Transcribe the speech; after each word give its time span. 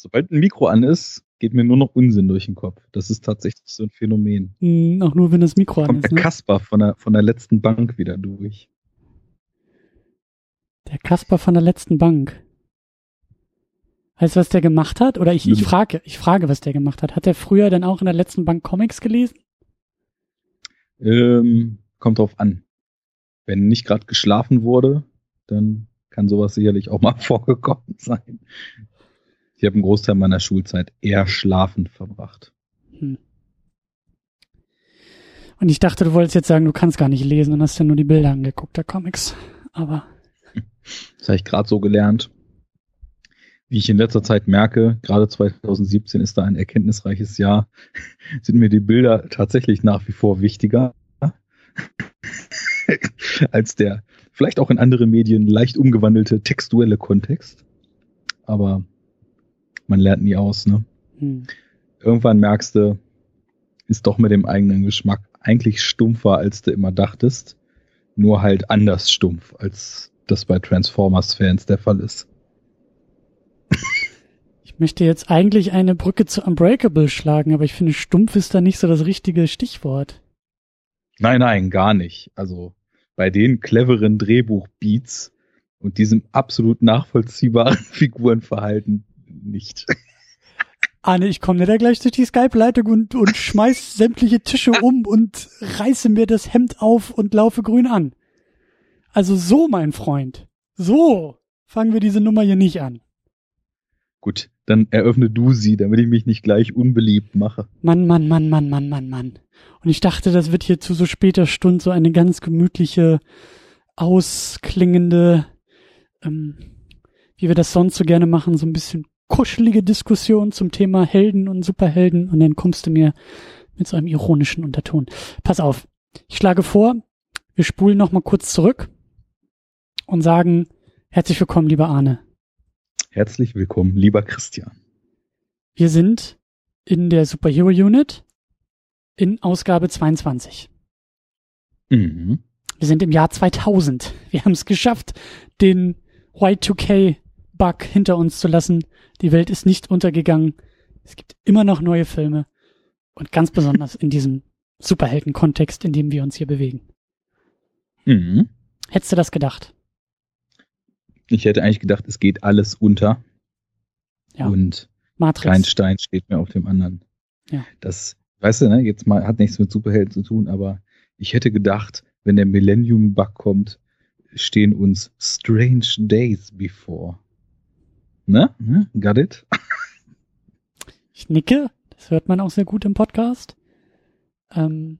Sobald 0.00 0.30
ein 0.30 0.40
Mikro 0.40 0.66
an 0.66 0.82
ist, 0.82 1.22
geht 1.40 1.52
mir 1.52 1.62
nur 1.62 1.76
noch 1.76 1.94
Unsinn 1.94 2.26
durch 2.26 2.46
den 2.46 2.54
Kopf. 2.54 2.80
Das 2.92 3.10
ist 3.10 3.22
tatsächlich 3.22 3.66
so 3.66 3.82
ein 3.82 3.90
Phänomen. 3.90 4.54
Hm, 4.60 5.02
auch 5.02 5.14
nur, 5.14 5.30
wenn 5.30 5.42
das 5.42 5.56
Mikro 5.56 5.82
an 5.82 5.86
Kommt 5.88 6.04
ist. 6.04 6.10
der 6.10 6.16
Ne? 6.16 6.22
Kasper 6.22 6.58
von 6.58 6.80
der, 6.80 6.94
von 6.96 7.12
der 7.12 7.20
letzten 7.22 7.60
Bank 7.60 7.98
wieder 7.98 8.16
durch. 8.16 8.70
Der 10.88 10.98
Kasper 10.98 11.36
von 11.36 11.52
der 11.54 11.62
letzten 11.62 11.98
Bank. 11.98 12.42
Weißt 14.18 14.36
du, 14.36 14.40
was 14.40 14.48
der 14.48 14.62
gemacht 14.62 15.00
hat? 15.00 15.18
Oder 15.18 15.34
ich, 15.34 15.48
ich 15.48 15.60
Mhm. 15.60 15.64
frage, 15.64 16.00
ich 16.04 16.18
frage, 16.18 16.48
was 16.48 16.60
der 16.60 16.72
gemacht 16.72 17.02
hat. 17.02 17.14
Hat 17.14 17.26
er 17.26 17.34
früher 17.34 17.68
dann 17.70 17.84
auch 17.84 18.00
in 18.00 18.06
der 18.06 18.14
letzten 18.14 18.44
Bank 18.46 18.62
Comics 18.62 19.00
gelesen? 19.02 19.38
Ähm, 20.98 21.78
kommt 21.98 22.18
drauf 22.18 22.38
an. 22.38 22.62
Wenn 23.46 23.68
nicht 23.68 23.84
gerade 23.86 24.06
geschlafen 24.06 24.62
wurde, 24.62 25.04
dann 25.46 25.88
kann 26.10 26.28
sowas 26.28 26.54
sicherlich 26.54 26.88
auch 26.90 27.00
mal 27.00 27.14
vorgekommen 27.18 27.96
sein. 27.98 28.40
Ich 29.60 29.66
habe 29.66 29.74
einen 29.74 29.82
Großteil 29.82 30.14
meiner 30.14 30.40
Schulzeit 30.40 30.90
eher 31.02 31.26
schlafend 31.26 31.90
verbracht. 31.90 32.54
Hm. 32.98 33.18
Und 35.60 35.68
ich 35.68 35.78
dachte, 35.78 36.04
du 36.04 36.14
wolltest 36.14 36.34
jetzt 36.34 36.48
sagen, 36.48 36.64
du 36.64 36.72
kannst 36.72 36.96
gar 36.96 37.10
nicht 37.10 37.22
lesen 37.22 37.52
und 37.52 37.60
hast 37.60 37.78
ja 37.78 37.84
nur 37.84 37.96
die 37.96 38.04
Bilder 38.04 38.30
angeguckt, 38.30 38.78
der 38.78 38.84
Comics. 38.84 39.36
Aber 39.72 40.04
Das 41.18 41.28
habe 41.28 41.36
ich 41.36 41.44
gerade 41.44 41.68
so 41.68 41.78
gelernt. 41.78 42.30
Wie 43.68 43.76
ich 43.76 43.90
in 43.90 43.98
letzter 43.98 44.22
Zeit 44.22 44.48
merke, 44.48 44.98
gerade 45.02 45.28
2017 45.28 46.22
ist 46.22 46.38
da 46.38 46.44
ein 46.44 46.56
erkenntnisreiches 46.56 47.36
Jahr, 47.36 47.68
sind 48.42 48.58
mir 48.58 48.70
die 48.70 48.80
Bilder 48.80 49.28
tatsächlich 49.28 49.82
nach 49.82 50.08
wie 50.08 50.12
vor 50.12 50.40
wichtiger 50.40 50.94
als 53.50 53.74
der 53.74 54.04
vielleicht 54.32 54.58
auch 54.58 54.70
in 54.70 54.78
anderen 54.78 55.10
Medien 55.10 55.46
leicht 55.46 55.76
umgewandelte 55.76 56.40
textuelle 56.40 56.96
Kontext. 56.96 57.66
Aber 58.44 58.86
man 59.90 60.00
lernt 60.00 60.22
nie 60.22 60.36
aus, 60.36 60.66
ne? 60.66 60.84
hm. 61.18 61.46
Irgendwann 62.02 62.40
merkst 62.40 62.74
du, 62.76 62.98
ist 63.86 64.06
doch 64.06 64.16
mit 64.16 64.30
dem 64.30 64.46
eigenen 64.46 64.82
Geschmack 64.84 65.20
eigentlich 65.40 65.82
stumpfer, 65.82 66.38
als 66.38 66.62
du 66.62 66.70
immer 66.70 66.92
dachtest. 66.92 67.56
Nur 68.16 68.40
halt 68.40 68.70
anders 68.70 69.10
stumpf, 69.10 69.54
als 69.58 70.12
das 70.26 70.44
bei 70.44 70.58
Transformers-Fans 70.58 71.66
der 71.66 71.78
Fall 71.78 72.00
ist. 72.00 72.26
ich 74.64 74.78
möchte 74.78 75.04
jetzt 75.04 75.30
eigentlich 75.30 75.72
eine 75.72 75.94
Brücke 75.94 76.24
zu 76.24 76.42
Unbreakable 76.42 77.08
schlagen, 77.08 77.52
aber 77.52 77.64
ich 77.64 77.74
finde, 77.74 77.92
stumpf 77.92 78.36
ist 78.36 78.54
da 78.54 78.60
nicht 78.60 78.78
so 78.78 78.86
das 78.86 79.04
richtige 79.04 79.46
Stichwort. 79.46 80.22
Nein, 81.18 81.40
nein, 81.40 81.68
gar 81.68 81.92
nicht. 81.92 82.30
Also 82.34 82.74
bei 83.16 83.28
den 83.28 83.60
cleveren 83.60 84.18
Drehbuchbeats 84.18 85.32
und 85.78 85.98
diesem 85.98 86.22
absolut 86.32 86.80
nachvollziehbaren 86.80 87.76
Figurenverhalten 87.90 89.04
nicht. 89.44 89.86
Arne, 91.02 91.28
ich 91.28 91.40
komme 91.40 91.64
da 91.64 91.76
gleich 91.76 91.98
durch 92.00 92.12
die 92.12 92.24
Skype-Leitung 92.24 92.86
und, 92.86 93.14
und 93.14 93.36
schmeiß 93.36 93.94
sämtliche 93.94 94.40
Tische 94.40 94.72
um 94.82 95.06
und 95.06 95.48
reiße 95.60 96.10
mir 96.10 96.26
das 96.26 96.52
Hemd 96.52 96.80
auf 96.82 97.10
und 97.10 97.32
laufe 97.32 97.62
grün 97.62 97.86
an. 97.86 98.12
Also 99.12 99.34
so, 99.34 99.66
mein 99.68 99.92
Freund. 99.92 100.46
So 100.74 101.38
fangen 101.64 101.92
wir 101.92 102.00
diese 102.00 102.20
Nummer 102.20 102.42
hier 102.42 102.56
nicht 102.56 102.82
an. 102.82 103.00
Gut, 104.20 104.50
dann 104.66 104.88
eröffne 104.90 105.30
du 105.30 105.52
sie, 105.52 105.78
damit 105.78 106.00
ich 106.00 106.06
mich 106.06 106.26
nicht 106.26 106.42
gleich 106.42 106.76
unbeliebt 106.76 107.34
mache. 107.34 107.66
Mann, 107.80 108.06
Mann, 108.06 108.28
Mann, 108.28 108.50
Mann, 108.50 108.68
Mann, 108.68 108.88
Mann, 108.90 109.08
Mann. 109.08 109.38
Und 109.82 109.88
ich 109.88 110.00
dachte, 110.00 110.32
das 110.32 110.52
wird 110.52 110.62
hier 110.62 110.80
zu 110.80 110.92
so 110.92 111.06
später 111.06 111.46
Stunde 111.46 111.82
so 111.82 111.90
eine 111.90 112.12
ganz 112.12 112.42
gemütliche, 112.42 113.20
ausklingende, 113.96 115.46
ähm, 116.22 116.56
wie 117.36 117.48
wir 117.48 117.54
das 117.54 117.72
sonst 117.72 117.96
so 117.96 118.04
gerne 118.04 118.26
machen, 118.26 118.58
so 118.58 118.66
ein 118.66 118.72
bisschen 118.72 119.06
kuschelige 119.30 119.82
Diskussion 119.82 120.52
zum 120.52 120.70
Thema 120.70 121.06
Helden 121.06 121.48
und 121.48 121.64
Superhelden. 121.64 122.28
Und 122.28 122.40
dann 122.40 122.56
kommst 122.56 122.86
du 122.86 122.90
mir 122.90 123.14
mit 123.76 123.88
so 123.88 123.96
einem 123.96 124.08
ironischen 124.08 124.62
Unterton. 124.64 125.06
Pass 125.42 125.60
auf. 125.60 125.88
Ich 126.28 126.36
schlage 126.36 126.62
vor, 126.62 126.96
wir 127.54 127.64
spulen 127.64 127.96
noch 127.96 128.12
mal 128.12 128.20
kurz 128.20 128.52
zurück 128.52 128.90
und 130.06 130.20
sagen, 130.20 130.66
herzlich 131.08 131.40
willkommen, 131.40 131.68
lieber 131.68 131.88
Arne. 131.88 132.20
Herzlich 133.10 133.54
willkommen, 133.54 133.96
lieber 133.96 134.22
Christian. 134.22 134.72
Wir 135.74 135.88
sind 135.88 136.38
in 136.84 137.08
der 137.08 137.24
Superhero 137.24 137.68
Unit 137.68 138.24
in 139.16 139.42
Ausgabe 139.42 139.88
22. 139.88 140.68
Mhm. 141.88 142.40
Wir 142.78 142.88
sind 142.88 143.02
im 143.02 143.12
Jahr 143.12 143.30
2000. 143.30 144.12
Wir 144.30 144.44
haben 144.44 144.52
es 144.52 144.64
geschafft, 144.64 145.18
den 145.60 145.96
Y2K-Bug 147.60 147.82
hinter 147.84 148.16
uns 148.16 148.40
zu 148.40 148.48
lassen. 148.48 148.84
Die 149.20 149.32
Welt 149.32 149.50
ist 149.50 149.66
nicht 149.66 149.90
untergegangen. 149.90 150.54
Es 151.04 151.16
gibt 151.16 151.36
immer 151.44 151.64
noch 151.64 151.80
neue 151.80 152.04
Filme. 152.04 152.46
Und 153.14 153.32
ganz 153.32 153.50
besonders 153.52 153.94
in 153.94 154.10
diesem 154.10 154.42
Superhelden-Kontext, 154.78 155.84
in 155.84 155.92
dem 155.92 156.10
wir 156.10 156.22
uns 156.22 156.36
hier 156.36 156.46
bewegen. 156.46 156.88
Mhm. 158.06 158.48
Hättest 158.88 159.12
du 159.12 159.16
das 159.16 159.30
gedacht? 159.30 159.74
Ich 161.28 161.44
hätte 161.44 161.62
eigentlich 161.62 161.80
gedacht, 161.80 162.06
es 162.08 162.18
geht 162.18 162.42
alles 162.42 162.74
unter 162.74 163.22
Ja. 164.34 164.46
und 164.46 164.88
Matrix. 165.16 165.52
kein 165.52 165.64
Stein 165.64 165.98
steht 165.98 166.28
mehr 166.28 166.40
auf 166.40 166.48
dem 166.48 166.66
anderen. 166.66 167.04
Ja. 167.50 167.64
Das, 167.80 168.16
weißt 168.40 168.62
du, 168.62 168.68
ne, 168.68 168.80
jetzt 168.80 169.06
mal 169.06 169.24
hat 169.26 169.38
nichts 169.38 169.58
mit 169.58 169.70
Superhelden 169.70 170.12
zu 170.12 170.22
tun, 170.22 170.48
aber 170.48 170.82
ich 171.18 171.34
hätte 171.34 171.52
gedacht, 171.52 172.04
wenn 172.24 172.36
der 172.36 172.46
Millennium-Bug 172.46 173.34
kommt, 173.34 173.78
stehen 174.34 174.74
uns 174.74 175.12
Strange 175.18 175.86
Days 175.98 176.50
before. 176.52 177.18
Ne? 178.26 178.54
ne? 178.58 178.88
Got 178.98 179.18
it? 179.18 179.46
Ich 181.12 181.28
nicke. 181.28 181.70
Das 181.90 182.10
hört 182.10 182.28
man 182.28 182.40
auch 182.40 182.50
sehr 182.50 182.64
gut 182.64 182.84
im 182.84 182.94
Podcast. 182.94 183.56
Ähm, 184.54 184.98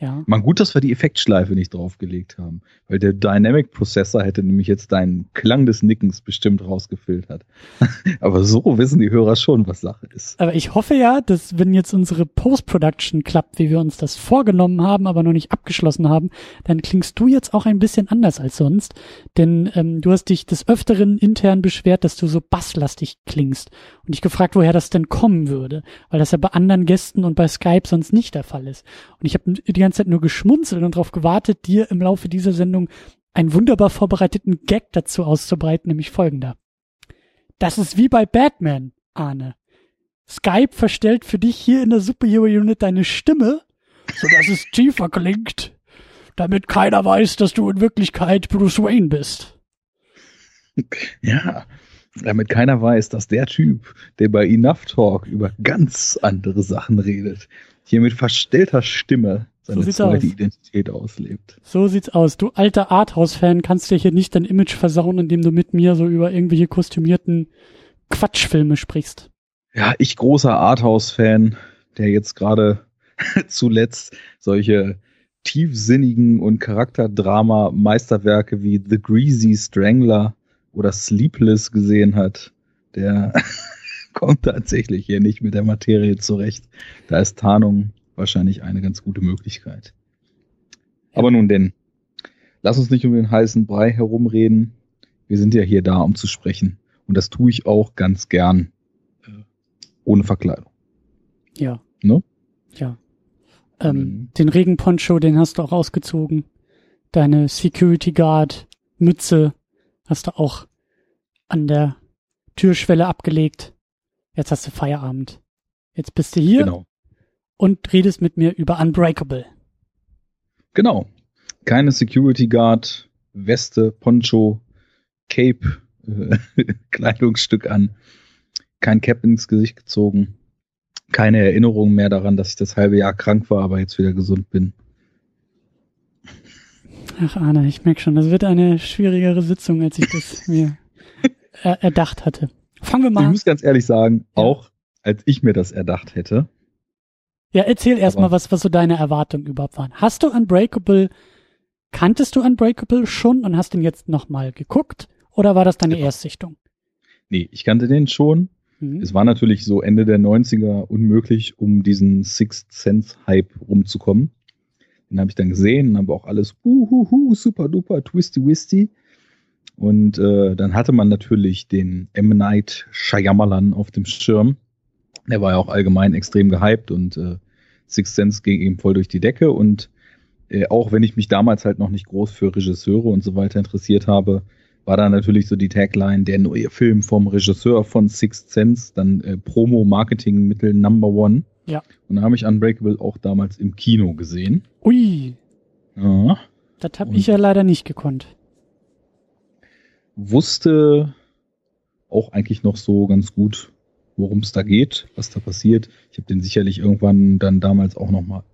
ja. 0.00 0.22
Man 0.26 0.42
gut, 0.42 0.60
dass 0.60 0.72
wir 0.74 0.80
die 0.80 0.92
Effektschleife 0.92 1.52
nicht 1.52 1.74
draufgelegt 1.74 2.38
haben, 2.38 2.62
weil 2.88 2.98
der 2.98 3.12
Dynamic 3.12 3.70
Processor 3.70 4.22
hätte 4.22 4.42
nämlich 4.42 4.66
jetzt 4.66 4.92
deinen 4.92 5.28
Klang 5.34 5.66
des 5.66 5.82
Nickens 5.82 6.22
bestimmt 6.22 6.64
rausgefiltert. 6.64 7.44
aber 8.20 8.42
so 8.42 8.78
wissen 8.78 8.98
die 8.98 9.10
Hörer 9.10 9.36
schon, 9.36 9.66
was 9.66 9.82
Sache 9.82 10.08
ist. 10.14 10.40
Aber 10.40 10.54
ich 10.54 10.74
hoffe 10.74 10.94
ja, 10.94 11.20
dass 11.20 11.58
wenn 11.58 11.74
jetzt 11.74 11.92
unsere 11.92 12.24
Post-Production 12.24 13.24
klappt, 13.24 13.58
wie 13.58 13.68
wir 13.68 13.78
uns 13.78 13.98
das 13.98 14.16
vorgenommen 14.16 14.80
haben, 14.80 15.06
aber 15.06 15.22
noch 15.22 15.32
nicht 15.32 15.52
abgeschlossen 15.52 16.08
haben, 16.08 16.30
dann 16.64 16.80
klingst 16.80 17.20
du 17.20 17.26
jetzt 17.26 17.52
auch 17.52 17.66
ein 17.66 17.78
bisschen 17.78 18.08
anders 18.08 18.40
als 18.40 18.56
sonst. 18.56 18.94
Denn 19.36 19.70
ähm, 19.74 20.00
du 20.00 20.12
hast 20.12 20.30
dich 20.30 20.46
des 20.46 20.66
Öfteren 20.66 21.18
intern 21.18 21.60
beschwert, 21.60 22.04
dass 22.04 22.16
du 22.16 22.26
so 22.26 22.40
basslastig 22.40 23.18
klingst. 23.26 23.70
Und 24.06 24.14
ich 24.14 24.22
gefragt, 24.22 24.56
woher 24.56 24.72
das 24.72 24.88
denn 24.88 25.10
kommen 25.10 25.48
würde. 25.48 25.82
Weil 26.08 26.20
das 26.20 26.30
ja 26.30 26.38
bei 26.38 26.48
anderen 26.48 26.86
Gästen 26.86 27.24
und 27.24 27.34
bei 27.34 27.46
Skype 27.48 27.86
sonst 27.86 28.14
nicht 28.14 28.34
der 28.34 28.44
Fall 28.44 28.66
ist. 28.66 28.86
Und 29.18 29.26
ich 29.26 29.34
habe 29.34 29.52
die 29.52 29.80
ganze 29.80 29.89
Zeit 29.92 30.06
nur 30.06 30.20
geschmunzelt 30.20 30.82
und 30.82 30.96
darauf 30.96 31.12
gewartet, 31.12 31.66
dir 31.66 31.90
im 31.90 32.00
Laufe 32.00 32.28
dieser 32.28 32.52
Sendung 32.52 32.88
einen 33.32 33.52
wunderbar 33.52 33.90
vorbereiteten 33.90 34.60
Gag 34.66 34.92
dazu 34.92 35.24
auszubreiten, 35.24 35.88
nämlich 35.88 36.10
folgender. 36.10 36.56
Das 37.58 37.78
ist 37.78 37.96
wie 37.96 38.08
bei 38.08 38.26
Batman, 38.26 38.92
Arne. 39.14 39.54
Skype 40.28 40.72
verstellt 40.72 41.24
für 41.24 41.38
dich 41.38 41.56
hier 41.56 41.82
in 41.82 41.90
der 41.90 42.00
Superhero 42.00 42.44
Unit 42.44 42.82
deine 42.82 43.04
Stimme, 43.04 43.62
sodass 44.14 44.48
es 44.48 44.64
tiefer 44.72 45.08
klingt, 45.08 45.76
damit 46.36 46.68
keiner 46.68 47.04
weiß, 47.04 47.36
dass 47.36 47.52
du 47.52 47.68
in 47.68 47.80
Wirklichkeit 47.80 48.48
Bruce 48.48 48.78
Wayne 48.78 49.08
bist. 49.08 49.58
Ja, 51.20 51.66
damit 52.14 52.48
keiner 52.48 52.80
weiß, 52.80 53.08
dass 53.08 53.28
der 53.28 53.46
Typ, 53.46 53.94
der 54.18 54.28
bei 54.28 54.46
Enough 54.46 54.86
Talk 54.86 55.26
über 55.26 55.52
ganz 55.62 56.18
andere 56.22 56.62
Sachen 56.62 56.98
redet, 56.98 57.48
hier 57.84 58.00
mit 58.00 58.12
verstellter 58.12 58.82
Stimme 58.82 59.48
seine 59.62 59.80
So 59.80 59.84
sieht's 59.84 59.96
zweite 59.96 60.16
aus. 60.16 60.32
Identität 60.32 60.90
auslebt. 60.90 61.56
So 61.62 61.88
sieht's 61.88 62.08
aus. 62.08 62.36
Du 62.36 62.50
alter 62.50 62.90
Arthouse-Fan 62.90 63.62
kannst 63.62 63.90
dir 63.90 63.98
hier 63.98 64.12
nicht 64.12 64.34
dein 64.34 64.44
Image 64.44 64.74
versauen, 64.74 65.18
indem 65.18 65.42
du 65.42 65.50
mit 65.50 65.74
mir 65.74 65.94
so 65.94 66.06
über 66.06 66.32
irgendwelche 66.32 66.66
kostümierten 66.66 67.48
Quatschfilme 68.08 68.76
sprichst. 68.76 69.30
Ja, 69.74 69.94
ich 69.98 70.16
großer 70.16 70.56
Arthouse-Fan, 70.56 71.56
der 71.96 72.08
jetzt 72.08 72.34
gerade 72.34 72.84
zuletzt 73.48 74.16
solche 74.38 74.98
tiefsinnigen 75.44 76.40
und 76.40 76.58
Charakterdrama-Meisterwerke 76.58 78.62
wie 78.62 78.82
The 78.84 79.00
Greasy 79.00 79.56
Strangler 79.56 80.34
oder 80.72 80.92
Sleepless 80.92 81.70
gesehen 81.70 82.16
hat, 82.16 82.52
der 82.94 83.32
kommt 84.12 84.42
tatsächlich 84.42 85.06
hier 85.06 85.20
nicht 85.20 85.40
mit 85.40 85.54
der 85.54 85.64
Materie 85.64 86.16
zurecht. 86.16 86.64
Da 87.08 87.20
ist 87.20 87.38
Tarnung 87.38 87.90
wahrscheinlich 88.20 88.62
eine 88.62 88.80
ganz 88.80 89.02
gute 89.02 89.20
Möglichkeit. 89.20 89.92
Aber 91.12 91.30
nun 91.32 91.48
denn, 91.48 91.72
lass 92.62 92.78
uns 92.78 92.90
nicht 92.90 93.04
um 93.04 93.12
den 93.14 93.30
heißen 93.30 93.66
Brei 93.66 93.90
herumreden. 93.90 94.72
Wir 95.26 95.38
sind 95.38 95.54
ja 95.54 95.62
hier 95.62 95.82
da, 95.82 95.98
um 95.98 96.14
zu 96.14 96.26
sprechen. 96.28 96.78
Und 97.08 97.16
das 97.16 97.30
tue 97.30 97.50
ich 97.50 97.66
auch 97.66 97.96
ganz 97.96 98.28
gern. 98.28 98.72
Ohne 100.04 100.24
Verkleidung. 100.24 100.70
Ja. 101.56 101.80
Ne? 102.02 102.22
Ja. 102.74 102.96
Ähm, 103.80 103.96
Mhm. 103.96 104.28
Den 104.38 104.48
Regenponcho, 104.48 105.18
den 105.18 105.38
hast 105.38 105.58
du 105.58 105.62
auch 105.62 105.72
ausgezogen. 105.72 106.44
Deine 107.12 107.48
Security 107.48 108.12
Guard 108.12 108.68
Mütze 108.98 109.54
hast 110.06 110.26
du 110.26 110.36
auch 110.38 110.66
an 111.48 111.66
der 111.66 111.96
Türschwelle 112.56 113.06
abgelegt. 113.06 113.74
Jetzt 114.36 114.50
hast 114.52 114.66
du 114.66 114.70
Feierabend. 114.70 115.40
Jetzt 115.94 116.14
bist 116.14 116.36
du 116.36 116.40
hier 116.40 116.60
Genau. 116.60 116.86
Und 117.60 117.92
redest 117.92 118.22
mit 118.22 118.36
mir 118.36 118.56
über 118.56 118.80
Unbreakable. 118.80 119.44
Genau. 120.74 121.06
Keine 121.66 121.92
Security 121.92 122.46
Guard, 122.48 123.08
Weste, 123.34 123.92
Poncho, 123.92 124.60
Cape, 125.28 125.78
äh, 126.06 126.38
Kleidungsstück 126.90 127.70
an. 127.70 127.90
Kein 128.80 129.00
Cap 129.02 129.24
ins 129.24 129.46
Gesicht 129.46 129.76
gezogen. 129.76 130.38
Keine 131.12 131.38
Erinnerung 131.38 131.92
mehr 131.92 132.08
daran, 132.08 132.36
dass 132.36 132.48
ich 132.50 132.56
das 132.56 132.76
halbe 132.76 132.96
Jahr 132.96 133.12
krank 133.14 133.50
war, 133.50 133.62
aber 133.62 133.78
jetzt 133.78 133.98
wieder 133.98 134.12
gesund 134.14 134.48
bin. 134.48 134.72
Ach, 137.20 137.36
Arne, 137.36 137.66
ich 137.66 137.84
merke 137.84 138.00
schon, 138.00 138.14
das 138.14 138.30
wird 138.30 138.44
eine 138.44 138.78
schwierigere 138.78 139.42
Sitzung, 139.42 139.82
als 139.82 139.98
ich 139.98 140.08
das 140.10 140.46
mir 140.48 140.76
er 141.62 141.82
erdacht 141.82 142.24
hatte. 142.24 142.48
Fangen 142.80 143.02
wir 143.02 143.08
Ich 143.10 143.14
mal 143.14 143.24
an. 143.26 143.32
muss 143.32 143.44
ganz 143.44 143.62
ehrlich 143.62 143.84
sagen, 143.84 144.24
Ja. 144.36 144.42
auch 144.44 144.70
als 145.02 145.22
ich 145.26 145.42
mir 145.42 145.52
das 145.52 145.72
erdacht 145.72 146.14
hätte, 146.14 146.48
Ja, 147.52 147.62
erzähl 147.62 147.98
erstmal, 147.98 148.26
Aber- 148.26 148.36
was, 148.36 148.52
was 148.52 148.60
so 148.60 148.68
deine 148.68 148.96
Erwartungen 148.98 149.46
überhaupt 149.46 149.76
waren. 149.76 149.92
Hast 149.94 150.22
du 150.22 150.28
Unbreakable, 150.28 151.10
kanntest 151.90 152.36
du 152.36 152.42
Unbreakable 152.42 153.06
schon 153.06 153.44
und 153.44 153.56
hast 153.56 153.74
ihn 153.74 153.82
jetzt 153.82 154.08
nochmal 154.08 154.52
geguckt? 154.52 155.08
Oder 155.32 155.54
war 155.54 155.64
das 155.64 155.78
deine 155.78 155.94
Genau. 155.94 156.06
Erstsichtung? 156.06 156.56
nee, 157.32 157.48
ich 157.52 157.62
kannte 157.64 157.86
den 157.86 158.08
schon. 158.08 158.48
Mhm. 158.80 159.00
Es 159.02 159.14
war 159.14 159.24
natürlich 159.24 159.64
so 159.64 159.82
Ende 159.82 160.04
der 160.04 160.18
90er 160.18 160.82
unmöglich, 160.90 161.58
um 161.60 161.82
diesen 161.84 162.24
Sixth 162.24 162.72
Sense 162.72 163.16
Hype 163.26 163.50
rumzukommen. 163.68 164.30
Den 165.10 165.20
habe 165.20 165.30
ich 165.30 165.34
dann 165.36 165.48
gesehen, 165.48 165.96
habe 165.96 166.12
auch 166.12 166.24
alles 166.24 166.54
uhuhu, 166.64 167.34
super 167.36 167.68
duper, 167.68 168.02
twisty 168.02 168.44
wisty. 168.44 168.90
Und 169.76 170.18
äh, 170.18 170.56
dann 170.56 170.74
hatte 170.74 170.90
man 170.92 171.08
natürlich 171.08 171.68
den 171.68 172.08
M. 172.12 172.28
Night 172.30 172.86
Shyamalan 172.90 173.74
auf 173.74 173.90
dem 173.92 174.04
Schirm. 174.04 174.56
Der 175.30 175.40
war 175.40 175.52
ja 175.52 175.56
auch 175.58 175.68
allgemein 175.68 176.14
extrem 176.14 176.48
gehypt 176.48 176.90
und 176.90 177.16
äh, 177.16 177.36
Sixth 177.86 178.14
Sense 178.14 178.42
ging 178.42 178.60
ihm 178.60 178.78
voll 178.78 178.94
durch 178.94 179.08
die 179.08 179.20
Decke. 179.20 179.50
Und 179.50 179.90
äh, 180.48 180.66
auch 180.68 180.92
wenn 180.92 181.02
ich 181.02 181.16
mich 181.16 181.28
damals 181.28 181.64
halt 181.64 181.78
noch 181.78 181.90
nicht 181.90 182.06
groß 182.06 182.30
für 182.30 182.54
Regisseure 182.54 183.08
und 183.08 183.22
so 183.24 183.34
weiter 183.34 183.58
interessiert 183.58 184.06
habe, 184.06 184.42
war 184.84 184.96
da 184.96 185.08
natürlich 185.08 185.46
so 185.46 185.56
die 185.56 185.68
Tagline, 185.68 186.24
der 186.24 186.38
neue 186.38 186.70
Film 186.70 187.02
vom 187.02 187.26
Regisseur 187.26 187.84
von 187.84 188.08
Sixth 188.08 188.50
Sense, 188.50 188.92
dann 188.94 189.20
äh, 189.22 189.36
Promo-Marketing-Mittel 189.36 190.74
Number 190.74 191.08
One. 191.08 191.42
Ja. 191.66 191.82
Und 192.08 192.16
da 192.16 192.22
habe 192.22 192.34
ich 192.34 192.44
Unbreakable 192.46 192.96
auch 193.00 193.18
damals 193.18 193.58
im 193.58 193.76
Kino 193.76 194.14
gesehen. 194.14 194.62
Ui, 194.82 195.34
Ja. 195.96 196.38
das 196.80 196.92
habe 196.98 197.14
ich 197.14 197.26
ja 197.26 197.36
leider 197.36 197.62
nicht 197.62 197.84
gekonnt. 197.84 198.34
Wusste 200.16 201.14
auch 202.08 202.32
eigentlich 202.32 202.62
noch 202.62 202.76
so 202.76 203.06
ganz 203.06 203.34
gut, 203.34 203.72
worum 204.20 204.40
es 204.40 204.52
da 204.52 204.62
geht, 204.62 205.08
was 205.16 205.30
da 205.30 205.40
passiert. 205.40 205.88
Ich 206.12 206.18
habe 206.18 206.26
den 206.26 206.40
sicherlich 206.40 206.78
irgendwann 206.78 207.38
dann 207.38 207.60
damals 207.60 207.96
auch 207.96 208.10
noch 208.10 208.22
mal 208.22 208.44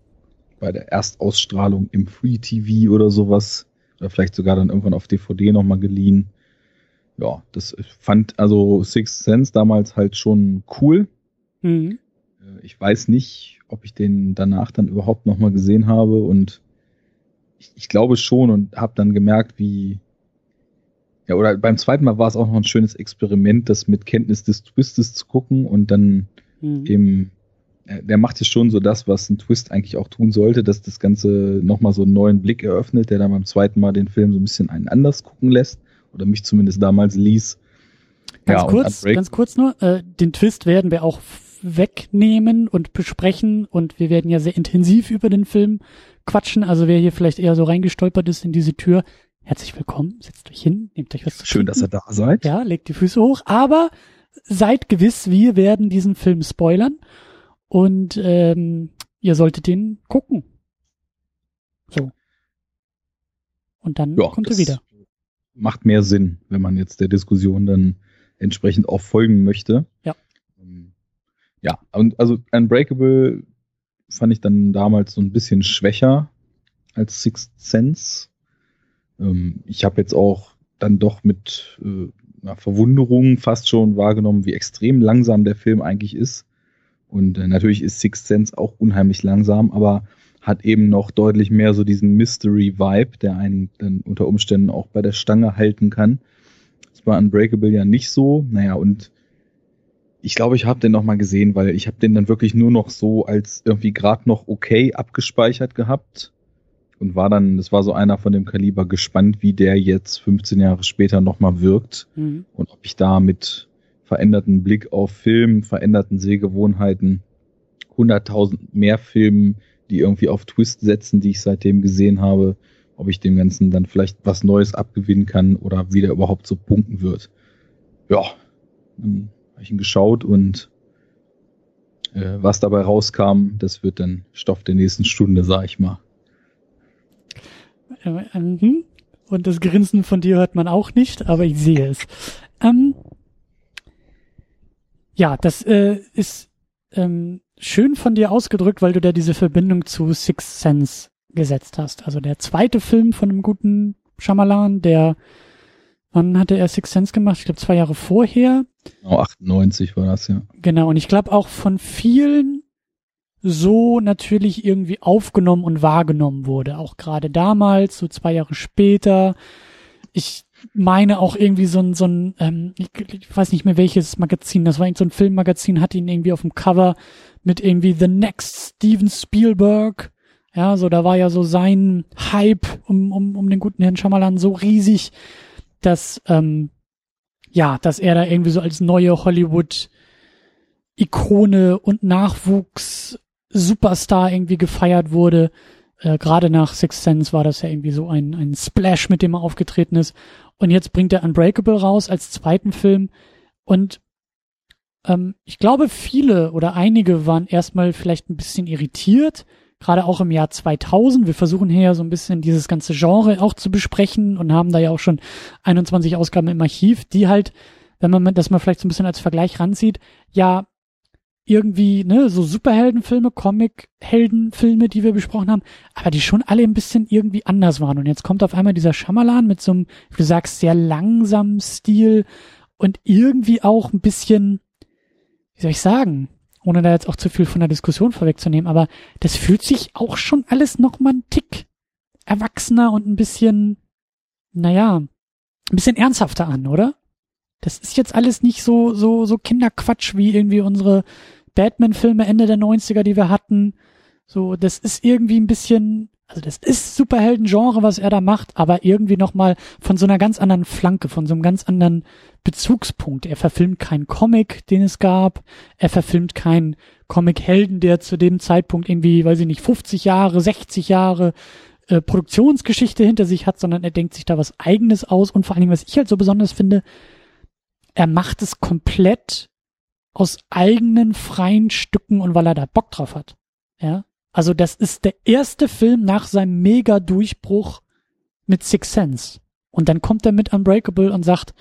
bei 0.59 0.73
der 0.73 0.89
Erstausstrahlung 0.89 1.89
im 1.93 2.07
Free 2.07 2.39
TV 2.39 2.91
oder 2.93 3.11
sowas 3.11 3.67
oder 4.01 4.11
vielleicht 4.11 4.35
sogar 4.35 4.57
dann 4.57 4.69
irgendwann 4.69 4.95
auf 4.95 5.09
DVD 5.09 5.53
noch 5.53 5.63
mal 5.63 5.79
geliehen. 5.79 6.29
Ja, 7.19 7.43
das 7.53 7.77
fand 7.99 8.39
also 8.39 8.83
Sixth 8.83 9.23
Sense 9.23 9.53
damals 9.53 9.97
halt 9.97 10.17
schon 10.17 10.65
cool. 10.81 11.09
Mhm. 11.63 11.99
Äh, 12.41 12.65
Ich 12.65 12.81
weiß 12.81 13.09
nicht, 13.09 13.61
ob 13.69 13.85
ich 13.85 13.95
den 13.95 14.35
danach 14.35 14.71
dann 14.71 14.89
überhaupt 14.89 15.27
noch 15.27 15.39
mal 15.39 15.51
gesehen 15.51 15.87
habe 15.87 16.23
und 16.23 16.61
ich, 17.59 17.73
ich 17.75 17.89
glaube 17.89 18.17
schon 18.17 18.51
und 18.51 18.77
habe 18.77 18.93
dann 18.95 19.15
gemerkt, 19.15 19.59
wie 19.59 19.99
ja 21.29 21.35
oder 21.35 21.57
beim 21.57 21.77
zweiten 21.77 22.05
Mal 22.05 22.19
war 22.19 22.29
es 22.29 22.37
auch 22.37 22.47
noch 22.47 22.57
ein 22.57 22.65
schönes 22.65 22.95
Experiment, 22.95 23.69
das 23.69 23.89
mit 23.89 24.07
Kenntnis 24.07 24.45
des 24.45 24.63
Twistes 24.63 25.15
zu 25.15 25.27
gucken 25.27 25.67
und 25.67 25.91
dann 25.91 26.29
Mhm. 26.61 26.87
eben 26.87 27.31
äh, 27.87 28.03
der 28.03 28.19
macht 28.19 28.41
ja 28.41 28.45
schon 28.45 28.71
so 28.71 28.81
das, 28.81 29.07
was 29.07 29.31
ein 29.31 29.39
Twist 29.39 29.71
eigentlich 29.71 29.97
auch 29.97 30.09
tun 30.09 30.33
sollte, 30.33 30.65
dass 30.65 30.83
das 30.83 30.99
Ganze 30.99 31.61
noch 31.63 31.81
mal 31.81 31.93
so 31.93 32.03
einen 32.03 32.13
neuen 32.13 32.43
Blick 32.43 32.63
eröffnet, 32.63 33.11
der 33.11 33.19
dann 33.19 33.31
beim 33.31 33.45
zweiten 33.45 33.81
Mal 33.81 33.93
den 33.93 34.09
Film 34.09 34.33
so 34.33 34.39
ein 34.39 34.43
bisschen 34.43 34.71
einen 34.71 34.89
anders 34.89 35.23
gucken 35.23 35.51
lässt 35.51 35.81
oder 36.13 36.27
mich 36.27 36.45
zumindest 36.45 36.83
damals 36.83 37.15
ließ. 37.15 37.59
Ganz 38.45 38.63
und 38.63 38.71
kurz, 38.71 39.03
ganz 39.03 39.31
kurz 39.31 39.57
nur, 39.57 39.81
äh, 39.83 40.03
den 40.21 40.33
Twist 40.33 40.67
werden 40.67 40.91
wir 40.91 41.03
auch 41.03 41.21
wegnehmen 41.63 42.69
und 42.69 42.93
besprechen 42.93 43.65
und 43.67 43.99
wir 43.99 44.11
werden 44.11 44.31
ja 44.31 44.39
sehr 44.41 44.57
intensiv 44.57 45.11
über 45.11 45.29
den 45.29 45.45
Film 45.45 45.81
quatschen. 46.27 46.65
Also 46.65 46.87
wer 46.87 46.99
hier 46.99 47.13
vielleicht 47.13 47.39
eher 47.39 47.55
so 47.55 47.65
reingestolpert 47.65 48.29
ist 48.29 48.45
in 48.45 48.53
diese 48.53 48.75
Tür, 48.75 49.05
herzlich 49.47 49.77
willkommen, 49.77 50.19
setzt 50.21 50.51
euch 50.51 50.61
hin, 50.61 50.91
nehmt 50.97 51.15
euch 51.15 51.25
was 51.25 51.39
zu 51.39 51.47
Schön, 51.47 51.67
dass 51.67 51.81
ihr 51.81 51.87
da 51.89 52.03
seid. 52.09 52.45
Ja, 52.45 52.63
legt 52.63 52.89
die 52.89 52.95
Füße 52.95 53.21
hoch, 53.21 53.43
aber 53.45 53.91
seid 54.43 54.89
gewiss, 54.89 55.31
wir 55.31 55.55
werden 55.55 55.89
diesen 55.89 56.17
Film 56.17 56.43
spoilern 56.43 56.99
und 57.69 58.21
ähm, 58.21 58.91
ihr 59.21 59.37
solltet 59.37 59.69
den 59.69 59.99
gucken. 60.09 60.43
So. 61.91 62.11
Und 63.79 64.01
dann 64.01 64.17
Ja, 64.17 64.29
kommt 64.31 64.49
er 64.49 64.51
das 64.51 64.59
wieder. 64.59 64.83
Macht 65.55 65.85
mehr 65.85 66.03
Sinn, 66.03 66.39
wenn 66.49 66.61
man 66.61 66.77
jetzt 66.77 67.01
der 67.01 67.09
Diskussion 67.09 67.67
dann 67.67 67.97
entsprechend 68.39 68.89
auch 68.89 69.01
folgen 69.01 69.45
möchte. 69.45 69.87
Ja. 70.03 70.17
Ähm, 70.61 70.93
Ja, 71.63 71.79
und 71.93 72.19
also 72.19 72.39
Unbreakable 72.51 73.45
fand 74.11 74.33
ich 74.33 74.41
dann 74.41 74.73
damals 74.73 75.13
so 75.13 75.21
ein 75.21 75.33
bisschen 75.33 75.63
schwächer 75.63 76.31
als 76.95 77.23
Sixth 77.23 77.53
Sense. 77.57 78.29
Ähm, 79.21 79.61
ich 79.67 79.85
habe 79.85 80.01
jetzt 80.01 80.15
auch 80.15 80.57
dann 80.79 80.99
doch 80.99 81.25
mit 81.25 81.79
äh, 81.85 82.09
Verwunderung 82.57 83.39
fast 83.39 83.69
schon 83.69 83.97
wahrgenommen, 83.97 84.45
wie 84.45 84.55
extrem 84.55 85.01
langsam 85.01 85.45
der 85.45 85.57
Film 85.57 85.83
eigentlich 85.83 86.15
ist. 86.15 86.47
Und 87.09 87.39
äh, 87.39 87.49
natürlich 87.49 87.83
ist 87.83 88.01
Sixth 88.01 88.27
Sense 88.27 88.57
auch 88.57 88.75
unheimlich 88.79 89.23
langsam, 89.23 89.71
aber 89.71 90.05
hat 90.41 90.65
eben 90.65 90.89
noch 90.89 91.11
deutlich 91.11 91.51
mehr 91.51 91.75
so 91.75 91.83
diesen 91.83 92.15
Mystery-Vibe, 92.17 93.19
der 93.19 93.37
einen 93.37 93.71
dann 93.79 94.01
unter 94.01 94.29
Umständen 94.29 94.71
auch 94.71 94.87
bei 94.87 95.03
der 95.03 95.13
Stange 95.13 95.57
halten 95.57 95.91
kann. 95.91 96.21
Das 96.93 97.05
war 97.05 97.19
Unbreakable 97.19 97.71
ja 97.71 97.85
nicht 97.85 98.11
so. 98.11 98.47
Naja, 98.49 98.75
und 98.75 99.11
ich 100.23 100.35
glaube, 100.35 100.57
ich 100.57 100.65
habe 100.65 100.79
den 100.79 100.93
noch 100.93 101.03
mal 101.03 101.17
gesehen, 101.17 101.55
weil 101.55 101.71
ich 101.71 101.87
habe 101.87 101.99
den 102.01 102.15
dann 102.15 102.29
wirklich 102.29 102.55
nur 102.55 102.71
noch 102.71 102.91
so 102.91 103.27
als 103.27 103.63
irgendwie 103.65 103.93
gerade 103.93 104.23
noch 104.27 104.47
okay 104.47 104.93
abgespeichert 104.95 105.75
gehabt 105.75 106.33
und 106.99 107.15
war 107.15 107.29
dann, 107.29 107.57
das 107.57 107.73
war 107.73 107.83
so 107.83 107.93
einer 107.93 108.19
von 108.19 108.33
dem 108.33 108.45
Kaliber 108.45 108.87
gespannt, 108.87 109.39
wie 109.41 109.53
der 109.53 109.79
jetzt 109.79 110.19
15 110.19 110.61
Jahre 110.61 110.83
später 110.83 111.21
noch 111.21 111.41
mal 111.41 111.61
wirkt 111.61 112.09
Mhm. 112.17 112.45
und 112.55 112.71
ob 112.71 112.79
ich 112.83 112.97
da 112.97 113.21
mit 113.21 113.69
veränderten 114.05 114.63
Blick 114.63 114.93
auf 114.93 115.11
Film, 115.11 115.63
veränderten 115.63 116.19
Sehgewohnheiten, 116.19 117.23
100.000 117.97 118.59
mehr 118.73 118.99
Filmen, 118.99 119.57
die 119.91 120.01
irgendwie 120.01 120.29
auf 120.29 120.45
Twist 120.45 120.81
setzen, 120.81 121.21
die 121.21 121.31
ich 121.31 121.41
seitdem 121.41 121.83
gesehen 121.83 122.21
habe, 122.21 122.57
ob 122.97 123.09
ich 123.09 123.21
dem 123.21 123.37
Ganzen 123.37 123.71
dann 123.71 123.87
vielleicht 123.87 124.19
was 124.25 124.43
Neues 124.45 124.75
abgewinnen 124.75 125.27
kann 125.27 125.57
oder 125.57 125.93
wie 125.93 126.01
der 126.01 126.11
überhaupt 126.11 126.47
so 126.47 126.57
punkten 126.57 127.01
wird. 127.01 127.31
Ja, 128.09 128.23
dann 128.97 129.29
habe 129.53 129.63
ich 129.63 129.71
ihn 129.71 129.79
geschaut 129.79 130.25
und 130.25 130.71
äh, 132.15 132.39
was 132.41 132.61
dabei 132.61 132.83
rauskam, 132.83 133.59
das 133.59 133.83
wird 133.83 134.01
dann 134.01 134.25
Stoff 134.33 134.63
der 134.65 134.75
nächsten 134.75 135.05
Stunde, 135.05 135.45
sag 135.45 135.65
ich 135.65 135.79
mal. 135.79 135.99
Äh, 138.05 138.39
mhm. 138.39 138.85
Und 139.29 139.47
das 139.47 139.61
Grinsen 139.61 140.05
von 140.05 140.21
dir 140.21 140.37
hört 140.37 140.55
man 140.55 140.69
auch 140.69 140.95
nicht, 140.95 141.29
aber 141.29 141.45
ich 141.45 141.59
sehe 141.59 141.89
es. 141.89 142.07
Ähm, 142.61 142.95
ja, 145.15 145.37
das 145.37 145.63
äh, 145.63 146.01
ist 146.13 146.51
ähm, 146.93 147.41
schön 147.59 147.97
von 147.97 148.15
dir 148.15 148.31
ausgedrückt, 148.31 148.83
weil 148.83 148.93
du 148.93 149.01
da 149.01 149.13
diese 149.13 149.35
Verbindung 149.35 149.85
zu 149.87 150.13
Sixth 150.13 150.61
Sense 150.61 151.09
gesetzt 151.31 151.79
hast. 151.79 152.07
Also 152.07 152.21
der 152.21 152.39
zweite 152.39 152.81
Film 152.81 153.13
von 153.13 153.31
einem 153.31 153.43
guten 153.43 153.97
Shyamalan, 154.19 154.81
der, 154.81 155.17
wann 156.13 156.39
hatte 156.39 156.57
er 156.57 156.69
Sixth 156.69 156.93
Sense 156.93 157.13
gemacht? 157.13 157.39
Ich 157.39 157.45
glaube 157.45 157.61
zwei 157.61 157.75
Jahre 157.75 157.95
vorher. 157.95 158.65
Genau, 159.03 159.19
98 159.21 159.97
war 159.97 160.07
das, 160.07 160.29
ja. 160.29 160.43
Genau, 160.63 160.89
und 160.89 160.97
ich 160.97 161.09
glaube 161.09 161.33
auch 161.33 161.49
von 161.49 161.79
vielen 161.79 162.63
so 163.49 164.01
natürlich 164.01 164.65
irgendwie 164.65 165.01
aufgenommen 165.01 165.65
und 165.65 165.83
wahrgenommen 165.83 166.47
wurde. 166.47 166.79
Auch 166.79 166.97
gerade 166.97 167.31
damals, 167.31 167.99
so 167.99 168.09
zwei 168.09 168.33
Jahre 168.33 168.55
später. 168.55 169.35
Ich 170.13 170.45
meine 170.75 171.21
auch 171.21 171.37
irgendwie 171.37 171.67
so 171.67 171.81
ein, 171.81 171.95
so 171.95 172.07
ein 172.07 172.35
ähm, 172.39 172.75
ich, 172.77 172.89
ich 173.13 173.37
weiß 173.37 173.53
nicht 173.53 173.65
mehr 173.65 173.77
welches 173.77 174.19
Magazin, 174.19 174.65
das 174.65 174.79
war 174.79 174.87
irgend 174.87 174.99
so 174.99 175.05
ein 175.05 175.11
Filmmagazin, 175.11 175.81
hat 175.81 175.95
ihn 175.95 176.09
irgendwie 176.09 176.33
auf 176.33 176.41
dem 176.41 176.55
Cover 176.55 176.97
mit 177.45 177.61
irgendwie 177.61 177.93
The 177.93 178.09
Next 178.09 178.75
Steven 178.75 179.09
Spielberg. 179.09 180.13
Ja, 180.55 180.77
so 180.77 180.89
da 180.89 181.05
war 181.05 181.17
ja 181.17 181.31
so 181.31 181.43
sein 181.43 182.05
Hype 182.33 182.67
um, 182.87 183.13
um, 183.13 183.37
um 183.37 183.49
den 183.49 183.61
guten 183.61 183.83
Herrn 183.83 183.97
Shyamalan 183.97 184.39
so 184.39 184.53
riesig, 184.53 185.13
dass 185.83 186.21
ähm, 186.27 186.71
ja, 187.51 187.79
dass 187.79 187.99
er 187.99 188.15
da 188.15 188.25
irgendwie 188.25 188.51
so 188.51 188.61
als 188.61 188.81
neue 188.81 189.25
Hollywood 189.25 189.89
Ikone 190.97 191.79
und 191.79 192.03
Nachwuchs 192.03 193.19
Superstar 193.49 194.33
irgendwie 194.33 194.59
gefeiert 194.59 195.13
wurde. 195.13 195.51
Äh, 195.99 196.19
Gerade 196.19 196.51
nach 196.51 196.75
Sixth 196.75 197.03
Sense 197.03 197.33
war 197.33 197.45
das 197.45 197.63
ja 197.63 197.69
irgendwie 197.69 197.91
so 197.91 198.09
ein, 198.09 198.35
ein 198.35 198.55
Splash, 198.55 199.09
mit 199.09 199.23
dem 199.23 199.35
er 199.35 199.41
aufgetreten 199.41 199.97
ist. 199.97 200.15
Und 200.59 200.71
jetzt 200.71 200.93
bringt 200.93 201.13
er 201.13 201.23
Unbreakable 201.23 201.81
raus 201.81 202.09
als 202.11 202.31
zweiten 202.31 202.73
Film. 202.73 203.11
Und 203.65 204.01
ähm, 205.07 205.35
ich 205.45 205.59
glaube, 205.59 205.89
viele 205.89 206.53
oder 206.53 206.75
einige 206.75 207.27
waren 207.27 207.47
erstmal 207.47 207.93
vielleicht 207.93 208.31
ein 208.31 208.37
bisschen 208.37 208.67
irritiert, 208.67 209.47
gerade 209.79 210.05
auch 210.05 210.21
im 210.21 210.31
Jahr 210.31 210.51
2000. 210.51 211.27
Wir 211.27 211.35
versuchen 211.35 211.69
hier 211.69 211.83
ja 211.83 211.95
so 211.95 212.03
ein 212.03 212.11
bisschen 212.11 212.41
dieses 212.41 212.69
ganze 212.69 212.95
Genre 212.95 213.41
auch 213.41 213.55
zu 213.55 213.71
besprechen 213.71 214.39
und 214.39 214.53
haben 214.53 214.73
da 214.73 214.79
ja 214.79 214.91
auch 214.91 214.99
schon 214.99 215.21
21 215.63 216.17
Ausgaben 216.17 216.49
im 216.49 216.61
Archiv, 216.61 217.05
die 217.05 217.29
halt, 217.29 217.53
wenn 218.01 218.11
man 218.11 218.35
das 218.35 218.51
mal 218.51 218.59
vielleicht 218.59 218.81
so 218.81 218.87
ein 218.87 218.89
bisschen 218.89 219.07
als 219.07 219.21
Vergleich 219.21 219.61
ranzieht, 219.61 219.99
ja 220.31 220.67
irgendwie, 221.47 222.05
ne, 222.05 222.29
so 222.29 222.43
Superheldenfilme, 222.43 223.31
Comic-Heldenfilme, 223.31 224.89
die 224.89 225.05
wir 225.05 225.13
besprochen 225.13 225.51
haben, 225.51 225.63
aber 225.95 226.11
die 226.11 226.21
schon 226.21 226.43
alle 226.43 226.65
ein 226.65 226.75
bisschen 226.75 227.07
irgendwie 227.09 227.47
anders 227.47 227.81
waren. 227.81 227.99
Und 227.99 228.07
jetzt 228.07 228.25
kommt 228.25 228.43
auf 228.43 228.53
einmal 228.53 228.75
dieser 228.75 228.93
Schamalan 228.93 229.47
mit 229.47 229.61
so 229.61 229.73
einem, 229.73 229.87
wie 230.11 230.17
du 230.17 230.25
sagst, 230.25 230.59
sehr 230.59 230.75
langsamen 230.75 231.61
Stil 231.61 232.25
und 232.77 232.99
irgendwie 233.05 233.63
auch 233.63 233.93
ein 233.93 234.01
bisschen, 234.01 234.61
wie 235.55 235.63
soll 235.63 235.71
ich 235.71 235.81
sagen, 235.81 236.29
ohne 236.65 236.83
da 236.83 236.91
jetzt 236.91 237.09
auch 237.09 237.17
zu 237.17 237.31
viel 237.31 237.47
von 237.47 237.61
der 237.61 237.69
Diskussion 237.69 238.11
vorwegzunehmen, 238.11 238.67
aber 238.67 238.89
das 239.21 239.37
fühlt 239.37 239.63
sich 239.63 239.91
auch 239.95 240.17
schon 240.17 240.45
alles 240.49 240.81
noch 240.81 240.99
mal 240.99 241.13
ein 241.13 241.25
Tick 241.31 241.67
erwachsener 242.25 242.93
und 242.93 243.07
ein 243.07 243.15
bisschen, 243.15 243.77
naja, 244.53 244.97
ein 244.97 245.09
bisschen 245.71 245.97
ernsthafter 245.97 246.49
an, 246.49 246.67
oder? 246.67 246.97
Das 247.61 247.79
ist 247.79 247.97
jetzt 247.97 248.15
alles 248.15 248.43
nicht 248.43 248.65
so, 248.65 248.95
so, 248.95 249.27
so 249.27 249.39
Kinderquatsch 249.39 250.17
wie 250.17 250.35
irgendwie 250.35 250.61
unsere 250.61 251.05
Batman-Filme 251.57 252.25
Ende 252.25 252.47
der 252.47 252.57
90er, 252.57 253.03
die 253.03 253.17
wir 253.17 253.29
hatten. 253.29 253.75
So, 254.27 254.55
das 254.55 254.79
ist 254.79 255.05
irgendwie 255.05 255.41
ein 255.41 255.49
bisschen, 255.49 256.11
also 256.29 256.41
das 256.41 256.59
ist 256.59 256.95
Superhelden-Genre, 256.97 257.83
was 257.83 257.99
er 257.99 258.11
da 258.11 258.21
macht, 258.21 258.57
aber 258.57 258.85
irgendwie 258.85 259.17
nochmal 259.17 259.57
von 259.81 259.97
so 259.97 260.07
einer 260.07 260.19
ganz 260.19 260.39
anderen 260.39 260.65
Flanke, 260.65 261.09
von 261.09 261.27
so 261.27 261.35
einem 261.35 261.43
ganz 261.43 261.65
anderen 261.65 262.05
Bezugspunkt. 262.45 263.27
Er 263.27 263.37
verfilmt 263.37 263.81
keinen 263.81 264.07
Comic, 264.07 264.67
den 264.67 264.83
es 264.83 265.01
gab. 265.01 265.43
Er 265.77 265.89
verfilmt 265.89 266.37
keinen 266.37 266.77
Comic-Helden, 267.09 267.81
der 267.81 267.99
zu 267.99 268.17
dem 268.17 268.39
Zeitpunkt 268.39 268.89
irgendwie, 268.89 269.25
weiß 269.25 269.41
ich 269.41 269.47
nicht, 269.47 269.61
50 269.61 270.05
Jahre, 270.05 270.41
60 270.41 270.89
Jahre 270.89 271.33
äh, 271.89 272.01
Produktionsgeschichte 272.01 273.05
hinter 273.05 273.25
sich 273.25 273.47
hat, 273.47 273.61
sondern 273.61 273.85
er 273.85 273.93
denkt 273.93 274.15
sich 274.15 274.25
da 274.25 274.37
was 274.37 274.59
eigenes 274.59 275.05
aus. 275.05 275.31
Und 275.31 275.47
vor 275.47 275.55
allen 275.55 275.61
Dingen, 275.61 275.73
was 275.73 275.85
ich 275.87 275.97
halt 275.97 276.09
so 276.09 276.17
besonders 276.17 276.53
finde, 276.53 276.83
er 277.95 278.09
macht 278.09 278.43
es 278.43 278.61
komplett 278.61 279.49
aus 280.17 280.39
eigenen 280.49 281.13
freien 281.13 281.69
Stücken 281.69 282.23
und 282.23 282.35
weil 282.35 282.47
er 282.47 282.55
da 282.55 282.65
Bock 282.65 282.91
drauf 282.91 283.15
hat. 283.15 283.37
Ja. 283.79 284.07
Also 284.33 284.55
das 284.55 284.75
ist 284.75 285.05
der 285.05 285.15
erste 285.27 285.69
Film 285.69 286.05
nach 286.05 286.27
seinem 286.27 286.63
Mega-Durchbruch 286.63 287.83
mit 288.47 288.63
Six 288.63 288.95
Sense. 288.95 289.41
Und 289.71 289.91
dann 289.91 290.01
kommt 290.01 290.25
er 290.25 290.33
mit 290.33 290.55
Unbreakable 290.55 291.13
und 291.13 291.23
sagt, 291.23 291.53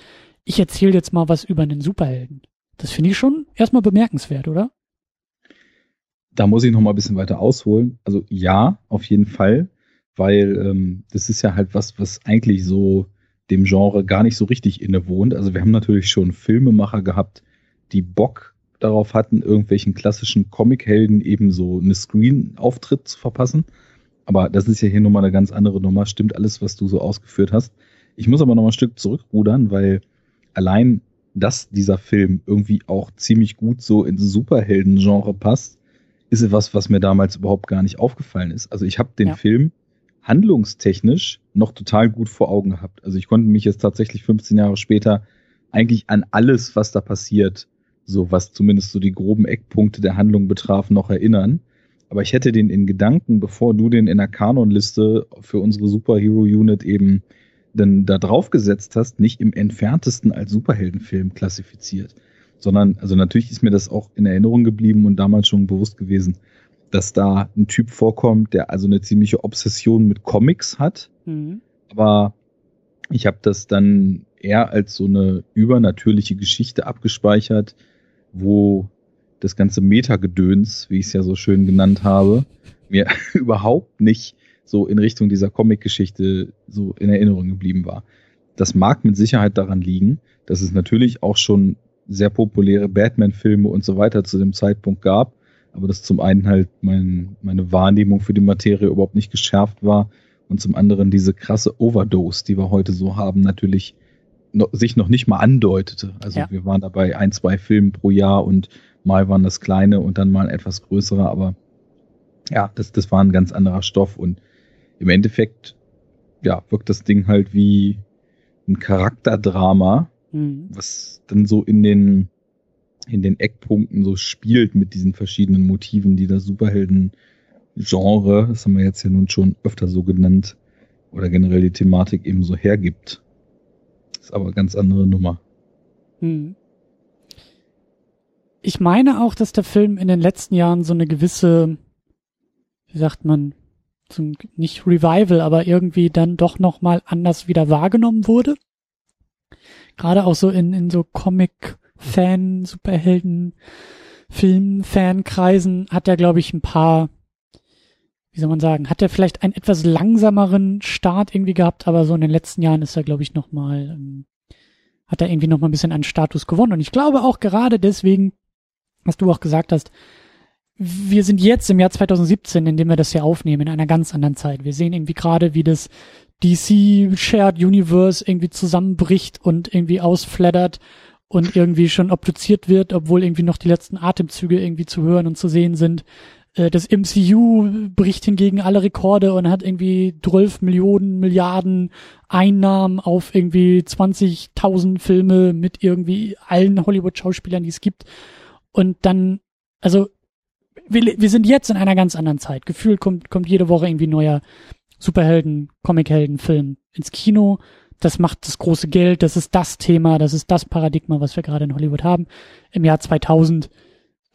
ich 0.46 0.58
erzähle 0.58 0.94
jetzt 0.94 1.12
mal 1.12 1.28
was 1.28 1.44
über 1.44 1.64
einen 1.64 1.82
Superhelden. 1.82 2.44
Das 2.78 2.92
finde 2.92 3.10
ich 3.10 3.18
schon 3.18 3.46
erstmal 3.56 3.82
bemerkenswert, 3.82 4.48
oder? 4.48 4.72
Da 6.32 6.48
muss 6.48 6.64
ich 6.64 6.72
noch 6.72 6.80
mal 6.80 6.92
ein 6.92 6.96
bisschen 6.96 7.18
weiter 7.18 7.40
ausholen. 7.40 8.00
Also 8.06 8.24
ja, 8.30 8.80
auf 8.88 9.04
jeden 9.04 9.26
Fall, 9.26 9.68
weil 10.16 10.56
ähm, 10.56 11.04
das 11.12 11.30
ist 11.30 11.42
ja 11.42 11.56
halt 11.56 11.74
was, 11.74 12.00
was 12.00 12.24
eigentlich 12.24 12.64
so 12.64 13.08
dem 13.50 13.66
Genre 13.66 14.06
gar 14.06 14.24
nicht 14.24 14.38
so 14.38 14.46
richtig 14.46 14.82
innewohnt. 14.82 15.34
Also 15.34 15.54
wir 15.54 15.60
haben 15.60 15.72
natürlich 15.72 16.10
schon 16.10 16.32
Filmemacher 16.32 17.02
gehabt, 17.02 17.44
die 17.92 18.02
Bock 18.02 18.56
darauf 18.80 19.14
hatten, 19.14 19.42
irgendwelchen 19.42 19.94
klassischen 19.94 20.50
Comichelden 20.52 21.22
eben 21.22 21.52
so 21.52 21.80
eine 21.80 21.96
Screen-Auftritt 21.96 23.08
zu 23.08 23.18
verpassen. 23.18 23.66
Aber 24.26 24.50
das 24.50 24.68
ist 24.68 24.82
ja 24.82 24.90
hier 24.90 25.02
nochmal 25.02 25.24
eine 25.24 25.32
ganz 25.32 25.52
andere 25.52 25.80
Nummer. 25.80 26.06
Stimmt 26.06 26.36
alles, 26.36 26.62
was 26.62 26.76
du 26.76 26.88
so 26.88 27.00
ausgeführt 27.00 27.52
hast. 27.52 27.74
Ich 28.16 28.28
muss 28.28 28.42
aber 28.42 28.56
noch 28.56 28.64
mal 28.64 28.70
ein 28.70 28.74
Stück 28.74 28.98
zurückrudern, 28.98 29.72
weil 29.72 30.02
allein, 30.54 31.02
dass 31.34 31.70
dieser 31.70 31.98
Film 31.98 32.42
irgendwie 32.46 32.82
auch 32.88 33.12
ziemlich 33.12 33.58
gut 33.58 33.82
so 33.82 34.04
ins 34.04 34.22
Superhelden-Genre 34.22 35.34
passt, 35.34 35.78
ist 36.30 36.42
etwas, 36.42 36.74
was 36.74 36.90
mir 36.90 37.00
damals 37.00 37.36
überhaupt 37.36 37.68
gar 37.68 37.84
nicht 37.84 38.00
aufgefallen 38.00 38.52
ist. 38.52 38.72
Also 38.72 38.86
ich 38.86 39.00
habe 39.00 39.10
den 39.18 39.30
ja. 39.30 39.36
Film 39.36 39.72
handlungstechnisch 40.24 41.40
noch 41.54 41.72
total 41.72 42.10
gut 42.10 42.30
vor 42.30 42.50
Augen 42.50 42.72
gehabt. 42.72 43.04
Also 43.04 43.18
ich 43.18 43.28
konnte 43.28 43.48
mich 43.48 43.64
jetzt 43.64 43.78
tatsächlich 43.78 44.24
15 44.24 44.58
Jahre 44.58 44.76
später 44.76 45.24
eigentlich 45.72 46.06
an 46.08 46.26
alles, 46.32 46.76
was 46.76 46.92
da 46.92 47.02
passiert, 47.02 47.68
so 48.06 48.32
was 48.32 48.52
zumindest 48.52 48.92
so 48.92 49.00
die 49.00 49.12
groben 49.12 49.46
Eckpunkte 49.46 50.02
der 50.02 50.18
Handlung 50.18 50.48
betraf, 50.48 50.90
noch 50.90 51.10
erinnern. 51.10 51.60
Aber 52.10 52.22
ich 52.22 52.34
hätte 52.34 52.52
den 52.52 52.70
in 52.70 52.86
Gedanken, 52.86 53.40
bevor 53.40 53.74
du 53.74 53.90
den 53.90 54.08
in 54.08 54.18
der 54.18 54.28
Kanonliste 54.28 55.28
für 55.42 55.60
unsere 55.60 55.88
Superhero 55.88 56.42
Unit 56.42 56.84
eben 56.84 57.24
dann 57.74 58.06
da 58.06 58.18
drauf 58.18 58.52
gesetzt 58.52 58.96
hast, 58.96 59.20
nicht 59.20 59.42
im 59.42 59.52
entferntesten 59.54 60.32
als 60.32 60.52
Superheldenfilm 60.52 61.34
klassifiziert. 61.34 62.16
Sondern, 62.58 62.98
also 63.02 63.16
natürlich 63.16 63.52
ist 63.52 63.64
mir 63.64 63.72
das 63.72 63.90
auch 63.90 64.10
in 64.16 64.26
Erinnerung 64.26 64.64
geblieben 64.64 65.06
und 65.06 65.18
damals 65.18 65.48
schon 65.48 65.68
bewusst 65.68 65.98
gewesen, 65.98 66.38
dass 66.92 67.12
da 67.12 67.50
ein 67.58 67.68
Typ 67.68 67.90
vorkommt, 67.90 68.54
der 68.54 68.70
also 68.70 68.88
eine 68.88 69.02
ziemliche 69.02 69.44
Obsession 69.44 70.08
mit 70.08 70.24
Comics 70.24 70.80
hat. 70.80 71.10
Mhm. 71.26 71.62
Aber 71.90 72.34
ich 73.10 73.26
habe 73.26 73.38
das 73.42 73.68
dann 73.68 74.26
eher 74.40 74.72
als 74.72 74.96
so 74.96 75.06
eine 75.06 75.44
übernatürliche 75.54 76.36
Geschichte 76.36 76.88
abgespeichert, 76.88 77.76
wo 78.36 78.90
das 79.40 79.56
ganze 79.56 79.82
Metagedöns, 79.82 80.90
wie 80.90 81.00
ich 81.00 81.08
es 81.08 81.14
ja 81.14 81.24
so 81.24 81.36
schön 81.36 81.66
genannt 81.66 82.04
habe, 82.04 82.46
mir 82.90 83.08
überhaupt 83.34 84.02
nicht 84.02 84.36
so 84.64 84.88
in 84.88 85.00
Richtung 85.00 85.30
dieser 85.30 85.50
Comic-Geschichte 85.50 86.54
so 86.68 86.94
in 87.00 87.10
Erinnerung 87.10 87.48
geblieben 87.48 87.86
war. 87.86 88.04
Das 88.56 88.74
mag 88.74 89.04
mit 89.04 89.18
Sicherheit 89.18 89.58
daran 89.58 89.82
liegen, 89.82 90.20
dass 90.46 90.62
es 90.62 90.72
natürlich 90.72 91.22
auch 91.24 91.38
schon 91.38 91.76
sehr 92.08 92.30
populäre 92.30 92.88
Batman-Filme 92.88 93.68
und 93.68 93.84
so 93.84 93.98
weiter 93.98 94.24
zu 94.24 94.38
dem 94.38 94.54
Zeitpunkt 94.54 95.02
gab 95.02 95.34
aber 95.76 95.88
dass 95.88 96.02
zum 96.02 96.20
einen 96.20 96.48
halt 96.48 96.70
mein, 96.82 97.36
meine 97.42 97.72
Wahrnehmung 97.72 98.22
für 98.22 98.34
die 98.34 98.42
Materie 98.42 98.88
überhaupt 98.88 99.16
nicht 99.16 99.32
geschärft 99.32 99.84
war 99.84 100.10
und 100.48 100.62
zum 100.62 100.76
anderen 100.76 101.12
diese 101.12 101.34
krasse 101.34 101.80
Overdose, 101.80 102.46
die 102.46 102.58
wir 102.58 102.72
heute 102.72 102.94
so 102.94 103.18
haben, 103.18 103.42
natürlich 103.42 103.96
noch, 104.56 104.70
sich 104.72 104.96
noch 104.96 105.08
nicht 105.08 105.28
mal 105.28 105.38
andeutete. 105.38 106.14
Also 106.24 106.40
ja. 106.40 106.48
wir 106.50 106.66
waren 106.66 106.82
dabei 106.82 107.18
ein, 107.18 107.32
zwei 107.32 107.58
Filme 107.58 107.92
pro 107.92 108.10
Jahr 108.10 108.46
und 108.46 108.70
mal 109.04 109.30
waren 109.30 109.44
das 109.44 109.60
kleine 109.60 110.00
und 110.00 110.18
dann 110.18 110.32
mal 110.32 110.48
ein 110.48 110.54
etwas 110.54 110.82
größere, 110.82 111.30
aber 111.30 111.56
ja, 112.50 112.72
das, 112.76 112.92
das 112.92 113.12
war 113.12 113.24
ein 113.24 113.32
ganz 113.32 113.52
anderer 113.52 113.84
Stoff 113.84 114.18
und 114.18 114.42
im 115.00 115.10
Endeffekt, 115.10 115.76
ja, 116.44 116.64
wirkt 116.70 116.90
das 116.90 117.04
Ding 117.04 117.28
halt 117.28 117.54
wie 117.54 118.00
ein 118.68 118.80
Charakterdrama, 118.80 120.10
mhm. 120.32 120.70
was 120.72 121.22
dann 121.28 121.46
so 121.46 121.64
in 121.64 121.84
den 121.84 122.30
in 123.08 123.22
den 123.22 123.40
Eckpunkten 123.40 124.04
so 124.04 124.16
spielt 124.16 124.74
mit 124.74 124.96
diesen 124.96 125.14
verschiedenen 125.14 125.68
Motiven, 125.68 126.16
die 126.16 126.26
das 126.26 126.44
Superhelden-Genre, 126.46 128.48
das 128.50 128.66
haben 128.66 128.78
wir 128.78 128.84
jetzt 128.84 129.04
ja 129.04 129.12
nun 129.12 129.30
schon 129.30 129.56
öfter 129.64 129.88
so 129.88 130.02
genannt, 130.02 130.58
oder 131.12 131.30
generell 131.30 131.62
die 131.62 131.72
Thematik 131.72 132.26
eben 132.26 132.42
so 132.42 132.56
hergibt. 132.56 133.22
Ist 134.26 134.34
aber 134.34 134.46
eine 134.46 134.54
ganz 134.54 134.76
andere 134.76 135.06
Nummer. 135.06 135.40
Hm. 136.20 136.56
Ich 138.64 138.80
meine 138.80 139.22
auch, 139.22 139.36
dass 139.36 139.52
der 139.52 139.64
Film 139.64 140.00
in 140.00 140.08
den 140.08 140.20
letzten 140.20 140.56
Jahren 140.56 140.84
so 140.84 140.94
eine 140.94 141.06
gewisse, 141.06 141.78
wie 142.88 142.98
sagt 142.98 143.24
man, 143.24 143.54
zum, 144.10 144.34
nicht 144.56 144.88
Revival, 144.88 145.42
aber 145.42 145.68
irgendwie 145.68 146.10
dann 146.10 146.38
doch 146.38 146.58
nochmal 146.58 147.04
anders 147.06 147.48
wieder 147.48 147.70
wahrgenommen 147.70 148.28
wurde. 148.28 148.56
Gerade 149.96 150.26
auch 150.26 150.34
so 150.34 150.50
in, 150.50 150.74
in 150.74 150.90
so 150.90 151.04
Comic- 151.04 151.78
Fan, 151.98 152.66
Superhelden, 152.66 153.54
Film, 154.30 154.84
Fankreisen 154.84 155.86
hat 155.92 156.08
er, 156.08 156.18
glaube 156.18 156.40
ich, 156.40 156.52
ein 156.52 156.62
paar, 156.62 157.10
wie 158.36 158.42
soll 158.42 158.50
man 158.50 158.60
sagen, 158.60 158.90
hat 158.90 159.02
er 159.02 159.08
vielleicht 159.08 159.44
einen 159.44 159.54
etwas 159.54 159.86
langsameren 159.86 160.82
Start 160.82 161.34
irgendwie 161.34 161.54
gehabt, 161.54 161.88
aber 161.88 162.04
so 162.04 162.14
in 162.16 162.22
den 162.22 162.30
letzten 162.30 162.62
Jahren 162.62 162.82
ist 162.82 162.98
er, 162.98 163.04
glaube 163.04 163.24
ich, 163.24 163.34
nochmal, 163.34 163.92
ähm, 163.92 164.26
hat 165.08 165.22
er 165.22 165.30
irgendwie 165.30 165.48
nochmal 165.48 165.70
ein 165.70 165.72
bisschen 165.72 165.94
an 165.94 166.04
Status 166.04 166.46
gewonnen. 166.46 166.74
Und 166.74 166.82
ich 166.82 166.92
glaube 166.92 167.22
auch 167.22 167.40
gerade 167.40 167.80
deswegen, 167.80 168.34
was 169.06 169.16
du 169.16 169.32
auch 169.32 169.40
gesagt 169.40 169.72
hast, 169.72 169.90
wir 170.78 171.24
sind 171.24 171.40
jetzt 171.40 171.70
im 171.70 171.80
Jahr 171.80 171.92
2017, 171.92 172.68
in 172.68 172.76
dem 172.76 172.90
wir 172.90 172.98
das 172.98 173.14
hier 173.14 173.24
aufnehmen, 173.24 173.62
in 173.62 173.70
einer 173.70 173.86
ganz 173.86 174.14
anderen 174.14 174.36
Zeit. 174.36 174.66
Wir 174.66 174.74
sehen 174.74 174.92
irgendwie 174.92 175.14
gerade, 175.14 175.54
wie 175.54 175.64
das 175.64 175.88
DC 176.44 177.18
Shared 177.18 177.64
Universe 177.64 178.26
irgendwie 178.28 178.50
zusammenbricht 178.50 179.40
und 179.42 179.74
irgendwie 179.74 180.02
ausflattert 180.02 180.80
und 181.30 181.56
irgendwie 181.56 181.88
schon 181.88 182.12
obduziert 182.12 182.68
wird, 182.68 182.92
obwohl 182.92 183.24
irgendwie 183.24 183.44
noch 183.44 183.56
die 183.56 183.70
letzten 183.70 183.96
Atemzüge 183.96 184.60
irgendwie 184.60 184.86
zu 184.86 185.04
hören 185.04 185.26
und 185.26 185.38
zu 185.38 185.48
sehen 185.48 185.76
sind. 185.76 186.04
Äh, 186.56 186.72
das 186.72 186.88
MCU 186.90 187.90
bricht 187.96 188.26
hingegen 188.26 188.62
alle 188.62 188.82
Rekorde 188.82 189.34
und 189.34 189.50
hat 189.50 189.62
irgendwie 189.62 190.16
12 190.24 190.62
Millionen 190.62 191.20
Milliarden 191.20 191.92
Einnahmen 192.28 193.00
auf 193.00 193.36
irgendwie 193.36 193.80
20.000 193.80 195.00
Filme 195.00 195.54
mit 195.54 195.84
irgendwie 195.84 196.38
allen 196.48 196.86
Hollywood-Schauspielern, 196.86 197.64
die 197.64 197.70
es 197.70 197.82
gibt. 197.82 198.06
Und 198.72 198.98
dann, 199.04 199.40
also 199.82 200.08
wir, 200.88 201.16
wir 201.18 201.30
sind 201.30 201.46
jetzt 201.46 201.70
in 201.70 201.78
einer 201.78 201.96
ganz 201.96 202.16
anderen 202.16 202.40
Zeit. 202.40 202.66
Gefühlt 202.66 203.00
kommt, 203.00 203.30
kommt 203.30 203.48
jede 203.48 203.70
Woche 203.70 203.88
irgendwie 203.88 204.08
neuer 204.08 204.42
Superhelden, 205.00 205.70
Comichelden, 205.84 206.38
Film 206.38 206.78
ins 206.94 207.12
Kino. 207.12 207.60
das 208.00 208.20
macht 208.20 208.46
das 208.48 208.58
große 208.58 208.88
Geld, 208.88 209.24
das 209.24 209.38
ist 209.38 209.56
das 209.56 209.78
Thema, 209.78 210.18
das 210.18 210.34
ist 210.34 210.52
das 210.52 210.66
Paradigma, 210.66 211.20
was 211.20 211.36
wir 211.36 211.44
gerade 211.44 211.66
in 211.66 211.74
Hollywood 211.74 212.04
haben. 212.04 212.28
Im 212.72 212.84
Jahr 212.84 213.00
2000, 213.00 213.70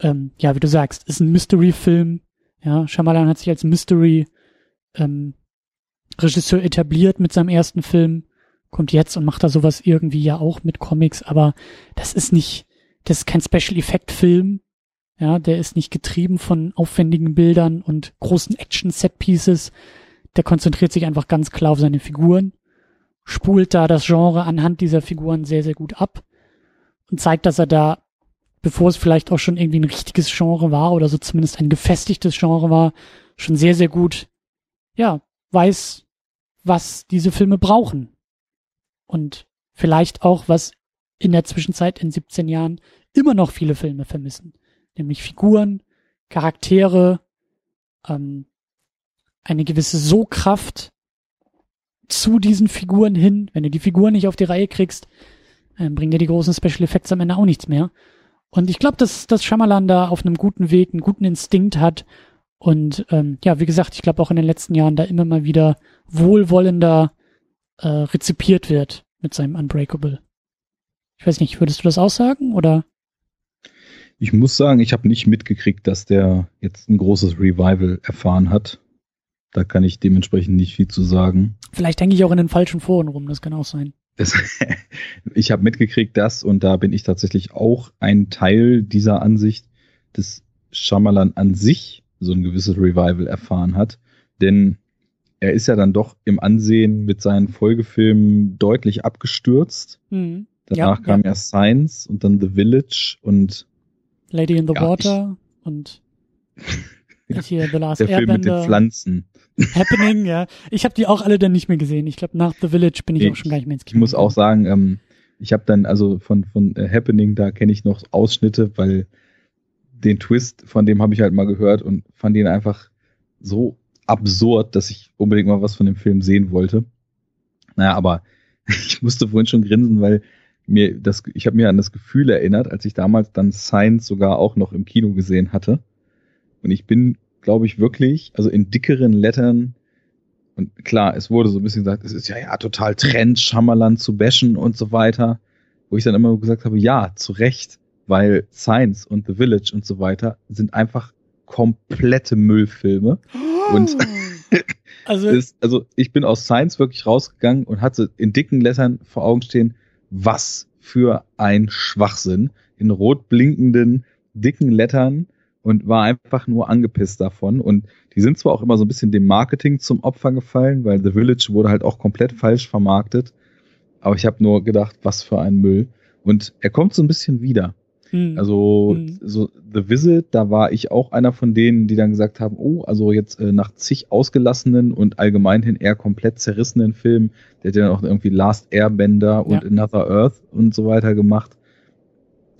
ähm, 0.01 0.31
ja, 0.37 0.55
wie 0.55 0.59
du 0.59 0.67
sagst, 0.67 1.07
ist 1.07 1.19
ein 1.19 1.31
Mystery-Film. 1.31 2.21
Ja, 2.63 2.87
Shyamalan 2.87 3.27
hat 3.27 3.37
sich 3.37 3.49
als 3.49 3.63
Mystery 3.63 4.27
ähm, 4.95 5.33
etabliert 6.19 7.19
mit 7.19 7.33
seinem 7.33 7.49
ersten 7.49 7.81
Film, 7.81 8.25
kommt 8.69 8.91
jetzt 8.91 9.17
und 9.17 9.25
macht 9.25 9.43
da 9.43 9.49
sowas 9.49 9.81
irgendwie 9.81 10.21
ja 10.21 10.37
auch 10.37 10.63
mit 10.63 10.79
Comics, 10.79 11.23
aber 11.23 11.55
das 11.95 12.13
ist 12.13 12.31
nicht, 12.31 12.67
das 13.05 13.19
ist 13.19 13.25
kein 13.25 13.41
Special 13.41 13.77
Effect 13.77 14.11
Film. 14.11 14.61
Ja, 15.17 15.37
der 15.37 15.59
ist 15.59 15.75
nicht 15.75 15.91
getrieben 15.91 16.39
von 16.39 16.73
aufwendigen 16.75 17.35
Bildern 17.35 17.81
und 17.81 18.13
großen 18.19 18.57
Action 18.57 18.89
Set 18.89 19.19
Pieces. 19.19 19.71
Der 20.35 20.43
konzentriert 20.43 20.91
sich 20.91 21.05
einfach 21.05 21.27
ganz 21.27 21.51
klar 21.51 21.73
auf 21.73 21.79
seine 21.79 21.99
Figuren 21.99 22.53
spult 23.23 23.73
da 23.73 23.87
das 23.87 24.05
Genre 24.05 24.43
anhand 24.43 24.81
dieser 24.81 25.01
Figuren 25.01 25.45
sehr, 25.45 25.63
sehr 25.63 25.73
gut 25.73 25.99
ab 26.01 26.23
und 27.09 27.19
zeigt, 27.19 27.45
dass 27.45 27.59
er 27.59 27.67
da, 27.67 28.03
bevor 28.61 28.89
es 28.89 28.97
vielleicht 28.97 29.31
auch 29.31 29.39
schon 29.39 29.57
irgendwie 29.57 29.79
ein 29.79 29.85
richtiges 29.85 30.31
Genre 30.31 30.71
war 30.71 30.91
oder 30.93 31.09
so 31.09 31.17
zumindest 31.17 31.59
ein 31.59 31.69
gefestigtes 31.69 32.37
Genre 32.37 32.69
war, 32.69 32.93
schon 33.37 33.55
sehr, 33.55 33.75
sehr 33.75 33.87
gut, 33.87 34.27
ja, 34.95 35.21
weiß, 35.51 36.05
was 36.63 37.07
diese 37.07 37.31
Filme 37.31 37.57
brauchen. 37.57 38.09
Und 39.07 39.47
vielleicht 39.73 40.21
auch, 40.21 40.47
was 40.47 40.71
in 41.17 41.31
der 41.31 41.43
Zwischenzeit 41.43 41.99
in 41.99 42.11
17 42.11 42.47
Jahren 42.47 42.79
immer 43.13 43.33
noch 43.33 43.51
viele 43.51 43.75
Filme 43.75 44.05
vermissen. 44.05 44.53
Nämlich 44.97 45.23
Figuren, 45.23 45.83
Charaktere, 46.29 47.19
ähm, 48.07 48.45
eine 49.43 49.63
gewisse 49.63 49.97
So-Kraft, 49.97 50.91
zu 52.11 52.39
diesen 52.39 52.67
Figuren 52.67 53.15
hin. 53.15 53.49
Wenn 53.53 53.63
du 53.63 53.69
die 53.69 53.79
Figuren 53.79 54.13
nicht 54.13 54.27
auf 54.27 54.35
die 54.35 54.43
Reihe 54.43 54.67
kriegst, 54.67 55.07
ähm, 55.79 55.95
bringen 55.95 56.11
dir 56.11 56.17
die 56.17 56.27
großen 56.27 56.53
Special 56.53 56.83
Effects 56.83 57.11
am 57.11 57.21
Ende 57.21 57.35
auch 57.35 57.45
nichts 57.45 57.67
mehr. 57.67 57.91
Und 58.51 58.69
ich 58.69 58.79
glaube, 58.79 58.97
dass, 58.97 59.27
dass 59.27 59.43
Shyamalan 59.43 59.87
da 59.87 60.09
auf 60.09 60.25
einem 60.25 60.35
guten 60.35 60.71
Weg, 60.71 60.93
einen 60.93 61.01
guten 61.01 61.23
Instinkt 61.23 61.77
hat. 61.77 62.05
Und 62.59 63.05
ähm, 63.09 63.39
ja, 63.43 63.59
wie 63.59 63.65
gesagt, 63.65 63.95
ich 63.95 64.01
glaube 64.01 64.21
auch 64.21 64.29
in 64.29 64.35
den 64.35 64.45
letzten 64.45 64.75
Jahren 64.75 64.95
da 64.95 65.03
immer 65.03 65.25
mal 65.25 65.43
wieder 65.43 65.77
wohlwollender 66.07 67.13
äh, 67.77 67.87
rezipiert 67.87 68.69
wird 68.69 69.05
mit 69.21 69.33
seinem 69.33 69.55
Unbreakable. 69.55 70.19
Ich 71.17 71.25
weiß 71.25 71.39
nicht, 71.39 71.59
würdest 71.59 71.79
du 71.79 71.83
das 71.83 71.97
aussagen 71.97 72.53
oder? 72.53 72.83
Ich 74.19 74.33
muss 74.33 74.57
sagen, 74.57 74.79
ich 74.79 74.93
habe 74.93 75.07
nicht 75.07 75.25
mitgekriegt, 75.25 75.87
dass 75.87 76.05
der 76.05 76.49
jetzt 76.59 76.89
ein 76.89 76.97
großes 76.97 77.39
Revival 77.39 77.99
erfahren 78.03 78.49
hat. 78.49 78.79
Da 79.51 79.63
kann 79.63 79.83
ich 79.83 79.99
dementsprechend 79.99 80.55
nicht 80.55 80.75
viel 80.75 80.87
zu 80.87 81.03
sagen. 81.03 81.55
Vielleicht 81.73 81.99
denke 81.99 82.15
ich 82.15 82.23
auch 82.23 82.31
in 82.31 82.37
den 82.37 82.49
falschen 82.49 82.79
Foren 82.79 83.07
rum, 83.07 83.27
das 83.27 83.41
kann 83.41 83.53
auch 83.53 83.65
sein. 83.65 83.93
Das, 84.15 84.33
ich 85.33 85.51
habe 85.51 85.63
mitgekriegt 85.63 86.17
das 86.17 86.43
und 86.43 86.63
da 86.63 86.77
bin 86.77 86.93
ich 86.93 87.03
tatsächlich 87.03 87.51
auch 87.51 87.91
ein 87.99 88.29
Teil 88.29 88.83
dieser 88.83 89.21
Ansicht, 89.21 89.65
dass 90.13 90.43
Shyamalan 90.71 91.33
an 91.35 91.53
sich 91.53 92.03
so 92.19 92.33
ein 92.33 92.43
gewisses 92.43 92.77
Revival 92.77 93.27
erfahren 93.27 93.75
hat. 93.75 93.99
Denn 94.41 94.77
er 95.39 95.53
ist 95.53 95.67
ja 95.67 95.75
dann 95.75 95.91
doch 95.91 96.15
im 96.23 96.39
Ansehen 96.39 97.05
mit 97.05 97.21
seinen 97.21 97.47
Folgefilmen 97.47 98.57
deutlich 98.59 99.03
abgestürzt. 99.03 99.99
Mhm. 100.09 100.47
Danach 100.67 100.99
ja, 100.99 101.03
kam 101.03 101.21
ja. 101.21 101.29
erst 101.29 101.47
Science 101.47 102.07
und 102.07 102.23
dann 102.23 102.39
The 102.39 102.49
Village 102.49 103.17
und 103.21 103.67
Lady 104.29 104.55
in 104.55 104.67
the 104.67 104.73
ja, 104.75 104.81
Water 104.81 105.37
ich, 105.59 105.65
und 105.65 106.01
hier 107.43 107.67
The 107.67 107.77
Last 107.77 107.99
Der 108.01 108.07
Film 108.07 108.31
mit 108.31 108.45
den 108.45 108.63
Pflanzen. 108.63 109.25
Happening, 109.75 110.25
ja. 110.25 110.47
Ich 110.69 110.85
habe 110.85 110.93
die 110.93 111.07
auch 111.07 111.21
alle 111.21 111.39
dann 111.39 111.51
nicht 111.51 111.67
mehr 111.67 111.77
gesehen. 111.77 112.07
Ich 112.07 112.15
glaube, 112.15 112.37
nach 112.37 112.53
The 112.59 112.69
Village 112.69 113.01
bin 113.05 113.15
ich, 113.15 113.23
ich, 113.23 113.31
auch 113.31 113.35
schon 113.35 113.49
gar 113.49 113.57
nicht 113.57 113.67
mehr 113.67 113.75
ins 113.75 113.85
Kino. 113.85 113.97
Ich 113.97 113.99
muss 113.99 114.13
auch 114.13 114.31
sagen, 114.31 114.65
ähm, 114.65 114.99
ich 115.39 115.53
habe 115.53 115.63
dann, 115.65 115.85
also 115.85 116.19
von, 116.19 116.45
von 116.45 116.75
äh, 116.75 116.87
Happening, 116.89 117.35
da 117.35 117.51
kenne 117.51 117.71
ich 117.71 117.83
noch 117.83 118.03
Ausschnitte, 118.11 118.71
weil 118.77 119.07
den 119.91 120.19
Twist, 120.19 120.63
von 120.65 120.85
dem 120.85 121.01
habe 121.01 121.13
ich 121.13 121.21
halt 121.21 121.33
mal 121.33 121.45
gehört 121.45 121.81
und 121.81 122.03
fand 122.13 122.35
ihn 122.37 122.47
einfach 122.47 122.89
so 123.39 123.77
absurd, 124.07 124.75
dass 124.75 124.89
ich 124.89 125.11
unbedingt 125.17 125.47
mal 125.47 125.61
was 125.61 125.75
von 125.75 125.85
dem 125.85 125.95
Film 125.95 126.21
sehen 126.21 126.51
wollte. 126.51 126.83
Naja, 127.75 127.95
aber 127.95 128.23
ich 128.67 129.01
musste 129.01 129.27
vorhin 129.27 129.47
schon 129.47 129.63
grinsen, 129.63 130.01
weil 130.01 130.21
mir 130.67 130.95
das, 130.99 131.23
ich 131.33 131.47
habe 131.47 131.55
mir 131.55 131.69
an 131.69 131.77
das 131.77 131.91
Gefühl 131.91 132.29
erinnert, 132.29 132.71
als 132.71 132.85
ich 132.85 132.93
damals 132.93 133.31
dann 133.31 133.51
Science 133.51 134.05
sogar 134.05 134.37
auch 134.37 134.55
noch 134.55 134.73
im 134.73 134.85
Kino 134.85 135.13
gesehen 135.13 135.53
hatte. 135.53 135.79
Und 136.63 136.71
ich 136.71 136.85
bin 136.85 137.17
glaube 137.41 137.65
ich, 137.65 137.79
wirklich, 137.79 138.31
also 138.35 138.49
in 138.49 138.69
dickeren 138.69 139.13
Lettern, 139.13 139.75
und 140.55 140.85
klar, 140.85 141.15
es 141.15 141.29
wurde 141.31 141.49
so 141.49 141.59
ein 141.59 141.63
bisschen 141.63 141.83
gesagt, 141.83 142.03
es 142.03 142.13
ist 142.13 142.27
ja, 142.27 142.37
ja 142.37 142.57
total 142.57 142.95
Trend, 142.95 143.39
Shyamalan 143.39 143.97
zu 143.97 144.15
bashen 144.15 144.57
und 144.57 144.77
so 144.77 144.91
weiter, 144.91 145.39
wo 145.89 145.97
ich 145.97 146.03
dann 146.03 146.15
immer 146.15 146.37
gesagt 146.37 146.65
habe, 146.65 146.77
ja, 146.77 147.11
zu 147.15 147.31
Recht, 147.33 147.79
weil 148.07 148.47
Science 148.51 149.05
und 149.05 149.27
The 149.27 149.35
Village 149.35 149.71
und 149.73 149.85
so 149.85 149.99
weiter 149.99 150.37
sind 150.49 150.73
einfach 150.73 151.13
komplette 151.45 152.35
Müllfilme. 152.35 153.19
Oh. 153.33 153.75
Und 153.75 153.97
also, 155.05 155.29
ist, 155.29 155.55
also 155.61 155.85
ich 155.95 156.11
bin 156.11 156.23
aus 156.23 156.45
Science 156.45 156.79
wirklich 156.79 157.05
rausgegangen 157.05 157.65
und 157.65 157.81
hatte 157.81 158.09
in 158.17 158.33
dicken 158.33 158.61
Lettern 158.61 158.99
vor 159.03 159.23
Augen 159.23 159.41
stehen, 159.41 159.75
was 160.09 160.67
für 160.79 161.23
ein 161.37 161.69
Schwachsinn. 161.69 162.51
In 162.77 162.89
rot 162.89 163.29
blinkenden, 163.29 164.05
dicken 164.33 164.71
Lettern 164.71 165.27
und 165.63 165.87
war 165.87 166.03
einfach 166.03 166.47
nur 166.47 166.69
angepisst 166.69 167.21
davon. 167.21 167.61
Und 167.61 167.85
die 168.15 168.21
sind 168.21 168.37
zwar 168.37 168.53
auch 168.53 168.61
immer 168.61 168.77
so 168.77 168.85
ein 168.85 168.87
bisschen 168.87 169.11
dem 169.11 169.25
Marketing 169.25 169.79
zum 169.79 170.01
Opfer 170.03 170.31
gefallen, 170.31 170.83
weil 170.83 171.03
The 171.03 171.11
Village 171.11 171.47
wurde 171.51 171.69
halt 171.69 171.83
auch 171.83 171.99
komplett 171.99 172.33
falsch 172.33 172.67
vermarktet. 172.67 173.33
Aber 173.99 174.15
ich 174.15 174.25
habe 174.25 174.43
nur 174.43 174.63
gedacht, 174.63 174.97
was 175.03 175.21
für 175.21 175.39
ein 175.39 175.55
Müll. 175.55 175.87
Und 176.23 176.53
er 176.61 176.69
kommt 176.69 176.93
so 176.93 177.03
ein 177.03 177.07
bisschen 177.07 177.41
wieder. 177.41 177.75
Hm. 178.09 178.37
Also 178.37 178.95
hm. 178.95 179.19
so 179.21 179.49
The 179.73 179.87
Visit, 179.87 180.27
da 180.31 180.49
war 180.49 180.71
ich 180.71 180.91
auch 180.91 181.11
einer 181.11 181.31
von 181.31 181.53
denen, 181.53 181.87
die 181.87 181.95
dann 181.95 182.09
gesagt 182.11 182.39
haben, 182.39 182.57
oh, 182.57 182.81
also 182.81 183.11
jetzt 183.11 183.39
äh, 183.39 183.51
nach 183.51 183.73
zig 183.73 184.11
ausgelassenen 184.11 184.91
und 184.91 185.17
allgemeinhin 185.17 185.77
eher 185.77 185.95
komplett 185.95 186.39
zerrissenen 186.39 186.93
Filmen, 186.93 187.31
der 187.63 187.69
hat 187.69 187.75
ja 187.75 187.87
dann 187.87 187.95
auch 187.95 188.03
irgendwie 188.03 188.29
Last 188.29 188.67
Airbender 188.71 189.45
und 189.45 189.63
ja. 189.63 189.69
Another 189.69 190.09
Earth 190.09 190.41
und 190.51 190.75
so 190.75 190.85
weiter 190.85 191.15
gemacht. 191.15 191.51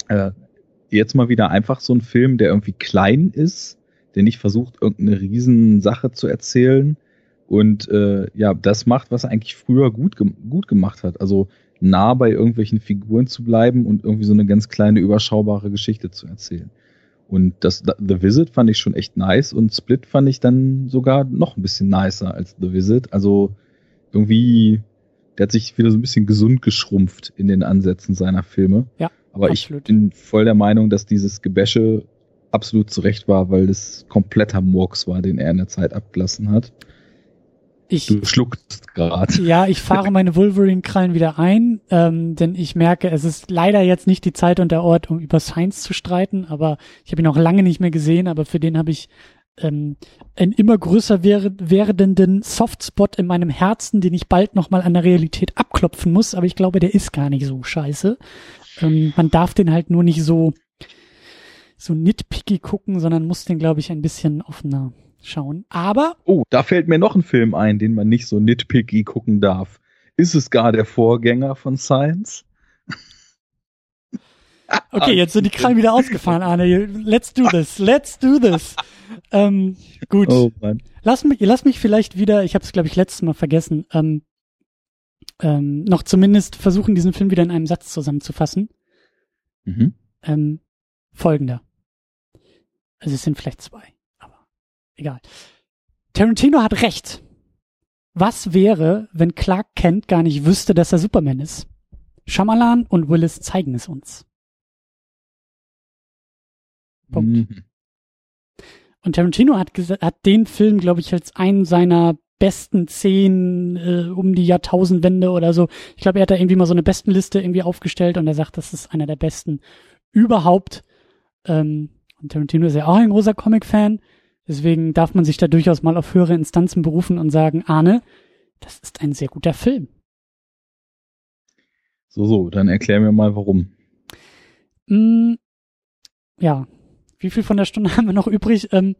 Äh, 0.07 0.31
jetzt 0.97 1.15
mal 1.15 1.29
wieder 1.29 1.49
einfach 1.49 1.79
so 1.79 1.93
ein 1.93 2.01
Film, 2.01 2.37
der 2.37 2.49
irgendwie 2.49 2.73
klein 2.73 3.31
ist, 3.33 3.77
der 4.15 4.23
nicht 4.23 4.37
versucht, 4.37 4.75
irgendeine 4.81 5.21
Riesensache 5.21 6.11
zu 6.11 6.27
erzählen. 6.27 6.97
Und 7.47 7.89
äh, 7.89 8.27
ja, 8.33 8.53
das 8.53 8.85
macht, 8.85 9.11
was 9.11 9.23
er 9.23 9.31
eigentlich 9.31 9.55
früher 9.55 9.91
gut, 9.91 10.15
gut 10.17 10.67
gemacht 10.67 11.03
hat. 11.03 11.19
Also 11.19 11.47
nah 11.79 12.13
bei 12.13 12.29
irgendwelchen 12.29 12.79
Figuren 12.79 13.27
zu 13.27 13.43
bleiben 13.43 13.85
und 13.85 14.03
irgendwie 14.03 14.23
so 14.23 14.33
eine 14.33 14.45
ganz 14.45 14.69
kleine, 14.69 14.99
überschaubare 14.99 15.71
Geschichte 15.71 16.11
zu 16.11 16.27
erzählen. 16.27 16.69
Und 17.27 17.55
das 17.61 17.83
The 17.97 18.21
Visit 18.21 18.49
fand 18.49 18.69
ich 18.69 18.77
schon 18.77 18.93
echt 18.93 19.15
nice 19.15 19.53
und 19.53 19.73
Split 19.73 20.05
fand 20.05 20.27
ich 20.27 20.41
dann 20.41 20.89
sogar 20.89 21.23
noch 21.23 21.55
ein 21.55 21.61
bisschen 21.61 21.87
nicer 21.89 22.33
als 22.33 22.55
The 22.59 22.73
Visit. 22.73 23.13
Also 23.13 23.55
irgendwie, 24.11 24.81
der 25.37 25.43
hat 25.43 25.51
sich 25.53 25.77
wieder 25.77 25.91
so 25.91 25.97
ein 25.97 26.01
bisschen 26.01 26.25
gesund 26.25 26.61
geschrumpft 26.61 27.31
in 27.37 27.47
den 27.47 27.63
Ansätzen 27.63 28.15
seiner 28.15 28.43
Filme. 28.43 28.85
Ja. 28.99 29.09
Aber 29.33 29.49
absolut. 29.49 29.81
ich 29.81 29.95
bin 29.95 30.11
voll 30.11 30.45
der 30.45 30.55
Meinung, 30.55 30.89
dass 30.89 31.05
dieses 31.05 31.41
Gebäsche 31.41 32.03
absolut 32.51 32.89
zurecht 32.89 33.27
war, 33.27 33.49
weil 33.49 33.67
das 33.67 34.05
kompletter 34.09 34.61
Murks 34.61 35.07
war, 35.07 35.21
den 35.21 35.37
er 35.37 35.51
in 35.51 35.57
der 35.57 35.67
Zeit 35.67 35.93
abgelassen 35.93 36.51
hat. 36.51 36.73
Ich, 37.87 38.05
du 38.05 38.23
schluckst 38.23 38.93
gerade. 38.93 39.41
Ja, 39.41 39.67
ich 39.67 39.81
fahre 39.81 40.11
meine 40.11 40.35
Wolverine-Krallen 40.35 41.13
wieder 41.13 41.37
ein, 41.37 41.81
ähm, 41.89 42.35
denn 42.35 42.55
ich 42.55 42.73
merke, 42.73 43.09
es 43.09 43.25
ist 43.25 43.51
leider 43.51 43.81
jetzt 43.81 44.07
nicht 44.07 44.23
die 44.23 44.31
Zeit 44.31 44.61
und 44.61 44.71
der 44.71 44.81
Ort, 44.81 45.09
um 45.09 45.19
über 45.19 45.41
Science 45.41 45.81
zu 45.81 45.93
streiten, 45.93 46.45
aber 46.45 46.77
ich 47.03 47.11
habe 47.11 47.21
ihn 47.21 47.27
auch 47.27 47.37
lange 47.37 47.63
nicht 47.63 47.81
mehr 47.81 47.91
gesehen, 47.91 48.29
aber 48.29 48.45
für 48.45 48.61
den 48.61 48.77
habe 48.77 48.91
ich 48.91 49.09
ähm, 49.57 49.97
einen 50.37 50.53
immer 50.53 50.77
größer 50.77 51.23
werdenden 51.23 52.41
Softspot 52.41 53.17
in 53.17 53.27
meinem 53.27 53.49
Herzen, 53.49 53.99
den 53.99 54.13
ich 54.13 54.29
bald 54.29 54.55
nochmal 54.55 54.83
an 54.83 54.93
der 54.93 55.03
Realität 55.03 55.57
abklopfen 55.57 56.13
muss, 56.13 56.33
aber 56.33 56.45
ich 56.45 56.55
glaube, 56.55 56.79
der 56.79 56.93
ist 56.93 57.11
gar 57.11 57.29
nicht 57.29 57.45
so 57.45 57.61
scheiße. 57.61 58.17
Ähm, 58.79 59.13
man 59.15 59.29
darf 59.29 59.53
den 59.53 59.71
halt 59.71 59.89
nur 59.89 60.03
nicht 60.03 60.23
so, 60.23 60.53
so 61.77 61.93
nitpicky 61.93 62.59
gucken, 62.59 62.99
sondern 62.99 63.25
muss 63.25 63.45
den, 63.45 63.59
glaube 63.59 63.79
ich, 63.79 63.91
ein 63.91 64.01
bisschen 64.01 64.41
offener 64.41 64.93
schauen. 65.21 65.65
Aber. 65.69 66.15
Oh, 66.25 66.43
da 66.49 66.63
fällt 66.63 66.87
mir 66.87 66.99
noch 66.99 67.15
ein 67.15 67.23
Film 67.23 67.53
ein, 67.53 67.79
den 67.79 67.93
man 67.93 68.07
nicht 68.07 68.27
so 68.27 68.39
nitpicky 68.39 69.03
gucken 69.03 69.41
darf. 69.41 69.79
Ist 70.17 70.35
es 70.35 70.49
gar 70.49 70.71
der 70.71 70.85
Vorgänger 70.85 71.55
von 71.55 71.77
Science? 71.77 72.45
Okay, 74.91 75.11
jetzt 75.11 75.33
sind 75.33 75.43
die 75.45 75.49
Krallen 75.49 75.75
wieder 75.75 75.93
ausgefahren, 75.93 76.41
Arne. 76.41 76.85
Let's 76.85 77.33
do 77.33 77.45
this. 77.49 77.77
Let's 77.77 78.17
do 78.19 78.39
this. 78.39 78.77
Ähm, 79.31 79.75
gut. 80.07 80.29
Oh, 80.29 80.51
Mann. 80.61 80.81
Lass 81.03 81.25
mich, 81.25 81.39
lass 81.41 81.65
mich 81.65 81.79
vielleicht 81.79 82.17
wieder, 82.17 82.43
ich 82.43 82.55
habe 82.55 82.63
es 82.63 82.71
glaube 82.71 82.87
ich 82.87 82.95
letztes 82.95 83.21
Mal 83.21 83.33
vergessen, 83.33 83.85
ähm, 83.91 84.23
ähm, 85.41 85.83
noch 85.83 86.03
zumindest 86.03 86.55
versuchen, 86.55 86.95
diesen 86.95 87.13
Film 87.13 87.31
wieder 87.31 87.43
in 87.43 87.51
einem 87.51 87.67
Satz 87.67 87.91
zusammenzufassen. 87.91 88.69
Mhm. 89.63 89.93
Ähm, 90.23 90.59
folgender. 91.13 91.61
Also 92.99 93.15
es 93.15 93.23
sind 93.23 93.37
vielleicht 93.37 93.61
zwei, 93.61 93.93
aber 94.19 94.47
egal. 94.95 95.19
Tarantino 96.13 96.61
hat 96.61 96.81
recht. 96.81 97.23
Was 98.13 98.53
wäre, 98.53 99.09
wenn 99.13 99.35
Clark 99.35 99.75
Kent 99.75 100.07
gar 100.07 100.21
nicht 100.21 100.45
wüsste, 100.45 100.73
dass 100.73 100.91
er 100.91 100.99
Superman 100.99 101.39
ist? 101.39 101.67
Shyamalan 102.25 102.85
und 102.85 103.09
Willis 103.09 103.39
zeigen 103.39 103.73
es 103.73 103.87
uns. 103.87 104.25
Punkt. 107.11 107.29
Mhm. 107.29 107.63
Und 109.03 109.15
Tarantino 109.15 109.57
hat, 109.57 109.71
hat 110.01 110.25
den 110.25 110.45
Film, 110.45 110.79
glaube 110.79 110.99
ich, 110.99 111.11
als 111.13 111.35
einen 111.35 111.65
seiner 111.65 112.17
besten 112.41 112.87
zehn 112.87 113.77
äh, 113.77 114.09
um 114.09 114.33
die 114.33 114.45
Jahrtausendwende 114.45 115.29
oder 115.29 115.53
so. 115.53 115.67
Ich 115.95 116.01
glaube, 116.01 116.17
er 116.17 116.23
hat 116.23 116.31
da 116.31 116.35
irgendwie 116.35 116.55
mal 116.55 116.65
so 116.65 116.73
eine 116.73 116.81
Bestenliste 116.81 117.39
irgendwie 117.39 117.61
aufgestellt 117.61 118.17
und 118.17 118.25
er 118.25 118.33
sagt, 118.33 118.57
das 118.57 118.73
ist 118.73 118.91
einer 118.91 119.05
der 119.05 119.15
besten 119.15 119.61
überhaupt. 120.11 120.83
Ähm, 121.45 121.89
und 122.19 122.31
Tarantino 122.31 122.65
ist 122.65 122.75
ja 122.75 122.87
auch 122.87 122.95
ein 122.95 123.11
großer 123.11 123.35
Comic-Fan. 123.35 123.99
Deswegen 124.47 124.93
darf 124.93 125.13
man 125.13 125.23
sich 125.23 125.37
da 125.37 125.47
durchaus 125.47 125.83
mal 125.83 125.97
auf 125.97 126.15
höhere 126.15 126.33
Instanzen 126.33 126.81
berufen 126.81 127.19
und 127.19 127.29
sagen, 127.29 127.63
Arne, 127.67 128.01
das 128.59 128.79
ist 128.79 129.01
ein 129.01 129.13
sehr 129.13 129.27
guter 129.27 129.53
Film. 129.53 129.87
So, 132.07 132.25
so, 132.25 132.49
dann 132.49 132.69
erklär 132.69 132.99
mir 132.99 133.11
mal 133.11 133.35
warum. 133.35 133.73
Mm, 134.87 135.35
ja, 136.39 136.67
wie 137.19 137.29
viel 137.29 137.43
von 137.43 137.57
der 137.57 137.65
Stunde 137.65 137.95
haben 137.97 138.07
wir 138.07 138.13
noch 138.13 138.27
übrig? 138.27 138.73
Ähm, 138.73 138.95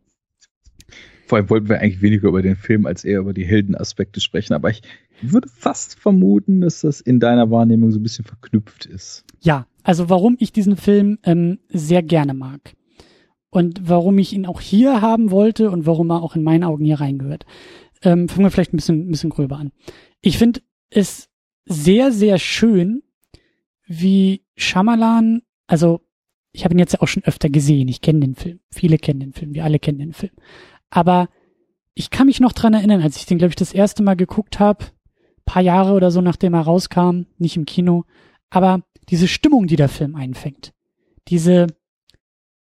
Vor 1.32 1.38
allem 1.38 1.50
wollten 1.50 1.70
wir 1.70 1.80
eigentlich 1.80 2.02
weniger 2.02 2.28
über 2.28 2.42
den 2.42 2.58
Film 2.58 2.86
als 2.86 3.06
eher 3.06 3.20
über 3.20 3.32
die 3.32 3.46
Heldenaspekte 3.46 4.20
sprechen, 4.20 4.54
aber 4.54 4.70
ich 4.70 4.82
würde 5.22 5.48
fast 5.48 5.98
vermuten, 5.98 6.60
dass 6.60 6.82
das 6.82 7.00
in 7.00 7.22
deiner 7.22 7.50
Wahrnehmung 7.50 7.90
so 7.90 8.00
ein 8.00 8.04
bisschen 8.04 8.26
verknüpft 8.26 8.86
ist. 8.86 9.24
Ja, 9.40 9.66
also 9.82 10.10
warum 10.10 10.36
ich 10.42 10.52
diesen 10.52 10.76
Film 10.76 11.20
ähm, 11.24 11.60
sehr 11.70 12.04
gerne 12.04 12.34
mag 12.34 12.76
und 13.50 13.88
warum 13.88 14.18
ich 14.18 14.34
ihn 14.34 14.46
auch 14.46 14.60
hier 14.60 15.00
haben 15.00 15.32
wollte 15.32 15.72
und 15.72 15.86
warum 15.86 16.12
er 16.12 16.22
auch 16.22 16.36
in 16.36 16.44
meinen 16.44 16.66
Augen 16.66 16.84
hier 16.84 17.00
reingehört. 17.00 17.46
Ähm, 18.02 18.28
fangen 18.28 18.44
wir 18.44 18.52
vielleicht 18.52 18.74
ein 18.74 18.78
bisschen, 18.78 19.08
ein 19.08 19.12
bisschen 19.12 19.30
gröber 19.30 19.56
an. 19.56 19.72
Ich 20.20 20.38
finde 20.38 20.60
es 20.90 21.30
sehr, 21.64 22.12
sehr 22.12 22.40
schön, 22.40 23.04
wie 23.88 24.44
Shyamalan, 24.58 25.44
also 25.66 26.02
ich 26.52 26.66
habe 26.66 26.76
ihn 26.76 26.80
jetzt 26.80 26.92
ja 26.92 27.00
auch 27.00 27.08
schon 27.08 27.24
öfter 27.24 27.50
gesehen, 27.50 27.88
ich 27.88 28.02
kenne 28.02 28.20
den 28.20 28.36
Film, 28.36 28.60
viele 28.70 28.98
kennen 28.98 29.22
den 29.22 29.32
Film, 29.32 29.54
wir 29.54 29.64
alle 29.64 29.80
kennen 29.80 30.00
den 30.00 30.12
Film. 30.12 30.34
Aber 30.92 31.30
ich 31.96 32.12
kann 32.12 32.28
mich 32.28 32.40
noch 32.40 32.54
dran 32.54 32.74
erinnern, 32.74 33.02
als 33.02 33.18
ich 33.18 33.26
den, 33.26 33.40
glaube 33.40 33.50
ich, 33.50 33.56
das 33.56 33.74
erste 33.74 34.04
Mal 34.04 34.16
geguckt 34.16 34.60
habe, 34.60 34.86
paar 35.46 35.62
Jahre 35.62 35.94
oder 35.94 36.12
so, 36.12 36.22
nachdem 36.22 36.54
er 36.54 36.62
rauskam, 36.62 37.26
nicht 37.38 37.58
im 37.58 37.66
Kino, 37.66 38.06
aber 38.50 38.84
diese 39.10 39.28
Stimmung, 39.28 39.68
die 39.68 39.76
der 39.76 39.90
Film 39.90 40.16
einfängt, 40.16 40.74
diese, 41.28 41.68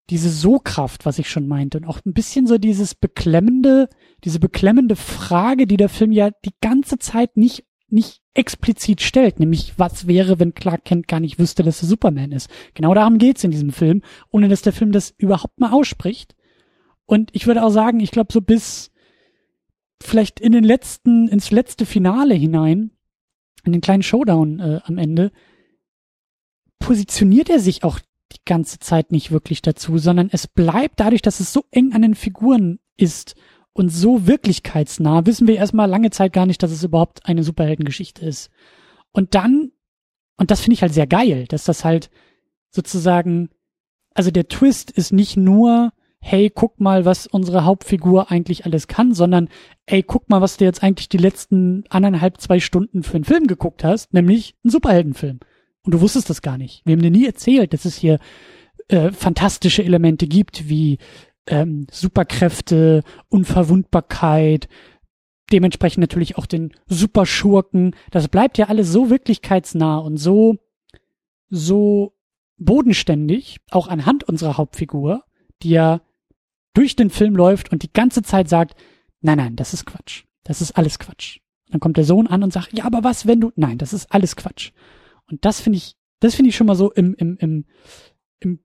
diese 0.09 0.31
So-Kraft, 0.31 1.05
was 1.05 1.19
ich 1.19 1.29
schon 1.29 1.49
meinte, 1.49 1.79
und 1.79 1.87
auch 1.87 1.99
ein 2.05 2.13
bisschen 2.13 2.47
so 2.47 2.59
dieses 2.59 2.95
beklemmende, 2.95 3.89
diese 4.25 4.41
beklemmende 4.41 4.97
Frage, 4.97 5.67
die 5.67 5.77
der 5.77 5.89
Film 5.89 6.13
ja 6.13 6.31
die 6.45 6.55
ganze 6.61 6.99
Zeit 6.99 7.37
nicht, 7.37 7.65
nicht 7.89 8.23
explizit 8.35 9.01
stellt, 9.01 9.41
nämlich 9.41 9.79
was 9.79 10.07
wäre, 10.07 10.39
wenn 10.39 10.55
Clark 10.55 10.85
Kent 10.85 11.09
gar 11.09 11.21
nicht 11.21 11.39
wüsste, 11.39 11.63
dass 11.63 11.83
er 11.83 11.89
Superman 11.89 12.33
ist. 12.33 12.49
Genau 12.75 12.95
darum 12.95 13.19
geht's 13.19 13.45
in 13.45 13.51
diesem 13.51 13.71
Film, 13.71 14.03
ohne 14.31 14.49
dass 14.49 14.63
der 14.63 14.73
Film 14.73 14.93
das 14.93 15.13
überhaupt 15.19 15.59
mal 15.59 15.73
ausspricht. 15.73 16.35
Und 17.11 17.31
ich 17.33 17.49
würde 17.49 17.65
auch 17.65 17.71
sagen, 17.71 17.99
ich 17.99 18.13
glaube, 18.13 18.33
so 18.33 18.41
bis 18.41 18.93
vielleicht 20.01 20.39
in 20.39 20.53
den 20.53 20.63
letzten, 20.63 21.27
ins 21.27 21.51
letzte 21.51 21.85
Finale 21.85 22.35
hinein, 22.35 22.93
in 23.65 23.73
den 23.73 23.81
kleinen 23.81 24.05
Showdown 24.05 24.61
äh, 24.61 24.81
am 24.85 24.97
Ende, 24.97 25.33
positioniert 26.79 27.51
er 27.51 27.59
sich 27.59 27.83
auch 27.83 27.99
die 28.31 28.45
ganze 28.45 28.79
Zeit 28.79 29.11
nicht 29.11 29.33
wirklich 29.33 29.61
dazu, 29.61 29.99
sondern 29.99 30.29
es 30.31 30.47
bleibt 30.47 31.01
dadurch, 31.01 31.21
dass 31.21 31.41
es 31.41 31.53
so 31.53 31.65
eng 31.73 31.95
an 31.95 32.03
den 32.03 32.15
Figuren 32.15 32.79
ist 32.97 33.35
und 33.73 33.89
so 33.89 34.29
wirklichkeitsnah, 34.29 35.27
wissen 35.27 35.49
wir 35.49 35.57
erstmal 35.57 35.91
lange 35.91 36.11
Zeit 36.11 36.33
gar 36.33 36.47
nicht, 36.47 36.63
dass 36.63 36.71
es 36.71 36.85
überhaupt 36.85 37.27
eine 37.27 37.43
Superheldengeschichte 37.43 38.25
ist. 38.25 38.51
Und 39.11 39.35
dann, 39.35 39.73
und 40.37 40.53
das 40.53 40.61
finde 40.61 40.75
ich 40.75 40.83
halt 40.83 40.95
sehr 40.95 41.09
geil, 41.09 41.47
dass 41.49 41.65
das 41.65 41.85
halt 41.85 42.09
sozusagen, 42.71 43.51
also 44.15 44.31
der 44.31 44.47
Twist 44.47 44.93
ist 44.93 45.13
nicht 45.13 45.37
nur, 45.37 45.93
hey, 46.21 46.51
guck 46.55 46.81
mal, 46.81 47.05
was 47.05 47.27
unsere 47.27 47.65
Hauptfigur 47.65 48.31
eigentlich 48.31 48.67
alles 48.67 48.87
kann, 48.87 49.15
sondern, 49.15 49.49
ey, 49.87 50.03
guck 50.03 50.29
mal, 50.29 50.41
was 50.41 50.59
du 50.59 50.65
jetzt 50.65 50.83
eigentlich 50.83 51.09
die 51.09 51.17
letzten 51.17 51.85
anderthalb, 51.89 52.41
zwei 52.41 52.61
Stunden 52.61 53.03
für 53.03 53.15
einen 53.15 53.25
Film 53.25 53.47
geguckt 53.47 53.85
hast, 53.85 54.13
nämlich 54.13 54.55
einen 54.63 54.71
Superheldenfilm. 54.71 55.41
Und 55.83 55.95
du 55.95 56.01
wusstest 56.01 56.29
das 56.29 56.43
gar 56.43 56.59
nicht. 56.59 56.83
Wir 56.85 56.93
haben 56.93 57.03
dir 57.03 57.11
nie 57.11 57.27
erzählt, 57.27 57.73
dass 57.73 57.87
es 57.87 57.97
hier 57.97 58.19
äh, 58.89 59.13
fantastische 59.13 59.83
Elemente 59.83 60.27
gibt, 60.27 60.69
wie 60.69 60.99
ähm, 61.47 61.87
Superkräfte, 61.91 63.03
Unverwundbarkeit, 63.29 64.69
dementsprechend 65.53 66.03
natürlich 66.03 66.37
auch 66.37 66.47
den 66.47 66.73
Superschurken. 66.87 67.97
Das 68.11 68.29
bleibt 68.29 68.59
ja 68.59 68.67
alles 68.67 68.93
so 68.93 69.11
wirklichkeitsnah 69.11 69.99
und 69.99 70.19
so, 70.19 70.57
so 71.49 72.13
bodenständig, 72.59 73.59
auch 73.71 73.89
anhand 73.89 74.25
unserer 74.25 74.59
Hauptfigur, 74.59 75.25
die 75.63 75.71
ja 75.71 76.03
durch 76.75 76.97
den 76.97 77.11
Film 77.11 77.37
läuft 77.37 77.73
und 77.73 77.83
die 77.83 77.93
ganze 77.93 78.23
Zeit 78.23 78.49
sagt, 78.49 78.75
nein, 79.21 79.39
nein, 79.39 79.57
das 79.57 79.75
ist 79.75 79.87
Quatsch. 79.87 80.25
Das 80.45 80.61
ist 80.61 80.73
alles 80.73 80.99
Quatsch. 80.99 81.41
Dann 81.69 81.81
kommt 81.81 81.97
der 81.97 82.05
Sohn 82.05 82.27
an 82.27 82.43
und 82.43 82.53
sagt, 82.53 82.73
ja, 82.77 82.85
aber 82.85 83.05
was, 83.05 83.27
wenn 83.27 83.41
du, 83.41 83.53
nein, 83.57 83.79
das 83.79 83.93
ist 83.93 84.13
alles 84.13 84.37
Quatsch. 84.37 84.73
Und 85.31 85.45
das 85.45 85.61
finde 85.61 85.79
ich, 85.79 85.97
das 86.19 86.35
finde 86.35 86.51
ich 86.51 86.57
schon 86.57 86.67
mal 86.67 86.75
so 86.75 86.93
im, 86.93 87.15
im, 87.15 87.37
im, 87.39 87.65
im, 88.41 88.61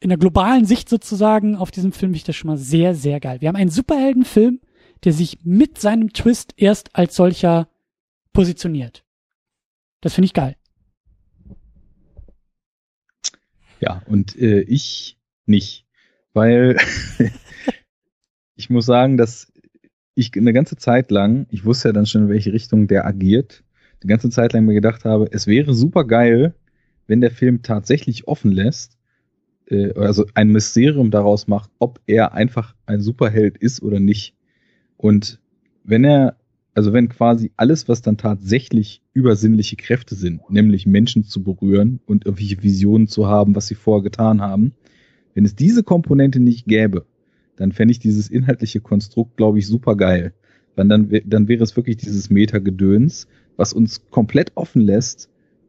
in 0.00 0.08
der 0.08 0.18
globalen 0.18 0.64
Sicht 0.64 0.88
sozusagen 0.88 1.56
auf 1.56 1.70
diesem 1.70 1.92
Film 1.92 2.10
finde 2.10 2.16
ich 2.16 2.24
das 2.24 2.36
schon 2.36 2.48
mal 2.48 2.58
sehr, 2.58 2.94
sehr 2.94 3.20
geil. 3.20 3.40
Wir 3.40 3.48
haben 3.48 3.56
einen 3.56 3.70
Superheldenfilm, 3.70 4.60
der 5.04 5.12
sich 5.12 5.38
mit 5.42 5.80
seinem 5.80 6.12
Twist 6.12 6.52
erst 6.56 6.94
als 6.94 7.16
solcher 7.16 7.68
positioniert. 8.32 9.04
Das 10.00 10.14
finde 10.14 10.26
ich 10.26 10.34
geil. 10.34 10.56
Ja, 13.80 14.02
und 14.06 14.36
äh, 14.36 14.60
ich 14.60 15.18
nicht, 15.46 15.86
weil 16.34 16.76
ich 18.60 18.68
muss 18.68 18.84
sagen, 18.84 19.16
dass 19.16 19.50
ich 20.14 20.36
eine 20.36 20.52
ganze 20.52 20.76
Zeit 20.76 21.10
lang, 21.10 21.46
ich 21.50 21.64
wusste 21.64 21.88
ja 21.88 21.92
dann 21.94 22.04
schon, 22.04 22.24
in 22.24 22.28
welche 22.28 22.52
Richtung 22.52 22.88
der 22.88 23.06
agiert, 23.06 23.64
die 24.02 24.06
ganze 24.06 24.28
Zeit 24.28 24.52
lang 24.52 24.66
mir 24.66 24.74
gedacht 24.74 25.06
habe, 25.06 25.28
es 25.32 25.46
wäre 25.46 25.72
super 25.72 26.04
geil, 26.04 26.54
wenn 27.06 27.22
der 27.22 27.30
Film 27.30 27.62
tatsächlich 27.62 28.28
offen 28.28 28.52
lässt, 28.52 28.98
äh, 29.70 29.94
also 29.94 30.26
ein 30.34 30.50
Mysterium 30.50 31.10
daraus 31.10 31.48
macht, 31.48 31.70
ob 31.78 32.00
er 32.06 32.34
einfach 32.34 32.74
ein 32.84 33.00
Superheld 33.00 33.56
ist 33.56 33.82
oder 33.82 33.98
nicht. 33.98 34.34
Und 34.98 35.40
wenn 35.82 36.04
er, 36.04 36.36
also 36.74 36.92
wenn 36.92 37.08
quasi 37.08 37.52
alles, 37.56 37.88
was 37.88 38.02
dann 38.02 38.18
tatsächlich 38.18 39.00
übersinnliche 39.14 39.76
Kräfte 39.76 40.14
sind, 40.14 40.42
nämlich 40.50 40.86
Menschen 40.86 41.24
zu 41.24 41.42
berühren 41.42 42.00
und 42.04 42.26
irgendwelche 42.26 42.62
Visionen 42.62 43.08
zu 43.08 43.26
haben, 43.26 43.56
was 43.56 43.68
sie 43.68 43.74
vorher 43.74 44.02
getan 44.02 44.42
haben, 44.42 44.74
wenn 45.32 45.46
es 45.46 45.54
diese 45.56 45.82
Komponente 45.82 46.40
nicht 46.40 46.66
gäbe, 46.66 47.06
dann 47.60 47.72
fände 47.72 47.92
ich 47.92 47.98
dieses 47.98 48.30
inhaltliche 48.30 48.80
Konstrukt, 48.80 49.36
glaube 49.36 49.58
ich, 49.58 49.66
super 49.66 49.94
geil. 49.94 50.32
Dann, 50.76 50.88
dann, 50.88 51.10
dann 51.26 51.46
wäre 51.46 51.62
es 51.62 51.76
wirklich 51.76 51.98
dieses 51.98 52.30
Meta-Gedöns, 52.30 53.28
was 53.56 53.74
uns 53.74 54.08
komplett 54.08 54.52
offen 54.54 54.80
lässt, 54.80 55.28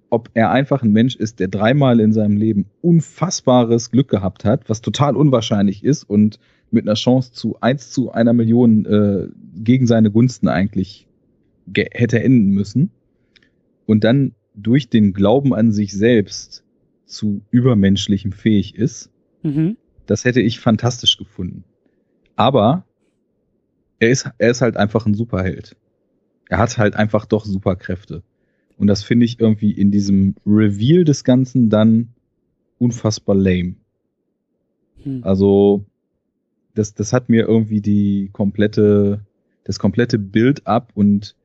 ob 0.09 0.29
er 0.33 0.51
einfach 0.51 0.83
ein 0.83 0.93
Mensch 0.93 1.17
ist, 1.17 1.41
der 1.41 1.49
dreimal 1.49 1.99
in 1.99 2.13
seinem 2.13 2.37
Leben 2.37 2.67
unfassbares 2.79 3.91
Glück 3.91 4.07
gehabt 4.07 4.45
hat, 4.45 4.69
was 4.69 4.81
total 4.81 5.17
unwahrscheinlich 5.17 5.83
ist 5.83 6.05
und 6.05 6.39
mit 6.71 6.87
einer 6.87 6.93
Chance 6.93 7.33
zu 7.33 7.59
eins 7.59 7.91
zu 7.91 8.13
einer 8.13 8.31
Million 8.31 8.85
äh, 8.85 9.27
gegen 9.57 9.85
seine 9.85 10.11
Gunsten 10.11 10.47
eigentlich 10.47 11.07
hätte 11.75 12.23
enden 12.23 12.51
müssen. 12.51 12.91
Und 13.85 14.05
dann 14.05 14.33
durch 14.55 14.87
den 14.87 15.11
Glauben 15.11 15.53
an 15.53 15.73
sich 15.73 15.91
selbst 15.91 16.63
zu 17.05 17.41
übermenschlichem 17.51 18.31
fähig 18.31 18.75
ist. 18.75 19.09
Mhm. 19.43 19.75
Das 20.05 20.23
hätte 20.23 20.39
ich 20.39 20.61
fantastisch 20.61 21.17
gefunden. 21.17 21.65
Aber 22.41 22.85
er 23.99 24.09
ist, 24.09 24.29
er 24.37 24.51
ist 24.51 24.61
halt 24.61 24.77
einfach 24.77 25.05
ein 25.05 25.13
Superheld 25.13 25.75
er 26.51 26.57
hat 26.57 26.77
halt 26.77 26.97
einfach 26.97 27.25
doch 27.25 27.45
Superkräfte. 27.45 28.23
Und 28.77 28.87
das 28.87 29.03
finde 29.03 29.25
ich 29.25 29.39
irgendwie 29.39 29.71
in 29.71 29.89
diesem 29.89 30.35
Reveal 30.45 31.05
des 31.05 31.23
Ganzen 31.23 31.69
dann 31.69 32.09
unfassbar 32.77 33.35
lame. 33.35 33.75
Hm. 35.03 35.23
Also, 35.23 35.85
das, 36.75 36.93
das 36.93 37.13
hat 37.13 37.29
mir 37.29 37.47
irgendwie 37.47 37.79
die 37.79 38.29
komplette, 38.33 39.21
das 39.63 39.79
komplette 39.79 40.19
Bild 40.19 40.67
ab 40.67 40.91
und 40.93 41.37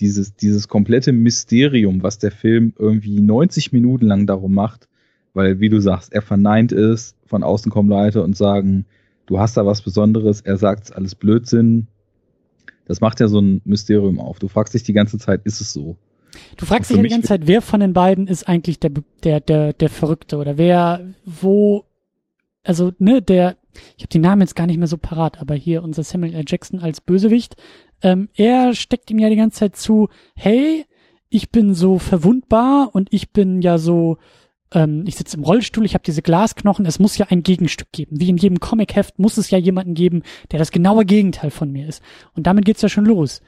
dieses, 0.00 0.34
dieses 0.34 0.66
komplette 0.66 1.12
Mysterium, 1.12 2.02
was 2.02 2.18
der 2.18 2.30
Film 2.30 2.72
irgendwie 2.78 3.20
90 3.20 3.72
Minuten 3.72 4.06
lang 4.06 4.26
darum 4.26 4.54
macht, 4.54 4.88
weil, 5.34 5.60
wie 5.60 5.68
du 5.68 5.78
sagst, 5.78 6.14
er 6.14 6.22
verneint 6.22 6.72
ist, 6.72 7.16
von 7.26 7.42
außen 7.42 7.70
kommen 7.70 7.90
Leute 7.90 8.22
und 8.22 8.34
sagen, 8.34 8.86
du 9.28 9.38
hast 9.38 9.56
da 9.56 9.64
was 9.64 9.82
Besonderes, 9.82 10.40
er 10.40 10.56
sagt, 10.56 10.84
es 10.84 10.92
alles 10.92 11.14
Blödsinn, 11.14 11.86
das 12.86 13.00
macht 13.00 13.20
ja 13.20 13.28
so 13.28 13.40
ein 13.40 13.60
Mysterium 13.64 14.18
auf. 14.18 14.38
Du 14.38 14.48
fragst 14.48 14.74
dich 14.74 14.82
die 14.82 14.94
ganze 14.94 15.18
Zeit, 15.18 15.42
ist 15.44 15.60
es 15.60 15.72
so? 15.72 15.96
Du 16.56 16.64
fragst 16.64 16.90
dich 16.90 17.00
die 17.00 17.08
ganze 17.08 17.28
Zeit, 17.28 17.46
wer 17.46 17.62
von 17.62 17.80
den 17.80 17.92
beiden 17.92 18.26
ist 18.26 18.48
eigentlich 18.48 18.80
der, 18.80 18.90
der, 19.22 19.40
der, 19.40 19.74
der 19.74 19.88
Verrückte 19.90 20.38
oder 20.38 20.56
wer, 20.56 21.14
wo, 21.24 21.84
also, 22.64 22.92
ne, 22.98 23.20
der, 23.20 23.56
ich 23.96 24.04
habe 24.04 24.08
die 24.08 24.18
Namen 24.18 24.40
jetzt 24.40 24.56
gar 24.56 24.66
nicht 24.66 24.78
mehr 24.78 24.88
so 24.88 24.96
parat, 24.96 25.40
aber 25.40 25.54
hier 25.54 25.82
unser 25.82 26.02
Samuel 26.02 26.34
L. 26.34 26.44
Jackson 26.46 26.80
als 26.80 27.02
Bösewicht, 27.02 27.56
ähm, 28.00 28.30
er 28.34 28.74
steckt 28.74 29.10
ihm 29.10 29.18
ja 29.18 29.28
die 29.28 29.36
ganze 29.36 29.58
Zeit 29.58 29.76
zu, 29.76 30.08
hey, 30.34 30.86
ich 31.28 31.50
bin 31.50 31.74
so 31.74 31.98
verwundbar 31.98 32.90
und 32.94 33.08
ich 33.12 33.32
bin 33.32 33.60
ja 33.60 33.76
so, 33.76 34.16
ähm, 34.72 35.04
ich 35.06 35.16
sitze 35.16 35.36
im 35.36 35.44
Rollstuhl, 35.44 35.84
ich 35.84 35.94
habe 35.94 36.04
diese 36.04 36.22
Glasknochen, 36.22 36.86
es 36.86 36.98
muss 36.98 37.18
ja 37.18 37.26
ein 37.30 37.42
Gegenstück 37.42 37.88
geben. 37.92 38.20
Wie 38.20 38.28
in 38.28 38.36
jedem 38.36 38.60
Comicheft 38.60 39.18
muss 39.18 39.36
es 39.36 39.50
ja 39.50 39.58
jemanden 39.58 39.94
geben, 39.94 40.22
der 40.50 40.58
das 40.58 40.70
genaue 40.70 41.04
Gegenteil 41.04 41.50
von 41.50 41.70
mir 41.70 41.88
ist. 41.88 42.02
Und 42.34 42.46
damit 42.46 42.64
geht's 42.64 42.82
ja 42.82 42.88
schon 42.88 43.06
los. 43.06 43.40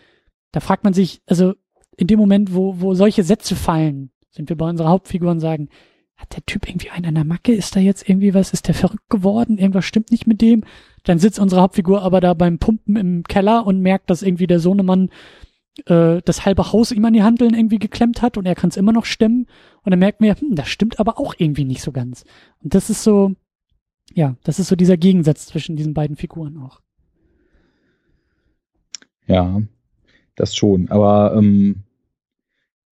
Da 0.52 0.60
fragt 0.60 0.84
man 0.84 0.94
sich, 0.94 1.22
also 1.26 1.54
in 1.96 2.06
dem 2.06 2.18
Moment, 2.18 2.54
wo, 2.54 2.80
wo 2.80 2.94
solche 2.94 3.22
Sätze 3.22 3.56
fallen, 3.56 4.10
sind 4.30 4.48
wir 4.48 4.56
bei 4.56 4.68
unserer 4.68 4.88
Hauptfigur 4.88 5.30
und 5.30 5.40
sagen, 5.40 5.68
hat 6.16 6.36
der 6.36 6.44
Typ 6.44 6.68
irgendwie 6.68 6.90
einen 6.90 7.06
an 7.06 7.14
der 7.14 7.24
Macke? 7.24 7.52
Ist 7.52 7.74
da 7.74 7.80
jetzt 7.80 8.08
irgendwie 8.08 8.34
was? 8.34 8.52
Ist 8.52 8.68
der 8.68 8.74
verrückt 8.74 9.08
geworden? 9.08 9.58
Irgendwas 9.58 9.86
stimmt 9.86 10.10
nicht 10.10 10.26
mit 10.26 10.40
dem? 10.42 10.64
Dann 11.04 11.18
sitzt 11.18 11.38
unsere 11.38 11.62
Hauptfigur 11.62 12.02
aber 12.02 12.20
da 12.20 12.34
beim 12.34 12.58
Pumpen 12.58 12.96
im 12.96 13.22
Keller 13.24 13.66
und 13.66 13.80
merkt, 13.80 14.10
dass 14.10 14.22
irgendwie 14.22 14.46
der 14.46 14.60
Sohnemann 14.60 15.08
äh, 15.86 16.20
das 16.24 16.44
halbe 16.44 16.72
Haus 16.72 16.92
ihm 16.92 17.04
an 17.04 17.12
die 17.12 17.22
Handeln 17.22 17.54
irgendwie 17.54 17.78
geklemmt 17.78 18.22
hat 18.22 18.36
und 18.36 18.46
er 18.46 18.54
kann 18.54 18.70
es 18.70 18.76
immer 18.76 18.92
noch 18.92 19.04
stemmen. 19.04 19.46
Und 19.82 19.90
dann 19.90 19.98
merkt 19.98 20.20
man, 20.20 20.34
hm, 20.34 20.54
das 20.54 20.68
stimmt 20.68 21.00
aber 21.00 21.18
auch 21.18 21.34
irgendwie 21.38 21.64
nicht 21.64 21.82
so 21.82 21.92
ganz. 21.92 22.24
Und 22.62 22.74
das 22.74 22.90
ist 22.90 23.02
so, 23.02 23.34
ja, 24.12 24.36
das 24.42 24.58
ist 24.58 24.68
so 24.68 24.76
dieser 24.76 24.96
Gegensatz 24.96 25.46
zwischen 25.46 25.76
diesen 25.76 25.94
beiden 25.94 26.16
Figuren 26.16 26.58
auch. 26.58 26.80
Ja, 29.26 29.62
das 30.34 30.56
schon. 30.56 30.90
Aber 30.90 31.34
ähm, 31.36 31.84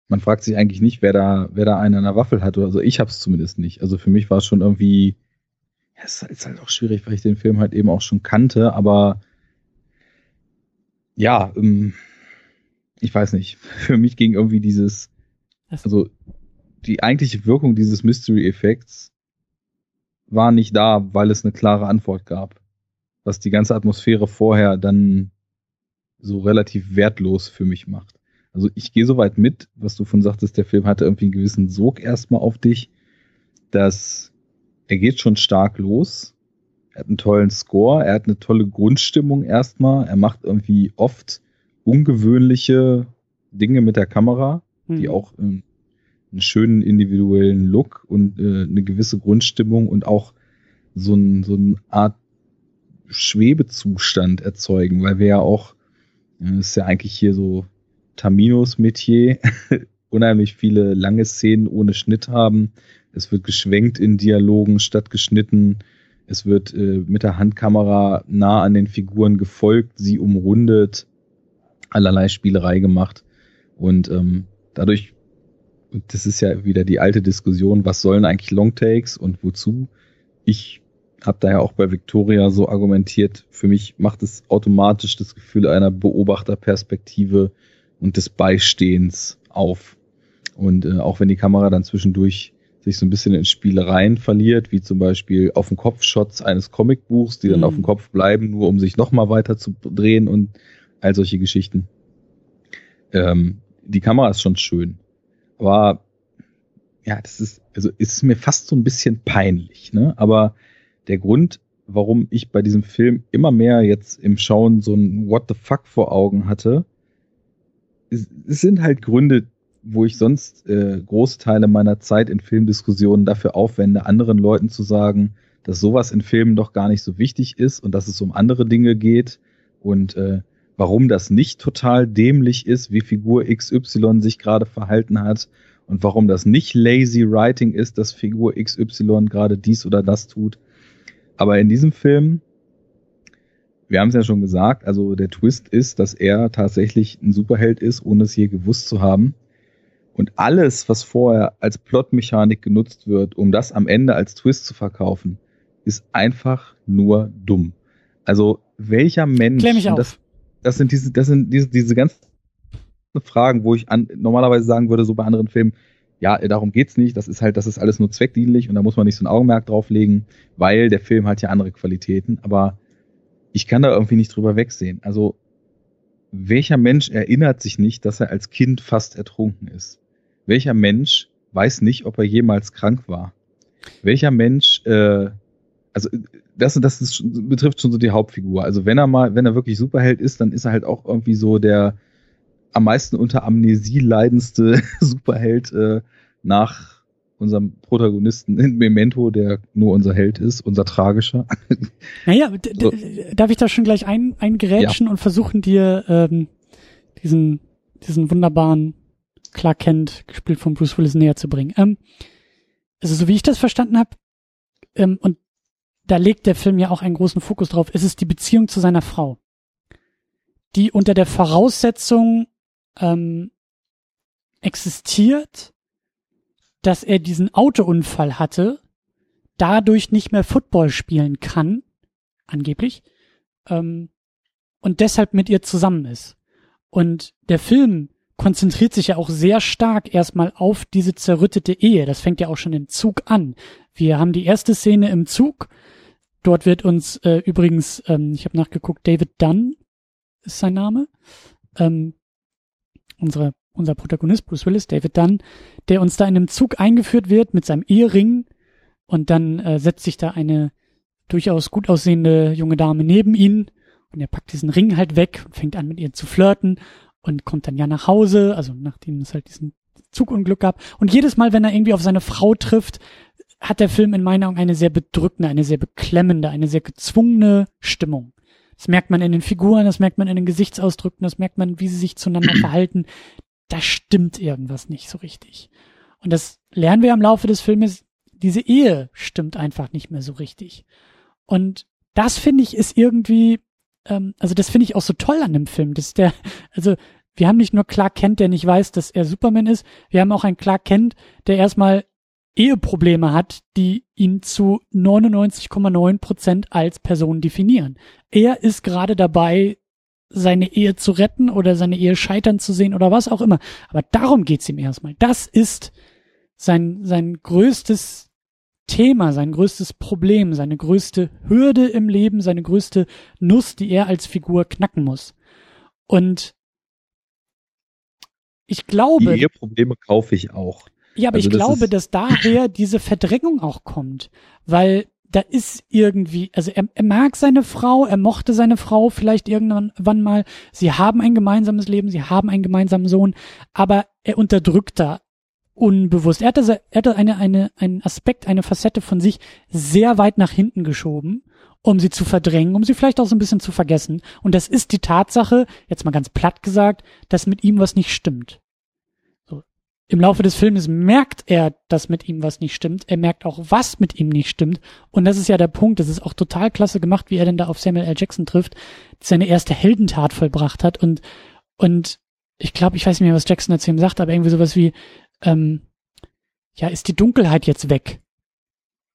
man 0.08 0.20
fragt 0.20 0.44
sich 0.44 0.58
eigentlich 0.58 0.82
nicht, 0.82 1.02
wer 1.02 1.14
da, 1.14 1.50
wer 1.52 1.66
da 1.66 1.80
einen 1.80 1.96
an 1.96 2.04
der 2.04 2.16
Waffel 2.16 2.42
hat. 2.42 2.58
Also 2.58 2.82
ich 2.82 3.00
habe 3.00 3.10
es 3.10 3.20
zumindest 3.20 3.58
nicht. 3.58 3.82
Also 3.82 3.98
für 3.98 4.10
mich 4.10 4.30
war 4.30 4.40
es 4.40 4.46
schon 4.46 4.62
irgendwie, 4.62 5.16
ja, 5.96 6.04
es 6.04 6.22
ist 6.24 6.46
halt 6.46 6.60
auch 6.60 6.70
schwierig, 6.70 7.08
weil 7.08 7.14
ich 7.14 7.22
den 7.22 7.38
Film 7.38 7.60
halt 7.60 7.74
eben 7.74 7.90
auch 7.90 8.02
schon 8.02 8.22
kannte. 8.22 8.74
Aber 8.74 9.22
ja, 11.16 11.54
ähm, 11.56 11.94
ich 13.06 13.16
weiß 13.16 13.34
nicht. 13.34 13.58
Für 13.58 13.98
mich 13.98 14.18
ging 14.18 14.34
irgendwie 14.34 14.60
dieses, 14.60 15.10
also 15.70 16.10
die 16.86 17.02
eigentliche 17.02 17.46
Wirkung 17.46 17.76
dieses 17.76 18.04
Mystery-Effekts 18.04 19.12
war 20.28 20.52
nicht 20.52 20.76
da, 20.76 21.08
weil 21.14 21.32
es 21.32 21.46
eine 21.46 21.52
klare 21.52 21.88
Antwort 21.88 22.26
gab. 22.26 22.60
Was 23.24 23.40
die 23.40 23.50
ganze 23.50 23.76
Atmosphäre 23.76 24.28
vorher 24.28 24.78
dann 24.78 25.32
so 26.20 26.40
relativ 26.40 26.96
wertlos 26.96 27.48
für 27.48 27.66
mich 27.66 27.88
macht. 27.88 28.20
Also 28.54 28.70
ich 28.74 28.94
gehe 28.94 29.06
so 29.06 29.18
weit 29.18 29.38
mit, 29.38 29.68
was 29.76 29.96
du 29.96 30.06
von 30.06 30.22
sagtest, 30.22 30.58
der 30.58 30.66
Film 30.66 30.86
hatte 30.86 31.04
irgendwie 31.04 31.26
einen 31.26 31.34
gewissen 31.34 31.70
Sog 31.70 32.00
erstmal 32.00 32.42
auf 32.42 32.58
dich, 32.58 32.90
dass 33.72 34.32
er 34.88 34.98
geht 34.98 35.20
schon 35.20 35.36
stark 35.36 35.78
los. 35.78 36.34
Er 36.94 37.02
hat 37.02 37.08
einen 37.08 37.18
tollen 37.18 37.50
Score, 37.50 38.06
er 38.06 38.14
hat 38.14 38.26
eine 38.26 38.40
tolle 38.40 38.66
Grundstimmung 38.66 39.44
erstmal, 39.44 40.08
er 40.08 40.16
macht 40.16 40.44
irgendwie 40.44 40.94
oft 40.96 41.42
ungewöhnliche 41.86 43.06
Dinge 43.52 43.80
mit 43.80 43.96
der 43.96 44.08
Kamera, 44.08 44.62
mhm. 44.88 44.98
die 44.98 45.08
auch 45.08 45.38
einen, 45.38 45.64
einen, 46.32 46.42
schönen 46.42 46.82
individuellen 46.82 47.66
Look 47.66 48.04
und 48.10 48.38
äh, 48.40 48.64
eine 48.64 48.84
gewisse 48.84 49.20
Grundstimmung 49.20 49.88
und 49.88 50.06
auch 50.06 50.34
so, 50.96 51.16
ein, 51.16 51.44
so 51.44 51.56
eine 51.56 51.76
Art 51.90 52.16
Schwebezustand 53.08 54.42
erzeugen, 54.42 55.04
weil 55.04 55.20
wir 55.20 55.28
ja 55.28 55.40
auch, 55.40 55.76
das 56.40 56.70
ist 56.70 56.76
ja 56.76 56.86
eigentlich 56.86 57.14
hier 57.14 57.34
so 57.34 57.66
Taminos 58.16 58.78
Metier, 58.78 59.38
unheimlich 60.10 60.56
viele 60.56 60.94
lange 60.94 61.24
Szenen 61.24 61.68
ohne 61.68 61.94
Schnitt 61.94 62.28
haben. 62.28 62.72
Es 63.14 63.32
wird 63.32 63.44
geschwenkt 63.44 64.00
in 64.00 64.18
Dialogen 64.18 64.80
statt 64.80 65.10
geschnitten. 65.10 65.78
Es 66.26 66.46
wird 66.46 66.74
äh, 66.74 67.04
mit 67.06 67.24
der 67.24 67.38
Handkamera 67.38 68.24
nah 68.28 68.64
an 68.64 68.74
den 68.74 68.88
Figuren 68.88 69.38
gefolgt, 69.38 69.94
sie 69.98 70.18
umrundet 70.18 71.06
allerlei 71.96 72.28
Spielerei 72.28 72.80
gemacht. 72.80 73.24
Und 73.78 74.10
ähm, 74.10 74.46
dadurch, 74.74 75.14
das 76.10 76.26
ist 76.26 76.42
ja 76.42 76.66
wieder 76.66 76.84
die 76.84 77.00
alte 77.00 77.22
Diskussion, 77.22 77.86
was 77.86 78.02
sollen 78.02 78.26
eigentlich 78.26 78.52
Longtakes 78.52 79.18
und 79.18 79.44
wozu? 79.44 79.88
Ich 80.44 80.82
habe 81.24 81.38
daher 81.40 81.62
auch 81.62 81.72
bei 81.72 81.90
Victoria 81.92 82.50
so 82.50 82.70
argumentiert, 82.70 83.46
für 83.50 83.68
mich 83.68 83.96
macht 83.98 84.22
es 84.22 84.44
automatisch 84.50 85.16
das 85.16 85.34
Gefühl 85.34 85.68
einer 85.68 85.90
Beobachterperspektive 85.90 87.52
und 88.00 88.18
des 88.18 88.30
Beistehens 88.30 89.40
auf. 89.50 89.98
Und 90.56 90.86
äh, 90.86 91.00
auch 91.00 91.20
wenn 91.20 91.30
die 91.30 91.36
Kamera 91.36 91.70
dann 91.70 91.84
zwischendurch 91.84 92.54
sich 92.82 92.98
so 92.98 93.06
ein 93.06 93.10
bisschen 93.10 93.34
in 93.34 93.46
Spielereien 93.46 94.18
verliert, 94.18 94.72
wie 94.72 94.82
zum 94.82 95.00
Beispiel 95.00 95.52
auf 95.56 95.70
dem 95.70 95.78
Kopf-Shots 95.78 96.44
eines 96.44 96.70
Comicbuchs, 96.70 97.40
die 97.40 97.50
dann 97.50 97.62
mhm. 97.62 97.64
auf 97.64 97.74
dem 97.74 97.84
Kopf 97.84 98.10
bleiben, 98.12 98.52
nur 98.52 98.68
um 98.68 98.80
sich 98.80 98.96
nochmal 98.96 99.30
weiter 99.30 99.58
zu 99.58 99.74
drehen 99.82 100.28
und 100.28 100.50
all 101.06 101.14
solche 101.16 101.38
Geschichten. 101.38 101.88
Ähm, 103.14 103.60
die 103.84 104.02
Kamera 104.02 104.30
ist 104.30 104.42
schon 104.42 104.56
schön. 104.56 104.98
Aber 105.60 106.04
ja, 107.06 107.22
das 107.22 107.40
ist, 107.40 107.62
also 107.76 107.92
ist 107.98 108.24
mir 108.24 108.36
fast 108.36 108.68
so 108.68 108.76
ein 108.76 108.84
bisschen 108.84 109.22
peinlich, 109.24 109.94
ne? 109.94 110.16
Aber 110.18 110.56
der 111.08 111.20
Grund, 111.20 111.60
warum 111.86 112.26
ich 112.32 112.50
bei 112.50 112.64
diesem 112.64 112.82
Film 112.82 113.24
immer 113.32 113.52
mehr 113.52 113.84
jetzt 113.84 114.20
im 114.20 114.38
Schauen 114.38 114.82
so 114.82 114.96
ein 114.96 115.30
What 115.30 115.46
the 115.48 115.54
fuck 115.54 115.86
vor 115.86 116.12
Augen 116.12 116.48
hatte, 116.48 116.86
es, 118.10 118.28
es 118.48 118.62
sind 118.62 118.82
halt 118.82 119.04
Gründe, 119.04 119.46
wo 119.84 120.04
ich 120.06 120.18
sonst 120.18 120.68
äh, 120.68 121.00
große 121.06 121.38
meiner 121.68 122.00
Zeit 122.00 122.32
in 122.32 122.40
Filmdiskussionen 122.40 123.26
dafür 123.26 123.56
aufwende, 123.56 124.08
anderen 124.08 124.40
Leuten 124.40 124.70
zu 124.70 124.82
sagen, 124.82 125.36
dass 125.62 125.80
sowas 125.80 126.12
in 126.12 126.22
Filmen 126.22 126.56
doch 126.56 126.74
gar 126.74 126.90
nicht 126.90 127.04
so 127.04 127.20
wichtig 127.20 127.60
ist 127.60 127.82
und 127.82 127.94
dass 127.94 128.08
es 128.08 128.20
um 128.20 128.32
andere 128.32 128.66
Dinge 128.66 128.96
geht 128.96 129.40
und 129.80 130.18
äh, 130.18 130.42
warum 130.78 131.08
das 131.08 131.30
nicht 131.30 131.60
total 131.60 132.08
dämlich 132.08 132.68
ist, 132.68 132.92
wie 132.92 133.02
Figur 133.02 133.46
XY 133.46 134.22
sich 134.22 134.40
gerade 134.40 134.66
verhalten 134.66 135.22
hat 135.22 135.50
und 135.88 136.04
warum 136.04 136.28
das 136.28 136.46
nicht 136.46 136.74
lazy 136.74 137.30
writing 137.30 137.74
ist, 137.74 137.98
dass 137.98 138.12
Figur 138.12 138.54
XY 138.56 139.26
gerade 139.30 139.58
dies 139.58 139.86
oder 139.86 140.04
das 140.04 140.28
tut. 140.28 140.58
Aber 141.38 141.60
in 141.60 141.70
diesem 141.70 141.92
Film, 141.92 142.42
wir 143.88 144.00
haben 144.00 144.10
es 144.10 144.16
ja 144.16 144.24
schon 144.24 144.42
gesagt, 144.42 144.86
also 144.86 145.16
der 145.16 145.30
Twist 145.30 145.68
ist, 145.68 146.00
dass 146.00 146.14
er 146.14 146.52
tatsächlich 146.52 147.20
ein 147.22 147.34
Superheld 147.34 147.80
ist, 147.80 148.06
ohne 148.06 148.24
es 148.24 148.36
je 148.36 148.48
gewusst 148.48 148.88
zu 148.88 149.02
haben. 149.02 149.36
Und 150.14 150.32
alles, 150.38 150.88
was 150.88 151.04
vorher 151.04 151.56
als 151.60 151.78
Plotmechanik 151.78 152.62
genutzt 152.62 153.08
wird, 153.08 153.38
um 153.38 153.52
das 153.52 153.74
am 153.74 153.88
Ende 153.88 154.16
als 154.16 154.34
Twist 154.34 154.66
zu 154.66 154.74
verkaufen, 154.74 155.38
ist 155.84 156.06
einfach 156.14 156.74
nur 156.88 157.32
dumm. 157.46 157.74
Also 158.24 158.60
welcher 158.78 159.26
Mensch, 159.26 159.62
das, 159.96 160.18
das 160.66 160.78
sind 160.78 160.92
diese, 160.92 161.12
das 161.12 161.28
sind 161.28 161.54
diese, 161.54 161.68
diese 161.68 161.94
ganzen 161.94 162.18
Fragen, 163.24 163.64
wo 163.64 163.76
ich 163.76 163.88
an, 163.90 164.08
normalerweise 164.16 164.66
sagen 164.66 164.90
würde, 164.90 165.06
so 165.06 165.14
bei 165.14 165.24
anderen 165.24 165.48
Filmen, 165.48 165.74
ja, 166.20 166.38
darum 166.40 166.72
geht's 166.72 166.98
nicht, 166.98 167.16
das 167.16 167.28
ist 167.28 167.42
halt, 167.42 167.56
das 167.56 167.68
ist 167.68 167.78
alles 167.78 168.00
nur 168.00 168.10
zweckdienlich 168.10 168.68
und 168.68 168.76
da 168.76 168.82
muss 168.82 168.98
man 168.98 169.06
nicht 169.06 169.16
so 169.16 169.24
ein 169.24 169.28
Augenmerk 169.28 169.68
drauflegen, 169.68 170.26
weil 170.58 170.90
der 170.90 171.00
Film 171.00 171.28
hat 171.28 171.42
ja 171.42 171.50
andere 171.50 171.72
Qualitäten, 171.72 172.40
aber 172.42 172.80
ich 173.54 173.68
kann 173.68 173.84
da 173.84 173.92
irgendwie 173.92 174.16
nicht 174.16 174.36
drüber 174.36 174.56
wegsehen. 174.56 175.00
Also, 175.04 175.36
welcher 176.32 176.78
Mensch 176.78 177.10
erinnert 177.10 177.62
sich 177.62 177.78
nicht, 177.78 178.04
dass 178.04 178.20
er 178.20 178.32
als 178.32 178.50
Kind 178.50 178.82
fast 178.82 179.16
ertrunken 179.16 179.68
ist? 179.68 180.00
Welcher 180.48 180.74
Mensch 180.74 181.30
weiß 181.54 181.82
nicht, 181.82 182.06
ob 182.06 182.18
er 182.18 182.26
jemals 182.26 182.74
krank 182.74 183.08
war? 183.08 183.34
Welcher 184.02 184.32
Mensch, 184.32 184.82
äh, 184.86 185.30
also 185.94 186.10
das, 186.58 186.76
das 186.76 187.02
ist, 187.02 187.24
betrifft 187.50 187.82
schon 187.82 187.92
so 187.92 187.98
die 187.98 188.12
Hauptfigur. 188.12 188.64
Also 188.64 188.86
wenn 188.86 188.98
er 188.98 189.08
mal, 189.08 189.36
wenn 189.36 189.46
er 189.46 189.56
wirklich 189.56 189.78
Superheld 189.78 190.22
ist, 190.22 190.42
dann 190.42 190.52
ist 190.52 190.66
er 190.66 190.72
halt 190.72 190.86
auch 190.86 191.06
irgendwie 191.06 191.36
so 191.36 191.60
der 191.60 191.96
am 192.74 192.84
meisten 192.84 193.16
unter 193.16 193.44
Amnesie 193.44 194.00
leidendste 194.00 194.82
Superheld 195.00 195.72
äh, 195.72 196.02
nach 196.44 197.04
unserem 197.38 197.74
Protagonisten 197.82 198.60
in 198.60 198.78
Memento, 198.78 199.32
der 199.32 199.60
nur 199.74 199.94
unser 199.94 200.14
Held 200.14 200.40
ist, 200.40 200.62
unser 200.62 200.86
tragischer. 200.86 201.48
Naja, 202.26 202.52
so. 202.80 202.94
darf 203.34 203.50
ich 203.50 203.58
da 203.58 203.68
schon 203.68 203.84
gleich 203.84 204.06
ein, 204.06 204.36
eingerätschen 204.40 205.08
ja. 205.08 205.12
und 205.12 205.18
versuchen 205.18 205.62
dir 205.62 206.04
ähm, 206.08 206.48
diesen, 207.24 207.60
diesen 208.08 208.30
wunderbaren 208.32 208.94
Clark 209.54 209.80
Kent, 209.80 210.26
gespielt 210.28 210.60
von 210.60 210.74
Bruce 210.74 210.98
Willis, 210.98 211.16
näher 211.16 211.36
zu 211.36 211.48
bringen. 211.48 211.74
Ähm, 211.78 211.98
also 213.02 213.16
so 213.16 213.28
wie 213.28 213.36
ich 213.36 213.44
das 213.44 213.58
verstanden 213.58 213.98
habe, 213.98 214.12
ähm, 214.96 215.18
und 215.22 215.38
da 216.08 216.18
legt 216.18 216.46
der 216.46 216.56
Film 216.56 216.80
ja 216.80 216.90
auch 216.90 217.02
einen 217.02 217.16
großen 217.16 217.42
Fokus 217.42 217.70
drauf, 217.70 217.90
ist 217.90 218.04
es 218.04 218.16
die 218.16 218.26
Beziehung 218.26 218.68
zu 218.68 218.80
seiner 218.80 219.02
Frau, 219.02 219.40
die 220.76 220.92
unter 220.92 221.14
der 221.14 221.26
Voraussetzung 221.26 222.48
ähm, 223.00 223.52
existiert, 224.62 225.74
dass 226.82 227.04
er 227.04 227.20
diesen 227.20 227.54
Autounfall 227.54 228.38
hatte, 228.38 228.80
dadurch 229.58 230.12
nicht 230.12 230.32
mehr 230.32 230.44
Football 230.44 230.90
spielen 230.90 231.40
kann, 231.40 231.84
angeblich, 232.46 233.04
ähm, 233.68 234.10
und 234.82 235.00
deshalb 235.00 235.34
mit 235.34 235.50
ihr 235.50 235.64
zusammen 235.64 236.06
ist. 236.06 236.38
Und 236.92 237.34
der 237.50 237.58
Film 237.58 238.10
konzentriert 238.38 238.94
sich 238.94 239.08
ja 239.08 239.18
auch 239.18 239.30
sehr 239.30 239.62
stark 239.62 240.14
erstmal 240.14 240.52
auf 240.56 240.86
diese 240.86 241.16
zerrüttete 241.16 241.74
Ehe. 241.74 242.06
Das 242.06 242.22
fängt 242.22 242.40
ja 242.40 242.50
auch 242.50 242.58
schon 242.58 242.74
im 242.74 242.88
Zug 242.88 243.24
an. 243.26 243.56
Wir 243.94 244.20
haben 244.20 244.34
die 244.34 244.46
erste 244.46 244.76
Szene 244.76 245.10
im 245.10 245.26
Zug, 245.26 245.70
Dort 246.46 246.68
wird 246.68 246.86
uns 246.86 247.18
äh, 247.24 247.38
übrigens, 247.40 248.04
ähm, 248.06 248.34
ich 248.34 248.46
habe 248.46 248.56
nachgeguckt, 248.56 249.08
David 249.08 249.32
Dunn 249.40 249.76
ist 250.44 250.60
sein 250.60 250.76
Name. 250.76 251.08
Ähm, 251.76 252.14
unsere, 253.18 253.54
unser 253.74 253.96
Protagonist, 253.96 254.46
Bruce 254.46 254.68
Willis, 254.68 254.86
David 254.86 255.18
Dunn, 255.18 255.40
der 255.90 256.02
uns 256.02 256.18
da 256.18 256.26
in 256.26 256.36
einem 256.36 256.48
Zug 256.48 256.80
eingeführt 256.80 257.32
wird 257.32 257.56
mit 257.56 257.66
seinem 257.66 257.84
Ehering 257.88 258.46
und 259.08 259.32
dann 259.32 259.58
äh, 259.58 259.80
setzt 259.80 260.04
sich 260.04 260.18
da 260.18 260.30
eine 260.30 260.72
durchaus 261.30 261.72
gut 261.72 261.90
aussehende 261.90 262.52
junge 262.52 262.78
Dame 262.78 263.04
neben 263.04 263.34
ihn 263.34 263.72
und 264.14 264.22
er 264.22 264.28
packt 264.28 264.54
diesen 264.54 264.70
Ring 264.70 264.98
halt 264.98 265.16
weg 265.16 265.42
und 265.48 265.56
fängt 265.56 265.76
an 265.76 265.88
mit 265.88 266.00
ihr 266.00 266.14
zu 266.14 266.28
flirten 266.28 266.80
und 267.22 267.44
kommt 267.44 267.66
dann 267.66 267.76
ja 267.76 267.88
nach 267.88 268.06
Hause, 268.06 268.56
also 268.56 268.72
nachdem 268.76 269.20
es 269.20 269.34
halt 269.34 269.48
diesen 269.48 269.74
Zugunglück 270.12 270.60
gab. 270.60 270.80
Und 271.00 271.12
jedes 271.12 271.38
Mal, 271.38 271.54
wenn 271.54 271.64
er 271.64 271.74
irgendwie 271.74 271.96
auf 271.96 272.04
seine 272.04 272.22
Frau 272.22 272.54
trifft, 272.54 273.00
hat 273.70 273.80
der 273.80 273.90
Film 273.90 274.14
in 274.14 274.24
meiner 274.24 274.48
Augen 274.48 274.58
eine 274.58 274.76
sehr 274.76 274.90
bedrückende, 274.90 275.50
eine 275.50 275.64
sehr 275.64 275.78
beklemmende, 275.78 276.50
eine 276.50 276.68
sehr 276.68 276.82
gezwungene 276.82 277.66
Stimmung. 277.80 278.34
Das 278.78 278.88
merkt 278.88 279.10
man 279.10 279.22
in 279.22 279.32
den 279.32 279.42
Figuren, 279.42 279.86
das 279.86 280.00
merkt 280.00 280.18
man 280.18 280.28
in 280.28 280.36
den 280.36 280.46
Gesichtsausdrücken, 280.46 281.24
das 281.24 281.38
merkt 281.38 281.58
man, 281.58 281.80
wie 281.80 281.88
sie 281.88 281.98
sich 281.98 282.16
zueinander 282.16 282.56
verhalten. 282.60 283.06
Da 283.70 283.82
stimmt 283.82 284.40
irgendwas 284.40 284.90
nicht 284.90 285.10
so 285.10 285.18
richtig. 285.18 285.70
Und 286.20 286.32
das 286.32 286.60
lernen 286.74 287.02
wir 287.02 287.14
im 287.14 287.22
Laufe 287.22 287.48
des 287.48 287.62
Filmes. 287.62 288.06
Diese 288.32 288.62
Ehe 288.62 289.10
stimmt 289.14 289.58
einfach 289.58 289.92
nicht 289.92 290.12
mehr 290.12 290.22
so 290.22 290.34
richtig. 290.34 290.86
Und 291.46 291.88
das 292.14 292.38
finde 292.38 292.64
ich 292.64 292.76
ist 292.76 292.98
irgendwie, 292.98 293.62
ähm, 294.06 294.36
also 294.40 294.54
das 294.54 294.70
finde 294.70 294.84
ich 294.84 294.96
auch 294.96 295.02
so 295.02 295.14
toll 295.14 295.42
an 295.42 295.54
dem 295.54 295.68
Film, 295.68 295.94
dass 295.94 296.14
der, 296.14 296.34
also 296.72 296.96
wir 297.36 297.48
haben 297.48 297.58
nicht 297.58 297.74
nur 297.74 297.86
Clark 297.86 298.16
Kent, 298.16 298.40
der 298.40 298.50
nicht 298.50 298.66
weiß, 298.66 298.92
dass 298.92 299.12
er 299.12 299.26
Superman 299.26 299.68
ist, 299.68 299.86
wir 300.10 300.22
haben 300.22 300.32
auch 300.32 300.44
einen 300.44 300.58
Clark 300.58 300.86
Kent, 300.86 301.16
der 301.48 301.58
erstmal 301.58 302.06
Eheprobleme 302.56 303.34
hat, 303.34 303.60
die 303.76 304.06
ihn 304.16 304.42
zu 304.42 304.80
99,9 304.94 306.20
Prozent 306.20 306.68
als 306.72 307.00
Person 307.00 307.42
definieren. 307.42 307.98
Er 308.32 308.64
ist 308.64 308.84
gerade 308.84 309.16
dabei, 309.16 309.78
seine 310.30 310.74
Ehe 310.74 310.96
zu 310.96 311.12
retten 311.12 311.50
oder 311.50 311.76
seine 311.76 311.98
Ehe 311.98 312.16
scheitern 312.16 312.60
zu 312.60 312.74
sehen 312.74 312.94
oder 312.94 313.12
was 313.12 313.28
auch 313.28 313.42
immer. 313.42 313.60
Aber 313.90 314.02
darum 314.12 314.44
geht's 314.46 314.68
ihm 314.70 314.80
erstmal. 314.80 315.16
Das 315.20 315.48
ist 315.48 315.92
sein, 316.58 317.04
sein 317.04 317.42
größtes 317.42 318.30
Thema, 318.88 319.34
sein 319.34 319.52
größtes 319.52 319.94
Problem, 319.94 320.54
seine 320.54 320.78
größte 320.78 321.30
Hürde 321.48 321.88
im 321.88 322.10
Leben, 322.10 322.42
seine 322.42 322.62
größte 322.62 323.06
Nuss, 323.40 323.76
die 323.76 323.90
er 323.90 324.08
als 324.08 324.26
Figur 324.28 324.66
knacken 324.66 325.04
muss. 325.04 325.34
Und 326.08 326.56
ich 328.68 328.88
glaube. 328.88 329.34
Die 329.34 329.42
Eheprobleme 329.42 329.96
kaufe 329.96 330.36
ich 330.36 330.52
auch. 330.52 330.88
Ja, 331.16 331.30
aber 331.30 331.38
also 331.38 331.50
ich 331.50 331.56
glaube, 331.56 331.90
dass 331.90 332.10
daher 332.10 332.68
diese 332.68 333.00
Verdrängung 333.00 333.62
auch 333.62 333.84
kommt, 333.84 334.30
weil 334.66 335.08
da 335.32 335.42
ist 335.42 335.84
irgendwie, 335.90 336.50
also 336.54 336.72
er, 336.72 336.88
er 336.94 337.04
mag 337.04 337.36
seine 337.36 337.64
Frau, 337.64 338.06
er 338.06 338.18
mochte 338.18 338.54
seine 338.54 338.78
Frau 338.78 339.10
vielleicht 339.10 339.50
irgendwann 339.50 340.22
mal, 340.22 340.46
sie 340.72 340.92
haben 340.92 341.22
ein 341.22 341.36
gemeinsames 341.36 341.88
Leben, 341.88 342.10
sie 342.10 342.24
haben 342.24 342.50
einen 342.50 342.64
gemeinsamen 342.64 343.08
Sohn, 343.08 343.34
aber 343.74 344.06
er 344.24 344.38
unterdrückt 344.38 345.00
da 345.00 345.22
unbewusst. 345.74 346.42
Er 346.42 346.50
hat, 346.50 346.58
das, 346.58 346.70
er 346.70 346.82
hat 346.94 347.08
eine, 347.08 347.38
eine, 347.38 347.72
einen 347.76 348.02
Aspekt, 348.04 348.48
eine 348.48 348.64
Facette 348.64 349.02
von 349.02 349.20
sich 349.20 349.40
sehr 349.70 350.18
weit 350.18 350.38
nach 350.38 350.52
hinten 350.52 350.84
geschoben, 350.84 351.44
um 351.82 352.00
sie 352.00 352.10
zu 352.10 352.24
verdrängen, 352.24 352.76
um 352.76 352.84
sie 352.84 352.94
vielleicht 352.94 353.20
auch 353.20 353.28
so 353.28 353.36
ein 353.36 353.40
bisschen 353.40 353.60
zu 353.60 353.74
vergessen. 353.74 354.22
Und 354.42 354.56
das 354.56 354.68
ist 354.70 354.94
die 354.94 355.00
Tatsache, 355.00 355.66
jetzt 355.88 356.06
mal 356.06 356.12
ganz 356.12 356.30
platt 356.30 356.64
gesagt, 356.64 357.04
dass 357.28 357.46
mit 357.46 357.64
ihm 357.64 357.78
was 357.78 357.96
nicht 357.96 358.14
stimmt 358.14 358.62
im 360.08 360.20
Laufe 360.20 360.44
des 360.44 360.56
Filmes 360.56 360.88
merkt 360.88 361.44
er, 361.48 361.74
dass 361.88 362.10
mit 362.10 362.30
ihm 362.30 362.44
was 362.44 362.60
nicht 362.60 362.76
stimmt. 362.76 363.06
Er 363.08 363.18
merkt 363.18 363.44
auch, 363.46 363.60
was 363.70 364.00
mit 364.00 364.20
ihm 364.20 364.30
nicht 364.30 364.50
stimmt. 364.50 364.80
Und 365.10 365.26
das 365.26 365.38
ist 365.38 365.48
ja 365.48 365.58
der 365.58 365.68
Punkt. 365.68 366.00
Das 366.00 366.10
ist 366.10 366.22
auch 366.22 366.34
total 366.34 366.70
klasse 366.70 367.00
gemacht, 367.00 367.32
wie 367.32 367.38
er 367.38 367.46
denn 367.46 367.58
da 367.58 367.68
auf 367.68 367.80
Samuel 367.80 368.06
L. 368.06 368.14
Jackson 368.16 368.46
trifft, 368.46 368.76
seine 369.20 369.48
erste 369.48 369.74
Heldentat 369.74 370.34
vollbracht 370.34 370.84
hat. 370.84 371.02
Und, 371.02 371.22
und 371.78 372.20
ich 372.60 372.74
glaube, 372.74 372.98
ich 372.98 373.06
weiß 373.06 373.20
nicht 373.20 373.28
mehr, 373.28 373.36
was 373.36 373.50
Jackson 373.50 373.74
dazu 373.74 373.90
ihm 373.90 373.98
sagt, 373.98 374.22
aber 374.22 374.32
irgendwie 374.32 374.52
sowas 374.52 374.76
wie, 374.76 374.94
ähm, 375.42 375.82
ja, 376.76 376.88
ist 376.90 377.08
die 377.08 377.16
Dunkelheit 377.16 377.66
jetzt 377.66 377.90
weg? 377.90 378.22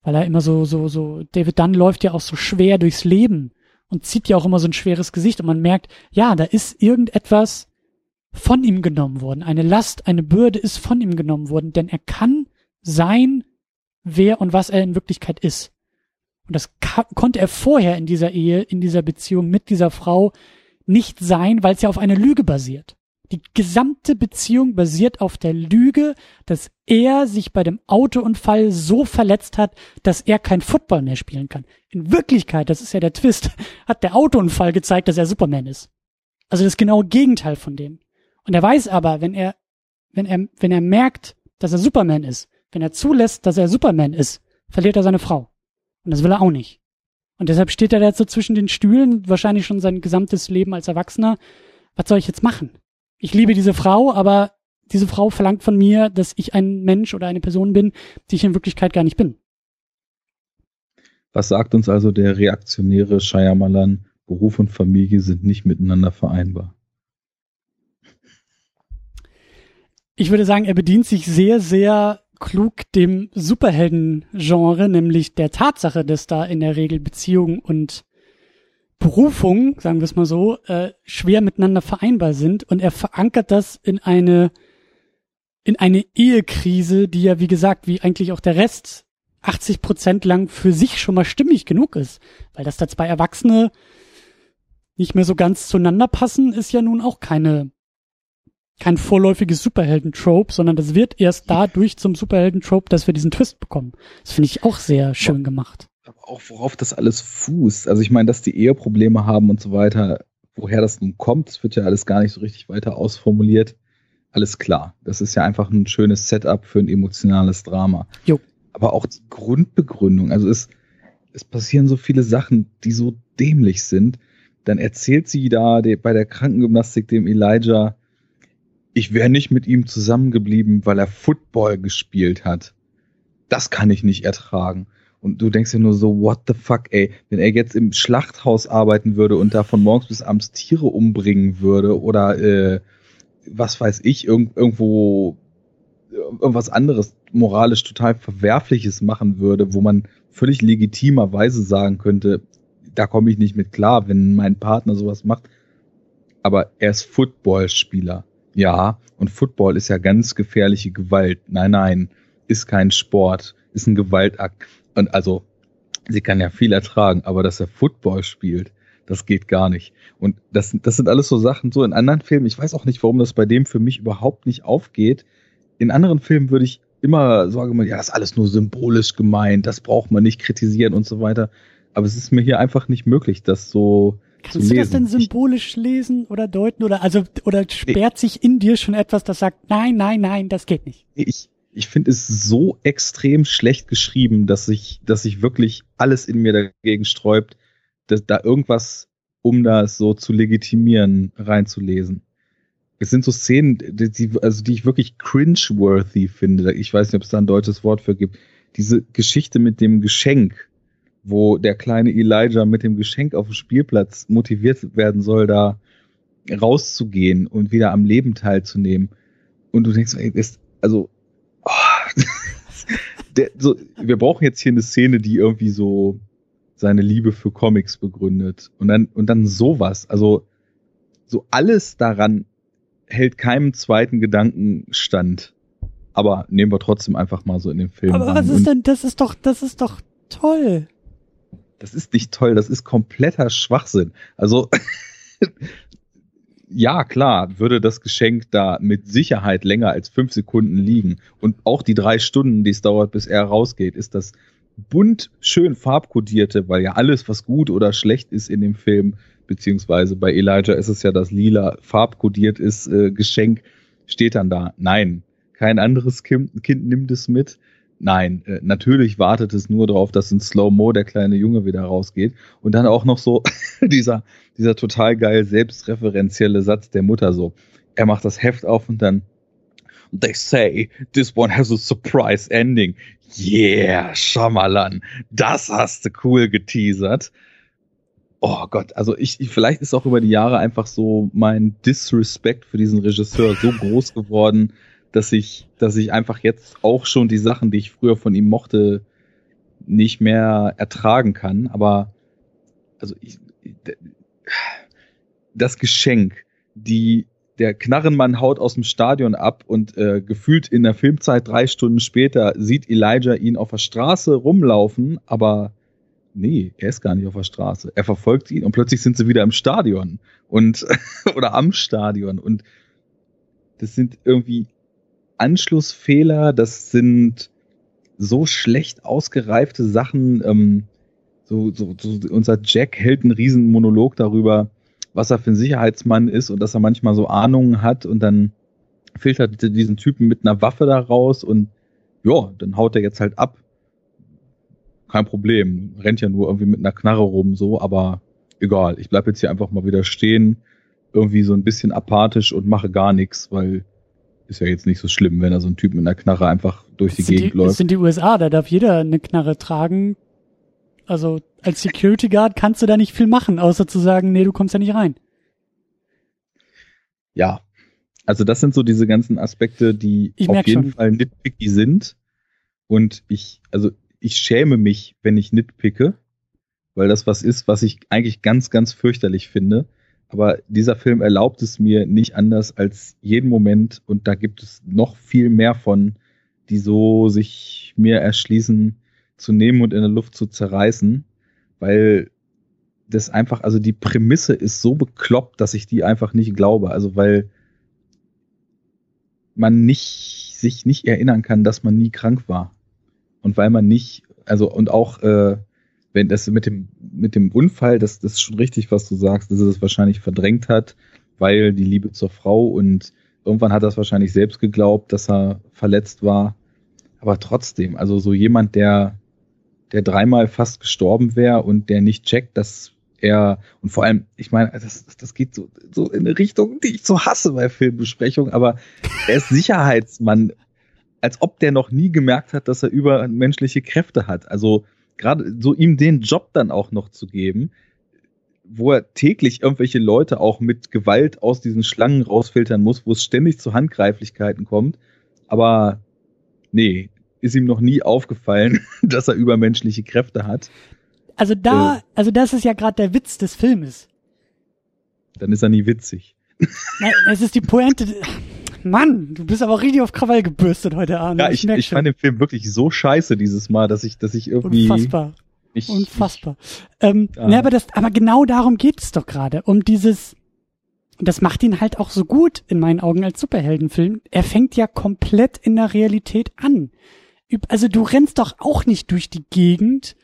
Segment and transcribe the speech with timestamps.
[0.02, 3.52] Weil er immer so, so, so, David Dunn läuft ja auch so schwer durchs Leben
[3.88, 6.82] und zieht ja auch immer so ein schweres Gesicht und man merkt, ja, da ist
[6.82, 7.69] irgendetwas,
[8.32, 9.42] von ihm genommen worden.
[9.42, 12.46] Eine Last, eine Bürde ist von ihm genommen worden, denn er kann
[12.82, 13.44] sein,
[14.04, 15.72] wer und was er in Wirklichkeit ist.
[16.46, 16.70] Und das
[17.14, 20.32] konnte er vorher in dieser Ehe, in dieser Beziehung mit dieser Frau
[20.86, 22.96] nicht sein, weil es ja auf einer Lüge basiert.
[23.30, 26.16] Die gesamte Beziehung basiert auf der Lüge,
[26.46, 31.48] dass er sich bei dem Autounfall so verletzt hat, dass er kein Football mehr spielen
[31.48, 31.64] kann.
[31.90, 33.50] In Wirklichkeit, das ist ja der Twist,
[33.86, 35.90] hat der Autounfall gezeigt, dass er Superman ist.
[36.48, 38.00] Also das genaue Gegenteil von dem.
[38.50, 39.54] Und er weiß aber, wenn er,
[40.12, 44.12] wenn er, wenn er merkt, dass er Superman ist, wenn er zulässt, dass er Superman
[44.12, 45.52] ist, verliert er seine Frau.
[46.04, 46.80] Und das will er auch nicht.
[47.38, 50.74] Und deshalb steht er da jetzt so zwischen den Stühlen, wahrscheinlich schon sein gesamtes Leben
[50.74, 51.38] als Erwachsener.
[51.94, 52.70] Was soll ich jetzt machen?
[53.18, 54.50] Ich liebe diese Frau, aber
[54.90, 57.92] diese Frau verlangt von mir, dass ich ein Mensch oder eine Person bin,
[58.32, 59.36] die ich in Wirklichkeit gar nicht bin.
[61.32, 64.06] Was sagt uns also der reaktionäre Shyamalan?
[64.26, 66.74] Beruf und Familie sind nicht miteinander vereinbar.
[70.20, 76.26] Ich würde sagen, er bedient sich sehr, sehr klug dem Superhelden-Genre, nämlich der Tatsache, dass
[76.26, 78.04] da in der Regel Beziehung und
[78.98, 82.64] Berufung, sagen wir es mal so, äh, schwer miteinander vereinbar sind.
[82.64, 84.50] Und er verankert das in eine
[85.64, 89.06] in eine Ehekrise, die ja wie gesagt, wie eigentlich auch der Rest
[89.40, 92.20] 80 Prozent lang für sich schon mal stimmig genug ist,
[92.52, 93.72] weil dass da zwei Erwachsene
[94.96, 97.70] nicht mehr so ganz zueinander passen, ist ja nun auch keine
[98.80, 103.92] kein vorläufiges Superhelden-Trope, sondern das wird erst dadurch zum Superhelden-Trope, dass wir diesen Twist bekommen.
[104.24, 105.86] Das finde ich auch sehr schön gemacht.
[106.04, 107.86] Aber auch worauf das alles fußt.
[107.86, 110.24] Also ich meine, dass die Eheprobleme haben und so weiter,
[110.56, 113.76] woher das nun kommt, das wird ja alles gar nicht so richtig weiter ausformuliert.
[114.32, 114.94] Alles klar.
[115.04, 118.06] Das ist ja einfach ein schönes Setup für ein emotionales Drama.
[118.24, 118.40] Jo.
[118.72, 120.68] Aber auch die Grundbegründung, also es,
[121.32, 124.18] es passieren so viele Sachen, die so dämlich sind.
[124.64, 127.96] Dann erzählt sie da bei der Krankengymnastik dem Elijah,
[128.92, 132.74] ich wäre nicht mit ihm zusammengeblieben, weil er Football gespielt hat.
[133.48, 134.86] Das kann ich nicht ertragen.
[135.20, 138.66] Und du denkst dir nur so, what the fuck, ey, wenn er jetzt im Schlachthaus
[138.66, 142.80] arbeiten würde und da von morgens bis abends Tiere umbringen würde oder äh,
[143.46, 145.36] was weiß ich, irg irgendwo
[146.10, 152.40] irgendwas anderes moralisch total Verwerfliches machen würde, wo man völlig legitimerweise sagen könnte,
[152.94, 155.44] da komme ich nicht mit klar, wenn mein Partner sowas macht.
[156.42, 158.24] Aber er ist Footballspieler.
[158.54, 161.40] Ja, und Football ist ja ganz gefährliche Gewalt.
[161.46, 162.08] Nein, nein,
[162.48, 164.66] ist kein Sport, ist ein Gewaltakt.
[164.94, 165.44] Und also,
[166.08, 168.72] sie kann ja viel ertragen, aber dass er Football spielt,
[169.06, 169.92] das geht gar nicht.
[170.18, 173.02] Und das, das sind alles so Sachen, so in anderen Filmen, ich weiß auch nicht,
[173.02, 175.24] warum das bei dem für mich überhaupt nicht aufgeht.
[175.78, 179.80] In anderen Filmen würde ich immer sagen, ja, das ist alles nur symbolisch gemeint, das
[179.80, 181.50] braucht man nicht kritisieren und so weiter.
[181.94, 185.76] Aber es ist mir hier einfach nicht möglich, das so Kannst du das denn symbolisch
[185.76, 188.20] lesen oder deuten oder also oder sperrt nee.
[188.28, 191.06] sich in dir schon etwas, das sagt, nein, nein, nein, das geht nicht?
[191.14, 196.42] Ich, ich finde es so extrem schlecht geschrieben, dass sich, dass sich wirklich alles in
[196.42, 197.56] mir dagegen sträubt,
[198.06, 199.08] dass da irgendwas,
[199.42, 202.22] um das so zu legitimieren, reinzulesen.
[202.98, 206.74] Es sind so Szenen, die, also die ich wirklich cringe-worthy finde.
[206.74, 208.36] Ich weiß nicht, ob es da ein deutsches Wort für gibt.
[208.76, 210.68] Diese Geschichte mit dem Geschenk,
[211.22, 215.78] wo der kleine Elijah mit dem Geschenk auf dem Spielplatz motiviert werden soll, da
[216.50, 219.10] rauszugehen und wieder am Leben teilzunehmen.
[219.70, 221.10] Und du denkst, ey, ist, also
[221.64, 221.70] Oh.
[223.36, 226.18] Der, so, wir brauchen jetzt hier eine Szene, die irgendwie so
[226.74, 228.70] seine Liebe für Comics begründet.
[228.78, 230.10] Und dann, und dann sowas.
[230.10, 230.46] Also,
[231.26, 232.46] so alles daran
[233.06, 235.54] hält keinem zweiten Gedanken stand.
[236.12, 238.14] Aber nehmen wir trotzdem einfach mal so in den Film.
[238.14, 240.88] Aber was ist denn, das ist doch, das ist doch toll.
[241.80, 244.12] Das ist nicht toll, das ist kompletter Schwachsinn.
[244.36, 244.68] Also,
[246.68, 251.16] ja, klar, würde das Geschenk da mit Sicherheit länger als fünf Sekunden liegen.
[251.40, 254.32] Und auch die drei Stunden, die es dauert, bis er rausgeht, ist das
[254.76, 259.14] bunt, schön farbkodierte, weil ja alles, was gut oder schlecht ist in dem Film,
[259.46, 263.62] beziehungsweise bei Elijah ist es ja das lila farbkodiert ist, äh, Geschenk,
[264.06, 264.74] steht dann da.
[264.76, 265.22] Nein,
[265.54, 267.58] kein anderes kind, kind nimmt es mit.
[268.02, 272.34] Nein, äh, natürlich wartet es nur darauf, dass in Slow-Mo der kleine Junge wieder rausgeht.
[272.62, 273.42] Und dann auch noch so
[273.82, 274.24] dieser,
[274.56, 277.52] dieser total geil selbstreferenzielle Satz der Mutter so.
[277.94, 279.22] Er macht das Heft auf und dann
[280.18, 282.96] They say this one has a surprise ending.
[283.38, 287.30] Yeah, Schamalan, das hast du cool geteasert.
[288.40, 292.64] Oh Gott, also ich, ich, vielleicht ist auch über die Jahre einfach so mein Disrespect
[292.64, 294.72] für diesen Regisseur so groß geworden,
[295.12, 298.48] dass ich, dass ich einfach jetzt auch schon die Sachen, die ich früher von ihm
[298.48, 299.02] mochte,
[299.86, 301.66] nicht mehr ertragen kann.
[301.68, 302.12] Aber
[303.00, 303.38] also ich,
[305.54, 306.44] das Geschenk,
[306.74, 307.26] die
[307.58, 312.00] der Knarrenmann haut aus dem Stadion ab und äh, gefühlt in der Filmzeit drei Stunden
[312.00, 315.72] später sieht Elijah ihn auf der Straße rumlaufen, aber
[316.32, 317.92] nee, er ist gar nicht auf der Straße.
[317.94, 320.86] Er verfolgt ihn und plötzlich sind sie wieder im Stadion und
[321.36, 322.64] oder am Stadion und
[323.76, 324.66] das sind irgendwie
[325.40, 327.50] Anschlussfehler, das sind
[328.18, 330.42] so schlecht ausgereifte Sachen.
[330.44, 330.84] Ähm,
[331.44, 334.70] so, so, so, unser Jack hält einen riesen Monolog darüber,
[335.14, 338.52] was er für ein Sicherheitsmann ist und dass er manchmal so Ahnungen hat und dann
[339.18, 341.68] filtert er diesen Typen mit einer Waffe da raus und
[342.22, 343.56] ja, dann haut er jetzt halt ab.
[345.08, 345.94] Kein Problem.
[345.98, 348.20] Rennt ja nur irgendwie mit einer Knarre rum, so, aber
[348.60, 348.98] egal.
[348.98, 350.58] Ich bleib jetzt hier einfach mal wieder stehen,
[351.12, 353.84] irgendwie so ein bisschen apathisch und mache gar nichts, weil
[354.50, 356.84] ist ja jetzt nicht so schlimm, wenn da so ein Typ mit einer Knarre einfach
[356.96, 357.70] durch die Gegend die, läuft.
[357.70, 360.16] Das sind die USA, da darf jeder eine Knarre tragen.
[361.06, 364.52] Also als Security Guard kannst du da nicht viel machen, außer zu sagen, nee, du
[364.52, 365.14] kommst ja nicht rein.
[367.34, 367.60] Ja,
[368.26, 370.92] also das sind so diese ganzen Aspekte, die ich auf jeden schon.
[370.92, 372.16] Fall nitpicky sind.
[372.86, 376.14] Und ich, also ich schäme mich, wenn ich nitpicke,
[376.94, 379.88] weil das was ist, was ich eigentlich ganz, ganz fürchterlich finde.
[380.30, 384.80] Aber dieser Film erlaubt es mir nicht anders als jeden Moment und da gibt es
[384.86, 386.14] noch viel mehr von,
[386.68, 388.96] die so sich mir erschließen,
[389.36, 391.24] zu nehmen und in der Luft zu zerreißen,
[391.80, 392.30] weil
[393.08, 396.90] das einfach, also die Prämisse ist so bekloppt, dass ich die einfach nicht glaube.
[396.90, 397.50] Also weil
[399.56, 402.72] man nicht, sich nicht erinnern kann, dass man nie krank war.
[403.42, 405.56] Und weil man nicht, also und auch äh,
[406.12, 409.50] wenn das mit dem, mit dem Unfall, das, das ist schon richtig, was du sagst,
[409.50, 410.96] dass er das wahrscheinlich verdrängt hat,
[411.38, 413.12] weil die Liebe zur Frau und
[413.44, 416.56] irgendwann hat er es wahrscheinlich selbst geglaubt, dass er verletzt war.
[417.20, 419.18] Aber trotzdem, also so jemand, der,
[419.92, 424.50] der dreimal fast gestorben wäre und der nicht checkt, dass er, und vor allem, ich
[424.50, 428.52] meine, das, das geht so, so in eine Richtung, die ich so hasse bei Filmbesprechungen,
[428.52, 428.76] aber
[429.28, 430.52] er ist Sicherheitsmann,
[431.20, 434.50] als ob der noch nie gemerkt hat, dass er übermenschliche Kräfte hat.
[434.50, 434.84] Also,
[435.20, 437.70] gerade so ihm den Job dann auch noch zu geben,
[438.64, 443.22] wo er täglich irgendwelche Leute auch mit Gewalt aus diesen Schlangen rausfiltern muss, wo es
[443.22, 444.98] ständig zu Handgreiflichkeiten kommt.
[445.46, 446.00] Aber
[446.72, 447.10] nee,
[447.40, 450.70] ist ihm noch nie aufgefallen, dass er übermenschliche Kräfte hat.
[451.36, 454.08] Also da, äh, also das ist ja gerade der Witz des Filmes.
[455.38, 456.34] Dann ist er nie witzig.
[457.00, 458.06] Nein, es ist die Pointe.
[458.82, 461.40] Mann, du bist aber richtig auf Krawall gebürstet heute Abend.
[461.40, 464.34] Ja, ich, ich, ich fand den Film wirklich so scheiße dieses Mal, dass ich, dass
[464.34, 464.82] ich irgendwie.
[464.82, 465.32] Unfassbar.
[465.72, 466.56] Ich, Unfassbar.
[467.00, 467.46] Ähm, ja.
[467.46, 469.62] ne, aber, das, aber genau darum geht es doch gerade.
[469.62, 470.34] Um dieses,
[471.18, 474.20] das macht ihn halt auch so gut in meinen Augen als Superheldenfilm.
[474.30, 476.90] Er fängt ja komplett in der Realität an.
[477.68, 480.16] Also du rennst doch auch nicht durch die Gegend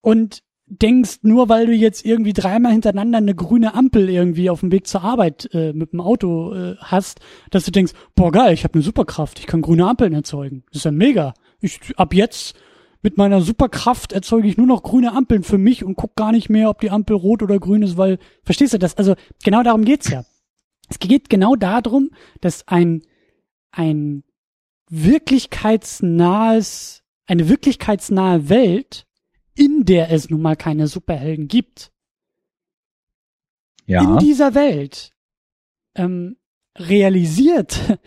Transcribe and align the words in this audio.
und 0.00 0.42
denkst, 0.66 1.20
nur 1.22 1.48
weil 1.48 1.66
du 1.66 1.72
jetzt 1.72 2.04
irgendwie 2.04 2.32
dreimal 2.32 2.72
hintereinander 2.72 3.18
eine 3.18 3.34
grüne 3.34 3.74
Ampel 3.74 4.10
irgendwie 4.10 4.50
auf 4.50 4.60
dem 4.60 4.72
Weg 4.72 4.86
zur 4.86 5.02
Arbeit 5.02 5.48
äh, 5.52 5.72
mit 5.72 5.92
dem 5.92 6.00
Auto 6.00 6.54
äh, 6.54 6.76
hast, 6.78 7.20
dass 7.50 7.64
du 7.64 7.70
denkst, 7.70 7.92
boah 8.14 8.32
geil, 8.32 8.52
ich 8.52 8.64
habe 8.64 8.74
eine 8.74 8.82
Superkraft, 8.82 9.38
ich 9.38 9.46
kann 9.46 9.62
grüne 9.62 9.86
Ampeln 9.86 10.12
erzeugen. 10.12 10.64
Das 10.70 10.78
ist 10.78 10.84
ja 10.84 10.90
mega. 10.90 11.34
Ich 11.60 11.80
ab 11.96 12.12
jetzt 12.12 12.56
mit 13.02 13.16
meiner 13.16 13.40
Superkraft 13.40 14.12
erzeuge 14.12 14.48
ich 14.48 14.56
nur 14.56 14.66
noch 14.66 14.82
grüne 14.82 15.12
Ampeln 15.12 15.44
für 15.44 15.58
mich 15.58 15.84
und 15.84 15.94
guck 15.94 16.16
gar 16.16 16.32
nicht 16.32 16.48
mehr, 16.48 16.68
ob 16.68 16.80
die 16.80 16.90
Ampel 16.90 17.14
rot 17.16 17.44
oder 17.44 17.60
grün 17.60 17.82
ist, 17.82 17.96
weil 17.96 18.18
verstehst 18.42 18.74
du 18.74 18.78
das? 18.78 18.96
Also 18.96 19.14
genau 19.44 19.62
darum 19.62 19.84
geht's 19.84 20.10
ja. 20.10 20.24
Es 20.88 20.98
geht 20.98 21.30
genau 21.30 21.54
darum, 21.54 22.10
dass 22.40 22.66
ein 22.66 23.02
ein 23.70 24.24
wirklichkeitsnahes 24.90 27.04
eine 27.26 27.48
wirklichkeitsnahe 27.48 28.48
Welt 28.48 29.06
in 29.56 29.84
der 29.84 30.10
es 30.10 30.30
nun 30.30 30.42
mal 30.42 30.56
keine 30.56 30.86
Superhelden 30.86 31.48
gibt, 31.48 31.90
ja. 33.86 34.02
in 34.02 34.18
dieser 34.18 34.54
Welt 34.54 35.12
ähm, 35.94 36.36
realisiert 36.78 37.98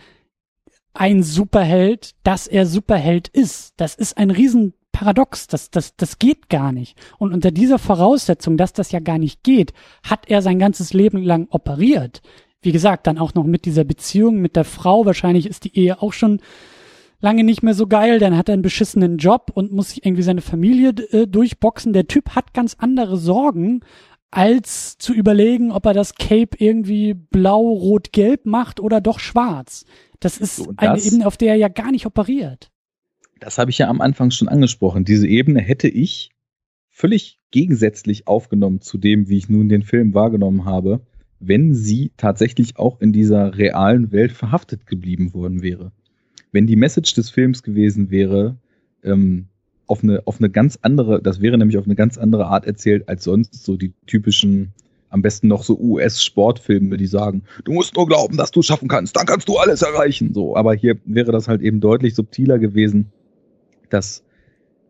ein 0.94 1.24
Superheld, 1.24 2.16
dass 2.24 2.48
er 2.48 2.66
Superheld 2.66 3.28
ist. 3.28 3.74
Das 3.78 3.96
ist 3.96 4.18
ein 4.18 4.32
Riesenparadox. 4.32 5.48
Das, 5.48 5.72
das, 5.72 5.96
das 5.96 6.20
geht 6.20 6.50
gar 6.50 6.72
nicht. 6.72 6.98
Und 7.18 7.34
unter 7.34 7.52
dieser 7.52 7.80
Voraussetzung, 7.80 8.58
dass 8.58 8.74
das 8.74 8.92
ja 8.92 9.00
gar 9.00 9.18
nicht 9.18 9.44
geht, 9.44 9.74
hat 10.04 10.30
er 10.30 10.42
sein 10.42 10.60
ganzes 10.60 10.94
Leben 10.94 11.24
lang 11.24 11.48
operiert. 11.52 12.22
Wie 12.62 12.74
gesagt, 12.74 13.08
dann 13.08 13.18
auch 13.18 13.34
noch 13.34 13.46
mit 13.46 13.66
dieser 13.66 13.86
Beziehung 13.86 14.42
mit 14.42 14.56
der 14.58 14.66
Frau. 14.66 15.06
Wahrscheinlich 15.06 15.48
ist 15.48 15.64
die 15.64 15.78
Ehe 15.78 16.02
auch 16.02 16.12
schon 16.12 16.42
lange 17.22 17.44
nicht 17.44 17.64
mehr 17.64 17.74
so 17.74 17.88
geil, 17.88 18.20
dann 18.20 18.38
hat 18.38 18.50
er 18.50 18.54
einen 18.54 18.62
beschissenen 18.62 19.18
Job 19.18 19.52
und 19.54 19.72
muss 19.72 19.90
sich 19.90 20.06
irgendwie 20.06 20.24
seine 20.24 20.42
Familie 20.42 20.90
äh, 21.12 21.28
durchboxen. 21.28 21.94
Der 21.94 22.08
Typ 22.08 22.32
hat 22.32 22.54
ganz 22.54 22.76
andere 22.80 23.18
Sorgen, 23.18 23.82
als 24.32 24.98
zu 24.98 25.14
überlegen, 25.14 25.72
ob 25.72 25.86
er 25.86 25.94
das 25.94 26.16
Cape 26.16 26.58
irgendwie 26.58 27.14
blau, 27.14 27.62
rot, 27.62 28.12
gelb 28.12 28.46
macht 28.46 28.80
oder 28.80 29.02
doch 29.02 29.20
schwarz. 29.20 29.86
Das 30.20 30.38
ist 30.38 30.58
so, 30.58 30.74
eine 30.78 30.96
das, 30.96 31.06
Ebene, 31.06 31.26
auf 31.26 31.38
der 31.38 31.50
er 31.50 31.56
ja 31.56 31.68
gar 31.68 31.92
nicht 31.92 32.06
operiert. 32.06 32.72
Das 33.40 33.58
habe 33.58 33.72
ich 33.72 33.78
ja 33.78 33.88
am 33.88 34.02
Anfang 34.02 34.32
schon 34.32 34.50
angesprochen. 34.50 35.06
Diese 35.06 35.28
Ebene 35.28 35.62
hätte 35.62 35.88
ich 35.88 36.32
völlig 36.90 37.40
gegensätzlich 37.52 38.28
aufgenommen 38.28 38.82
zu 38.82 38.98
dem, 38.98 39.30
wie 39.30 39.38
ich 39.38 39.50
nun 39.50 39.70
den 39.70 39.84
Film 39.84 40.14
wahrgenommen 40.14 40.66
habe, 40.66 41.02
wenn 41.40 41.74
sie 41.74 42.12
tatsächlich 42.18 42.78
auch 42.78 43.00
in 43.00 43.14
dieser 43.14 43.58
realen 43.58 44.12
Welt 44.12 44.34
verhaftet 44.34 44.86
geblieben 44.86 45.34
worden 45.34 45.62
wäre 45.62 45.94
wenn 46.52 46.68
die 46.68 46.76
Message 46.76 47.14
des 47.14 47.30
Films 47.30 47.64
gewesen 47.64 48.10
wäre, 48.12 48.58
ähm, 49.04 49.48
auf 49.88 50.04
eine, 50.04 50.22
auf 50.26 50.40
eine 50.40 50.50
ganz 50.50 50.78
andere, 50.82 51.22
das 51.22 51.42
wäre 51.42 51.58
nämlich 51.58 51.78
auf 51.78 51.86
eine 51.86 51.96
ganz 51.96 52.18
andere 52.18 52.46
Art 52.46 52.66
erzählt 52.66 53.10
als 53.10 53.24
sonst 53.24 53.64
so 53.64 53.76
die 53.76 53.94
typischen, 54.06 54.72
am 55.10 55.24
besten 55.24 55.48
noch 55.48 55.64
so 55.64 55.80
US-Sportfilme, 55.80 56.98
die 56.98 57.08
sagen, 57.08 57.44
du 57.64 57.74
musst 57.74 57.96
nur 57.96 58.08
glauben, 58.08 58.38
dass 58.38 58.52
du 58.52 58.60
es 58.60 58.68
schaffen 58.68 58.88
kannst, 58.88 59.16
dann 59.16 59.26
kannst 59.26 59.50
du 59.50 59.58
alles 59.58 59.82
erreichen. 59.82 60.34
So, 60.34 60.56
aber 60.56 60.76
hier 60.76 60.98
wäre 61.06 61.32
das 61.32 61.48
halt 61.48 61.62
eben 61.62 61.80
deutlich 61.80 62.14
subtiler 62.14 62.60
gewesen, 62.60 63.12
dass 63.90 64.24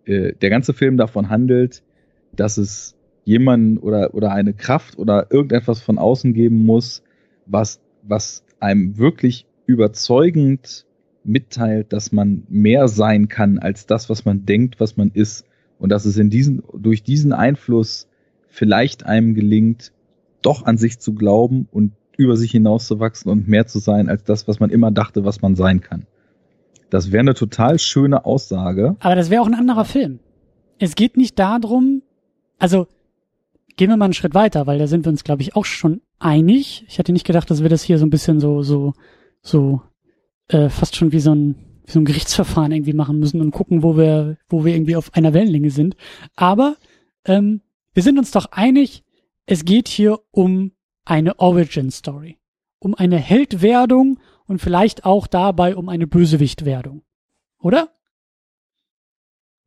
äh, 0.06 0.34
der 0.34 0.50
ganze 0.50 0.74
Film 0.74 0.98
davon 0.98 1.30
handelt, 1.30 1.82
dass 2.36 2.58
es 2.58 2.96
jemanden 3.24 3.78
oder, 3.78 4.14
oder 4.14 4.32
eine 4.32 4.54
Kraft 4.54 4.98
oder 4.98 5.28
irgendetwas 5.30 5.80
von 5.82 5.98
außen 5.98 6.34
geben 6.34 6.66
muss, 6.66 7.04
was, 7.46 7.80
was 8.04 8.44
einem 8.60 8.98
wirklich 8.98 9.46
überzeugend 9.66 10.86
mitteilt, 11.30 11.94
dass 11.94 12.12
man 12.12 12.44
mehr 12.50 12.88
sein 12.88 13.28
kann 13.28 13.60
als 13.60 13.86
das, 13.86 14.10
was 14.10 14.26
man 14.26 14.46
denkt, 14.46 14.80
was 14.80 14.98
man 14.98 15.12
ist. 15.12 15.46
Und 15.78 15.90
dass 15.90 16.06
es 16.06 16.18
in 16.18 16.30
diesen, 16.30 16.62
durch 16.74 17.04
diesen 17.04 17.32
Einfluss 17.32 18.08
vielleicht 18.48 19.06
einem 19.06 19.34
gelingt, 19.34 19.94
doch 20.42 20.66
an 20.66 20.78
sich 20.78 21.00
zu 21.00 21.14
glauben 21.14 21.68
und 21.72 21.94
über 22.18 22.36
sich 22.36 22.52
hinauszuwachsen 22.52 23.32
und 23.32 23.48
mehr 23.48 23.68
zu 23.68 23.80
sein 23.80 24.10
als 24.10 24.24
das, 24.24 24.48
was 24.48 24.60
man 24.60 24.70
immer 24.70 24.92
dachte, 24.92 25.24
was 25.24 25.42
man 25.42 25.56
sein 25.56 25.80
kann. 25.80 26.06
Das 26.90 27.12
wäre 27.12 27.22
eine 27.22 27.34
total 27.34 27.80
schöne 27.80 28.26
Aussage. 28.26 28.98
Aber 29.00 29.16
das 29.16 29.30
wäre 29.30 29.42
auch 29.42 29.48
ein 29.48 29.54
anderer 29.54 29.86
Film. 29.86 30.20
Es 30.80 30.96
geht 30.96 31.16
nicht 31.16 31.38
darum, 31.40 32.02
also 32.58 32.88
gehen 33.78 33.90
wir 33.90 33.98
mal 33.98 34.06
einen 34.06 34.14
Schritt 34.14 34.34
weiter, 34.34 34.68
weil 34.68 34.80
da 34.80 34.88
sind 34.88 35.06
wir 35.06 35.12
uns, 35.12 35.24
glaube 35.24 35.42
ich, 35.42 35.56
auch 35.56 35.66
schon 35.66 36.02
einig. 36.20 36.84
Ich 36.88 36.98
hätte 36.98 37.14
nicht 37.14 37.26
gedacht, 37.26 37.50
dass 37.50 37.62
wir 37.62 37.70
das 37.70 37.84
hier 37.84 37.98
so 37.98 38.06
ein 38.06 38.10
bisschen 38.10 38.40
so, 38.40 38.64
so, 38.64 38.94
so 39.42 39.82
äh, 40.50 40.70
fast 40.70 40.96
schon 40.96 41.12
wie 41.12 41.20
so 41.20 41.34
ein 41.34 41.56
wie 41.90 41.94
so 41.94 42.00
ein 42.00 42.06
Gerichtsverfahren 42.06 42.72
irgendwie 42.72 42.94
machen 42.94 43.18
müssen 43.18 43.42
und 43.42 43.52
gucken, 43.52 43.82
wo 43.82 43.98
wir, 43.98 44.38
wo 44.48 44.64
wir 44.64 44.76
irgendwie 44.76 44.96
auf 44.96 45.14
einer 45.16 45.34
Wellenlänge 45.34 45.72
sind. 45.72 45.96
Aber 46.36 46.76
ähm, 47.26 47.62
wir 47.94 48.04
sind 48.04 48.20
uns 48.20 48.30
doch 48.30 48.52
einig, 48.52 49.04
es 49.48 49.66
geht 49.66 49.88
hier 49.88 50.20
um 50.30 50.72
eine 51.04 51.40
Origin 51.40 51.90
Story, 51.90 52.38
um 52.78 52.94
eine 52.94 53.18
Heldwerdung 53.18 54.20
und 54.46 54.60
vielleicht 54.60 55.04
auch 55.04 55.26
dabei 55.26 55.76
um 55.76 55.90
eine 55.90 56.06
Bösewichtwerdung, 56.06 57.02
oder? 57.60 57.90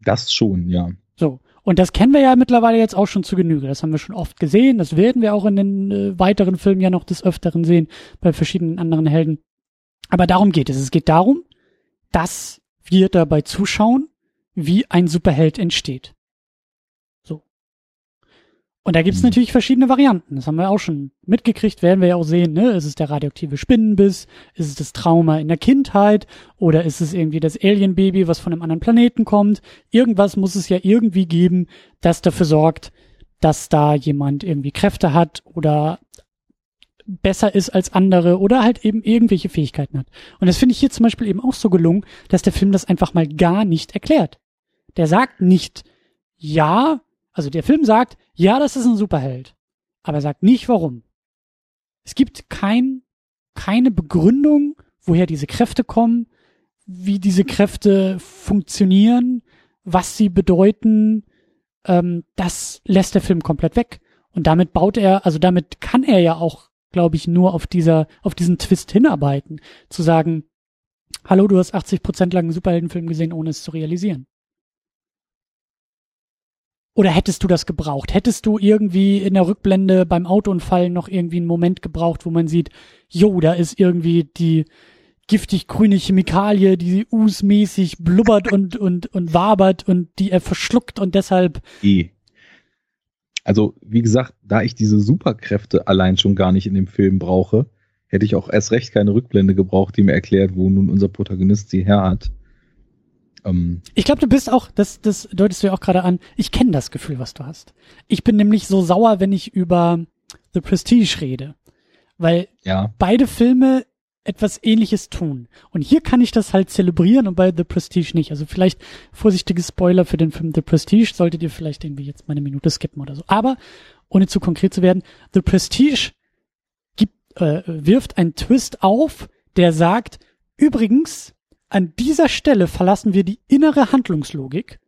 Das 0.01 0.33
schon, 0.33 0.69
ja. 0.69 0.91
So. 1.17 1.41
Und 1.65 1.79
das 1.79 1.93
kennen 1.93 2.13
wir 2.13 2.21
ja 2.21 2.35
mittlerweile 2.35 2.79
jetzt 2.79 2.97
auch 2.97 3.07
schon 3.07 3.23
zu 3.23 3.37
Genüge. 3.37 3.69
Das 3.69 3.83
haben 3.83 3.93
wir 3.93 3.99
schon 3.99 4.17
oft 4.17 4.41
gesehen. 4.41 4.79
Das 4.79 4.97
werden 4.97 5.23
wir 5.23 5.35
auch 5.35 5.45
in 5.45 5.57
den 5.57 5.91
äh, 5.91 6.19
weiteren 6.19 6.57
Filmen 6.57 6.81
ja 6.81 6.91
noch 6.91 7.05
des 7.05 7.23
Öfteren 7.23 7.63
sehen, 7.63 7.89
bei 8.21 8.33
verschiedenen 8.33 8.79
anderen 8.79 9.07
Helden. 9.07 9.39
Aber 10.09 10.27
darum 10.27 10.53
geht 10.53 10.69
es. 10.71 10.77
Es 10.77 10.91
geht 10.91 11.09
darum, 11.09 11.45
dass 12.11 12.61
wir 12.85 13.09
dabei 13.09 13.43
zuschauen, 13.43 14.09
wie 14.55 14.91
ein 14.91 15.09
Superheld 15.09 15.59
entsteht. 15.59 16.15
So. 17.23 17.43
Und 18.83 18.97
da 18.97 19.03
gibt's 19.03 19.23
mhm. 19.23 19.29
natürlich 19.29 19.53
verschiedene 19.53 19.89
Varianten. 19.89 20.37
Das 20.37 20.47
haben 20.47 20.57
wir 20.57 20.69
auch 20.69 20.79
schon 20.79 21.13
mitgekriegt, 21.25 21.83
werden 21.83 22.01
wir 22.01 22.09
ja 22.09 22.17
auch 22.17 22.25
sehen. 22.25 22.53
Ne? 22.53 22.73
Ist 22.73 22.85
es 22.85 22.95
der 22.95 23.11
radioaktive 23.11 23.57
Spinnenbiss? 23.57 24.27
Ist 24.55 24.69
es 24.69 24.75
das 24.75 24.93
Trauma 24.93 25.39
in 25.39 25.49
der 25.49 25.57
Kindheit? 25.57 26.27
Oder 26.59 26.85
ist 26.85 27.01
es 27.01 27.15
irgendwie 27.15 27.41
das 27.41 27.57
Alienbaby, 27.57 28.29
was 28.29 28.39
von 28.39 28.53
einem 28.53 28.63
anderen 28.63 28.81
Planeten 28.81 29.25
kommt? 29.25 29.63
Irgendwas 29.91 30.37
muss 30.37 30.55
es 30.55 30.69
ja 30.69 30.79
irgendwie 30.83 31.27
geben, 31.27 31.69
das 32.01 32.21
dafür 32.21 32.47
sorgt, 32.47 32.93
dass 33.41 33.69
da 33.69 33.95
jemand 33.95 34.45
irgendwie 34.45 34.73
Kräfte 34.73 35.13
hat 35.15 35.43
oder 35.45 35.99
besser 37.07 37.55
ist 37.55 37.71
als 37.71 37.93
andere 37.93 38.39
oder 38.39 38.63
halt 38.63 38.85
eben 38.85 39.03
irgendwelche 39.03 39.49
Fähigkeiten 39.49 39.99
hat. 39.99 40.07
Und 40.41 40.47
das 40.47 40.59
finde 40.59 40.73
ich 40.73 40.79
hier 40.79 40.91
zum 40.91 41.05
Beispiel 41.05 41.27
eben 41.27 41.41
auch 41.41 41.55
so 41.55 41.71
gelungen, 41.71 42.05
dass 42.29 42.43
der 42.43 42.53
Film 42.53 42.73
das 42.73 42.85
einfach 42.85 43.15
mal 43.15 43.27
gar 43.27 43.65
nicht 43.65 43.93
erklärt. 43.95 44.41
Der 44.97 45.07
sagt 45.07 45.41
nicht, 45.41 45.85
ja, 46.37 47.03
also 47.33 47.51
der 47.51 47.63
Film 47.63 47.85
sagt, 47.85 48.17
ja, 48.35 48.59
das 48.59 48.77
ist 48.77 48.87
ein 48.87 48.97
Superheld, 48.97 49.55
aber 50.03 50.19
er 50.19 50.23
sagt 50.23 50.43
nicht 50.43 50.69
warum. 50.69 51.03
Es 52.05 52.15
gibt 52.15 52.51
kein, 52.51 53.03
keine 53.55 53.91
Begründung, 53.91 54.77
woher 55.01 55.27
diese 55.27 55.47
Kräfte 55.47 55.85
kommen, 55.85 56.27
wie 56.87 57.19
diese 57.19 57.45
Kräfte 57.45 58.19
funktionieren, 58.19 59.43
was 59.85 60.17
sie 60.17 60.29
bedeuten. 60.29 61.25
Ähm, 61.85 62.25
das 62.37 62.83
lässt 62.85 63.15
der 63.15 63.23
Film 63.23 63.41
komplett 63.41 63.77
weg. 63.77 64.01
Und 64.33 64.47
damit 64.47 64.73
baut 64.73 64.97
er, 64.97 65.27
also 65.27 65.39
damit 65.39 65.81
kann 65.81 66.03
er 66.03 66.19
ja 66.19 66.35
auch 66.35 66.71
glaube 66.93 67.17
ich, 67.17 67.27
nur 67.27 67.55
auf 67.55 67.67
dieser, 67.67 68.07
auf 68.23 68.35
diesen 68.35 68.59
Twist 68.59 68.93
hinarbeiten. 68.93 69.61
Zu 69.89 70.03
sagen, 70.03 70.45
hallo, 71.25 71.49
du 71.49 71.59
hast 71.59 71.75
80 71.75 72.03
Prozent 72.03 72.33
lang 72.35 72.45
einen 72.45 72.53
Superheldenfilm 72.53 73.07
gesehen, 73.07 73.33
ohne 73.33 73.51
es 73.51 73.63
zu 73.63 73.71
realisieren. 73.71 74.27
Oder 76.95 77.11
hättest 77.11 77.43
du 77.43 77.49
das 77.49 77.65
gebraucht? 77.65 78.13
Hättest 78.13 78.45
du 78.45 78.59
irgendwie 78.59 79.19
in 79.19 79.35
der 79.35 79.47
Rückblende 79.47 80.05
beim 80.05 80.27
Autounfall 80.27 80.91
noch 80.91 81.09
irgendwie 81.09 81.39
einen 81.39 81.47
Moment 81.47 81.81
gebraucht, 81.81 82.27
wo 82.27 82.31
man 82.31 82.49
sieht, 82.49 82.69
jo, 83.09 83.41
da 83.41 83.55
ist 83.55 83.81
irgendwie 83.81 84.25
die 84.25 84.67
giftig 85.27 85.69
grüne 85.69 85.97
Chemikalie, 85.97 86.77
die 86.77 87.07
usmäßig 87.11 87.99
blubbert 87.99 88.53
und, 88.53 88.77
und, 88.77 89.07
und 89.07 89.33
wabert 89.33 89.89
und 89.89 90.11
die 90.19 90.31
er 90.31 90.43
verschluckt 90.43 91.01
und 91.01 91.15
deshalb. 91.15 91.63
E 91.83 92.11
also 93.45 93.75
wie 93.81 94.03
gesagt, 94.03 94.35
da 94.43 94.63
ich 94.63 94.75
diese 94.75 95.01
Superkräfte 95.01 95.87
allein 95.89 96.17
schon 96.17 96.35
gar 96.35 96.53
nicht 96.53 96.67
in 96.67 96.75
dem 96.75 96.87
Film 96.87 97.19
brauche, 97.19 97.67
hätte 98.07 98.25
ich 98.25 98.35
auch 98.35 98.49
erst 98.51 98.71
recht 98.71 98.93
keine 98.93 99.15
Rückblende 99.15 99.55
gebraucht, 99.55 99.97
die 99.97 100.03
mir 100.03 100.13
erklärt, 100.13 100.55
wo 100.55 100.69
nun 100.69 100.91
unser 100.91 101.09
Protagonist 101.09 101.71
sie 101.71 101.85
her 101.85 102.03
hat. 102.03 102.31
Ähm, 103.45 103.83
ich 103.95 104.05
glaube, 104.05 104.21
du 104.21 104.29
bist 104.29 104.51
auch, 104.53 104.71
das, 104.71 105.01
das 105.01 105.29
deutest 105.33 105.63
du 105.63 105.69
ja 105.69 105.73
auch 105.73 105.81
gerade 105.81 106.03
an, 106.03 106.19
ich 106.37 106.51
kenne 106.51 106.71
das 106.71 106.91
Gefühl, 106.91 107.19
was 107.19 107.35
du 107.35 107.45
hast. 107.45 107.75
Ich 108.09 108.23
bin 108.23 108.37
nämlich 108.37 108.67
so 108.67 108.83
sauer, 108.83 109.19
wenn 109.19 109.33
ich 109.33 109.55
über 109.55 110.05
The 110.55 110.61
Prestige 110.61 111.21
rede. 111.21 111.55
Weil 112.19 112.49
ja. 112.63 112.95
beide 112.99 113.27
Filme 113.27 113.85
etwas 114.25 114.61
ähnliches 114.63 115.09
tun. 115.09 115.49
Und 115.71 115.83
hier 115.83 116.01
kann 116.01 116.21
ich 116.21 116.31
das 116.31 116.53
halt 116.53 116.71
zelebrieren 116.71 117.27
und 117.27 117.35
bei 117.35 117.53
The 117.55 117.65
Prestige 117.65 118.13
nicht. 118.15 118.31
Also 118.31 118.47
vielleicht 118.47 118.81
vorsichtige 119.13 119.63
Spoiler 119.63 120.05
für 120.05 120.17
den 120.17 120.31
Film 120.31 120.53
The 120.55 120.63
Prestige, 120.63 121.13
solltet 121.13 121.43
ihr 121.43 121.51
vielleicht 121.51 121.85
irgendwie 121.85 122.05
jetzt 122.05 122.29
mal 122.29 122.33
eine 122.33 122.41
Minute 122.41 122.71
skippen 122.71 123.03
oder 123.03 123.17
so. 123.17 123.25
Aber, 123.27 123.57
ohne 124.09 124.27
zu 124.27 124.39
konkret 124.39 124.73
zu 124.75 124.83
werden, 124.83 125.03
The 125.35 125.43
Prestige 125.43 126.13
gibt, 126.97 127.15
äh, 127.41 127.63
wirft 127.67 128.17
einen 128.17 128.35
Twist 128.35 128.83
auf, 128.83 129.29
der 129.57 129.73
sagt, 129.73 130.21
übrigens, 130.57 131.35
an 131.69 131.95
dieser 131.99 132.29
Stelle 132.29 132.69
verlassen 132.69 133.15
wir 133.15 133.25
die 133.25 133.41
innere 133.49 133.93
Handlungslogik. 133.93 134.79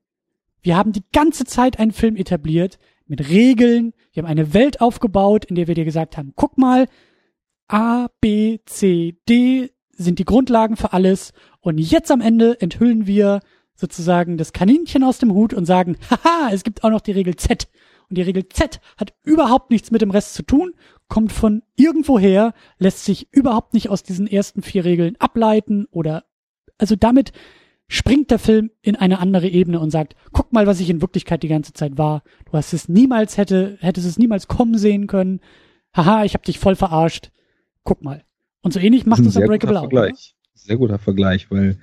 Wir 0.63 0.77
haben 0.77 0.93
die 0.93 1.05
ganze 1.13 1.45
Zeit 1.45 1.79
einen 1.79 1.93
Film 1.93 2.17
etabliert 2.17 2.79
mit 3.07 3.29
Regeln. 3.29 3.95
Wir 4.13 4.23
haben 4.23 4.31
eine 4.31 4.55
Welt 4.55 4.81
aufgebaut, 4.81 5.45
in 5.45 5.57
der 5.57 5.67
wir 5.67 5.75
dir 5.75 5.85
gesagt 5.85 6.17
haben, 6.17 6.33
guck 6.37 6.57
mal, 6.57 6.87
A, 7.69 8.09
B, 8.21 8.59
C, 8.67 9.17
D 9.29 9.71
sind 9.91 10.19
die 10.19 10.25
Grundlagen 10.25 10.77
für 10.77 10.93
alles. 10.93 11.33
Und 11.61 11.79
jetzt 11.79 12.11
am 12.11 12.21
Ende 12.21 12.61
enthüllen 12.61 13.07
wir 13.07 13.41
sozusagen 13.75 14.37
das 14.37 14.53
Kaninchen 14.53 15.03
aus 15.03 15.19
dem 15.19 15.33
Hut 15.33 15.55
und 15.55 15.67
sagen, 15.67 15.97
haha, 16.11 16.51
es 16.53 16.65
gibt 16.65 16.85
auch 16.85 16.91
noch 16.91 17.01
die 17.01 17.13
Regel 17.13 17.37
Z. 17.37 17.69
Und 18.09 18.19
die 18.19 18.23
Regel 18.23 18.49
Z 18.49 18.81
hat 18.99 19.15
überhaupt 19.23 19.71
nichts 19.71 19.91
mit 19.91 20.03
dem 20.03 20.11
Rest 20.11 20.35
zu 20.35 20.43
tun, 20.43 20.75
kommt 21.09 21.33
von 21.33 21.63
irgendwoher, 21.75 22.53
lässt 22.79 23.05
sich 23.05 23.33
überhaupt 23.33 23.73
nicht 23.73 23.89
aus 23.89 24.03
diesen 24.03 24.27
ersten 24.27 24.63
vier 24.63 24.85
Regeln 24.85 25.17
ableiten 25.19 25.87
oder, 25.91 26.25
also 26.79 26.97
damit 26.97 27.33
springt 27.89 28.31
der 28.31 28.39
Film 28.39 28.71
in 28.83 28.97
eine 28.97 29.19
andere 29.19 29.49
Ebene 29.49 29.81
und 29.81 29.91
sagt, 29.91 30.17
guck 30.33 30.53
mal, 30.53 30.67
was 30.67 30.81
ich 30.81 30.91
in 30.91 31.01
Wirklichkeit 31.01 31.43
die 31.43 31.49
ganze 31.49 31.73
Zeit 31.73 31.97
war. 31.99 32.23
Du 32.47 32.53
hast 32.53 32.73
es 32.73 32.89
niemals 32.89 33.37
hätte, 33.37 33.79
hättest 33.81 34.07
es 34.07 34.19
niemals 34.19 34.49
kommen 34.49 34.77
sehen 34.79 35.07
können. 35.07 35.41
Haha, 35.95 36.25
ich 36.25 36.35
hab 36.35 36.45
dich 36.45 36.59
voll 36.59 36.77
verarscht 36.77 37.31
guck 37.85 38.03
mal. 38.03 38.25
Und 38.63 38.73
so 38.73 38.81
ähnlich 38.81 39.07
macht 39.07 39.25
es 39.25 39.37
Unbreakable 39.37 39.79
auch. 39.79 39.91
Vergleich. 39.91 40.35
Sehr 40.55 40.77
guter 40.77 40.99
Vergleich, 40.99 41.51
weil 41.51 41.79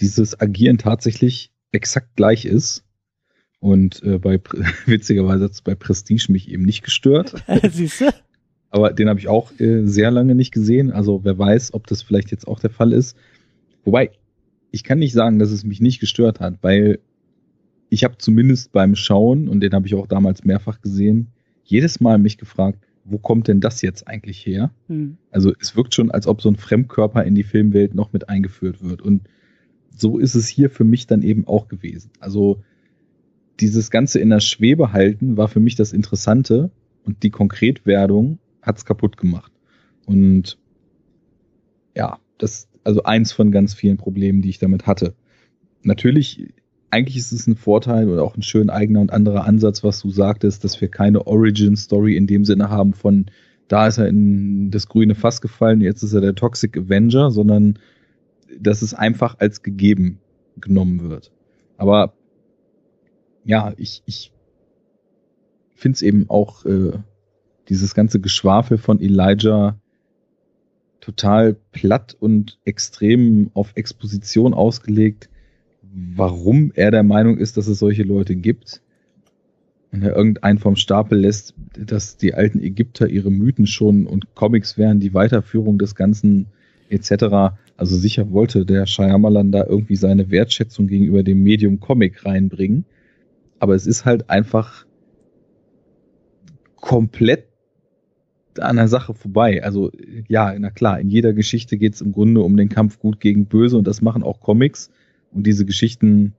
dieses 0.00 0.38
Agieren 0.40 0.78
tatsächlich 0.78 1.52
exakt 1.72 2.16
gleich 2.16 2.44
ist. 2.44 2.84
Und 3.58 4.02
äh, 4.02 4.18
bei 4.18 4.40
witzigerweise 4.86 5.44
hat 5.44 5.52
es 5.52 5.62
bei 5.62 5.74
Prestige 5.74 6.30
mich 6.30 6.50
eben 6.50 6.64
nicht 6.64 6.82
gestört. 6.82 7.34
Siehst 7.70 8.02
du? 8.02 8.12
Aber 8.70 8.92
den 8.92 9.08
habe 9.08 9.18
ich 9.18 9.28
auch 9.28 9.58
äh, 9.58 9.86
sehr 9.86 10.10
lange 10.10 10.34
nicht 10.34 10.52
gesehen. 10.52 10.92
Also 10.92 11.24
wer 11.24 11.38
weiß, 11.38 11.72
ob 11.72 11.86
das 11.86 12.02
vielleicht 12.02 12.30
jetzt 12.30 12.46
auch 12.46 12.60
der 12.60 12.70
Fall 12.70 12.92
ist. 12.92 13.16
Wobei, 13.84 14.10
ich 14.70 14.84
kann 14.84 14.98
nicht 14.98 15.14
sagen, 15.14 15.38
dass 15.38 15.50
es 15.50 15.64
mich 15.64 15.80
nicht 15.80 16.00
gestört 16.00 16.40
hat, 16.40 16.58
weil 16.62 16.98
ich 17.88 18.04
habe 18.04 18.18
zumindest 18.18 18.72
beim 18.72 18.96
Schauen, 18.96 19.48
und 19.48 19.60
den 19.60 19.72
habe 19.72 19.86
ich 19.86 19.94
auch 19.94 20.06
damals 20.06 20.44
mehrfach 20.44 20.80
gesehen, 20.80 21.28
jedes 21.64 22.00
Mal 22.00 22.18
mich 22.18 22.36
gefragt, 22.36 22.80
wo 23.08 23.18
kommt 23.18 23.48
denn 23.48 23.60
das 23.60 23.82
jetzt 23.82 24.08
eigentlich 24.08 24.44
her? 24.44 24.70
Hm. 24.88 25.16
Also 25.30 25.52
es 25.60 25.76
wirkt 25.76 25.94
schon, 25.94 26.10
als 26.10 26.26
ob 26.26 26.42
so 26.42 26.48
ein 26.48 26.56
Fremdkörper 26.56 27.24
in 27.24 27.34
die 27.34 27.44
Filmwelt 27.44 27.94
noch 27.94 28.12
mit 28.12 28.28
eingeführt 28.28 28.82
wird. 28.82 29.00
Und 29.00 29.28
so 29.90 30.18
ist 30.18 30.34
es 30.34 30.48
hier 30.48 30.70
für 30.70 30.84
mich 30.84 31.06
dann 31.06 31.22
eben 31.22 31.46
auch 31.46 31.68
gewesen. 31.68 32.10
Also 32.20 32.62
dieses 33.60 33.90
Ganze 33.90 34.18
in 34.18 34.30
der 34.30 34.40
Schwebe 34.40 34.92
halten 34.92 35.36
war 35.36 35.48
für 35.48 35.60
mich 35.60 35.76
das 35.76 35.92
Interessante 35.92 36.70
und 37.04 37.22
die 37.22 37.30
Konkretwerdung 37.30 38.38
hat's 38.60 38.84
kaputt 38.84 39.16
gemacht. 39.16 39.52
Und 40.04 40.58
ja, 41.94 42.18
das, 42.38 42.68
also 42.84 43.04
eins 43.04 43.32
von 43.32 43.52
ganz 43.52 43.72
vielen 43.72 43.96
Problemen, 43.96 44.42
die 44.42 44.50
ich 44.50 44.58
damit 44.58 44.86
hatte. 44.86 45.14
Natürlich 45.82 46.52
eigentlich 46.90 47.16
ist 47.16 47.32
es 47.32 47.46
ein 47.46 47.56
Vorteil 47.56 48.08
oder 48.08 48.22
auch 48.22 48.36
ein 48.36 48.42
schön 48.42 48.70
eigener 48.70 49.00
und 49.00 49.12
anderer 49.12 49.44
Ansatz, 49.44 49.82
was 49.82 50.00
du 50.00 50.10
sagtest, 50.10 50.64
dass 50.64 50.80
wir 50.80 50.88
keine 50.88 51.26
Origin-Story 51.26 52.16
in 52.16 52.26
dem 52.26 52.44
Sinne 52.44 52.70
haben 52.70 52.94
von, 52.94 53.26
da 53.68 53.86
ist 53.86 53.98
er 53.98 54.08
in 54.08 54.70
das 54.70 54.86
grüne 54.88 55.14
Fass 55.14 55.40
gefallen, 55.40 55.80
jetzt 55.80 56.02
ist 56.02 56.12
er 56.12 56.20
der 56.20 56.34
Toxic 56.34 56.76
Avenger, 56.76 57.30
sondern 57.30 57.78
dass 58.58 58.82
es 58.82 58.94
einfach 58.94 59.38
als 59.38 59.62
gegeben 59.62 60.20
genommen 60.60 61.10
wird. 61.10 61.32
Aber 61.76 62.14
ja, 63.44 63.72
ich, 63.76 64.02
ich 64.06 64.32
finde 65.74 65.96
es 65.96 66.02
eben 66.02 66.30
auch 66.30 66.64
äh, 66.64 66.92
dieses 67.68 67.94
ganze 67.94 68.20
Geschwafel 68.20 68.78
von 68.78 69.00
Elijah 69.00 69.78
total 71.00 71.54
platt 71.72 72.16
und 72.18 72.58
extrem 72.64 73.50
auf 73.54 73.72
Exposition 73.74 74.54
ausgelegt 74.54 75.28
warum 75.96 76.72
er 76.74 76.90
der 76.90 77.02
Meinung 77.02 77.38
ist, 77.38 77.56
dass 77.56 77.68
es 77.68 77.78
solche 77.78 78.02
Leute 78.02 78.36
gibt. 78.36 78.82
Wenn 79.90 80.02
er 80.02 80.14
irgendeinen 80.14 80.58
vom 80.58 80.76
Stapel 80.76 81.18
lässt, 81.18 81.54
dass 81.78 82.18
die 82.18 82.34
alten 82.34 82.60
Ägypter 82.60 83.08
ihre 83.08 83.30
Mythen 83.30 83.66
schon 83.66 84.06
und 84.06 84.34
Comics 84.34 84.76
wären 84.76 85.00
die 85.00 85.14
Weiterführung 85.14 85.78
des 85.78 85.94
Ganzen 85.94 86.46
etc. 86.90 87.56
Also 87.78 87.96
sicher 87.96 88.30
wollte 88.30 88.66
der 88.66 88.86
Shyamalan 88.86 89.52
da 89.52 89.64
irgendwie 89.64 89.96
seine 89.96 90.30
Wertschätzung 90.30 90.86
gegenüber 90.86 91.22
dem 91.22 91.42
Medium 91.42 91.80
Comic 91.80 92.26
reinbringen. 92.26 92.84
Aber 93.58 93.74
es 93.74 93.86
ist 93.86 94.04
halt 94.04 94.28
einfach 94.28 94.84
komplett 96.76 97.46
an 98.58 98.76
der 98.76 98.88
Sache 98.88 99.14
vorbei. 99.14 99.64
Also 99.64 99.92
ja, 100.28 100.54
na 100.58 100.70
klar, 100.70 101.00
in 101.00 101.08
jeder 101.08 101.32
Geschichte 101.32 101.78
geht 101.78 101.94
es 101.94 102.02
im 102.02 102.12
Grunde 102.12 102.42
um 102.42 102.56
den 102.58 102.68
Kampf 102.68 102.98
gut 102.98 103.18
gegen 103.18 103.46
böse 103.46 103.78
und 103.78 103.86
das 103.86 104.02
machen 104.02 104.22
auch 104.22 104.40
Comics. 104.40 104.90
Und 105.36 105.46
diese 105.46 105.66
Geschichten 105.66 106.32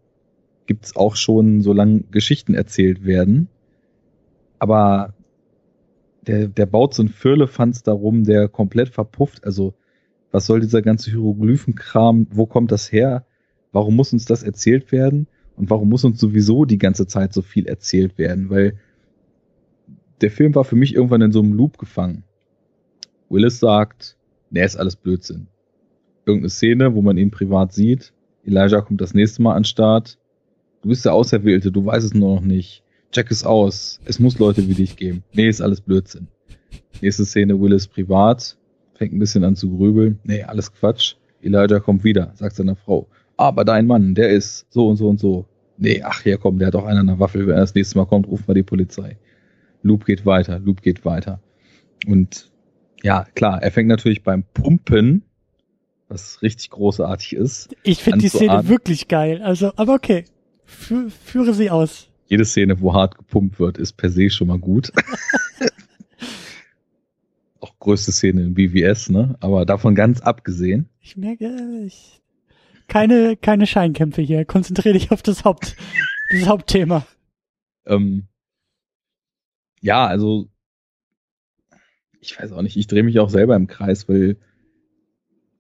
gibt's 0.66 0.96
auch 0.96 1.16
schon, 1.16 1.62
solange 1.62 2.02
Geschichten 2.10 2.56
erzählt 2.56 3.06
werden. 3.06 3.48
Aber 4.58 5.14
der, 6.26 6.48
der 6.48 6.66
baut 6.66 6.96
so 6.96 7.04
ein 7.04 7.10
Firlefanz 7.10 7.84
darum, 7.84 8.24
der 8.24 8.50
komplett 8.50 8.90
verpufft. 8.90 9.46
Also, 9.46 9.76
was 10.32 10.48
soll 10.48 10.62
dieser 10.62 10.82
ganze 10.82 11.12
Hieroglyphenkram? 11.12 12.26
Wo 12.32 12.48
kommt 12.48 12.72
das 12.72 12.92
her? 12.92 13.28
Warum 13.72 13.96
muss 13.96 14.14
uns 14.14 14.26
das 14.26 14.42
erzählt 14.42 14.92
werden? 14.92 15.28
Und 15.56 15.70
warum 15.70 15.90
muss 15.90 16.04
uns 16.04 16.20
sowieso 16.20 16.66
die 16.66 16.80
ganze 16.80 17.06
Zeit 17.06 17.34
so 17.34 17.44
viel 17.44 17.68
erzählt 17.68 18.18
werden? 18.18 18.50
Weil 18.50 18.80
der 20.22 20.32
Film 20.32 20.56
war 20.56 20.64
für 20.64 20.76
mich 20.76 20.96
irgendwann 20.96 21.22
in 21.22 21.32
so 21.32 21.40
einem 21.40 21.54
Loop 21.54 21.78
gefangen. 21.78 22.24
Willis 23.30 23.60
sagt, 23.60 24.18
nee, 24.50 24.66
ist 24.66 24.76
alles 24.76 24.96
Blödsinn. 24.96 25.50
Irgendeine 26.26 26.50
Szene, 26.50 26.96
wo 26.96 27.04
man 27.04 27.18
ihn 27.18 27.30
privat 27.30 27.74
sieht, 27.74 28.12
Elijah 28.48 28.82
kommt 28.82 29.02
das 29.02 29.14
nächste 29.14 29.42
Mal 29.42 29.56
an 29.56 29.66
Start. 29.66 30.18
Du 30.82 30.90
bist 30.90 31.04
der 31.04 31.14
Auserwählte, 31.14 31.72
du 31.72 31.86
weißt 31.86 32.06
es 32.06 32.14
nur 32.14 32.36
noch 32.36 32.42
nicht. 32.42 32.82
Check 33.12 33.30
es 33.30 33.44
aus. 33.44 34.00
Es 34.06 34.20
muss 34.20 34.40
Leute 34.40 34.68
wie 34.68 34.74
dich 34.74 34.96
geben. 34.96 35.24
Nee, 35.34 35.50
ist 35.50 35.62
alles 35.62 35.82
Blödsinn. 35.82 36.28
Nächste 37.02 37.26
Szene, 37.26 37.60
Willis 37.60 37.88
privat. 37.88 38.58
Fängt 38.94 39.14
ein 39.14 39.20
bisschen 39.20 39.44
an 39.44 39.56
zu 39.56 39.70
grübeln. 39.76 40.20
Nee, 40.24 40.44
alles 40.44 40.74
Quatsch. 40.74 41.16
Elijah 41.42 41.80
kommt 41.80 42.04
wieder, 42.04 42.32
sagt 42.36 42.56
seiner 42.56 42.76
Frau. 42.76 43.08
Aber 43.36 43.66
dein 43.66 43.86
Mann, 43.86 44.16
der 44.16 44.30
ist 44.30 44.66
so 44.70 44.88
und 44.88 44.96
so 44.96 45.10
und 45.10 45.20
so. 45.20 45.46
Nee, 45.78 46.02
ach, 46.04 46.22
hier 46.22 46.38
komm, 46.38 46.58
der 46.58 46.68
hat 46.68 46.74
doch 46.74 46.86
einer 46.86 47.02
an 47.02 47.08
der 47.08 47.20
Waffel. 47.20 47.48
Wenn 47.48 47.56
er 47.56 47.62
das 47.62 47.76
nächste 47.76 47.98
Mal 47.98 48.06
kommt, 48.06 48.28
rufen 48.28 48.48
wir 48.48 48.56
die 48.56 48.64
Polizei. 48.64 49.18
Loop 49.84 50.06
geht 50.06 50.26
weiter, 50.26 50.60
Loop 50.60 50.82
geht 50.82 51.06
weiter. 51.06 51.42
Und 52.08 52.50
ja, 53.04 53.26
klar, 53.36 53.62
er 53.62 53.72
fängt 53.72 53.90
natürlich 53.90 54.24
beim 54.24 54.44
Pumpen 54.54 55.24
was 56.08 56.42
richtig 56.42 56.70
großartig 56.70 57.34
ist. 57.34 57.76
Ich 57.84 58.04
finde 58.04 58.20
die 58.20 58.30
Szene 58.30 58.68
wirklich 58.68 59.08
geil. 59.08 59.42
Also, 59.42 59.74
aber 59.76 59.94
okay. 59.94 60.26
Fü 60.66 61.10
führe 61.10 61.54
sie 61.54 61.70
aus. 61.70 62.10
Jede 62.28 62.46
Szene, 62.46 62.82
wo 62.82 62.94
hart 62.94 63.18
gepumpt 63.18 63.60
wird, 63.60 63.78
ist 63.78 63.94
per 63.94 64.10
se 64.10 64.30
schon 64.30 64.48
mal 64.48 64.60
gut. 64.60 64.92
Auch 67.60 67.80
größte 67.80 68.12
Szene 68.12 68.42
in 68.42 68.54
BVS, 68.54 69.10
ne? 69.10 69.36
Aber 69.40 69.66
davon 69.66 69.96
ganz 69.96 70.20
abgesehen. 70.20 70.90
Ich 71.00 71.16
merke, 71.16 71.50
ich, 71.86 72.22
keine, 72.88 73.38
keine 73.38 73.66
Scheinkämpfe 73.66 74.22
hier. 74.22 74.46
Konzentriere 74.46 74.94
dich 74.94 75.12
auf 75.12 75.22
das 75.22 75.46
Haupt, 75.46 75.76
das 76.32 76.48
Hauptthema. 76.48 77.08
Ähm, 77.86 78.28
ja, 79.82 80.06
also, 80.06 80.50
ich 82.20 82.38
weiß 82.38 82.52
auch 82.52 82.62
nicht, 82.62 82.76
ich 82.76 82.88
drehe 82.88 83.04
mich 83.04 83.20
auch 83.20 83.30
selber 83.30 83.56
im 83.56 83.68
Kreis, 83.68 84.10
weil 84.10 84.38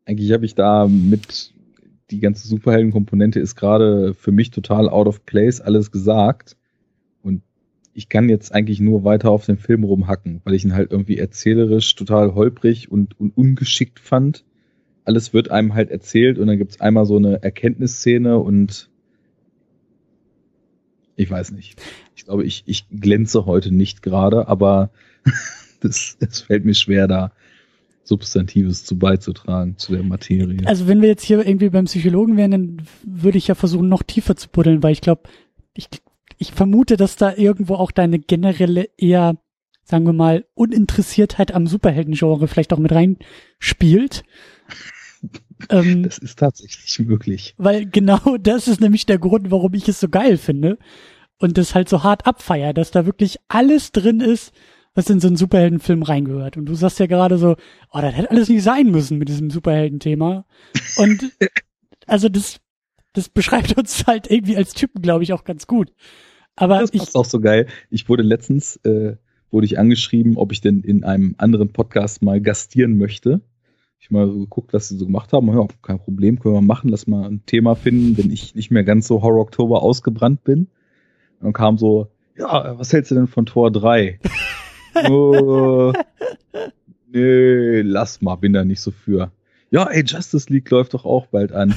eigentlich 0.07 0.31
habe 0.31 0.45
ich 0.45 0.55
da 0.55 0.87
mit 0.87 1.53
die 2.09 2.21
ganze 2.21 2.47
Superhelden-Komponente 2.47 3.41
ist 3.41 3.55
gerade 3.55 4.13
für 4.13 4.31
mich 4.31 4.51
total 4.51 4.87
out 4.87 5.07
of 5.07 5.25
place 5.25 5.59
alles 5.59 5.91
gesagt. 5.91 6.55
Und 7.21 7.43
ich 7.93 8.07
kann 8.07 8.29
jetzt 8.29 8.53
eigentlich 8.53 8.79
nur 8.79 9.03
weiter 9.03 9.29
auf 9.29 9.45
den 9.45 9.57
Film 9.57 9.83
rumhacken, 9.83 10.39
weil 10.45 10.53
ich 10.53 10.63
ihn 10.63 10.73
halt 10.73 10.91
irgendwie 10.91 11.17
erzählerisch 11.17 11.93
total 11.95 12.33
holprig 12.33 12.89
und, 12.89 13.19
und 13.19 13.35
ungeschickt 13.35 13.99
fand. 13.99 14.45
Alles 15.03 15.33
wird 15.33 15.51
einem 15.51 15.73
halt 15.73 15.91
erzählt 15.91 16.39
und 16.39 16.47
dann 16.47 16.57
gibt's 16.57 16.79
einmal 16.79 17.05
so 17.05 17.17
eine 17.17 17.43
Erkenntnisszene 17.43 18.39
und 18.39 18.89
ich 21.17 21.29
weiß 21.29 21.51
nicht. 21.51 21.81
Ich 22.15 22.23
glaube, 22.23 22.45
ich, 22.45 22.63
ich 22.65 22.87
glänze 22.89 23.45
heute 23.45 23.73
nicht 23.73 24.01
gerade, 24.01 24.47
aber 24.47 24.91
das, 25.81 26.15
das 26.21 26.39
fällt 26.39 26.63
mir 26.63 26.75
schwer, 26.75 27.09
da 27.09 27.33
Substantives 28.07 28.85
zu 28.85 28.97
beizutragen 28.97 29.77
zu 29.77 29.93
der 29.93 30.03
Materie. 30.03 30.65
Also 30.65 30.87
wenn 30.87 31.01
wir 31.01 31.09
jetzt 31.09 31.23
hier 31.23 31.45
irgendwie 31.45 31.69
beim 31.69 31.85
Psychologen 31.85 32.37
wären, 32.37 32.51
dann 32.51 32.81
würde 33.03 33.37
ich 33.37 33.47
ja 33.47 33.55
versuchen, 33.55 33.89
noch 33.89 34.03
tiefer 34.03 34.35
zu 34.35 34.49
buddeln, 34.49 34.81
weil 34.81 34.93
ich 34.93 35.01
glaube, 35.01 35.23
ich, 35.73 35.89
ich 36.37 36.51
vermute, 36.53 36.97
dass 36.97 37.17
da 37.17 37.35
irgendwo 37.35 37.75
auch 37.75 37.91
deine 37.91 38.19
generelle 38.19 38.89
eher, 38.97 39.37
sagen 39.83 40.05
wir 40.05 40.13
mal, 40.13 40.45
Uninteressiertheit 40.53 41.53
am 41.53 41.67
Superhelden-Genre 41.67 42.47
vielleicht 42.47 42.73
auch 42.73 42.79
mit 42.79 42.91
reinspielt. 42.91 44.23
Ähm, 45.69 46.03
das 46.03 46.19
ist 46.19 46.37
tatsächlich 46.37 46.99
möglich. 46.99 47.55
Weil 47.57 47.87
genau 47.87 48.37
das 48.39 48.67
ist 48.67 48.79
nämlich 48.79 49.07
der 49.07 49.17
Grund, 49.17 49.49
warum 49.49 49.73
ich 49.73 49.87
es 49.87 49.99
so 49.99 50.07
geil 50.07 50.37
finde 50.37 50.77
und 51.39 51.57
das 51.57 51.73
halt 51.73 51.89
so 51.89 52.03
hart 52.03 52.27
abfeier, 52.27 52.73
dass 52.73 52.91
da 52.91 53.07
wirklich 53.07 53.37
alles 53.47 53.91
drin 53.91 54.19
ist, 54.19 54.53
was 54.97 55.11
in 55.11 55.19
so 55.19 55.27
einen 55.27 55.37
Superheldenfilm 55.37 56.01
reingehört. 56.01 56.57
Und 56.57 56.65
du 56.65 56.73
sagst 56.73 56.99
ja 56.99 57.05
gerade 57.05 57.37
so, 57.37 57.55
oh, 57.91 58.01
das 58.01 58.15
hätte 58.15 58.31
alles 58.31 58.49
nicht 58.49 58.63
sein 58.63 58.89
müssen 58.89 59.19
mit 59.19 59.29
diesem 59.29 59.51
Superhelden-Thema. 59.51 60.43
Und 60.97 61.31
also 62.07 62.29
das, 62.29 62.59
das 63.13 63.29
beschreibt 63.29 63.77
uns 63.77 64.07
halt 64.07 64.31
irgendwie 64.31 64.57
als 64.57 64.73
Typen, 64.73 65.03
glaube 65.03 65.23
ich, 65.23 65.33
auch 65.33 65.43
ganz 65.43 65.67
gut. 65.67 65.93
Aber 66.55 66.79
das 66.79 66.89
passt 66.89 67.15
auch 67.15 67.25
so 67.25 67.39
geil. 67.39 67.67
Ich 67.91 68.09
wurde 68.09 68.23
letztens, 68.23 68.77
äh, 68.77 69.17
wurde 69.51 69.67
ich 69.67 69.77
angeschrieben, 69.77 70.35
ob 70.35 70.51
ich 70.51 70.61
denn 70.61 70.81
in 70.81 71.03
einem 71.03 71.35
anderen 71.37 71.71
Podcast 71.71 72.23
mal 72.23 72.41
gastieren 72.41 72.97
möchte. 72.97 73.41
Ich 73.99 74.09
mal 74.09 74.25
so 74.25 74.39
geguckt, 74.39 74.73
was 74.73 74.87
sie 74.87 74.97
so 74.97 75.05
gemacht 75.05 75.31
haben. 75.31 75.47
Ja, 75.49 75.67
kein 75.83 75.99
Problem, 75.99 76.39
können 76.39 76.55
wir 76.55 76.61
machen. 76.61 76.89
Lass 76.89 77.05
mal 77.05 77.29
ein 77.29 77.45
Thema 77.45 77.75
finden, 77.75 78.17
wenn 78.17 78.31
ich 78.31 78.55
nicht 78.55 78.71
mehr 78.71 78.83
ganz 78.83 79.07
so 79.07 79.21
Horror 79.21 79.41
Oktober 79.41 79.83
ausgebrannt 79.83 80.43
bin. 80.43 80.69
Dann 81.39 81.53
kam 81.53 81.77
so, 81.77 82.07
ja, 82.35 82.79
was 82.79 82.91
hältst 82.91 83.11
du 83.11 83.15
denn 83.15 83.27
von 83.27 83.45
Tor 83.45 83.71
3? 83.71 84.19
oh, 85.09 85.93
nee, 87.11 87.81
lass 87.81 88.21
mal, 88.21 88.35
bin 88.35 88.53
da 88.53 88.63
nicht 88.65 88.81
so 88.81 88.91
für. 88.91 89.31
Ja, 89.69 89.89
ey, 89.89 90.03
Justice 90.05 90.51
League 90.51 90.69
läuft 90.69 90.93
doch 90.93 91.05
auch 91.05 91.27
bald 91.27 91.51
an. 91.51 91.75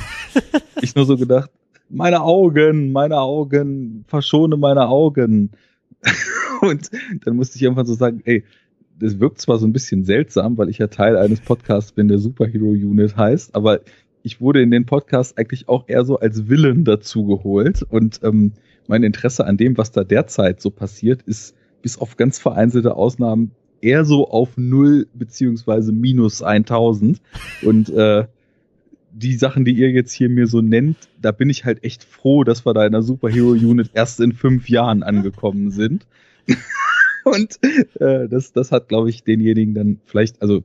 ich 0.83 0.95
nur 0.95 1.07
so 1.07 1.16
gedacht, 1.16 1.51
meine 1.89 2.23
Augen, 2.23 2.93
meine 2.93 3.18
Augen, 3.18 4.05
verschone 4.07 4.57
meine 4.57 4.89
Augen. 4.89 5.51
Und 6.61 6.91
dann 7.25 7.37
musste 7.37 7.57
ich 7.57 7.62
irgendwann 7.62 7.87
so 7.87 7.95
sagen, 7.95 8.23
ey, 8.25 8.45
das 8.99 9.18
wirkt 9.18 9.41
zwar 9.41 9.59
so 9.59 9.66
ein 9.66 9.73
bisschen 9.73 10.05
seltsam, 10.05 10.59
weil 10.59 10.68
ich 10.68 10.79
ja 10.79 10.87
Teil 10.87 11.16
eines 11.16 11.41
Podcasts 11.41 11.93
bin, 11.93 12.09
der 12.09 12.18
Superhero 12.18 12.66
Unit 12.66 13.16
heißt, 13.16 13.55
aber 13.55 13.81
ich 14.23 14.41
wurde 14.41 14.61
in 14.61 14.71
den 14.71 14.85
Podcast 14.85 15.39
eigentlich 15.39 15.68
auch 15.68 15.85
eher 15.89 16.05
so 16.05 16.18
als 16.18 16.49
Willen 16.49 16.85
dazu 16.85 17.25
geholt 17.25 17.83
und 17.83 18.21
ähm, 18.23 18.53
mein 18.87 19.03
Interesse 19.03 19.47
an 19.47 19.57
dem, 19.57 19.79
was 19.79 19.93
da 19.93 20.05
derzeit 20.05 20.61
so 20.61 20.71
passiert, 20.71 21.23
ist 21.23 21.57
bis 21.83 21.99
auf 21.99 22.16
ganz 22.16 22.39
vereinzelte 22.39 22.95
Ausnahmen 22.95 23.53
eher 23.81 24.05
so 24.05 24.28
auf 24.28 24.57
null 24.57 25.09
beziehungsweise 25.14 25.93
minus 25.93 26.43
1000 26.43 27.20
und 27.62 27.89
äh, 27.91 28.26
die 29.12 29.35
Sachen, 29.35 29.64
die 29.64 29.72
ihr 29.72 29.91
jetzt 29.91 30.12
hier 30.12 30.28
mir 30.28 30.47
so 30.47 30.61
nennt, 30.61 30.97
da 31.20 31.33
bin 31.33 31.51
ich 31.51 31.64
halt 31.64 31.83
echt 31.83 32.05
froh, 32.05 32.45
dass 32.45 32.64
wir 32.64 32.74
da 32.74 32.87
in 32.87 32.93
der 32.93 33.03
Superhero 33.03 33.51
Unit 33.51 33.91
erst 33.95 34.20
in 34.20 34.33
fünf 34.33 34.68
Jahren 34.68 35.03
angekommen 35.03 35.70
sind. 35.70 36.07
Und 37.24 37.59
äh, 38.01 38.28
das, 38.28 38.53
das 38.53 38.72
hat, 38.72 38.89
glaube 38.89 39.11
ich, 39.11 39.24
denjenigen 39.24 39.74
dann 39.74 40.01
vielleicht, 40.05 40.41
also 40.41 40.62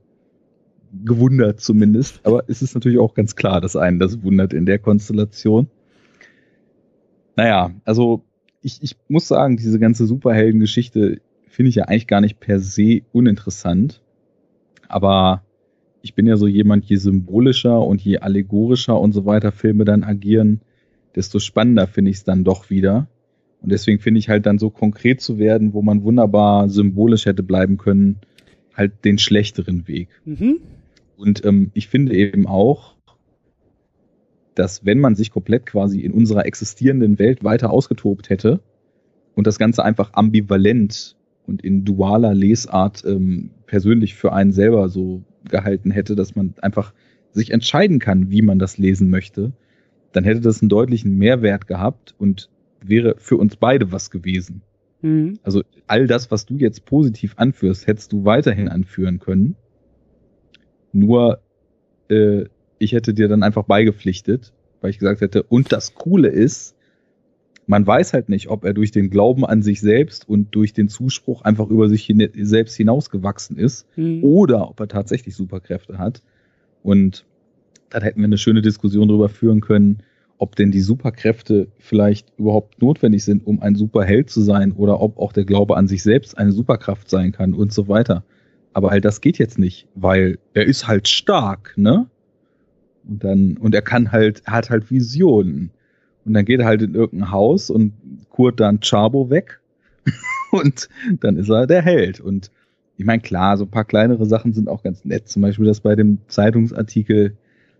gewundert 1.04 1.60
zumindest. 1.60 2.20
Aber 2.24 2.44
es 2.46 2.62
ist 2.62 2.74
natürlich 2.74 2.98
auch 2.98 3.14
ganz 3.14 3.36
klar, 3.36 3.60
dass 3.60 3.76
einen 3.76 3.98
das 3.98 4.22
wundert 4.22 4.52
in 4.52 4.64
der 4.64 4.78
Konstellation. 4.78 5.68
Naja, 7.34 7.72
also 7.84 8.24
ich, 8.62 8.82
ich 8.82 8.96
muss 9.08 9.28
sagen, 9.28 9.56
diese 9.56 9.78
ganze 9.78 10.06
Superhelden-Geschichte 10.06 11.20
finde 11.48 11.68
ich 11.68 11.76
ja 11.76 11.84
eigentlich 11.84 12.06
gar 12.06 12.20
nicht 12.20 12.40
per 12.40 12.60
se 12.60 13.02
uninteressant. 13.12 14.02
Aber 14.88 15.42
ich 16.02 16.14
bin 16.14 16.26
ja 16.26 16.36
so 16.36 16.46
jemand, 16.46 16.84
je 16.84 16.96
symbolischer 16.96 17.82
und 17.82 18.00
je 18.00 18.18
allegorischer 18.18 19.00
und 19.00 19.12
so 19.12 19.24
weiter 19.24 19.52
Filme 19.52 19.84
dann 19.84 20.04
agieren, 20.04 20.60
desto 21.14 21.38
spannender 21.38 21.86
finde 21.86 22.10
ich 22.10 22.18
es 22.18 22.24
dann 22.24 22.44
doch 22.44 22.70
wieder. 22.70 23.08
Und 23.62 23.72
deswegen 23.72 24.00
finde 24.00 24.18
ich 24.18 24.28
halt 24.28 24.46
dann 24.46 24.58
so 24.58 24.70
konkret 24.70 25.20
zu 25.20 25.38
werden, 25.38 25.72
wo 25.72 25.82
man 25.82 26.02
wunderbar 26.02 26.68
symbolisch 26.68 27.26
hätte 27.26 27.42
bleiben 27.42 27.78
können, 27.78 28.18
halt 28.74 29.04
den 29.04 29.18
schlechteren 29.18 29.88
Weg. 29.88 30.08
Mhm. 30.24 30.58
Und 31.16 31.44
ähm, 31.44 31.70
ich 31.72 31.88
finde 31.88 32.14
eben 32.14 32.46
auch, 32.46 32.95
dass 34.56 34.84
wenn 34.84 34.98
man 34.98 35.14
sich 35.14 35.30
komplett 35.30 35.66
quasi 35.66 36.00
in 36.00 36.12
unserer 36.12 36.46
existierenden 36.46 37.18
Welt 37.18 37.44
weiter 37.44 37.70
ausgetobt 37.70 38.30
hätte 38.30 38.60
und 39.34 39.46
das 39.46 39.58
Ganze 39.58 39.84
einfach 39.84 40.14
ambivalent 40.14 41.14
und 41.46 41.62
in 41.62 41.84
dualer 41.84 42.34
Lesart 42.34 43.04
ähm, 43.06 43.50
persönlich 43.66 44.14
für 44.14 44.32
einen 44.32 44.52
selber 44.52 44.88
so 44.88 45.22
gehalten 45.48 45.90
hätte, 45.90 46.16
dass 46.16 46.34
man 46.34 46.54
einfach 46.62 46.92
sich 47.32 47.50
entscheiden 47.50 47.98
kann, 47.98 48.30
wie 48.30 48.42
man 48.42 48.58
das 48.58 48.78
lesen 48.78 49.10
möchte, 49.10 49.52
dann 50.12 50.24
hätte 50.24 50.40
das 50.40 50.62
einen 50.62 50.70
deutlichen 50.70 51.16
Mehrwert 51.18 51.66
gehabt 51.66 52.14
und 52.18 52.48
wäre 52.80 53.16
für 53.18 53.36
uns 53.36 53.56
beide 53.56 53.92
was 53.92 54.10
gewesen. 54.10 54.62
Mhm. 55.02 55.38
Also 55.42 55.62
all 55.86 56.06
das, 56.06 56.30
was 56.30 56.46
du 56.46 56.56
jetzt 56.56 56.86
positiv 56.86 57.34
anführst, 57.36 57.86
hättest 57.86 58.12
du 58.12 58.24
weiterhin 58.24 58.68
anführen 58.68 59.18
können. 59.18 59.56
Nur 60.92 61.40
äh, 62.08 62.46
ich 62.78 62.92
hätte 62.92 63.14
dir 63.14 63.28
dann 63.28 63.42
einfach 63.42 63.64
beigepflichtet, 63.64 64.52
weil 64.80 64.90
ich 64.90 64.98
gesagt 64.98 65.20
hätte, 65.20 65.42
und 65.42 65.72
das 65.72 65.94
Coole 65.94 66.28
ist, 66.28 66.74
man 67.66 67.86
weiß 67.86 68.12
halt 68.12 68.28
nicht, 68.28 68.48
ob 68.48 68.64
er 68.64 68.74
durch 68.74 68.92
den 68.92 69.10
Glauben 69.10 69.44
an 69.44 69.62
sich 69.62 69.80
selbst 69.80 70.28
und 70.28 70.54
durch 70.54 70.72
den 70.72 70.88
Zuspruch 70.88 71.42
einfach 71.42 71.68
über 71.68 71.88
sich 71.88 72.04
hin 72.04 72.28
selbst 72.34 72.76
hinausgewachsen 72.76 73.58
ist 73.58 73.86
mhm. 73.96 74.22
oder 74.22 74.68
ob 74.70 74.78
er 74.80 74.88
tatsächlich 74.88 75.34
Superkräfte 75.34 75.98
hat. 75.98 76.22
Und 76.82 77.24
dann 77.90 78.02
hätten 78.02 78.20
wir 78.20 78.26
eine 78.26 78.38
schöne 78.38 78.62
Diskussion 78.62 79.08
darüber 79.08 79.28
führen 79.28 79.60
können, 79.60 80.02
ob 80.38 80.54
denn 80.54 80.70
die 80.70 80.80
Superkräfte 80.80 81.68
vielleicht 81.78 82.32
überhaupt 82.38 82.80
notwendig 82.80 83.24
sind, 83.24 83.46
um 83.46 83.60
ein 83.62 83.74
Superheld 83.74 84.30
zu 84.30 84.42
sein 84.42 84.72
oder 84.72 85.00
ob 85.00 85.18
auch 85.18 85.32
der 85.32 85.44
Glaube 85.44 85.76
an 85.76 85.88
sich 85.88 86.02
selbst 86.02 86.36
eine 86.38 86.52
Superkraft 86.52 87.08
sein 87.08 87.32
kann 87.32 87.54
und 87.54 87.72
so 87.72 87.88
weiter. 87.88 88.24
Aber 88.72 88.90
halt 88.90 89.04
das 89.04 89.20
geht 89.20 89.38
jetzt 89.38 89.58
nicht, 89.58 89.88
weil 89.94 90.38
er 90.52 90.66
ist 90.66 90.86
halt 90.86 91.08
stark, 91.08 91.72
ne? 91.76 92.08
Und 93.08 93.24
dann, 93.24 93.56
und 93.56 93.74
er 93.74 93.82
kann 93.82 94.12
halt, 94.12 94.42
er 94.46 94.54
hat 94.54 94.70
halt 94.70 94.90
Visionen. 94.90 95.70
Und 96.24 96.34
dann 96.34 96.44
geht 96.44 96.60
er 96.60 96.66
halt 96.66 96.82
in 96.82 96.94
irgendein 96.94 97.30
Haus 97.30 97.70
und 97.70 97.92
kurt 98.30 98.60
dann 98.60 98.80
Chabo 98.80 99.30
weg. 99.30 99.60
und 100.50 100.88
dann 101.20 101.36
ist 101.36 101.48
er 101.48 101.66
der 101.66 101.82
Held. 101.82 102.20
Und 102.20 102.50
ich 102.96 103.04
meine, 103.04 103.22
klar, 103.22 103.56
so 103.56 103.64
ein 103.64 103.70
paar 103.70 103.84
kleinere 103.84 104.26
Sachen 104.26 104.52
sind 104.52 104.68
auch 104.68 104.82
ganz 104.82 105.04
nett. 105.04 105.28
Zum 105.28 105.42
Beispiel 105.42 105.66
das 105.66 105.80
bei 105.80 105.94
dem 105.94 106.18
Zeitungsartikel, 106.28 107.36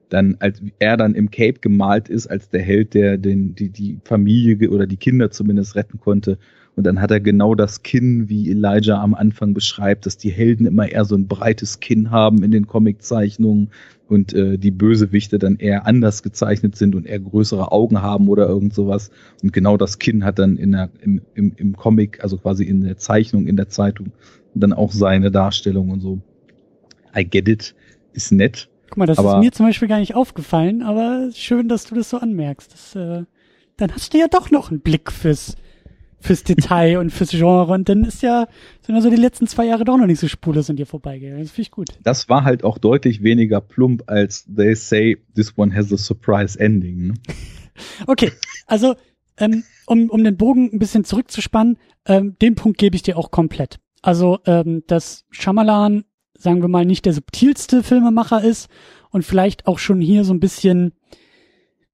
dann, 0.08 0.36
als 0.38 0.62
er 0.78 0.96
dann 0.96 1.14
im 1.14 1.30
Cape 1.30 1.58
gemalt 1.60 2.08
ist, 2.08 2.28
als 2.28 2.48
der 2.50 2.62
Held, 2.62 2.94
der 2.94 3.18
den, 3.18 3.54
die, 3.54 3.70
die 3.70 3.98
Familie 4.04 4.70
oder 4.70 4.86
die 4.86 4.96
Kinder 4.96 5.30
zumindest 5.30 5.74
retten 5.74 5.98
konnte. 5.98 6.38
Und 6.76 6.86
dann 6.86 7.00
hat 7.00 7.10
er 7.10 7.20
genau 7.20 7.54
das 7.54 7.82
Kinn, 7.82 8.28
wie 8.28 8.50
Elijah 8.50 9.02
am 9.02 9.14
Anfang 9.14 9.54
beschreibt, 9.54 10.04
dass 10.04 10.18
die 10.18 10.30
Helden 10.30 10.66
immer 10.66 10.88
eher 10.88 11.06
so 11.06 11.16
ein 11.16 11.26
breites 11.26 11.80
Kinn 11.80 12.10
haben 12.10 12.44
in 12.44 12.50
den 12.50 12.66
Comiczeichnungen 12.66 13.70
und 14.08 14.32
äh, 14.34 14.56
die 14.58 14.70
Bösewichte 14.70 15.38
dann 15.38 15.56
eher 15.56 15.86
anders 15.86 16.22
gezeichnet 16.22 16.76
sind 16.76 16.94
und 16.94 17.06
eher 17.06 17.18
größere 17.18 17.72
Augen 17.72 18.02
haben 18.02 18.28
oder 18.28 18.48
irgend 18.48 18.74
sowas. 18.74 19.10
Und 19.42 19.52
genau 19.52 19.76
das 19.76 19.98
Kinn 19.98 20.24
hat 20.24 20.38
dann 20.38 20.56
in 20.56 20.72
der, 20.72 20.90
im, 21.00 21.20
im, 21.34 21.52
im 21.56 21.76
Comic, 21.76 22.22
also 22.22 22.38
quasi 22.38 22.64
in 22.64 22.82
der 22.82 22.98
Zeichnung, 22.98 23.46
in 23.46 23.56
der 23.56 23.68
Zeitung, 23.68 24.12
dann 24.54 24.72
auch 24.72 24.92
seine 24.92 25.30
Darstellung 25.30 25.90
und 25.90 26.00
so. 26.00 26.20
I 27.16 27.24
get 27.24 27.48
it, 27.48 27.74
ist 28.12 28.32
nett. 28.32 28.68
Guck 28.88 28.98
mal, 28.98 29.06
das 29.06 29.18
ist 29.18 29.38
mir 29.38 29.52
zum 29.52 29.66
Beispiel 29.66 29.88
gar 29.88 29.98
nicht 29.98 30.14
aufgefallen, 30.14 30.82
aber 30.82 31.30
schön, 31.34 31.68
dass 31.68 31.86
du 31.86 31.94
das 31.94 32.10
so 32.10 32.18
anmerkst. 32.18 32.72
Das, 32.72 32.94
äh, 32.94 33.24
dann 33.76 33.92
hast 33.92 34.14
du 34.14 34.18
ja 34.18 34.28
doch 34.28 34.50
noch 34.50 34.70
einen 34.70 34.80
Blick 34.80 35.10
fürs 35.10 35.56
fürs 36.20 36.42
Detail 36.42 36.98
und 36.98 37.10
fürs 37.10 37.30
Genre 37.30 37.72
und 37.72 37.88
dann 37.88 38.04
ist 38.04 38.22
ja, 38.22 38.48
sind 38.84 38.94
also 38.94 39.10
die 39.10 39.16
letzten 39.16 39.46
zwei 39.46 39.66
Jahre 39.66 39.84
doch 39.84 39.96
noch 39.96 40.06
nicht 40.06 40.20
so 40.20 40.28
spurlos 40.28 40.70
an 40.70 40.76
dir 40.76 40.86
vorbeigegangen. 40.86 41.42
Das 41.42 41.50
finde 41.50 41.62
ich 41.62 41.70
gut. 41.70 41.88
Das 42.02 42.28
war 42.28 42.44
halt 42.44 42.64
auch 42.64 42.78
deutlich 42.78 43.22
weniger 43.22 43.60
plump 43.60 44.04
als 44.06 44.44
They 44.44 44.74
Say 44.74 45.18
This 45.34 45.56
One 45.56 45.74
Has 45.74 45.92
a 45.92 45.96
Surprise 45.96 46.58
Ending. 46.58 47.08
Ne? 47.08 47.14
okay, 48.06 48.32
also 48.66 48.94
ähm, 49.38 49.64
um, 49.86 50.10
um 50.10 50.24
den 50.24 50.36
Bogen 50.36 50.70
ein 50.72 50.78
bisschen 50.78 51.04
zurückzuspannen, 51.04 51.78
ähm, 52.06 52.36
den 52.40 52.54
Punkt 52.54 52.78
gebe 52.78 52.96
ich 52.96 53.02
dir 53.02 53.18
auch 53.18 53.30
komplett. 53.30 53.78
Also, 54.02 54.38
ähm, 54.46 54.82
dass 54.86 55.24
Shyamalan, 55.30 56.04
sagen 56.38 56.62
wir 56.62 56.68
mal, 56.68 56.84
nicht 56.84 57.04
der 57.04 57.12
subtilste 57.12 57.82
Filmemacher 57.82 58.42
ist 58.42 58.68
und 59.10 59.24
vielleicht 59.24 59.66
auch 59.66 59.78
schon 59.78 60.00
hier 60.00 60.24
so 60.24 60.32
ein 60.32 60.40
bisschen 60.40 60.92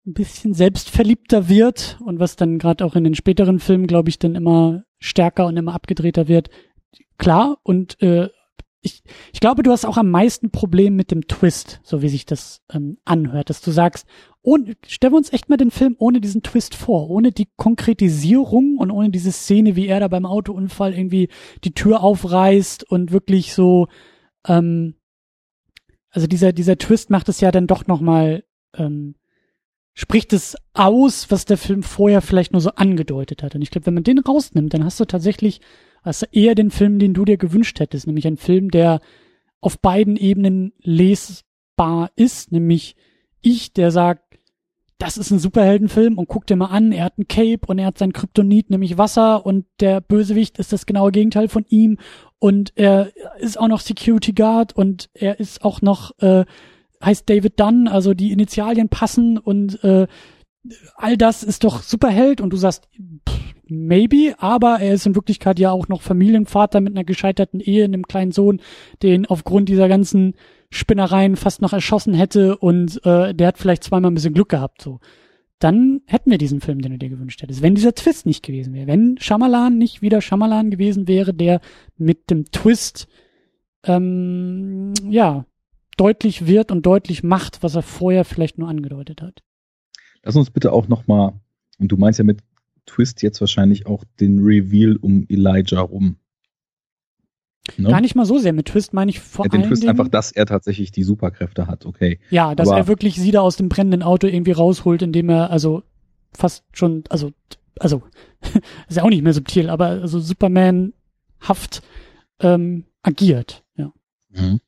ein 0.06 0.14
bisschen 0.14 0.54
selbstverliebter 0.54 1.48
wird 1.48 1.98
und 2.04 2.18
was 2.18 2.36
dann 2.36 2.58
gerade 2.58 2.84
auch 2.84 2.96
in 2.96 3.04
den 3.04 3.14
späteren 3.14 3.60
Filmen, 3.60 3.86
glaube 3.86 4.08
ich, 4.08 4.18
dann 4.18 4.34
immer 4.34 4.84
stärker 4.98 5.46
und 5.46 5.56
immer 5.56 5.74
abgedrehter 5.74 6.28
wird. 6.28 6.50
Klar, 7.18 7.58
und 7.62 8.00
äh, 8.02 8.28
ich, 8.80 9.04
ich 9.32 9.38
glaube, 9.38 9.62
du 9.62 9.70
hast 9.70 9.84
auch 9.84 9.96
am 9.96 10.10
meisten 10.10 10.50
Problem 10.50 10.96
mit 10.96 11.12
dem 11.12 11.28
Twist, 11.28 11.80
so 11.84 12.02
wie 12.02 12.08
sich 12.08 12.26
das 12.26 12.62
ähm, 12.72 12.98
anhört, 13.04 13.48
dass 13.48 13.60
du 13.60 13.70
sagst, 13.70 14.06
ohne, 14.42 14.74
stellen 14.88 15.12
wir 15.12 15.18
uns 15.18 15.32
echt 15.32 15.48
mal 15.48 15.56
den 15.56 15.70
Film 15.70 15.94
ohne 15.98 16.20
diesen 16.20 16.42
Twist 16.42 16.74
vor, 16.74 17.08
ohne 17.08 17.30
die 17.30 17.48
Konkretisierung 17.56 18.78
und 18.78 18.90
ohne 18.90 19.10
diese 19.10 19.30
Szene, 19.30 19.76
wie 19.76 19.86
er 19.86 20.00
da 20.00 20.08
beim 20.08 20.26
Autounfall 20.26 20.94
irgendwie 20.94 21.28
die 21.62 21.74
Tür 21.74 22.02
aufreißt 22.02 22.82
und 22.90 23.12
wirklich 23.12 23.54
so, 23.54 23.86
ähm, 24.48 24.96
also 26.10 26.26
dieser, 26.26 26.52
dieser 26.52 26.76
Twist 26.76 27.08
macht 27.08 27.28
es 27.28 27.40
ja 27.40 27.52
dann 27.52 27.68
doch 27.68 27.86
nochmal 27.86 28.42
ähm, 28.76 29.14
spricht 29.94 30.32
es 30.32 30.56
aus, 30.74 31.30
was 31.30 31.44
der 31.44 31.58
Film 31.58 31.82
vorher 31.82 32.22
vielleicht 32.22 32.52
nur 32.52 32.60
so 32.60 32.70
angedeutet 32.70 33.42
hat. 33.42 33.54
Und 33.54 33.62
ich 33.62 33.70
glaube, 33.70 33.86
wenn 33.86 33.94
man 33.94 34.04
den 34.04 34.18
rausnimmt, 34.18 34.72
dann 34.72 34.84
hast 34.84 34.98
du 35.00 35.04
tatsächlich 35.04 35.60
hast 36.02 36.22
du 36.22 36.26
eher 36.32 36.54
den 36.54 36.70
Film, 36.70 36.98
den 36.98 37.14
du 37.14 37.24
dir 37.24 37.36
gewünscht 37.36 37.78
hättest, 37.80 38.06
nämlich 38.06 38.26
ein 38.26 38.36
Film, 38.36 38.70
der 38.70 39.00
auf 39.60 39.78
beiden 39.78 40.16
Ebenen 40.16 40.72
lesbar 40.80 42.10
ist, 42.16 42.52
nämlich 42.52 42.96
ich, 43.40 43.72
der 43.72 43.90
sagt, 43.90 44.38
das 44.98 45.16
ist 45.16 45.30
ein 45.32 45.40
Superheldenfilm 45.40 46.16
und 46.16 46.28
guck 46.28 46.46
dir 46.46 46.56
mal 46.56 46.66
an, 46.66 46.92
er 46.92 47.04
hat 47.04 47.18
ein 47.18 47.26
Cape 47.26 47.66
und 47.66 47.78
er 47.78 47.86
hat 47.86 47.98
sein 47.98 48.12
Kryptonit, 48.12 48.70
nämlich 48.70 48.98
Wasser 48.98 49.44
und 49.44 49.66
der 49.80 50.00
Bösewicht 50.00 50.58
ist 50.58 50.72
das 50.72 50.86
genaue 50.86 51.10
Gegenteil 51.10 51.48
von 51.48 51.64
ihm 51.68 51.98
und 52.38 52.72
er 52.76 53.10
ist 53.38 53.58
auch 53.58 53.68
noch 53.68 53.80
Security 53.80 54.32
Guard 54.32 54.76
und 54.76 55.10
er 55.12 55.40
ist 55.40 55.64
auch 55.64 55.82
noch, 55.82 56.16
äh, 56.20 56.44
heißt 57.02 57.28
David 57.28 57.58
Dunn, 57.58 57.88
also 57.88 58.14
die 58.14 58.32
Initialien 58.32 58.88
passen 58.88 59.38
und 59.38 59.82
äh, 59.84 60.06
all 60.94 61.16
das 61.16 61.42
ist 61.42 61.64
doch 61.64 61.82
Superheld 61.82 62.40
und 62.40 62.50
du 62.50 62.56
sagst, 62.56 62.88
pff, 63.28 63.54
maybe, 63.66 64.34
aber 64.38 64.80
er 64.80 64.94
ist 64.94 65.06
in 65.06 65.14
Wirklichkeit 65.14 65.58
ja 65.58 65.70
auch 65.70 65.88
noch 65.88 66.02
Familienvater 66.02 66.80
mit 66.80 66.94
einer 66.94 67.04
gescheiterten 67.04 67.60
Ehe, 67.60 67.84
einem 67.84 68.06
kleinen 68.06 68.32
Sohn, 68.32 68.60
den 69.02 69.26
aufgrund 69.26 69.68
dieser 69.68 69.88
ganzen 69.88 70.34
Spinnereien 70.70 71.36
fast 71.36 71.62
noch 71.62 71.72
erschossen 71.72 72.14
hätte 72.14 72.56
und 72.56 73.04
äh, 73.04 73.34
der 73.34 73.48
hat 73.48 73.58
vielleicht 73.58 73.84
zweimal 73.84 74.10
ein 74.10 74.14
bisschen 74.14 74.34
Glück 74.34 74.50
gehabt, 74.50 74.82
so. 74.82 75.00
Dann 75.58 76.00
hätten 76.06 76.32
wir 76.32 76.38
diesen 76.38 76.60
Film, 76.60 76.80
den 76.80 76.90
du 76.90 76.98
dir 76.98 77.08
gewünscht 77.08 77.40
hättest. 77.40 77.62
Wenn 77.62 77.76
dieser 77.76 77.94
Twist 77.94 78.26
nicht 78.26 78.42
gewesen 78.42 78.74
wäre, 78.74 78.88
wenn 78.88 79.16
Shyamalan 79.20 79.78
nicht 79.78 80.02
wieder 80.02 80.20
Shyamalan 80.20 80.72
gewesen 80.72 81.06
wäre, 81.06 81.32
der 81.32 81.60
mit 81.96 82.30
dem 82.30 82.46
Twist 82.46 83.06
ähm, 83.84 84.92
ja 85.08 85.46
deutlich 86.02 86.48
wird 86.48 86.72
und 86.72 86.84
deutlich 86.84 87.22
macht, 87.22 87.62
was 87.62 87.76
er 87.76 87.82
vorher 87.82 88.24
vielleicht 88.24 88.58
nur 88.58 88.68
angedeutet 88.68 89.22
hat. 89.22 89.40
Lass 90.24 90.34
uns 90.34 90.50
bitte 90.50 90.72
auch 90.72 90.88
noch 90.88 91.06
mal, 91.06 91.40
und 91.78 91.92
du 91.92 91.96
meinst 91.96 92.18
ja 92.18 92.24
mit 92.24 92.40
Twist 92.86 93.22
jetzt 93.22 93.40
wahrscheinlich 93.40 93.86
auch 93.86 94.02
den 94.18 94.40
Reveal 94.40 94.96
um 94.96 95.24
Elijah 95.28 95.80
rum. 95.80 96.16
Ne? 97.76 97.88
Gar 97.90 98.00
nicht 98.00 98.16
mal 98.16 98.26
so 98.26 98.38
sehr. 98.38 98.52
Mit 98.52 98.66
Twist 98.66 98.92
meine 98.92 99.12
ich 99.12 99.20
vor 99.20 99.44
ja. 99.44 99.50
Den 99.50 99.62
Twist 99.62 99.86
einfach, 99.86 100.08
dass 100.08 100.32
er 100.32 100.46
tatsächlich 100.46 100.90
die 100.90 101.04
Superkräfte 101.04 101.68
hat, 101.68 101.86
okay. 101.86 102.18
Ja, 102.30 102.56
dass 102.56 102.68
Aber 102.68 102.78
er 102.78 102.88
wirklich 102.88 103.14
sie 103.14 103.30
da 103.30 103.40
aus 103.40 103.56
dem 103.56 103.68
brennenden 103.68 104.02
Auto 104.02 104.26
irgendwie 104.26 104.50
rausholt, 104.50 105.02
indem 105.02 105.28
er 105.28 105.50
also 105.50 105.84
fast 106.32 106.64
schon, 106.72 107.04
also, 107.10 107.30
also, 107.78 108.02
ist 108.88 108.96
ja 108.96 109.04
auch 109.04 109.10
nicht 109.10 109.22
mehr 109.22 109.34
subtil, 109.34 109.70
aber 109.70 109.86
also 109.86 110.18
Superman-haft 110.18 111.82
ähm, 112.40 112.86
agiert, 113.02 113.62
ja. 113.76 113.92
Mhm. 114.30 114.58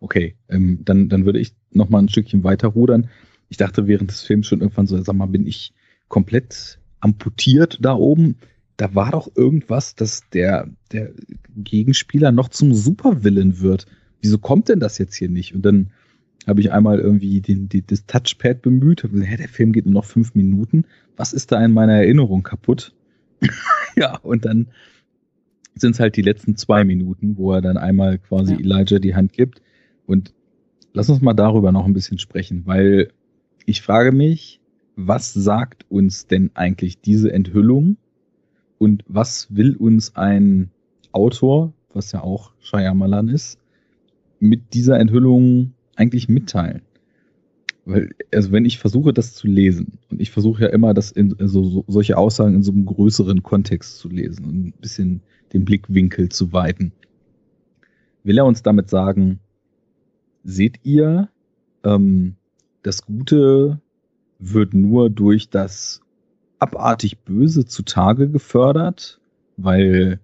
Okay, 0.00 0.36
ähm, 0.48 0.80
dann, 0.84 1.08
dann 1.08 1.24
würde 1.24 1.38
ich 1.38 1.54
noch 1.70 1.88
mal 1.88 1.98
ein 1.98 2.08
Stückchen 2.08 2.44
weiter 2.44 2.68
rudern. 2.68 3.08
Ich 3.48 3.56
dachte 3.56 3.86
während 3.86 4.10
des 4.10 4.22
Films 4.22 4.46
schon 4.46 4.60
irgendwann 4.60 4.86
so, 4.86 5.00
sag 5.02 5.14
mal, 5.14 5.26
bin 5.26 5.46
ich 5.46 5.72
komplett 6.08 6.78
amputiert 7.00 7.78
da 7.80 7.94
oben? 7.94 8.36
da 8.82 8.94
war 8.94 9.12
doch 9.12 9.30
irgendwas, 9.36 9.94
dass 9.94 10.28
der, 10.30 10.68
der 10.90 11.12
Gegenspieler 11.56 12.32
noch 12.32 12.48
zum 12.48 12.74
Supervillain 12.74 13.60
wird. 13.60 13.86
Wieso 14.20 14.38
kommt 14.38 14.68
denn 14.68 14.80
das 14.80 14.98
jetzt 14.98 15.14
hier 15.14 15.28
nicht? 15.28 15.54
Und 15.54 15.62
dann 15.64 15.90
habe 16.48 16.60
ich 16.60 16.72
einmal 16.72 16.98
irgendwie 16.98 17.40
den, 17.40 17.68
den, 17.68 17.84
das 17.86 18.06
Touchpad 18.06 18.62
bemüht, 18.62 19.04
habe 19.04 19.12
gesagt, 19.12 19.30
hä, 19.30 19.36
der 19.36 19.48
Film 19.48 19.72
geht 19.72 19.86
nur 19.86 19.94
noch 19.94 20.04
fünf 20.04 20.34
Minuten. 20.34 20.84
Was 21.16 21.32
ist 21.32 21.52
da 21.52 21.64
in 21.64 21.72
meiner 21.72 21.94
Erinnerung 21.94 22.42
kaputt? 22.42 22.92
ja, 23.96 24.16
und 24.18 24.44
dann 24.44 24.68
sind 25.74 25.92
es 25.92 26.00
halt 26.00 26.16
die 26.16 26.22
letzten 26.22 26.56
zwei 26.56 26.84
Minuten, 26.84 27.36
wo 27.36 27.52
er 27.52 27.62
dann 27.62 27.76
einmal 27.76 28.18
quasi 28.18 28.54
ja. 28.54 28.60
Elijah 28.60 28.98
die 28.98 29.14
Hand 29.14 29.32
gibt. 29.32 29.62
Und 30.06 30.32
lass 30.92 31.08
uns 31.08 31.20
mal 31.20 31.34
darüber 31.34 31.72
noch 31.72 31.86
ein 31.86 31.94
bisschen 31.94 32.18
sprechen, 32.18 32.62
weil 32.66 33.10
ich 33.66 33.82
frage 33.82 34.12
mich, 34.12 34.60
was 34.96 35.32
sagt 35.32 35.86
uns 35.88 36.26
denn 36.26 36.50
eigentlich 36.54 37.00
diese 37.00 37.32
Enthüllung 37.32 37.96
und 38.78 39.04
was 39.08 39.54
will 39.54 39.76
uns 39.76 40.16
ein 40.16 40.70
Autor, 41.12 41.72
was 41.92 42.12
ja 42.12 42.22
auch 42.22 42.52
Shyamalan 42.60 43.28
ist, 43.28 43.58
mit 44.40 44.74
dieser 44.74 44.98
Enthüllung 44.98 45.72
eigentlich 45.96 46.28
mitteilen? 46.28 46.82
Weil, 47.84 48.10
also 48.32 48.52
wenn 48.52 48.64
ich 48.64 48.78
versuche, 48.78 49.12
das 49.12 49.34
zu 49.34 49.46
lesen, 49.46 49.98
und 50.10 50.20
ich 50.20 50.30
versuche 50.30 50.62
ja 50.62 50.68
immer, 50.68 50.94
das 50.94 51.10
in 51.10 51.34
also 51.40 51.64
so, 51.64 51.84
solche 51.88 52.16
Aussagen 52.16 52.54
in 52.54 52.62
so 52.62 52.72
einem 52.72 52.86
größeren 52.86 53.42
Kontext 53.42 53.98
zu 53.98 54.08
lesen 54.08 54.44
und 54.44 54.66
ein 54.66 54.74
bisschen 54.80 55.20
den 55.52 55.64
Blickwinkel 55.64 56.28
zu 56.28 56.52
weiten, 56.52 56.92
will 58.22 58.38
er 58.38 58.46
uns 58.46 58.62
damit 58.62 58.88
sagen, 58.88 59.40
seht 60.44 60.80
ihr, 60.84 61.28
ähm, 61.84 62.36
das 62.82 63.04
Gute 63.04 63.80
wird 64.38 64.74
nur 64.74 65.10
durch 65.10 65.50
das 65.50 66.00
abartig 66.58 67.18
böse 67.18 67.64
zutage 67.64 68.28
gefördert, 68.28 69.20
weil 69.56 70.20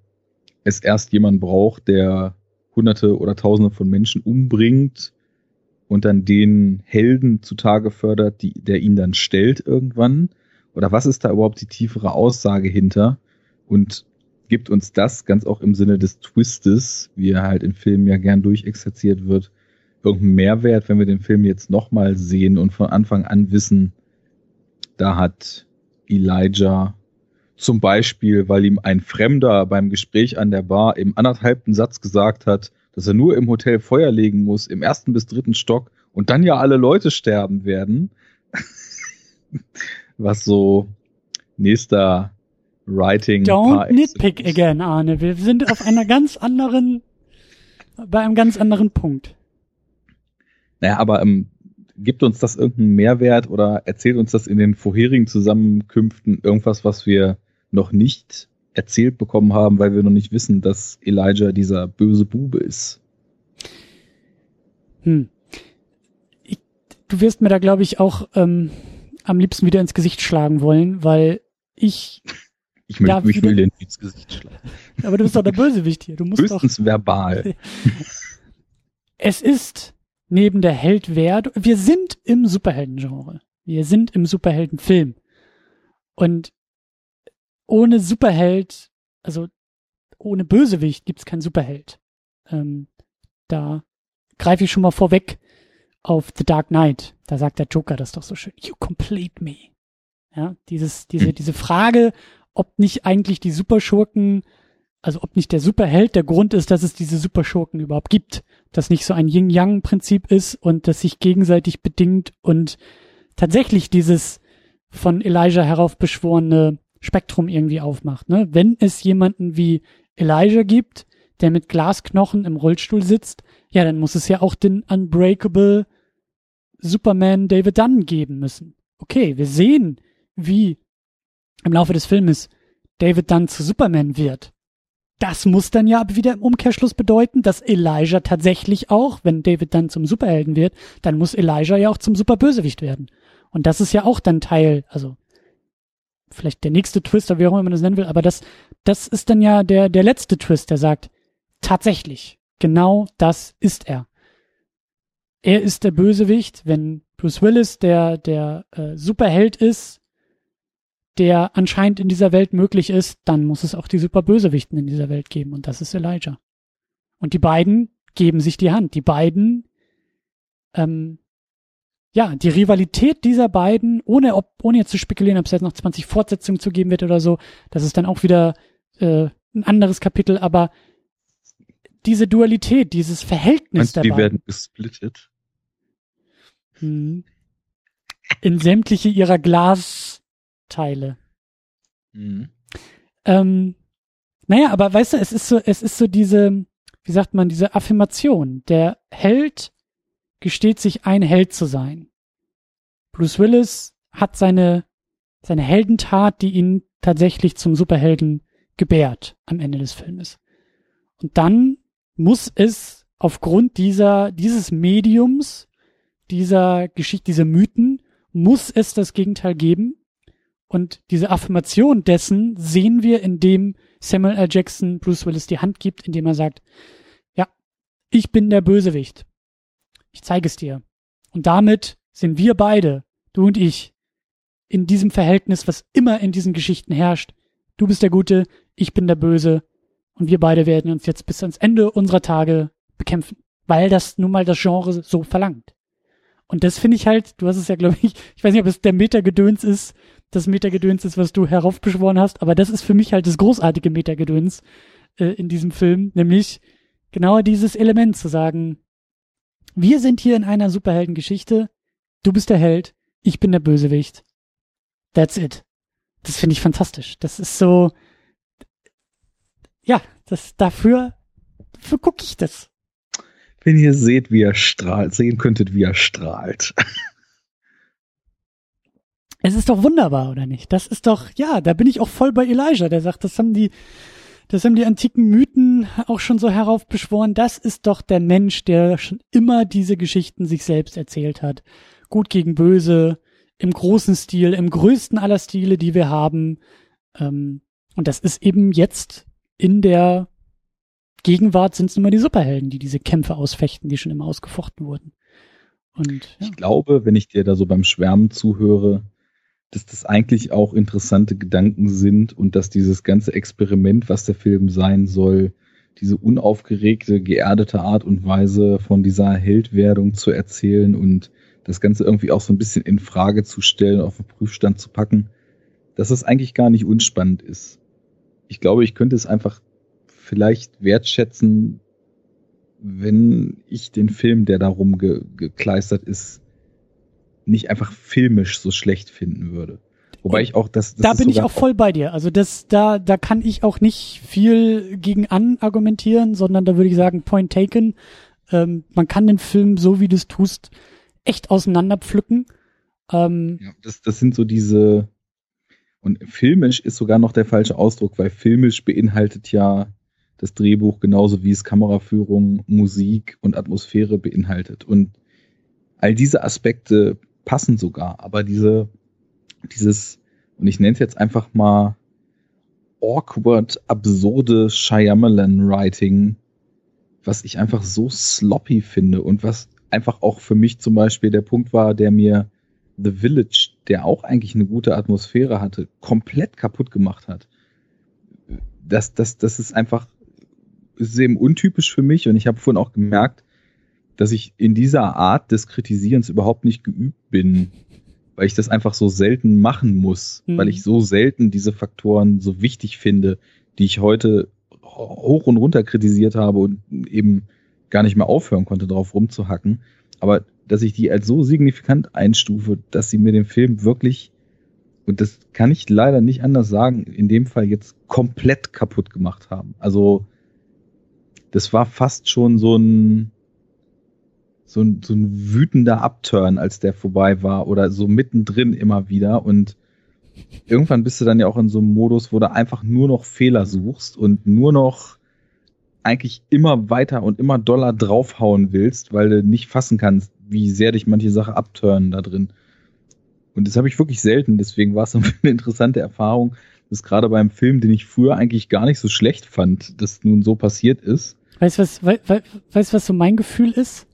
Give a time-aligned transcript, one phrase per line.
[0.62, 2.36] es erst jemand braucht, der
[2.76, 5.12] Hunderte oder Tausende von Menschen umbringt
[5.89, 10.28] und dann den Helden zutage fördert, die, der ihn dann stellt irgendwann?
[10.74, 13.18] Oder was ist da überhaupt die tiefere Aussage hinter?
[13.66, 14.05] Und
[14.49, 18.16] gibt uns das ganz auch im Sinne des Twistes, wie er halt in Filmen ja
[18.16, 19.51] gern durchexerziert wird,
[20.03, 23.93] irgendeinen Mehrwert, wenn wir den Film jetzt nochmal sehen und von Anfang an wissen,
[24.97, 25.66] da hat
[26.09, 26.95] Elijah
[27.57, 32.47] zum Beispiel, weil ihm ein Fremder beim Gespräch an der Bar im anderthalbten Satz gesagt
[32.47, 36.30] hat, dass er nur im Hotel Feuer legen muss, im ersten bis dritten Stock und
[36.30, 38.11] dann ja alle Leute sterben werden.
[40.18, 40.88] Was so
[41.57, 42.32] nächster
[42.86, 43.44] Writing.
[43.44, 45.20] Don't nitpick again, Arne.
[45.20, 47.03] Wir sind auf einer ganz anderen,
[48.05, 49.36] bei einem ganz anderen Punkt.
[50.80, 51.51] Naja, aber ähm,
[51.96, 57.07] gibt uns das irgendeinen Mehrwert oder erzählt uns das in den vorherigen Zusammenkünften irgendwas, was
[57.07, 57.38] wir
[57.70, 58.49] noch nicht
[58.79, 63.01] erzählt bekommen haben, weil wir noch nicht wissen, dass Elijah dieser böse Bube ist?
[65.03, 65.29] Hm.
[66.45, 66.59] Ich,
[67.09, 68.70] du wirst mir da, glaube ich, auch ähm,
[69.24, 71.43] am liebsten wieder ins Gesicht schlagen wollen, weil
[71.74, 72.22] ich.
[72.91, 74.57] Ich, möchte, ich will dir ins Gesicht schlagen.
[75.03, 76.16] Aber du bist doch der Bösewicht hier.
[76.16, 77.55] Du musst Höchstens doch, verbal.
[79.18, 79.93] Es ist
[80.31, 81.51] neben der Held wert.
[81.55, 83.43] Wir sind im Superheldengenre.
[83.66, 85.16] Wir sind im Superheldenfilm.
[86.14, 86.55] Und
[87.68, 88.90] ohne Superheld,
[89.22, 89.46] also
[90.18, 92.00] ohne Bösewicht gibt's keinen Superheld.
[92.50, 92.88] Ähm,
[93.46, 93.84] da
[94.38, 95.38] greife ich schon mal vorweg
[96.02, 97.14] auf The Dark Knight.
[97.26, 98.54] Da sagt der Joker das doch so schön.
[98.60, 99.56] You complete me.
[100.34, 102.12] Ja, dieses, diese, diese Frage,
[102.54, 104.42] ob nicht eigentlich die Superschurken
[105.02, 108.42] also ob nicht der Superheld der Grund ist, dass es diese Superschurken überhaupt gibt,
[108.72, 112.78] dass nicht so ein Yin-Yang-Prinzip ist und das sich gegenseitig bedingt und
[113.36, 114.40] tatsächlich dieses
[114.90, 118.28] von Elijah heraufbeschworene Spektrum irgendwie aufmacht.
[118.28, 118.49] Ne?
[118.51, 119.82] Wenn es jemanden wie
[120.16, 121.07] Elijah gibt,
[121.40, 125.86] der mit Glasknochen im Rollstuhl sitzt, ja, dann muss es ja auch den Unbreakable
[126.78, 128.74] Superman David Dunn geben müssen.
[128.99, 130.01] Okay, wir sehen,
[130.36, 130.78] wie
[131.64, 132.49] im Laufe des Filmes
[132.99, 134.53] David Dunn zu Superman wird.
[135.18, 139.88] Das muss dann ja wieder im Umkehrschluss bedeuten, dass Elijah tatsächlich auch, wenn David dann
[139.88, 143.09] zum Superhelden wird, dann muss Elijah ja auch zum Superbösewicht werden.
[143.51, 145.16] Und das ist ja auch dann Teil, also
[146.31, 148.43] vielleicht der nächste Twist, oder wie auch immer man das nennen will, aber das,
[148.85, 151.11] das ist dann ja der, der letzte Twist, der sagt,
[151.61, 154.07] tatsächlich, genau das ist er.
[155.43, 160.01] er ist der Bösewicht, wenn Bruce Willis der, der äh, Superheld ist,
[161.18, 165.09] der anscheinend in dieser Welt möglich ist, dann muss es auch die Superbösewichten in dieser
[165.09, 166.39] Welt geben und das ist Elijah.
[167.18, 168.95] Und die beiden geben sich die Hand.
[168.95, 169.68] Die beiden,
[170.74, 171.18] ähm,
[172.12, 175.72] ja, die Rivalität dieser beiden, ohne, ob, ohne jetzt zu spekulieren, ob es jetzt noch
[175.72, 177.38] 20 Fortsetzungen zu geben wird oder so,
[177.70, 178.54] das ist dann auch wieder
[178.98, 180.70] äh, ein anderes Kapitel, aber
[182.06, 184.09] diese Dualität, dieses Verhältnis Meinst, dabei.
[184.09, 185.30] Die werden gesplittet.
[186.74, 187.24] Hm.
[188.40, 191.18] In sämtliche ihrer Glasteile.
[192.12, 192.50] Mhm.
[193.24, 193.74] Ähm,
[194.46, 196.64] naja, aber weißt du, es ist so, es ist so diese,
[197.04, 198.62] wie sagt man, diese Affirmation.
[198.68, 199.72] Der Held
[200.41, 202.09] gesteht sich ein Held zu sein.
[203.12, 204.84] Bruce Willis hat seine,
[205.43, 208.43] seine Heldentat, die ihn tatsächlich zum Superhelden
[208.76, 210.39] gebärt am Ende des Filmes.
[211.20, 211.78] Und dann
[212.16, 215.68] muss es aufgrund dieser, dieses Mediums,
[216.30, 219.97] dieser Geschichte, dieser Mythen, muss es das Gegenteil geben.
[220.68, 224.49] Und diese Affirmation dessen sehen wir, indem Samuel L.
[224.51, 226.62] Jackson Bruce Willis die Hand gibt, indem er sagt,
[227.34, 227.49] ja,
[228.11, 229.24] ich bin der Bösewicht.
[230.18, 230.82] Ich zeige es dir.
[231.30, 233.94] Und damit sind wir beide, du und ich,
[234.68, 237.34] in diesem Verhältnis, was immer in diesen Geschichten herrscht.
[237.76, 238.42] Du bist der Gute,
[238.74, 239.62] ich bin der Böse.
[240.14, 243.36] Und wir beide werden uns jetzt bis ans Ende unserer Tage bekämpfen.
[243.68, 245.76] Weil das nun mal das Genre so verlangt.
[246.48, 248.66] Und das finde ich halt, du hast es ja, glaube ich, ich weiß nicht, ob
[248.66, 249.94] es der Metagedöns ist,
[250.32, 253.90] das Metagedöns ist, was du heraufbeschworen hast, aber das ist für mich halt das großartige
[253.90, 254.62] Metagedöns
[255.16, 256.60] äh, in diesem Film, nämlich
[257.12, 258.78] genau dieses Element zu sagen,
[259.74, 261.70] wir sind hier in einer Superheldengeschichte,
[262.22, 264.24] du bist der Held, ich bin der Bösewicht.
[265.14, 265.64] That's it.
[266.22, 267.18] Das finde ich fantastisch.
[267.18, 267.92] Das ist so,
[269.82, 271.14] ja, das dafür,
[271.72, 272.70] dafür gucke ich das.
[273.62, 276.74] Wenn ihr seht, wie er strahlt, sehen könntet, wie er strahlt.
[279.40, 280.72] Es ist doch wunderbar, oder nicht?
[280.72, 283.54] Das ist doch, ja, da bin ich auch voll bei Elijah, der sagt, das haben
[283.54, 283.70] die,
[284.49, 287.34] das haben die antiken Mythen auch schon so heraufbeschworen.
[287.34, 291.62] Das ist doch der Mensch, der schon immer diese Geschichten sich selbst erzählt hat.
[292.09, 293.20] Gut gegen böse,
[293.59, 296.59] im großen Stil, im größten aller Stile, die wir haben.
[297.18, 297.61] Ähm,
[297.96, 299.26] und das ist eben jetzt
[299.59, 300.28] in der
[301.24, 305.12] Gegenwart sind es immer die Superhelden, die diese Kämpfe ausfechten, die schon immer ausgefochten wurden.
[305.92, 306.46] Und, ja.
[306.46, 309.03] Ich glaube, wenn ich dir da so beim Schwärmen zuhöre,
[309.70, 314.68] dass das eigentlich auch interessante Gedanken sind und dass dieses ganze Experiment, was der Film
[314.68, 315.52] sein soll,
[316.00, 321.30] diese unaufgeregte, geerdete Art und Weise von dieser Heldwerdung zu erzählen und
[321.64, 324.88] das Ganze irgendwie auch so ein bisschen in Frage zu stellen, auf den Prüfstand zu
[324.88, 325.28] packen,
[325.96, 327.80] dass es eigentlich gar nicht unspannend ist.
[328.46, 329.60] Ich glaube, ich könnte es einfach
[330.06, 331.80] vielleicht wertschätzen,
[332.80, 336.40] wenn ich den Film, der darum ge gekleistert ist,
[337.49, 339.80] nicht einfach filmisch so schlecht finden würde.
[340.22, 342.12] Wobei ich auch das, das da bin ich auch voll bei dir.
[342.12, 346.90] Also das, da, da kann ich auch nicht viel gegen an argumentieren, sondern da würde
[346.90, 347.94] ich sagen, point taken.
[348.51, 350.70] Ähm, man kann den Film, so wie du es tust,
[351.24, 352.46] echt auseinanderpflücken.
[353.12, 355.09] Ähm, ja, das, das sind so diese,
[356.01, 359.88] und filmisch ist sogar noch der falsche Ausdruck, weil filmisch beinhaltet ja
[360.36, 364.84] das Drehbuch genauso wie es Kameraführung, Musik und Atmosphäre beinhaltet.
[364.84, 365.18] Und
[365.96, 367.18] all diese Aspekte
[367.49, 368.90] passen sogar, aber diese,
[369.74, 370.20] dieses,
[370.59, 371.96] und ich nenne es jetzt einfach mal
[373.01, 376.36] awkward, absurde Shyamalan-Writing,
[377.24, 381.40] was ich einfach so sloppy finde und was einfach auch für mich zum Beispiel der
[381.40, 382.51] Punkt war, der mir
[382.99, 387.49] The Village, der auch eigentlich eine gute Atmosphäre hatte, komplett kaputt gemacht hat.
[388.86, 390.07] Das, das, das ist einfach
[390.99, 393.42] eben untypisch für mich und ich habe vorhin auch gemerkt,
[394.18, 397.70] dass ich in dieser Art des Kritisierens überhaupt nicht geübt bin,
[398.34, 400.58] weil ich das einfach so selten machen muss, mhm.
[400.58, 403.38] weil ich so selten diese Faktoren so wichtig finde,
[403.78, 404.48] die ich heute
[404.82, 407.44] hoch und runter kritisiert habe und eben
[407.90, 409.82] gar nicht mehr aufhören konnte, darauf rumzuhacken.
[410.18, 414.32] Aber dass ich die als so signifikant einstufe, dass sie mir den Film wirklich,
[415.06, 419.50] und das kann ich leider nicht anders sagen, in dem Fall jetzt komplett kaputt gemacht
[419.50, 419.76] haben.
[419.78, 420.26] Also
[421.52, 423.30] das war fast schon so ein,
[424.68, 429.44] so ein, so ein wütender Upturn, als der vorbei war oder so mittendrin immer wieder
[429.44, 429.76] und
[430.66, 433.24] irgendwann bist du dann ja auch in so einem Modus, wo du einfach nur noch
[433.24, 435.16] Fehler suchst und nur noch
[436.02, 440.92] eigentlich immer weiter und immer doller draufhauen willst, weil du nicht fassen kannst, wie sehr
[440.92, 442.50] dich manche Sachen abturnen da drin.
[443.54, 446.56] Und das habe ich wirklich selten, deswegen war es eine interessante Erfahrung,
[446.90, 450.42] dass gerade beim Film, den ich früher eigentlich gar nicht so schlecht fand, das nun
[450.42, 451.38] so passiert ist.
[451.58, 452.42] Weißt du, was, we, we,
[452.72, 454.06] was so mein Gefühl ist?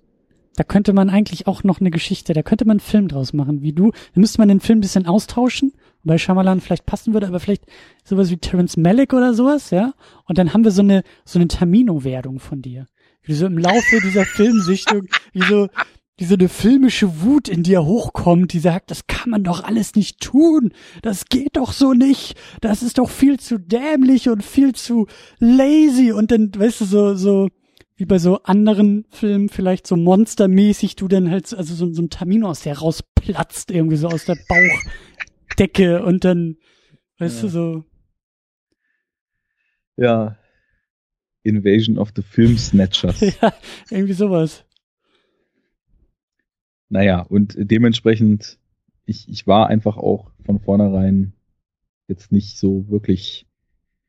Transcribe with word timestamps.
Da 0.56 0.64
könnte 0.64 0.92
man 0.92 1.10
eigentlich 1.10 1.46
auch 1.46 1.64
noch 1.64 1.80
eine 1.80 1.90
Geschichte, 1.90 2.32
da 2.32 2.42
könnte 2.42 2.64
man 2.64 2.74
einen 2.74 2.80
Film 2.80 3.08
draus 3.08 3.32
machen, 3.32 3.62
wie 3.62 3.72
du. 3.72 3.90
Da 3.90 4.20
müsste 4.20 4.38
man 4.38 4.48
den 4.48 4.60
Film 4.60 4.78
ein 4.78 4.82
bisschen 4.82 5.06
austauschen, 5.06 5.72
weil 6.04 6.18
Shyamalan 6.18 6.60
vielleicht 6.60 6.86
passen 6.86 7.12
würde, 7.12 7.26
aber 7.26 7.40
vielleicht 7.40 7.64
sowas 8.04 8.30
wie 8.30 8.36
Terence 8.36 8.76
Malick 8.76 9.12
oder 9.12 9.34
sowas, 9.34 9.70
ja. 9.70 9.94
Und 10.26 10.38
dann 10.38 10.54
haben 10.54 10.64
wir 10.64 10.70
so 10.70 10.82
eine, 10.82 11.02
so 11.24 11.38
eine 11.38 11.48
Termino-Werdung 11.48 12.38
von 12.38 12.62
dir. 12.62 12.86
Wie 13.22 13.34
so 13.34 13.46
im 13.46 13.58
Laufe 13.58 14.00
dieser 14.04 14.24
Filmsichtung, 14.24 15.08
wie 15.32 15.42
so, 15.42 15.68
wie 16.18 16.24
so 16.24 16.34
eine 16.34 16.48
filmische 16.48 17.22
Wut 17.22 17.48
in 17.48 17.62
dir 17.62 17.84
hochkommt, 17.84 18.52
die 18.52 18.60
sagt, 18.60 18.90
das 18.90 19.06
kann 19.06 19.30
man 19.30 19.42
doch 19.42 19.64
alles 19.64 19.96
nicht 19.96 20.20
tun, 20.20 20.72
das 21.02 21.24
geht 21.26 21.56
doch 21.56 21.72
so 21.72 21.92
nicht, 21.92 22.36
das 22.60 22.82
ist 22.82 22.98
doch 22.98 23.10
viel 23.10 23.40
zu 23.40 23.58
dämlich 23.58 24.28
und 24.28 24.44
viel 24.44 24.74
zu 24.74 25.06
lazy 25.38 26.12
und 26.12 26.30
dann, 26.30 26.52
weißt 26.54 26.82
du, 26.82 26.84
so, 26.84 27.14
so, 27.14 27.48
wie 27.96 28.06
bei 28.06 28.18
so 28.18 28.42
anderen 28.42 29.04
Filmen 29.10 29.48
vielleicht 29.48 29.86
so 29.86 29.96
monstermäßig 29.96 30.96
du 30.96 31.08
dann 31.08 31.30
halt, 31.30 31.52
also 31.54 31.74
so, 31.74 31.92
so 31.92 32.02
ein 32.02 32.10
Termin 32.10 32.44
aus 32.44 32.60
der 32.60 32.78
rausplatzt, 32.78 33.70
irgendwie 33.70 33.96
so 33.96 34.08
aus 34.08 34.24
der 34.24 34.36
Bauchdecke 34.48 36.02
und 36.04 36.24
dann, 36.24 36.56
weißt 37.18 37.36
ja. 37.36 37.42
du, 37.42 37.48
so. 37.48 37.84
Ja. 39.96 40.38
Invasion 41.44 41.98
of 41.98 42.12
the 42.16 42.22
Film 42.22 42.58
Snatchers. 42.58 43.20
ja, 43.42 43.54
irgendwie 43.90 44.14
sowas. 44.14 44.64
Naja, 46.88 47.20
und 47.20 47.54
dementsprechend, 47.56 48.58
ich, 49.04 49.28
ich 49.28 49.46
war 49.46 49.68
einfach 49.68 49.96
auch 49.96 50.32
von 50.44 50.58
vornherein 50.58 51.34
jetzt 52.08 52.32
nicht 52.32 52.58
so 52.58 52.88
wirklich 52.88 53.46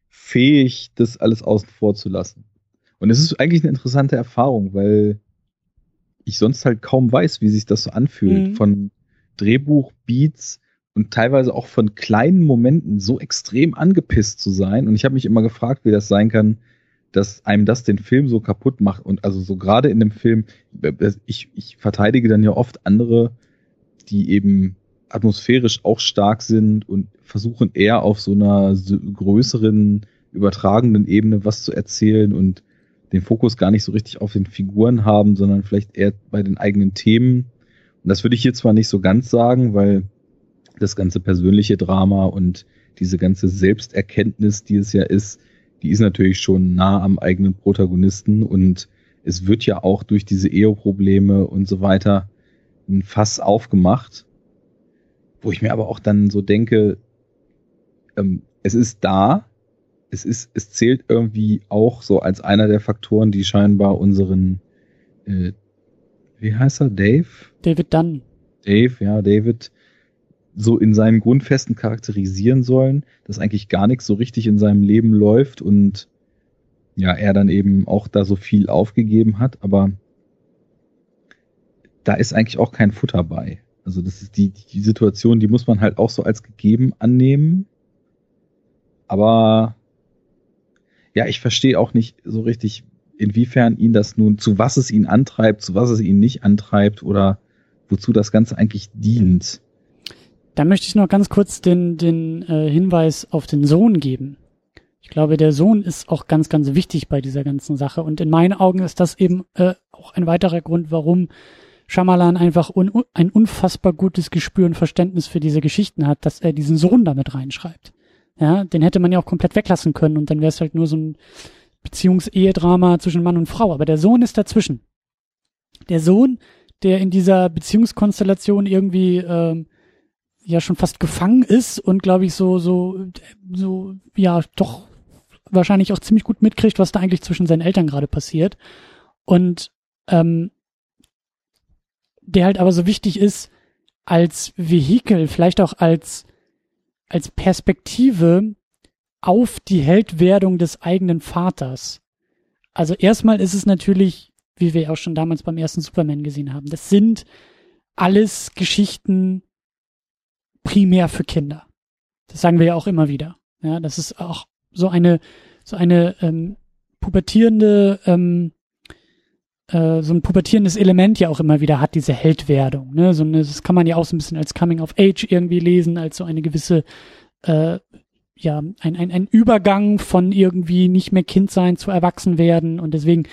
fähig, 0.07 0.91
das 0.95 1.17
alles 1.17 1.43
außen 1.43 1.69
vor 1.69 1.93
zu 1.93 2.09
lassen. 2.09 2.45
Und 2.99 3.09
es 3.09 3.19
ist 3.19 3.39
eigentlich 3.39 3.63
eine 3.63 3.71
interessante 3.71 4.15
Erfahrung, 4.15 4.73
weil 4.73 5.19
ich 6.23 6.37
sonst 6.37 6.65
halt 6.65 6.81
kaum 6.81 7.11
weiß, 7.11 7.41
wie 7.41 7.49
sich 7.49 7.65
das 7.65 7.83
so 7.83 7.91
anfühlt. 7.91 8.49
Mhm. 8.49 8.55
Von 8.55 8.91
Drehbuch, 9.37 9.91
Beats 10.05 10.59
und 10.93 11.11
teilweise 11.11 11.53
auch 11.53 11.67
von 11.67 11.95
kleinen 11.95 12.43
Momenten 12.43 12.99
so 12.99 13.19
extrem 13.19 13.73
angepisst 13.73 14.39
zu 14.39 14.49
sein. 14.49 14.87
Und 14.87 14.95
ich 14.95 15.05
habe 15.05 15.13
mich 15.13 15.25
immer 15.25 15.41
gefragt, 15.41 15.83
wie 15.83 15.91
das 15.91 16.07
sein 16.07 16.29
kann, 16.29 16.57
dass 17.11 17.45
einem 17.45 17.65
das 17.65 17.83
den 17.83 17.97
Film 17.97 18.27
so 18.27 18.39
kaputt 18.39 18.81
macht. 18.81 19.05
Und 19.05 19.23
also 19.23 19.39
so 19.39 19.55
gerade 19.57 19.89
in 19.89 19.99
dem 19.99 20.11
Film, 20.11 20.45
ich, 21.25 21.49
ich 21.53 21.77
verteidige 21.77 22.27
dann 22.27 22.43
ja 22.43 22.51
oft 22.51 22.85
andere, 22.85 23.31
die 24.09 24.31
eben 24.31 24.75
atmosphärisch 25.09 25.81
auch 25.83 25.99
stark 25.99 26.41
sind 26.41 26.87
und 26.87 27.07
versuchen 27.23 27.71
eher 27.73 28.01
auf 28.01 28.19
so 28.19 28.31
einer 28.31 28.75
größeren, 28.75 30.05
übertragenden 30.31 31.07
Ebene 31.07 31.45
was 31.45 31.63
zu 31.63 31.71
erzählen 31.71 32.33
und 32.33 32.63
den 33.15 33.21
Fokus 33.21 33.57
gar 33.57 33.71
nicht 33.71 33.83
so 33.83 33.91
richtig 33.91 34.21
auf 34.21 34.33
den 34.33 34.45
Figuren 34.45 35.05
haben, 35.05 35.35
sondern 35.35 35.63
vielleicht 35.63 35.97
eher 35.97 36.13
bei 36.31 36.43
den 36.43 36.57
eigenen 36.57 36.93
Themen. 36.93 37.45
Und 38.03 38.09
das 38.09 38.23
würde 38.23 38.35
ich 38.35 38.41
hier 38.41 38.53
zwar 38.53 38.73
nicht 38.73 38.87
so 38.87 38.99
ganz 38.99 39.29
sagen, 39.29 39.73
weil 39.73 40.03
das 40.79 40.95
ganze 40.95 41.19
persönliche 41.19 41.77
Drama 41.77 42.25
und 42.25 42.65
diese 42.99 43.17
ganze 43.17 43.47
Selbsterkenntnis, 43.47 44.63
die 44.63 44.75
es 44.75 44.93
ja 44.93 45.03
ist, 45.03 45.39
die 45.81 45.89
ist 45.89 45.99
natürlich 45.99 46.39
schon 46.39 46.75
nah 46.75 47.01
am 47.01 47.19
eigenen 47.19 47.53
Protagonisten 47.53 48.43
und 48.43 48.89
es 49.23 49.47
wird 49.47 49.65
ja 49.65 49.83
auch 49.83 50.03
durch 50.03 50.25
diese 50.25 50.49
Eheprobleme 50.49 51.47
und 51.47 51.67
so 51.67 51.81
weiter 51.81 52.29
ein 52.87 53.01
Fass 53.01 53.39
aufgemacht, 53.39 54.25
wo 55.41 55.51
ich 55.51 55.61
mir 55.61 55.71
aber 55.71 55.87
auch 55.87 55.99
dann 55.99 56.29
so 56.29 56.41
denke, 56.41 56.97
ähm, 58.17 58.43
es 58.63 58.75
ist 58.75 58.99
da, 59.01 59.45
es 60.15 60.25
ist, 60.25 60.49
es 60.53 60.71
zählt 60.71 61.05
irgendwie 61.09 61.61
auch 61.69 62.01
so 62.01 62.19
als 62.19 62.41
einer 62.41 62.67
der 62.67 62.79
Faktoren, 62.79 63.31
die 63.31 63.43
scheinbar 63.43 63.99
unseren, 63.99 64.61
äh, 65.25 65.51
wie 66.39 66.55
heißt 66.55 66.81
er, 66.81 66.89
Dave? 66.89 67.27
David 67.61 67.93
Dunn. 67.93 68.21
Dave, 68.65 68.95
ja, 68.99 69.21
David, 69.21 69.71
so 70.55 70.79
in 70.79 70.93
seinen 70.93 71.19
Grundfesten 71.19 71.75
charakterisieren 71.75 72.63
sollen, 72.63 73.03
dass 73.25 73.39
eigentlich 73.39 73.67
gar 73.67 73.87
nichts 73.87 74.05
so 74.05 74.13
richtig 74.13 74.47
in 74.47 74.57
seinem 74.57 74.83
Leben 74.83 75.13
läuft 75.13 75.61
und 75.61 76.07
ja, 76.95 77.11
er 77.11 77.33
dann 77.33 77.49
eben 77.49 77.87
auch 77.87 78.07
da 78.07 78.23
so 78.23 78.37
viel 78.37 78.69
aufgegeben 78.69 79.37
hat, 79.39 79.57
aber 79.61 79.91
da 82.05 82.13
ist 82.13 82.33
eigentlich 82.33 82.57
auch 82.57 82.71
kein 82.71 82.93
Futter 82.93 83.23
bei. 83.23 83.59
Also 83.83 84.01
das 84.01 84.21
ist 84.21 84.37
die, 84.37 84.49
die 84.49 84.79
Situation, 84.79 85.41
die 85.41 85.47
muss 85.47 85.67
man 85.67 85.81
halt 85.81 85.97
auch 85.97 86.09
so 86.09 86.23
als 86.23 86.41
gegeben 86.41 86.93
annehmen. 86.99 87.67
Aber 89.07 89.75
ja, 91.15 91.25
ich 91.25 91.39
verstehe 91.39 91.79
auch 91.79 91.93
nicht 91.93 92.17
so 92.23 92.41
richtig, 92.41 92.83
inwiefern 93.17 93.77
ihn 93.77 93.93
das 93.93 94.17
nun, 94.17 94.37
zu 94.37 94.59
was 94.59 94.77
es 94.77 94.91
ihn 94.91 95.07
antreibt, 95.07 95.61
zu 95.61 95.73
was 95.73 95.89
es 95.89 96.01
ihn 96.01 96.19
nicht 96.19 96.43
antreibt 96.43 97.01
oder 97.01 97.39
wozu 97.89 98.13
das 98.13 98.31
Ganze 98.31 98.57
eigentlich 98.57 98.89
dient. 98.93 99.61
Da 100.53 100.65
möchte 100.65 100.87
ich 100.87 100.95
noch 100.95 101.07
ganz 101.07 101.29
kurz 101.29 101.61
den, 101.61 101.97
den 101.97 102.43
äh, 102.43 102.69
Hinweis 102.69 103.31
auf 103.31 103.47
den 103.47 103.65
Sohn 103.65 103.99
geben. 103.99 104.37
Ich 105.01 105.09
glaube, 105.09 105.37
der 105.37 105.51
Sohn 105.51 105.83
ist 105.83 106.09
auch 106.09 106.27
ganz, 106.27 106.49
ganz 106.49 106.73
wichtig 106.73 107.07
bei 107.07 107.21
dieser 107.21 107.43
ganzen 107.43 107.77
Sache. 107.77 108.03
Und 108.03 108.19
in 108.21 108.29
meinen 108.29 108.53
Augen 108.53 108.79
ist 108.79 108.99
das 108.99 109.17
eben 109.19 109.45
äh, 109.53 109.75
auch 109.91 110.13
ein 110.13 110.25
weiterer 110.25 110.61
Grund, 110.61 110.91
warum 110.91 111.29
Shyamalan 111.87 112.37
einfach 112.37 112.71
un, 112.75 112.91
ein 113.13 113.29
unfassbar 113.29 113.93
gutes 113.93 114.31
Gespür 114.31 114.65
und 114.65 114.75
Verständnis 114.75 115.27
für 115.27 115.39
diese 115.39 115.61
Geschichten 115.61 116.07
hat, 116.07 116.25
dass 116.25 116.39
er 116.39 116.53
diesen 116.53 116.77
Sohn 116.77 117.05
damit 117.05 117.35
reinschreibt. 117.35 117.93
Ja, 118.39 118.65
den 118.65 118.81
hätte 118.81 118.99
man 118.99 119.11
ja 119.11 119.19
auch 119.19 119.25
komplett 119.25 119.55
weglassen 119.55 119.93
können 119.93 120.17
und 120.17 120.29
dann 120.29 120.41
wäre 120.41 120.49
es 120.49 120.59
halt 120.59 120.75
nur 120.75 120.87
so 120.87 120.97
ein 120.97 121.17
Beziehungsehedrama 121.83 122.99
zwischen 122.99 123.23
Mann 123.23 123.37
und 123.37 123.47
Frau. 123.47 123.73
Aber 123.73 123.85
der 123.85 123.97
Sohn 123.97 124.21
ist 124.21 124.37
dazwischen. 124.37 124.81
Der 125.87 125.99
Sohn, 125.99 126.39
der 126.83 126.99
in 126.99 127.11
dieser 127.11 127.49
Beziehungskonstellation 127.49 128.65
irgendwie 128.65 129.17
ähm, 129.17 129.67
ja 130.43 130.59
schon 130.61 130.75
fast 130.75 130.99
gefangen 130.99 131.43
ist 131.43 131.79
und 131.79 132.03
glaube 132.03 132.25
ich 132.25 132.33
so 132.33 132.59
so 132.59 133.07
so 133.53 133.95
ja 134.15 134.41
doch 134.55 134.87
wahrscheinlich 135.49 135.93
auch 135.93 135.99
ziemlich 135.99 136.23
gut 136.23 136.41
mitkriegt, 136.41 136.79
was 136.79 136.91
da 136.91 136.99
eigentlich 136.99 137.21
zwischen 137.21 137.47
seinen 137.47 137.61
Eltern 137.61 137.87
gerade 137.87 138.07
passiert 138.07 138.57
und 139.25 139.71
ähm, 140.07 140.51
der 142.21 142.45
halt 142.45 142.59
aber 142.59 142.71
so 142.71 142.85
wichtig 142.85 143.19
ist 143.19 143.51
als 144.05 144.53
Vehikel, 144.55 145.27
vielleicht 145.27 145.61
auch 145.61 145.73
als 145.73 146.25
als 147.09 147.31
Perspektive 147.31 148.55
auf 149.21 149.59
die 149.59 149.81
Heldwerdung 149.81 150.57
des 150.57 150.81
eigenen 150.81 151.21
Vaters. 151.21 152.01
Also 152.73 152.93
erstmal 152.93 153.41
ist 153.41 153.53
es 153.53 153.65
natürlich, 153.65 154.31
wie 154.55 154.73
wir 154.73 154.91
auch 154.91 154.97
schon 154.97 155.15
damals 155.15 155.43
beim 155.43 155.57
ersten 155.57 155.81
Superman 155.81 156.23
gesehen 156.23 156.53
haben, 156.53 156.67
das 156.67 156.89
sind 156.89 157.25
alles 157.95 158.53
Geschichten 158.53 159.43
primär 160.63 161.07
für 161.07 161.23
Kinder. 161.23 161.65
Das 162.27 162.41
sagen 162.41 162.59
wir 162.59 162.67
ja 162.67 162.75
auch 162.75 162.87
immer 162.87 163.07
wieder. 163.07 163.37
Ja, 163.61 163.79
das 163.79 163.97
ist 163.97 164.19
auch 164.19 164.47
so 164.71 164.89
eine 164.89 165.19
so 165.63 165.75
eine 165.75 166.15
ähm, 166.21 166.57
pubertierende 166.99 167.99
ähm, 168.05 168.51
äh, 169.67 170.01
so 170.01 170.13
ein 170.13 170.21
pubertierendes 170.21 170.75
Element 170.75 171.19
ja 171.19 171.29
auch 171.29 171.39
immer 171.39 171.61
wieder 171.61 171.81
hat, 171.81 171.95
diese 171.95 172.13
Heldwerdung. 172.13 172.93
Ne? 172.93 173.13
So 173.13 173.23
eine, 173.23 173.39
das 173.39 173.63
kann 173.63 173.75
man 173.75 173.87
ja 173.87 173.95
auch 173.95 174.05
so 174.05 174.15
ein 174.15 174.19
bisschen 174.19 174.37
als 174.37 174.53
Coming 174.53 174.79
of 174.79 174.93
Age 174.97 175.25
irgendwie 175.29 175.59
lesen, 175.59 175.97
als 175.97 176.17
so 176.17 176.23
eine 176.23 176.41
gewisse, 176.41 176.83
äh, 177.43 177.79
ja, 178.37 178.61
ein, 178.81 178.95
ein, 178.95 179.11
ein 179.11 179.27
Übergang 179.27 179.97
von 179.97 180.31
irgendwie 180.31 180.89
nicht 180.89 181.11
mehr 181.11 181.23
Kind 181.23 181.51
sein 181.51 181.77
zu 181.77 181.89
erwachsen 181.89 182.37
werden. 182.37 182.79
Und 182.79 182.93
deswegen 182.93 183.23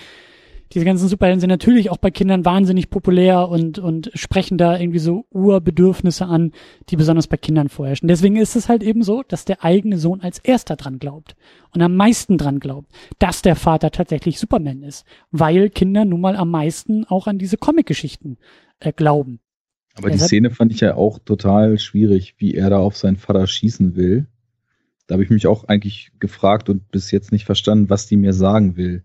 diese 0.73 0.85
ganzen 0.85 1.07
Superhelden 1.07 1.39
sind 1.39 1.49
natürlich 1.49 1.89
auch 1.89 1.97
bei 1.97 2.09
Kindern 2.09 2.45
wahnsinnig 2.45 2.89
populär 2.89 3.47
und, 3.47 3.79
und 3.79 4.11
sprechen 4.15 4.57
da 4.57 4.79
irgendwie 4.79 4.99
so 4.99 5.25
Urbedürfnisse 5.29 6.25
an, 6.25 6.51
die 6.89 6.95
besonders 6.95 7.27
bei 7.27 7.37
Kindern 7.37 7.69
vorherrschen. 7.69 8.07
Deswegen 8.07 8.37
ist 8.37 8.55
es 8.55 8.69
halt 8.69 8.81
eben 8.81 9.03
so, 9.03 9.23
dass 9.27 9.45
der 9.45 9.63
eigene 9.63 9.97
Sohn 9.97 10.21
als 10.21 10.39
erster 10.39 10.75
dran 10.75 10.99
glaubt 10.99 11.35
und 11.71 11.81
am 11.81 11.95
meisten 11.95 12.37
dran 12.37 12.59
glaubt, 12.59 12.91
dass 13.19 13.41
der 13.41 13.55
Vater 13.55 13.91
tatsächlich 13.91 14.39
Superman 14.39 14.81
ist, 14.83 15.05
weil 15.31 15.69
Kinder 15.69 16.05
nun 16.05 16.21
mal 16.21 16.35
am 16.35 16.49
meisten 16.49 17.05
auch 17.05 17.27
an 17.27 17.37
diese 17.37 17.57
Comic-Geschichten 17.57 18.37
äh, 18.79 18.91
glauben. 18.91 19.39
Aber 19.95 20.09
die 20.09 20.17
Szene 20.17 20.49
fand 20.49 20.71
ich 20.71 20.79
ja 20.79 20.95
auch 20.95 21.19
total 21.19 21.77
schwierig, 21.77 22.35
wie 22.39 22.55
er 22.55 22.71
da 22.71 22.79
auf 22.79 22.97
seinen 22.97 23.17
Vater 23.17 23.45
schießen 23.45 23.95
will. 23.95 24.25
Da 25.05 25.13
habe 25.13 25.23
ich 25.23 25.29
mich 25.29 25.45
auch 25.45 25.65
eigentlich 25.65 26.11
gefragt 26.19 26.69
und 26.69 26.89
bis 26.89 27.11
jetzt 27.11 27.31
nicht 27.31 27.45
verstanden, 27.45 27.89
was 27.89 28.07
die 28.07 28.17
mir 28.17 28.33
sagen 28.33 28.75
will. 28.75 29.03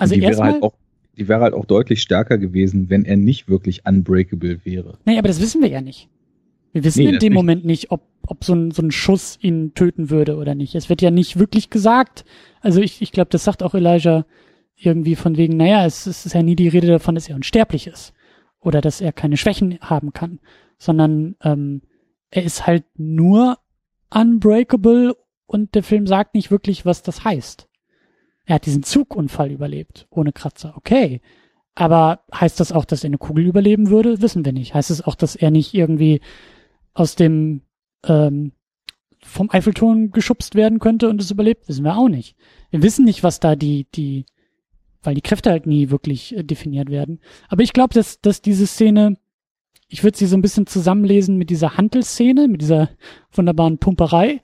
Also 0.00 0.14
die 0.14 0.22
wäre 0.22 0.42
halt 0.42 0.62
auch, 0.62 0.74
die 1.20 1.28
wäre 1.28 1.42
halt 1.42 1.54
auch 1.54 1.66
deutlich 1.66 2.00
stärker 2.00 2.38
gewesen, 2.38 2.88
wenn 2.88 3.04
er 3.04 3.18
nicht 3.18 3.48
wirklich 3.48 3.86
unbreakable 3.86 4.64
wäre. 4.64 4.98
Nee, 5.04 5.18
aber 5.18 5.28
das 5.28 5.40
wissen 5.40 5.60
wir 5.62 5.68
ja 5.68 5.82
nicht. 5.82 6.08
Wir 6.72 6.82
wissen 6.82 7.04
nee, 7.04 7.10
in 7.10 7.18
dem 7.18 7.34
Moment 7.34 7.64
nicht, 7.64 7.90
ob, 7.90 8.02
ob 8.26 8.42
so 8.42 8.54
ein, 8.54 8.70
so 8.70 8.82
ein 8.82 8.90
Schuss 8.90 9.38
ihn 9.40 9.74
töten 9.74 10.08
würde 10.08 10.36
oder 10.36 10.54
nicht. 10.54 10.74
Es 10.74 10.88
wird 10.88 11.02
ja 11.02 11.10
nicht 11.10 11.38
wirklich 11.38 11.68
gesagt. 11.68 12.24
Also 12.60 12.80
ich, 12.80 13.02
ich 13.02 13.12
glaube, 13.12 13.28
das 13.30 13.44
sagt 13.44 13.62
auch 13.62 13.74
Elijah 13.74 14.24
irgendwie 14.76 15.14
von 15.14 15.36
wegen, 15.36 15.58
naja, 15.58 15.84
es, 15.84 16.06
es 16.06 16.24
ist 16.24 16.32
ja 16.32 16.42
nie 16.42 16.56
die 16.56 16.68
Rede 16.68 16.86
davon, 16.86 17.14
dass 17.14 17.28
er 17.28 17.36
unsterblich 17.36 17.86
ist. 17.86 18.14
Oder 18.60 18.80
dass 18.80 19.00
er 19.00 19.12
keine 19.12 19.36
Schwächen 19.36 19.78
haben 19.80 20.12
kann. 20.12 20.40
Sondern 20.78 21.36
ähm, 21.42 21.82
er 22.30 22.44
ist 22.44 22.66
halt 22.66 22.84
nur 22.96 23.58
unbreakable 24.08 25.16
und 25.46 25.74
der 25.74 25.82
Film 25.82 26.06
sagt 26.06 26.34
nicht 26.34 26.50
wirklich, 26.50 26.86
was 26.86 27.02
das 27.02 27.24
heißt. 27.24 27.68
Er 28.50 28.56
hat 28.56 28.66
diesen 28.66 28.82
Zugunfall 28.82 29.52
überlebt, 29.52 30.08
ohne 30.10 30.32
Kratzer. 30.32 30.74
Okay. 30.76 31.20
Aber 31.76 32.24
heißt 32.34 32.58
das 32.58 32.72
auch, 32.72 32.84
dass 32.84 33.04
er 33.04 33.06
eine 33.06 33.18
Kugel 33.18 33.46
überleben 33.46 33.90
würde? 33.90 34.22
Wissen 34.22 34.44
wir 34.44 34.50
nicht. 34.50 34.74
Heißt 34.74 34.90
es 34.90 34.96
das 34.96 35.06
auch, 35.06 35.14
dass 35.14 35.36
er 35.36 35.52
nicht 35.52 35.72
irgendwie 35.72 36.20
aus 36.92 37.14
dem 37.14 37.60
ähm, 38.04 38.50
vom 39.22 39.50
Eiffelturm 39.50 40.10
geschubst 40.10 40.56
werden 40.56 40.80
könnte 40.80 41.08
und 41.08 41.20
es 41.20 41.30
überlebt? 41.30 41.68
Wissen 41.68 41.84
wir 41.84 41.96
auch 41.96 42.08
nicht. 42.08 42.34
Wir 42.70 42.82
wissen 42.82 43.04
nicht, 43.04 43.22
was 43.22 43.38
da 43.38 43.54
die 43.54 43.86
die 43.94 44.26
weil 45.04 45.14
die 45.14 45.22
Kräfte 45.22 45.50
halt 45.50 45.66
nie 45.66 45.90
wirklich 45.90 46.36
äh, 46.36 46.42
definiert 46.42 46.90
werden. 46.90 47.20
Aber 47.46 47.62
ich 47.62 47.72
glaube, 47.72 47.94
dass 47.94 48.20
dass 48.20 48.42
diese 48.42 48.66
Szene 48.66 49.16
ich 49.86 50.02
würde 50.02 50.18
sie 50.18 50.26
so 50.26 50.36
ein 50.36 50.42
bisschen 50.42 50.66
zusammenlesen 50.66 51.36
mit 51.36 51.50
dieser 51.50 51.76
Handelszene, 51.76 52.48
mit 52.48 52.62
dieser 52.62 52.90
wunderbaren 53.30 53.78
Pumperei, 53.78 54.42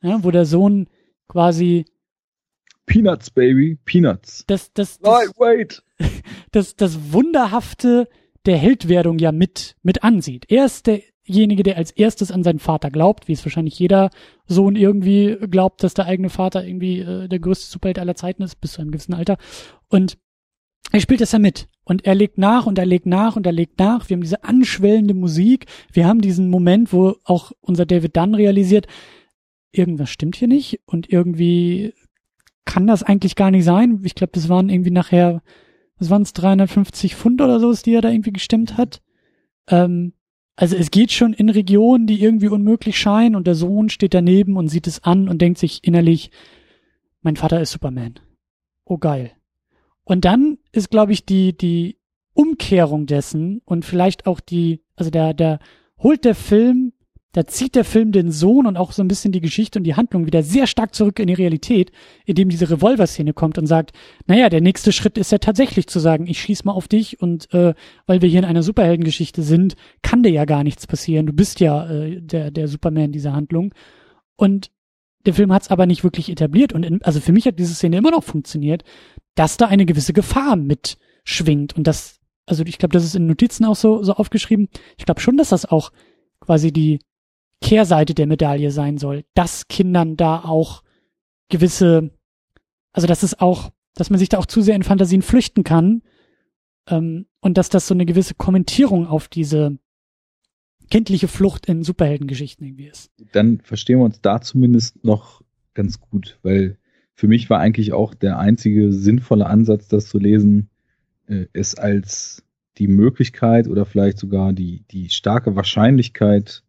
ja, 0.00 0.22
wo 0.22 0.30
der 0.30 0.46
Sohn 0.46 0.86
quasi 1.26 1.86
Peanuts, 2.88 3.30
Baby, 3.30 3.78
Peanuts. 3.84 4.44
Das, 4.46 4.72
das, 4.72 4.98
das, 4.98 5.26
Lightweight. 5.26 5.82
das, 6.50 6.74
das 6.74 7.12
Wunderhafte 7.12 8.08
der 8.46 8.56
Heldwerdung 8.56 9.18
ja 9.18 9.30
mit, 9.30 9.76
mit 9.82 10.02
ansieht. 10.02 10.46
Er 10.48 10.64
ist 10.64 10.86
derjenige, 10.86 11.62
der 11.62 11.76
als 11.76 11.90
erstes 11.90 12.32
an 12.32 12.42
seinen 12.42 12.58
Vater 12.58 12.90
glaubt, 12.90 13.28
wie 13.28 13.32
es 13.32 13.44
wahrscheinlich 13.44 13.78
jeder 13.78 14.10
Sohn 14.46 14.74
irgendwie 14.74 15.36
glaubt, 15.50 15.82
dass 15.84 15.94
der 15.94 16.06
eigene 16.06 16.30
Vater 16.30 16.64
irgendwie 16.64 17.00
äh, 17.00 17.28
der 17.28 17.38
größte 17.38 17.70
Superheld 17.70 17.98
aller 17.98 18.16
Zeiten 18.16 18.42
ist, 18.42 18.60
bis 18.60 18.72
zu 18.72 18.80
einem 18.80 18.90
gewissen 18.90 19.14
Alter. 19.14 19.36
Und 19.88 20.18
er 20.90 21.00
spielt 21.00 21.20
das 21.20 21.32
ja 21.32 21.38
mit. 21.38 21.68
Und 21.84 22.06
er 22.06 22.14
legt 22.14 22.38
nach 22.38 22.66
und 22.66 22.78
er 22.78 22.86
legt 22.86 23.06
nach 23.06 23.36
und 23.36 23.46
er 23.46 23.52
legt 23.52 23.78
nach. 23.78 24.08
Wir 24.08 24.16
haben 24.16 24.22
diese 24.22 24.44
anschwellende 24.44 25.14
Musik. 25.14 25.66
Wir 25.92 26.06
haben 26.06 26.20
diesen 26.20 26.48
Moment, 26.50 26.92
wo 26.92 27.16
auch 27.24 27.52
unser 27.60 27.86
David 27.86 28.16
Dunn 28.16 28.34
realisiert, 28.34 28.86
irgendwas 29.72 30.10
stimmt 30.10 30.36
hier 30.36 30.48
nicht 30.48 30.80
und 30.86 31.10
irgendwie 31.10 31.94
kann 32.68 32.86
das 32.86 33.02
eigentlich 33.02 33.34
gar 33.34 33.50
nicht 33.50 33.64
sein. 33.64 34.00
Ich 34.04 34.14
glaube, 34.14 34.32
das 34.34 34.50
waren 34.50 34.68
irgendwie 34.68 34.90
nachher, 34.90 35.42
was 35.98 36.10
waren 36.10 36.20
es, 36.20 36.34
350 36.34 37.16
Pfund 37.16 37.40
oder 37.40 37.60
so, 37.60 37.72
die 37.72 37.94
er 37.94 38.02
da 38.02 38.10
irgendwie 38.10 38.32
gestimmt 38.32 38.76
hat. 38.76 39.00
Ähm, 39.68 40.12
also 40.54 40.76
es 40.76 40.90
geht 40.90 41.10
schon 41.10 41.32
in 41.32 41.48
Regionen, 41.48 42.06
die 42.06 42.22
irgendwie 42.22 42.48
unmöglich 42.48 42.98
scheinen 42.98 43.36
und 43.36 43.46
der 43.46 43.54
Sohn 43.54 43.88
steht 43.88 44.12
daneben 44.12 44.58
und 44.58 44.68
sieht 44.68 44.86
es 44.86 45.02
an 45.02 45.30
und 45.30 45.40
denkt 45.40 45.58
sich 45.58 45.82
innerlich, 45.82 46.30
mein 47.22 47.36
Vater 47.36 47.58
ist 47.58 47.70
Superman. 47.70 48.20
Oh 48.84 48.98
geil. 48.98 49.32
Und 50.04 50.26
dann 50.26 50.58
ist, 50.70 50.90
glaube 50.90 51.12
ich, 51.12 51.24
die, 51.24 51.56
die 51.56 51.96
Umkehrung 52.34 53.06
dessen 53.06 53.62
und 53.64 53.86
vielleicht 53.86 54.26
auch 54.26 54.40
die, 54.40 54.82
also 54.94 55.10
der, 55.10 55.32
der 55.32 55.58
holt 55.98 56.26
der 56.26 56.34
Film 56.34 56.92
da 57.32 57.46
zieht 57.46 57.74
der 57.74 57.84
Film 57.84 58.10
den 58.10 58.30
Sohn 58.30 58.66
und 58.66 58.76
auch 58.76 58.92
so 58.92 59.02
ein 59.02 59.08
bisschen 59.08 59.32
die 59.32 59.42
Geschichte 59.42 59.78
und 59.78 59.84
die 59.84 59.94
Handlung 59.94 60.26
wieder 60.26 60.42
sehr 60.42 60.66
stark 60.66 60.94
zurück 60.94 61.18
in 61.18 61.26
die 61.26 61.34
Realität, 61.34 61.92
indem 62.24 62.48
diese 62.48 62.70
Revolver-Szene 62.70 63.34
kommt 63.34 63.58
und 63.58 63.66
sagt, 63.66 63.92
naja, 64.26 64.48
der 64.48 64.62
nächste 64.62 64.92
Schritt 64.92 65.18
ist 65.18 65.30
ja 65.30 65.38
tatsächlich 65.38 65.88
zu 65.88 66.00
sagen, 66.00 66.26
ich 66.26 66.40
schieß 66.40 66.64
mal 66.64 66.72
auf 66.72 66.88
dich 66.88 67.20
und 67.20 67.52
äh, 67.52 67.74
weil 68.06 68.22
wir 68.22 68.28
hier 68.30 68.38
in 68.38 68.46
einer 68.46 68.62
Superheldengeschichte 68.62 69.42
sind, 69.42 69.76
kann 70.02 70.22
dir 70.22 70.32
ja 70.32 70.46
gar 70.46 70.64
nichts 70.64 70.86
passieren. 70.86 71.26
Du 71.26 71.34
bist 71.34 71.60
ja 71.60 71.88
äh, 71.90 72.20
der, 72.20 72.50
der 72.50 72.66
Superman 72.66 73.12
dieser 73.12 73.34
Handlung. 73.34 73.74
Und 74.36 74.70
der 75.26 75.34
Film 75.34 75.52
hat 75.52 75.62
es 75.62 75.70
aber 75.70 75.84
nicht 75.84 76.04
wirklich 76.04 76.30
etabliert. 76.30 76.72
Und 76.72 76.82
in, 76.84 77.02
also 77.02 77.20
für 77.20 77.32
mich 77.32 77.46
hat 77.46 77.58
diese 77.58 77.74
Szene 77.74 77.98
immer 77.98 78.10
noch 78.10 78.24
funktioniert, 78.24 78.84
dass 79.34 79.58
da 79.58 79.66
eine 79.66 79.84
gewisse 79.84 80.14
Gefahr 80.14 80.56
mitschwingt. 80.56 81.76
Und 81.76 81.86
das, 81.86 82.20
also 82.46 82.64
ich 82.64 82.78
glaube, 82.78 82.94
das 82.94 83.04
ist 83.04 83.14
in 83.14 83.26
Notizen 83.26 83.66
auch 83.66 83.76
so, 83.76 84.02
so 84.02 84.14
aufgeschrieben. 84.14 84.68
Ich 84.96 85.04
glaube 85.04 85.20
schon, 85.20 85.36
dass 85.36 85.50
das 85.50 85.66
auch 85.66 85.92
quasi 86.40 86.72
die 86.72 87.00
Kehrseite 87.60 88.14
der 88.14 88.26
Medaille 88.26 88.70
sein 88.70 88.98
soll, 88.98 89.24
dass 89.34 89.68
Kindern 89.68 90.16
da 90.16 90.44
auch 90.44 90.82
gewisse, 91.48 92.10
also 92.92 93.06
dass 93.06 93.22
es 93.22 93.40
auch, 93.40 93.70
dass 93.94 94.10
man 94.10 94.18
sich 94.18 94.28
da 94.28 94.38
auch 94.38 94.46
zu 94.46 94.62
sehr 94.62 94.76
in 94.76 94.82
Fantasien 94.82 95.22
flüchten 95.22 95.64
kann 95.64 96.02
ähm, 96.88 97.26
und 97.40 97.58
dass 97.58 97.68
das 97.68 97.86
so 97.86 97.94
eine 97.94 98.06
gewisse 98.06 98.34
Kommentierung 98.34 99.06
auf 99.06 99.28
diese 99.28 99.78
kindliche 100.90 101.28
Flucht 101.28 101.66
in 101.66 101.82
Superheldengeschichten 101.82 102.66
irgendwie 102.66 102.86
ist. 102.86 103.10
Dann 103.32 103.60
verstehen 103.60 103.98
wir 103.98 104.04
uns 104.04 104.20
da 104.20 104.40
zumindest 104.40 105.04
noch 105.04 105.42
ganz 105.74 106.00
gut, 106.00 106.38
weil 106.42 106.78
für 107.14 107.28
mich 107.28 107.50
war 107.50 107.58
eigentlich 107.58 107.92
auch 107.92 108.14
der 108.14 108.38
einzige 108.38 108.92
sinnvolle 108.92 109.46
Ansatz, 109.46 109.88
das 109.88 110.06
zu 110.06 110.18
lesen, 110.18 110.70
äh, 111.26 111.46
es 111.52 111.74
als 111.74 112.44
die 112.78 112.88
Möglichkeit 112.88 113.66
oder 113.66 113.84
vielleicht 113.84 114.18
sogar 114.18 114.52
die, 114.52 114.84
die 114.90 115.10
starke 115.10 115.56
Wahrscheinlichkeit 115.56 116.62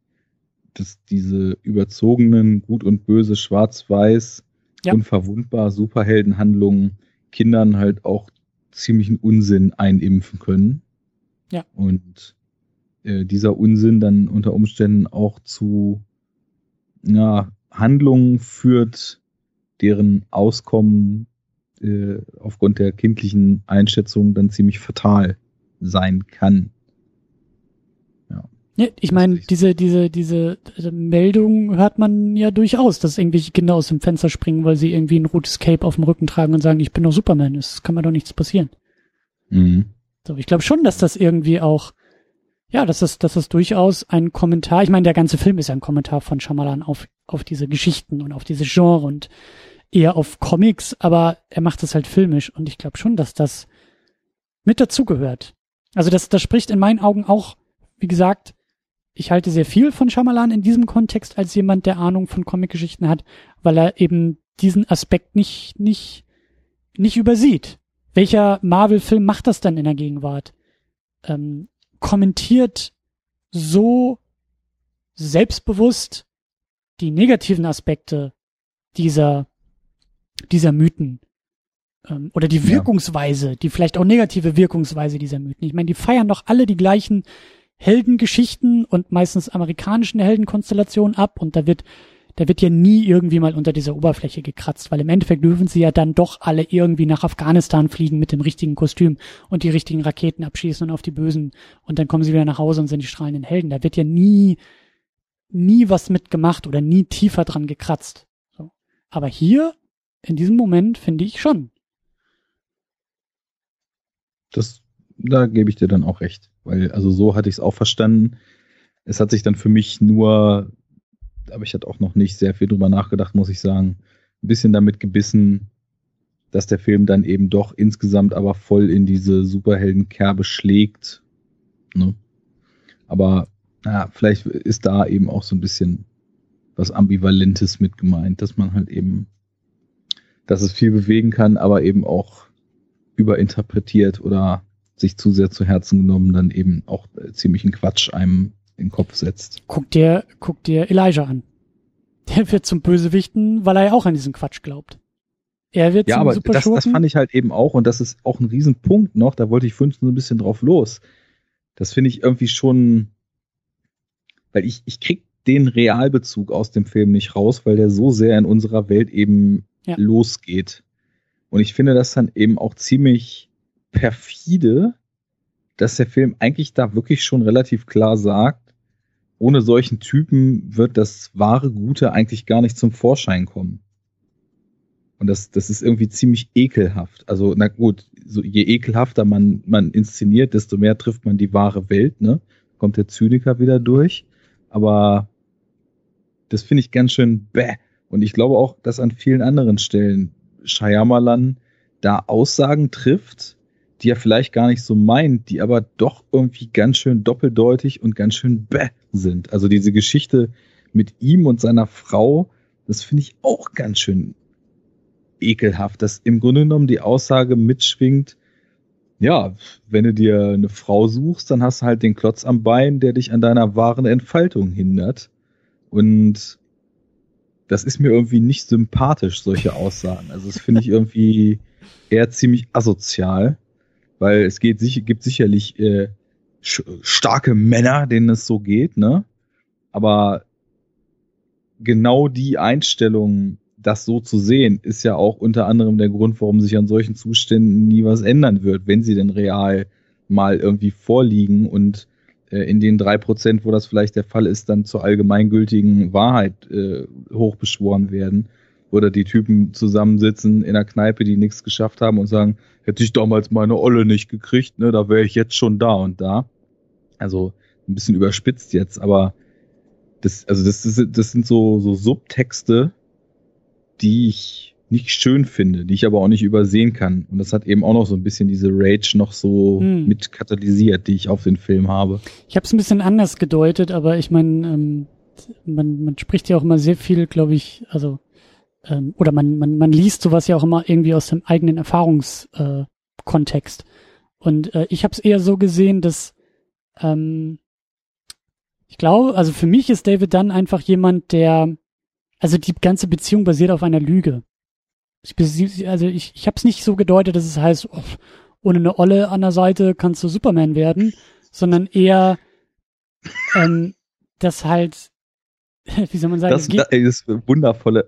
dass 0.74 1.04
diese 1.06 1.58
überzogenen 1.64 2.62
Gut 2.62 2.84
und 2.84 3.06
Böse, 3.06 3.36
Schwarz-Weiß, 3.36 4.44
ja. 4.86 4.94
unverwundbar 4.94 5.72
Superheldenhandlungen 5.72 6.98
Kindern 7.32 7.78
halt 7.78 8.06
auch 8.06 8.30
ziemlichen 8.72 9.18
Unsinn 9.18 9.74
einimpfen 9.74 10.40
können. 10.40 10.82
Ja. 11.52 11.66
Und 11.74 12.36
äh, 13.04 13.26
dieser 13.26 13.58
Unsinn 13.58 14.00
dann 14.00 14.28
unter 14.28 14.54
Umständen 14.54 15.08
auch 15.08 15.40
zu 15.40 16.02
ja, 17.04 17.52
Handlungen 17.72 18.40
führt, 18.40 19.22
deren 19.82 20.26
Auskommen 20.32 21.28
äh, 21.82 22.18
aufgrund 22.40 22.80
der 22.80 22.92
kindlichen 22.92 23.64
Einschätzung 23.68 24.34
dann 24.34 24.50
ziemlich 24.50 24.80
fatal 24.80 25.38
sein 25.80 26.28
kann. 26.28 26.72
Ja, 28.80 28.88
ich 28.98 29.12
meine, 29.12 29.40
diese, 29.40 29.76
diese, 29.76 30.10
diese, 30.10 30.58
Meldung 30.94 31.76
hört 31.76 32.00
man 32.00 32.38
ja 32.38 32.50
durchaus, 32.50 33.00
dass 33.00 33.18
irgendwelche 33.18 33.52
Kinder 33.52 33.76
aus 33.76 33.90
dem 33.90 34.00
Fenster 34.00 34.30
springen, 34.30 34.64
weil 34.64 34.78
sie 34.78 34.94
irgendwie 34.94 35.20
ein 35.20 35.26
rotes 35.26 35.60
Cape 35.60 35.86
auf 35.86 35.96
dem 35.96 36.06
Rücken 36.06 36.28
tragen 36.28 36.54
und 36.54 36.62
sagen, 36.62 36.80
ich 36.80 36.94
bin 36.94 37.04
doch 37.04 37.12
Superman, 37.12 37.56
es 37.56 37.84
kann 37.84 37.96
mir 37.96 38.04
doch 38.04 38.12
nichts 38.12 38.32
passieren. 38.32 38.70
Mhm. 39.50 39.96
So, 40.26 40.38
ich 40.38 40.46
glaube 40.46 40.64
schon, 40.64 40.86
dass 40.86 40.98
das 40.98 41.18
irgendwie 41.18 41.60
auch, 41.60 41.92
ja, 42.70 42.86
dass 42.86 43.00
das, 43.00 43.20
dass 43.20 43.34
das 43.34 43.50
durchaus 43.50 44.08
ein 44.08 44.32
Kommentar, 44.32 44.82
ich 44.82 44.90
meine, 44.90 45.04
der 45.04 45.14
ganze 45.14 45.38
Film 45.38 45.58
ist 45.58 45.68
ja 45.68 45.76
ein 45.76 45.82
Kommentar 45.82 46.22
von 46.22 46.40
Shyamalan 46.40 46.82
auf, 46.82 47.06
auf 47.28 47.44
diese 47.44 47.68
Geschichten 47.68 48.22
und 48.22 48.32
auf 48.32 48.46
diese 48.46 48.64
Genre 48.64 49.06
und 49.06 49.28
eher 49.92 50.16
auf 50.16 50.40
Comics, 50.40 50.96
aber 51.02 51.40
er 51.50 51.62
macht 51.62 51.84
es 51.84 51.96
halt 51.96 52.08
filmisch 52.08 52.50
und 52.56 52.70
ich 52.70 52.78
glaube 52.78 52.98
schon, 52.98 53.18
dass 53.18 53.34
das 53.34 53.68
mit 54.64 54.80
dazugehört. 54.80 55.54
Also 55.96 56.10
das, 56.10 56.30
das 56.30 56.42
spricht 56.42 56.72
in 56.72 56.80
meinen 56.80 57.00
Augen 57.00 57.26
auch, 57.26 57.58
wie 57.98 58.08
gesagt, 58.08 58.54
ich 59.20 59.32
halte 59.32 59.52
sehr 59.52 59.66
viel 59.66 59.92
von 59.92 60.10
Shyamalan 60.10 60.52
in 60.52 60.62
diesem 60.62 60.86
Kontext 60.86 61.38
als 61.38 61.54
jemand, 61.54 61.86
der 61.86 61.98
Ahnung 61.98 62.28
von 62.28 62.46
Comicgeschichten 62.46 63.10
hat, 63.10 63.26
weil 63.62 63.78
er 63.78 64.00
eben 64.00 64.38
diesen 64.62 64.90
Aspekt 64.90 65.36
nicht, 65.36 65.78
nicht, 65.78 66.24
nicht 66.98 67.18
übersieht. 67.18 67.80
Welcher 68.14 68.60
Marvel-Film 68.62 69.26
macht 69.26 69.48
das 69.48 69.60
dann 69.60 69.78
in 69.78 69.84
der 69.84 69.96
Gegenwart? 69.96 70.54
Ähm, 71.24 71.68
kommentiert 72.00 72.94
so 73.52 74.20
selbstbewusst 75.16 76.26
die 77.02 77.12
negativen 77.12 77.66
Aspekte 77.66 78.34
dieser, 78.96 79.48
dieser 80.50 80.72
Mythen 80.72 81.20
ähm, 82.08 82.32
oder 82.34 82.48
die 82.48 82.66
Wirkungsweise, 82.70 83.50
ja. 83.50 83.56
die 83.56 83.70
vielleicht 83.70 83.98
auch 83.98 84.06
negative 84.06 84.56
Wirkungsweise 84.56 85.20
dieser 85.20 85.40
Mythen. 85.40 85.66
Ich 85.66 85.74
meine, 85.74 85.88
die 85.88 85.94
feiern 85.94 86.30
doch 86.30 86.44
alle 86.46 86.66
die 86.66 86.78
gleichen 86.78 87.24
Heldengeschichten 87.80 88.86
und 88.86 89.12
meistens 89.12 89.50
amerikanischen 89.50 90.20
Heldenkonstellationen 90.20 91.16
ab 91.16 91.42
und 91.42 91.56
da 91.56 91.66
wird 91.66 91.84
da 92.36 92.48
wird 92.48 92.62
ja 92.62 92.70
nie 92.70 93.06
irgendwie 93.06 93.42
mal 93.42 93.54
unter 93.54 93.74
dieser 93.74 93.98
Oberfläche 93.98 94.42
gekratzt, 94.42 94.92
weil 94.92 95.02
im 95.02 95.10
Endeffekt 95.10 95.44
dürfen 95.44 95.68
sie 95.68 95.82
ja 95.82 95.92
dann 95.92 96.16
doch 96.16 96.40
alle 96.40 96.64
irgendwie 96.64 97.06
nach 97.06 97.26
Afghanistan 97.26 97.90
fliegen 97.90 98.18
mit 98.18 98.32
dem 98.32 98.40
richtigen 98.40 98.76
Kostüm 98.76 99.18
und 99.50 99.64
die 99.64 99.70
richtigen 99.70 100.02
Raketen 100.02 100.46
abschießen 100.46 100.88
und 100.88 100.94
auf 100.94 101.02
die 101.02 101.12
Bösen 101.12 101.52
und 101.82 102.00
dann 102.00 102.08
kommen 102.08 102.24
sie 102.24 102.32
wieder 102.32 102.46
nach 102.46 102.58
Hause 102.58 102.80
und 102.80 102.88
sind 102.88 103.02
die 103.02 103.08
strahlenden 103.08 103.44
Helden. 103.44 103.70
Da 103.70 103.84
wird 103.84 103.98
ja 103.98 104.06
nie, 104.06 104.58
nie 105.50 105.90
was 105.90 106.10
mitgemacht 106.10 106.66
oder 106.66 106.80
nie 106.80 107.04
tiefer 107.04 107.44
dran 107.44 107.68
gekratzt. 107.68 108.26
So. 108.52 108.72
Aber 109.10 109.28
hier, 109.28 109.74
in 110.22 110.38
diesem 110.38 110.56
Moment, 110.56 110.98
finde 110.98 111.26
ich 111.26 111.42
schon. 111.42 111.72
Das, 114.52 114.82
da 115.18 115.46
gebe 115.46 115.70
ich 115.70 115.76
dir 115.76 115.90
dann 115.90 116.06
auch 116.06 116.22
recht. 116.22 116.49
Weil, 116.64 116.92
also 116.92 117.12
so 117.12 117.36
hatte 117.36 117.50
ich 117.50 117.56
es 117.56 117.60
auch 117.60 117.74
verstanden. 117.74 118.38
Es 119.06 119.20
hat 119.20 119.32
sich 119.32 119.44
dann 119.44 119.56
für 119.56 119.70
mich 119.70 120.02
nur, 120.02 120.72
aber 121.52 121.64
ich 121.64 121.74
hatte 121.74 121.88
auch 121.88 122.00
noch 122.00 122.16
nicht 122.16 122.38
sehr 122.38 122.54
viel 122.54 122.68
drüber 122.68 122.90
nachgedacht, 122.90 123.36
muss 123.36 123.50
ich 123.50 123.60
sagen, 123.60 123.98
ein 124.44 124.48
bisschen 124.48 124.74
damit 124.74 125.00
gebissen, 125.00 125.70
dass 126.52 126.68
der 126.68 126.80
Film 126.80 127.06
dann 127.06 127.24
eben 127.24 127.50
doch 127.50 127.74
insgesamt 127.74 128.34
aber 128.34 128.54
voll 128.54 128.90
in 128.90 129.06
diese 129.06 129.46
Superheldenkerbe 129.46 130.44
schlägt. 130.44 131.22
Ne? 131.96 132.14
Aber 133.08 133.48
naja, 133.84 134.10
vielleicht 134.12 134.46
ist 134.46 134.86
da 134.86 135.06
eben 135.06 135.30
auch 135.30 135.44
so 135.44 135.56
ein 135.56 135.62
bisschen 135.62 136.06
was 136.76 136.92
Ambivalentes 136.92 137.80
mit 137.80 137.98
gemeint, 137.98 138.42
dass 138.42 138.58
man 138.58 138.74
halt 138.74 138.90
eben, 138.90 139.28
dass 140.48 140.62
es 140.62 140.72
viel 140.72 140.92
bewegen 140.92 141.30
kann, 141.30 141.58
aber 141.58 141.84
eben 141.84 142.06
auch 142.06 142.48
überinterpretiert 143.16 144.22
oder 144.22 144.64
sich 145.00 145.18
zu 145.18 145.32
sehr 145.32 145.50
zu 145.50 145.66
Herzen 145.66 146.00
genommen 146.02 146.34
dann 146.34 146.52
eben 146.52 146.84
auch 146.86 147.08
äh, 147.18 147.32
ziemlichen 147.32 147.72
Quatsch 147.72 148.14
einem 148.14 148.54
in 148.78 148.86
den 148.88 148.92
Kopf 148.92 149.16
setzt. 149.16 149.64
Guck 149.68 149.90
dir, 149.92 150.26
guck 150.40 150.64
dir 150.64 150.90
Elijah 150.90 151.24
an. 151.26 151.44
Der 152.36 152.52
wird 152.52 152.66
zum 152.66 152.82
Bösewichten, 152.82 153.66
weil 153.66 153.78
er 153.78 153.86
ja 153.86 153.94
auch 153.94 154.06
an 154.06 154.14
diesen 154.14 154.34
Quatsch 154.34 154.62
glaubt. 154.62 155.00
Er 155.72 155.94
wird 155.94 156.10
ja, 156.10 156.16
zum 156.16 156.28
aber 156.28 156.40
das, 156.40 156.64
das 156.64 156.86
fand 156.86 157.06
ich 157.06 157.16
halt 157.16 157.34
eben 157.34 157.52
auch, 157.52 157.74
und 157.74 157.86
das 157.86 158.02
ist 158.02 158.18
auch 158.24 158.40
ein 158.40 158.46
Riesenpunkt 158.46 159.16
noch, 159.16 159.36
da 159.36 159.50
wollte 159.50 159.68
ich 159.68 159.74
vorhin 159.74 159.96
so 160.00 160.08
ein 160.08 160.16
bisschen 160.16 160.38
drauf 160.38 160.62
los. 160.62 161.02
Das 161.76 161.94
finde 161.94 162.10
ich 162.10 162.24
irgendwie 162.24 162.48
schon, 162.48 163.10
weil 164.52 164.66
ich, 164.66 164.82
ich 164.86 165.00
krieg 165.00 165.24
den 165.48 165.68
Realbezug 165.68 166.52
aus 166.52 166.72
dem 166.72 166.86
Film 166.86 167.12
nicht 167.12 167.36
raus, 167.36 167.66
weil 167.66 167.76
der 167.76 167.90
so 167.90 168.12
sehr 168.12 168.38
in 168.38 168.46
unserer 168.46 168.90
Welt 168.90 169.10
eben 169.10 169.66
Ja. 169.86 169.96
losgeht. 169.98 170.84
Und 171.50 171.62
ich 171.62 171.74
finde 171.74 171.94
das 171.94 172.14
dann 172.14 172.32
eben 172.36 172.58
auch 172.58 172.76
ziemlich 172.76 173.49
perfide, 173.92 174.94
dass 175.78 175.96
der 175.96 176.08
Film 176.08 176.36
eigentlich 176.40 176.74
da 176.74 176.94
wirklich 176.94 177.24
schon 177.24 177.42
relativ 177.42 177.86
klar 177.86 178.18
sagt, 178.18 178.74
ohne 179.38 179.62
solchen 179.62 180.00
Typen 180.00 180.76
wird 180.76 180.98
das 180.98 181.32
wahre 181.34 181.72
Gute 181.72 182.12
eigentlich 182.12 182.46
gar 182.46 182.62
nicht 182.62 182.78
zum 182.78 182.92
Vorschein 182.92 183.46
kommen. 183.46 183.80
Und 185.18 185.28
das, 185.28 185.52
das 185.52 185.70
ist 185.70 185.82
irgendwie 185.82 186.10
ziemlich 186.10 186.50
ekelhaft. 186.56 187.28
Also, 187.28 187.54
na 187.56 187.68
gut, 187.68 188.10
so 188.26 188.42
je 188.42 188.64
ekelhafter 188.64 189.26
man, 189.26 189.64
man 189.66 189.92
inszeniert, 189.92 190.54
desto 190.54 190.78
mehr 190.78 190.98
trifft 190.98 191.26
man 191.26 191.38
die 191.38 191.54
wahre 191.54 191.90
Welt, 191.90 192.22
ne? 192.22 192.40
Kommt 192.78 192.96
der 192.96 193.08
Zyniker 193.08 193.60
wieder 193.60 193.80
durch. 193.80 194.26
Aber 194.70 195.28
das 196.48 196.64
finde 196.64 196.80
ich 196.80 196.92
ganz 196.92 197.12
schön 197.12 197.48
bäh. 197.52 197.76
Und 198.10 198.22
ich 198.22 198.34
glaube 198.34 198.58
auch, 198.58 198.78
dass 198.82 199.00
an 199.00 199.12
vielen 199.12 199.42
anderen 199.42 199.78
Stellen 199.78 200.32
Shyamalan 200.64 201.58
da 202.02 202.24
Aussagen 202.28 202.92
trifft, 202.92 203.58
die 204.02 204.10
er 204.10 204.16
vielleicht 204.16 204.54
gar 204.54 204.68
nicht 204.68 204.84
so 204.84 204.96
meint, 204.96 205.50
die 205.50 205.62
aber 205.62 205.82
doch 205.98 206.24
irgendwie 206.32 206.70
ganz 206.72 206.98
schön 206.98 207.24
doppeldeutig 207.24 208.02
und 208.02 208.16
ganz 208.16 208.36
schön 208.36 208.66
bäh 208.66 208.90
sind. 209.12 209.52
Also 209.52 209.68
diese 209.68 209.92
Geschichte 209.92 210.50
mit 210.94 211.16
ihm 211.20 211.46
und 211.46 211.60
seiner 211.60 211.88
Frau, 211.88 212.50
das 212.88 213.04
finde 213.04 213.22
ich 213.22 213.36
auch 213.42 213.74
ganz 213.74 214.00
schön 214.00 214.36
ekelhaft, 215.42 216.02
dass 216.02 216.22
im 216.24 216.40
Grunde 216.40 216.62
genommen 216.62 216.88
die 216.88 217.02
Aussage 217.02 217.56
mitschwingt, 217.56 218.38
ja, 219.20 219.56
wenn 219.88 220.06
du 220.06 220.14
dir 220.14 220.50
eine 220.50 220.70
Frau 220.70 221.08
suchst, 221.08 221.52
dann 221.52 221.62
hast 221.62 221.82
du 221.82 221.86
halt 221.86 222.04
den 222.04 222.16
Klotz 222.16 222.46
am 222.46 222.64
Bein, 222.64 223.02
der 223.02 223.14
dich 223.14 223.34
an 223.34 223.42
deiner 223.42 223.76
wahren 223.76 224.06
Entfaltung 224.06 224.72
hindert. 224.72 225.30
Und 225.90 226.58
das 227.68 227.84
ist 227.84 228.00
mir 228.00 228.10
irgendwie 228.10 228.40
nicht 228.40 228.68
sympathisch, 228.68 229.44
solche 229.44 229.74
Aussagen. 229.74 230.32
Also 230.32 230.48
das 230.48 230.60
finde 230.60 230.82
ich 230.82 230.88
irgendwie 230.88 231.60
eher 232.10 232.30
ziemlich 232.30 232.68
asozial, 232.72 233.58
weil 234.20 234.44
es 234.44 234.60
geht 234.60 234.80
sicher, 234.80 235.02
gibt 235.02 235.24
sicherlich 235.24 235.80
äh, 235.80 236.10
starke 236.62 237.56
Männer, 237.56 238.06
denen 238.06 238.30
es 238.30 238.46
so 238.46 238.60
geht, 238.60 238.98
ne? 238.98 239.24
Aber 239.92 240.44
genau 241.80 242.28
die 242.28 242.58
Einstellung, 242.58 243.58
das 243.78 244.06
so 244.06 244.20
zu 244.20 244.38
sehen, 244.38 244.80
ist 244.84 245.04
ja 245.04 245.16
auch 245.16 245.38
unter 245.38 245.68
anderem 245.68 245.98
der 245.98 246.10
Grund, 246.10 246.40
warum 246.42 246.60
sich 246.60 246.78
an 246.78 246.88
solchen 246.88 247.16
Zuständen 247.16 247.88
nie 247.88 248.04
was 248.04 248.22
ändern 248.22 248.64
wird, 248.64 248.84
wenn 248.86 249.04
sie 249.04 249.16
denn 249.16 249.30
real 249.30 249.88
mal 250.28 250.58
irgendwie 250.58 250.92
vorliegen 250.92 251.68
und 251.68 252.08
äh, 252.52 252.60
in 252.60 252.80
den 252.80 252.98
drei 252.98 253.18
Prozent, 253.18 253.66
wo 253.66 253.72
das 253.72 253.88
vielleicht 253.88 254.16
der 254.16 254.24
Fall 254.24 254.46
ist, 254.46 254.70
dann 254.70 254.86
zur 254.86 255.04
allgemeingültigen 255.04 256.14
Wahrheit 256.14 256.70
äh, 256.70 257.08
hochbeschworen 257.34 258.12
werden. 258.12 258.50
Oder 258.92 259.12
die 259.12 259.24
Typen 259.24 259.74
zusammensitzen 259.74 260.64
in 260.64 260.76
einer 260.76 260.86
Kneipe, 260.86 261.24
die 261.24 261.38
nichts 261.38 261.64
geschafft 261.64 262.02
haben 262.02 262.18
und 262.18 262.28
sagen, 262.28 262.58
hätte 262.84 263.04
ich 263.04 263.14
damals 263.14 263.52
meine 263.52 263.78
Olle 263.78 264.06
nicht 264.06 264.30
gekriegt, 264.30 264.80
ne, 264.80 264.92
da 264.92 265.08
wäre 265.10 265.24
ich 265.24 265.36
jetzt 265.36 265.56
schon 265.56 265.78
da 265.78 265.94
und 265.94 266.20
da. 266.22 266.46
Also 267.18 267.54
ein 267.88 267.96
bisschen 267.96 268.16
überspitzt 268.16 268.74
jetzt, 268.74 269.00
aber 269.00 269.34
das, 270.22 270.48
also 270.48 270.66
das, 270.66 270.82
das, 270.84 271.02
das 271.08 271.32
sind 271.32 271.46
so, 271.46 271.80
so 271.80 271.94
Subtexte, 271.94 272.92
die 274.02 274.28
ich 274.28 274.76
nicht 274.90 275.12
schön 275.12 275.46
finde, 275.46 275.86
die 275.86 275.94
ich 275.94 276.06
aber 276.06 276.20
auch 276.20 276.28
nicht 276.28 276.42
übersehen 276.42 276.94
kann. 276.94 277.28
Und 277.30 277.38
das 277.38 277.54
hat 277.54 277.68
eben 277.68 277.84
auch 277.84 277.94
noch 277.94 278.08
so 278.08 278.16
ein 278.16 278.24
bisschen 278.24 278.48
diese 278.48 278.70
Rage 278.72 279.18
noch 279.18 279.34
so 279.34 279.80
Hm. 279.82 280.08
mit 280.08 280.32
katalysiert, 280.32 281.08
die 281.08 281.14
ich 281.14 281.30
auf 281.30 281.44
den 281.44 281.58
Film 281.58 281.90
habe. 281.90 282.22
Ich 282.48 282.56
habe 282.56 282.66
es 282.66 282.74
ein 282.74 282.78
bisschen 282.78 283.02
anders 283.02 283.38
gedeutet, 283.38 283.92
aber 283.92 284.18
ich 284.18 284.32
meine, 284.32 284.68
ähm, 284.68 285.06
man, 285.66 286.04
man 286.04 286.18
spricht 286.18 286.50
ja 286.50 286.58
auch 286.58 286.64
immer 286.64 286.80
sehr 286.80 286.96
viel, 286.96 287.28
glaube 287.28 287.54
ich, 287.54 287.84
also 287.90 288.20
ähm, 288.86 289.14
oder 289.18 289.32
man, 289.32 289.58
man, 289.58 289.78
man 289.78 289.92
liest 289.92 290.22
sowas 290.22 290.48
ja 290.48 290.56
auch 290.56 290.64
immer 290.64 290.88
irgendwie 290.88 291.14
aus 291.14 291.28
dem 291.28 291.44
eigenen 291.46 291.78
Erfahrungskontext. 291.78 293.82
Äh. 293.82 293.86
Und 294.40 294.74
äh, 294.74 294.88
ich 294.90 295.04
habe 295.04 295.12
es 295.12 295.20
eher 295.20 295.40
so 295.40 295.58
gesehen, 295.58 296.02
dass 296.02 296.34
ähm, 297.00 297.60
ich 298.88 298.98
glaube, 298.98 299.36
also 299.36 299.52
für 299.52 299.68
mich 299.68 299.90
ist 299.90 300.08
David 300.08 300.34
Dunn 300.34 300.52
einfach 300.52 300.82
jemand, 300.82 301.32
der, 301.32 301.76
also 302.40 302.58
die 302.58 302.74
ganze 302.74 303.08
Beziehung 303.08 303.44
basiert 303.44 303.72
auf 303.72 303.84
einer 303.84 304.00
Lüge. 304.00 304.44
Ich, 305.22 305.36
also 305.88 306.08
ich, 306.08 306.32
ich 306.34 306.48
habe 306.48 306.56
es 306.58 306.64
nicht 306.64 306.84
so 306.84 306.96
gedeutet, 306.96 307.36
dass 307.36 307.46
es 307.46 307.58
heißt, 307.58 307.90
oh, 307.92 308.02
ohne 308.62 308.80
eine 308.80 308.98
Olle 308.98 309.30
an 309.30 309.42
der 309.42 309.52
Seite 309.52 309.94
kannst 309.94 310.24
du 310.24 310.28
Superman 310.28 310.76
werden, 310.76 311.14
sondern 311.52 311.88
eher, 311.88 312.40
ähm, 313.56 313.94
dass 314.40 314.66
halt, 314.66 315.12
wie 316.12 316.18
soll 316.18 316.30
man 316.30 316.40
sagen, 316.40 316.54
Das, 316.54 316.68
das 316.68 316.88
ist 316.90 317.28
wundervolle, 317.28 318.08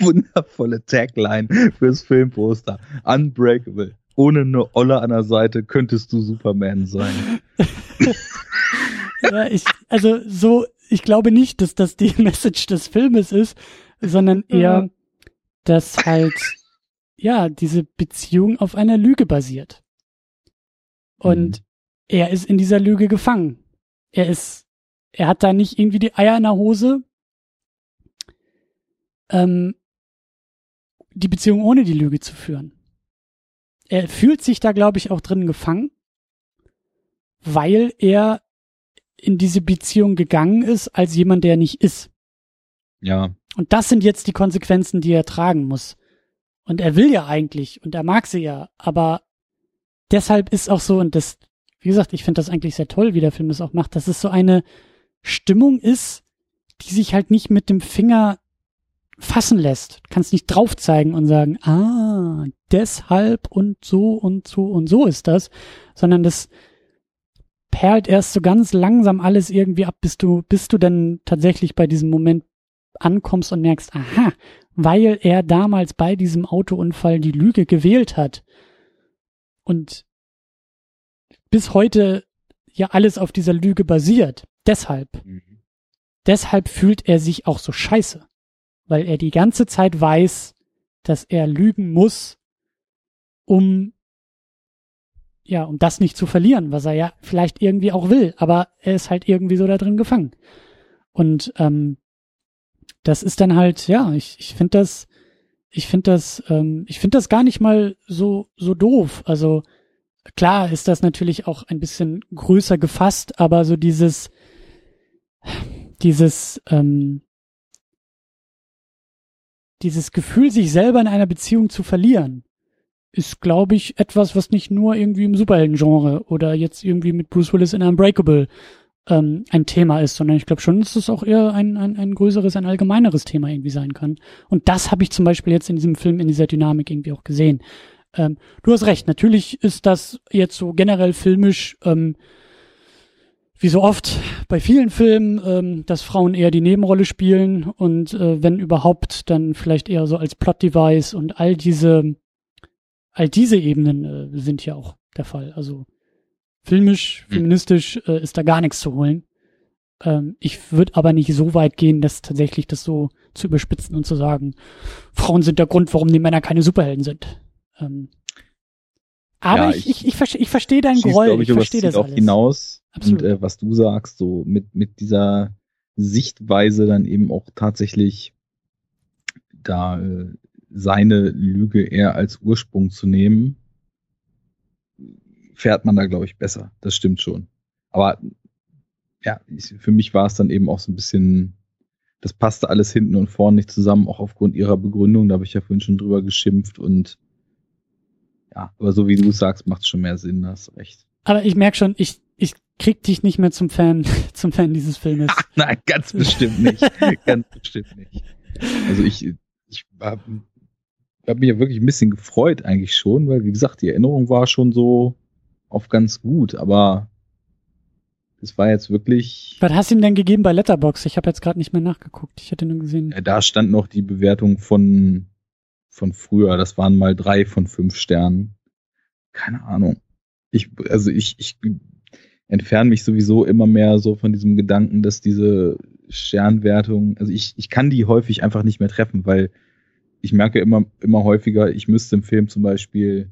wundervolle 0.00 0.84
Tagline 0.84 1.72
fürs 1.78 2.02
Filmposter. 2.02 2.78
Unbreakable. 3.04 3.94
Ohne 4.16 4.40
eine 4.40 4.74
Olle 4.74 5.00
an 5.00 5.10
der 5.10 5.22
Seite 5.22 5.62
könntest 5.62 6.12
du 6.12 6.20
Superman 6.20 6.86
sein. 6.86 7.40
ja, 9.22 9.46
ich, 9.46 9.64
also 9.88 10.18
so, 10.26 10.66
ich 10.88 11.02
glaube 11.02 11.30
nicht, 11.30 11.60
dass 11.60 11.74
das 11.74 11.96
die 11.96 12.14
Message 12.22 12.66
des 12.66 12.88
Filmes 12.88 13.30
ist, 13.32 13.56
sondern 14.00 14.44
eher, 14.48 14.90
dass 15.64 16.04
halt, 16.04 16.34
ja, 17.16 17.48
diese 17.48 17.84
Beziehung 17.84 18.58
auf 18.58 18.74
einer 18.74 18.96
Lüge 18.98 19.26
basiert. 19.26 19.82
Und 21.18 21.58
Mhm. 21.58 21.64
er 22.08 22.30
ist 22.30 22.46
in 22.46 22.58
dieser 22.58 22.80
Lüge 22.80 23.08
gefangen. 23.08 23.62
Er 24.12 24.28
ist, 24.28 24.66
er 25.12 25.26
hat 25.28 25.42
da 25.42 25.52
nicht 25.52 25.78
irgendwie 25.78 25.98
die 25.98 26.14
Eier 26.14 26.36
in 26.36 26.44
der 26.44 26.54
Hose, 26.54 27.02
ähm, 29.30 29.74
die 31.18 31.28
Beziehung 31.28 31.62
ohne 31.62 31.84
die 31.84 31.94
Lüge 31.94 32.20
zu 32.20 32.34
führen. 32.34 32.72
Er 33.88 34.08
fühlt 34.08 34.42
sich 34.42 34.60
da, 34.60 34.72
glaube 34.72 34.98
ich, 34.98 35.10
auch 35.10 35.20
drin 35.20 35.46
gefangen, 35.46 35.90
weil 37.40 37.92
er 37.98 38.42
in 39.16 39.38
diese 39.38 39.60
Beziehung 39.60 40.14
gegangen 40.14 40.62
ist 40.62 40.88
als 40.88 41.16
jemand, 41.16 41.42
der 41.44 41.56
nicht 41.56 41.82
ist. 41.82 42.10
Ja. 43.00 43.34
Und 43.56 43.72
das 43.72 43.88
sind 43.88 44.04
jetzt 44.04 44.26
die 44.26 44.32
Konsequenzen, 44.32 45.00
die 45.00 45.12
er 45.12 45.24
tragen 45.24 45.64
muss. 45.64 45.96
Und 46.64 46.80
er 46.80 46.94
will 46.94 47.10
ja 47.10 47.26
eigentlich 47.26 47.82
und 47.82 47.94
er 47.94 48.04
mag 48.04 48.26
sie 48.26 48.40
ja, 48.40 48.68
aber 48.76 49.22
deshalb 50.10 50.52
ist 50.52 50.70
auch 50.70 50.80
so, 50.80 51.00
und 51.00 51.14
das, 51.14 51.38
wie 51.80 51.88
gesagt, 51.88 52.12
ich 52.12 52.24
finde 52.24 52.38
das 52.38 52.50
eigentlich 52.50 52.74
sehr 52.74 52.88
toll, 52.88 53.14
wie 53.14 53.20
der 53.20 53.32
Film 53.32 53.48
das 53.48 53.60
auch 53.60 53.72
macht, 53.72 53.96
dass 53.96 54.06
es 54.06 54.20
so 54.20 54.28
eine 54.28 54.62
Stimmung 55.22 55.80
ist, 55.80 56.24
die 56.82 56.94
sich 56.94 57.14
halt 57.14 57.30
nicht 57.30 57.50
mit 57.50 57.70
dem 57.70 57.80
Finger 57.80 58.38
fassen 59.18 59.58
lässt. 59.58 59.98
Du 59.98 60.10
kannst 60.10 60.32
nicht 60.32 60.46
drauf 60.46 60.76
zeigen 60.76 61.14
und 61.14 61.26
sagen, 61.26 61.58
ah, 61.62 62.46
deshalb 62.70 63.48
und 63.50 63.84
so 63.84 64.14
und 64.14 64.46
so 64.46 64.66
und 64.66 64.88
so 64.88 65.06
ist 65.06 65.26
das, 65.26 65.50
sondern 65.94 66.22
das 66.22 66.48
perlt 67.70 68.08
erst 68.08 68.32
so 68.32 68.40
ganz 68.40 68.72
langsam 68.72 69.20
alles 69.20 69.50
irgendwie 69.50 69.84
ab, 69.84 69.96
bis 70.00 70.16
du, 70.16 70.42
bis 70.48 70.68
du 70.68 70.78
dann 70.78 71.20
tatsächlich 71.24 71.74
bei 71.74 71.86
diesem 71.86 72.10
Moment 72.10 72.44
ankommst 72.98 73.52
und 73.52 73.60
merkst, 73.60 73.94
aha, 73.94 74.32
weil 74.74 75.18
er 75.20 75.42
damals 75.42 75.94
bei 75.94 76.16
diesem 76.16 76.46
Autounfall 76.46 77.20
die 77.20 77.32
Lüge 77.32 77.66
gewählt 77.66 78.16
hat 78.16 78.44
und 79.64 80.06
bis 81.50 81.74
heute 81.74 82.24
ja 82.66 82.88
alles 82.90 83.18
auf 83.18 83.32
dieser 83.32 83.52
Lüge 83.52 83.84
basiert. 83.84 84.44
Deshalb, 84.66 85.08
deshalb 86.26 86.68
fühlt 86.68 87.08
er 87.08 87.18
sich 87.18 87.46
auch 87.46 87.58
so 87.58 87.72
scheiße, 87.72 88.27
weil 88.88 89.06
er 89.06 89.18
die 89.18 89.30
ganze 89.30 89.66
Zeit 89.66 90.00
weiß, 90.00 90.54
dass 91.02 91.24
er 91.24 91.46
lügen 91.46 91.92
muss, 91.92 92.38
um 93.44 93.92
ja, 95.44 95.64
um 95.64 95.78
das 95.78 95.98
nicht 95.98 96.14
zu 96.14 96.26
verlieren, 96.26 96.72
was 96.72 96.84
er 96.84 96.92
ja 96.92 97.14
vielleicht 97.22 97.62
irgendwie 97.62 97.90
auch 97.90 98.10
will, 98.10 98.34
aber 98.36 98.68
er 98.80 98.94
ist 98.94 99.08
halt 99.08 99.26
irgendwie 99.26 99.56
so 99.56 99.66
da 99.66 99.78
drin 99.78 99.96
gefangen. 99.96 100.32
Und 101.12 101.54
ähm, 101.56 101.96
das 103.02 103.22
ist 103.22 103.40
dann 103.40 103.56
halt, 103.56 103.88
ja, 103.88 104.12
ich, 104.12 104.36
ich 104.38 104.54
finde 104.54 104.78
das, 104.78 105.08
ich 105.70 105.86
finde 105.86 106.10
das, 106.10 106.42
ähm, 106.48 106.84
ich 106.86 107.00
finde 107.00 107.16
das 107.16 107.30
gar 107.30 107.44
nicht 107.44 107.60
mal 107.60 107.96
so, 108.06 108.50
so 108.56 108.74
doof. 108.74 109.22
Also 109.24 109.62
klar 110.36 110.70
ist 110.70 110.86
das 110.86 111.00
natürlich 111.00 111.46
auch 111.46 111.62
ein 111.62 111.80
bisschen 111.80 112.20
größer 112.34 112.76
gefasst, 112.76 113.40
aber 113.40 113.64
so 113.64 113.76
dieses, 113.76 114.30
dieses, 116.02 116.60
ähm, 116.68 117.22
dieses 119.82 120.12
Gefühl, 120.12 120.50
sich 120.50 120.72
selber 120.72 121.00
in 121.00 121.06
einer 121.06 121.26
Beziehung 121.26 121.68
zu 121.68 121.82
verlieren, 121.82 122.44
ist, 123.12 123.40
glaube 123.40 123.74
ich, 123.74 123.98
etwas, 123.98 124.36
was 124.36 124.50
nicht 124.50 124.70
nur 124.70 124.94
irgendwie 124.94 125.24
im 125.24 125.34
Superhelden-Genre 125.34 126.24
oder 126.26 126.54
jetzt 126.54 126.84
irgendwie 126.84 127.12
mit 127.12 127.30
Bruce 127.30 127.52
Willis 127.52 127.72
in 127.72 127.82
Unbreakable 127.82 128.48
ähm, 129.08 129.44
ein 129.50 129.66
Thema 129.66 130.00
ist, 130.00 130.16
sondern 130.16 130.36
ich 130.36 130.46
glaube 130.46 130.62
schon, 130.62 130.80
dass 130.80 130.96
es 130.96 131.08
auch 131.08 131.22
eher 131.22 131.52
ein, 131.54 131.76
ein, 131.76 131.96
ein 131.96 132.14
größeres, 132.14 132.56
ein 132.56 132.66
allgemeineres 132.66 133.24
Thema 133.24 133.48
irgendwie 133.48 133.70
sein 133.70 133.94
kann. 133.94 134.16
Und 134.48 134.68
das 134.68 134.90
habe 134.90 135.02
ich 135.02 135.10
zum 135.10 135.24
Beispiel 135.24 135.52
jetzt 135.52 135.70
in 135.70 135.76
diesem 135.76 135.94
Film, 135.94 136.20
in 136.20 136.28
dieser 136.28 136.46
Dynamik 136.46 136.90
irgendwie 136.90 137.12
auch 137.12 137.24
gesehen. 137.24 137.62
Ähm, 138.14 138.36
du 138.62 138.72
hast 138.72 138.84
recht, 138.84 139.06
natürlich 139.06 139.62
ist 139.62 139.86
das 139.86 140.20
jetzt 140.30 140.56
so 140.56 140.72
generell 140.72 141.12
filmisch, 141.12 141.76
ähm, 141.84 142.16
wie 143.58 143.68
so 143.68 143.82
oft 143.82 144.18
bei 144.46 144.60
vielen 144.60 144.88
Filmen, 144.88 145.40
ähm, 145.44 145.86
dass 145.86 146.02
Frauen 146.02 146.34
eher 146.34 146.50
die 146.50 146.60
Nebenrolle 146.60 147.04
spielen 147.04 147.64
und 147.64 148.14
äh, 148.14 148.42
wenn 148.42 148.60
überhaupt, 148.60 149.28
dann 149.30 149.54
vielleicht 149.54 149.88
eher 149.88 150.06
so 150.06 150.16
als 150.16 150.36
Plot-Device 150.36 151.14
und 151.14 151.40
all 151.40 151.56
diese, 151.56 152.16
all 153.10 153.28
diese 153.28 153.56
Ebenen 153.56 154.04
äh, 154.04 154.38
sind 154.38 154.60
hier 154.60 154.76
auch 154.76 154.96
der 155.16 155.24
Fall. 155.24 155.52
Also 155.54 155.86
filmisch, 156.62 157.24
hm. 157.28 157.36
feministisch 157.36 158.00
äh, 158.06 158.22
ist 158.22 158.36
da 158.38 158.42
gar 158.42 158.60
nichts 158.60 158.78
zu 158.78 158.94
holen. 158.94 159.24
Ähm, 160.04 160.36
ich 160.38 160.70
würde 160.70 160.94
aber 160.94 161.12
nicht 161.12 161.34
so 161.34 161.52
weit 161.54 161.76
gehen, 161.76 162.00
dass 162.00 162.22
tatsächlich 162.22 162.68
das 162.68 162.84
so 162.84 163.08
zu 163.34 163.48
überspitzen 163.48 163.96
und 163.96 164.06
zu 164.06 164.14
sagen, 164.14 164.54
Frauen 165.12 165.42
sind 165.42 165.58
der 165.58 165.66
Grund, 165.66 165.92
warum 165.92 166.08
die 166.08 166.20
Männer 166.20 166.40
keine 166.40 166.62
Superhelden 166.62 167.02
sind. 167.02 167.40
Ähm, 167.80 168.10
aber 169.40 169.70
ja, 169.70 169.70
ich, 169.70 169.88
ich, 169.88 170.06
ich, 170.06 170.20
ich, 170.20 170.40
ich 170.40 170.48
verstehe 170.48 170.80
deinen 170.80 171.00
Groll, 171.00 171.40
ich, 171.42 171.48
ich 171.48 171.52
verstehe 171.52 171.80
das 171.80 171.94
auch 171.94 172.04
alles. 172.04 172.14
hinaus 172.14 172.82
Absolut. 172.92 173.22
und 173.22 173.28
äh, 173.28 173.42
was 173.42 173.56
du 173.56 173.72
sagst, 173.74 174.18
so 174.18 174.44
mit, 174.46 174.74
mit 174.74 175.00
dieser 175.00 175.54
Sichtweise 175.96 176.86
dann 176.86 177.04
eben 177.04 177.30
auch 177.32 177.48
tatsächlich 177.54 178.34
da 179.52 180.00
äh, 180.00 180.32
seine 180.70 181.30
Lüge 181.30 181.82
eher 181.82 182.14
als 182.14 182.40
Ursprung 182.40 182.90
zu 182.90 183.06
nehmen, 183.06 183.56
fährt 185.54 185.84
man 185.84 185.96
da, 185.96 186.06
glaube 186.06 186.24
ich, 186.24 186.36
besser. 186.36 186.70
Das 186.80 186.94
stimmt 186.94 187.20
schon. 187.20 187.48
Aber 187.90 188.18
ja, 189.24 189.40
ich, 189.48 189.74
für 189.78 189.90
mich 189.90 190.14
war 190.14 190.26
es 190.26 190.34
dann 190.34 190.50
eben 190.50 190.68
auch 190.68 190.78
so 190.78 190.92
ein 190.92 190.96
bisschen, 190.96 191.54
das 192.20 192.32
passte 192.32 192.70
alles 192.70 192.92
hinten 192.92 193.16
und 193.16 193.28
vorne 193.28 193.56
nicht 193.56 193.70
zusammen, 193.70 194.08
auch 194.08 194.20
aufgrund 194.20 194.54
ihrer 194.54 194.76
Begründung. 194.76 195.28
Da 195.28 195.34
habe 195.34 195.44
ich 195.44 195.54
ja 195.54 195.60
vorhin 195.60 195.80
schon 195.80 195.98
drüber 195.98 196.22
geschimpft 196.22 196.78
und 196.78 197.18
ja, 198.54 198.72
aber 198.78 198.92
so 198.92 199.08
wie 199.08 199.16
du 199.16 199.30
sagst, 199.32 199.66
macht 199.66 199.82
es 199.82 199.88
schon 199.88 200.00
mehr 200.00 200.18
Sinn, 200.18 200.46
hast 200.46 200.76
recht. 200.76 201.06
Aber 201.24 201.44
ich 201.44 201.56
merke 201.56 201.76
schon, 201.76 201.94
ich, 201.98 202.20
ich 202.38 202.54
krieg 202.78 203.02
dich 203.02 203.22
nicht 203.22 203.38
mehr 203.38 203.50
zum 203.50 203.68
Fan, 203.68 204.04
zum 204.32 204.52
Fan 204.52 204.72
dieses 204.72 204.96
Filmes. 204.96 205.30
Ach, 205.30 205.42
nein, 205.56 205.76
ganz 205.84 206.12
bestimmt 206.12 206.60
nicht. 206.60 206.80
ganz 207.26 207.46
bestimmt 207.50 207.96
nicht. 207.96 208.24
Also 208.88 209.02
ich, 209.02 209.34
ich 209.66 209.84
habe 210.00 210.22
hab 211.26 211.38
mich 211.38 211.48
ja 211.48 211.58
wirklich 211.58 211.80
ein 211.80 211.86
bisschen 211.86 212.10
gefreut 212.10 212.64
eigentlich 212.64 212.96
schon, 212.96 213.28
weil 213.28 213.44
wie 213.44 213.52
gesagt, 213.52 213.82
die 213.82 213.88
Erinnerung 213.88 214.28
war 214.28 214.46
schon 214.46 214.72
so 214.72 215.14
auf 215.68 215.88
ganz 215.88 216.22
gut, 216.22 216.54
aber 216.54 217.10
es 218.40 218.56
war 218.56 218.70
jetzt 218.70 218.88
wirklich. 218.88 219.56
Was 219.60 219.72
hast 219.72 219.90
du 219.90 219.96
ihm 219.96 220.00
denn 220.00 220.14
gegeben 220.14 220.42
bei 220.42 220.52
Letterbox? 220.52 221.04
Ich 221.06 221.16
habe 221.16 221.28
jetzt 221.28 221.42
gerade 221.42 221.58
nicht 221.58 221.72
mehr 221.72 221.82
nachgeguckt. 221.82 222.40
Ich 222.40 222.52
hatte 222.52 222.64
nur 222.64 222.78
gesehen. 222.78 223.10
Ja, 223.10 223.20
da 223.20 223.42
stand 223.42 223.70
noch 223.70 223.88
die 223.88 224.02
Bewertung 224.02 224.58
von 224.58 225.26
von 225.90 226.12
früher. 226.12 226.56
Das 226.56 226.78
waren 226.78 226.96
mal 226.96 227.16
drei 227.16 227.44
von 227.44 227.66
fünf 227.66 227.96
Sternen. 227.96 228.54
Keine 229.32 229.64
Ahnung. 229.64 230.00
Ich, 230.50 230.70
also 230.88 231.10
ich, 231.10 231.34
ich 231.38 231.58
entferne 232.48 232.90
mich 232.90 233.04
sowieso 233.04 233.44
immer 233.44 233.66
mehr 233.66 233.98
so 233.98 234.14
von 234.14 234.32
diesem 234.32 234.56
Gedanken, 234.56 235.02
dass 235.02 235.20
diese 235.20 235.76
Sternwertung, 236.08 237.16
also 237.18 237.30
ich, 237.32 237.54
ich 237.56 237.68
kann 237.68 237.90
die 237.90 238.06
häufig 238.06 238.42
einfach 238.42 238.62
nicht 238.62 238.80
mehr 238.80 238.88
treffen, 238.88 239.26
weil 239.26 239.50
ich 240.20 240.32
merke 240.32 240.58
immer, 240.58 240.84
immer 241.00 241.24
häufiger, 241.24 241.70
ich 241.70 241.88
müsste 241.88 242.16
im 242.16 242.22
Film 242.22 242.48
zum 242.48 242.62
Beispiel 242.62 243.30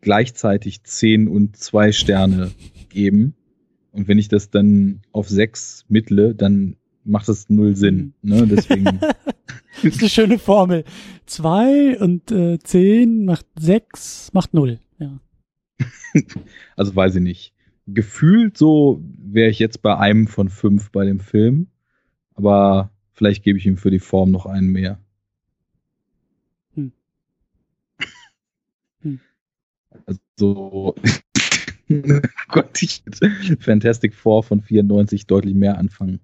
gleichzeitig 0.00 0.84
zehn 0.84 1.28
und 1.28 1.56
zwei 1.56 1.92
Sterne 1.92 2.52
geben. 2.88 3.34
Und 3.90 4.06
wenn 4.06 4.18
ich 4.18 4.28
das 4.28 4.50
dann 4.50 5.00
auf 5.12 5.28
sechs 5.28 5.84
mittle, 5.88 6.34
dann 6.34 6.76
macht 7.04 7.28
das 7.28 7.50
null 7.50 7.74
Sinn. 7.74 8.14
Ne? 8.22 8.46
Deswegen. 8.46 9.00
das 9.82 9.84
ist 9.84 10.00
eine 10.00 10.08
schöne 10.08 10.38
Formel. 10.38 10.84
Zwei 11.26 11.98
und 11.98 12.30
äh, 12.30 12.58
zehn 12.60 13.24
macht 13.24 13.46
sechs, 13.58 14.30
macht 14.32 14.54
null. 14.54 14.78
Ja. 14.98 15.18
also 16.76 16.94
weiß 16.94 17.16
ich 17.16 17.22
nicht. 17.22 17.52
Gefühlt 17.90 18.58
so 18.58 19.02
wäre 19.18 19.48
ich 19.48 19.58
jetzt 19.58 19.80
bei 19.80 19.96
einem 19.96 20.26
von 20.26 20.50
fünf 20.50 20.90
bei 20.90 21.06
dem 21.06 21.20
Film. 21.20 21.68
Aber 22.34 22.90
vielleicht 23.12 23.42
gebe 23.42 23.58
ich 23.58 23.66
ihm 23.66 23.78
für 23.78 23.90
die 23.90 23.98
Form 23.98 24.30
noch 24.30 24.46
einen 24.46 24.68
mehr. 24.68 24.98
Hm. 26.74 26.92
Hm. 29.00 29.20
Also 30.06 30.94
konnte 32.48 32.84
ich 32.84 33.02
Fantastic 33.60 34.14
Four 34.14 34.42
von 34.42 34.60
94 34.60 35.26
deutlich 35.26 35.54
mehr 35.54 35.78
anfangen. 35.78 36.20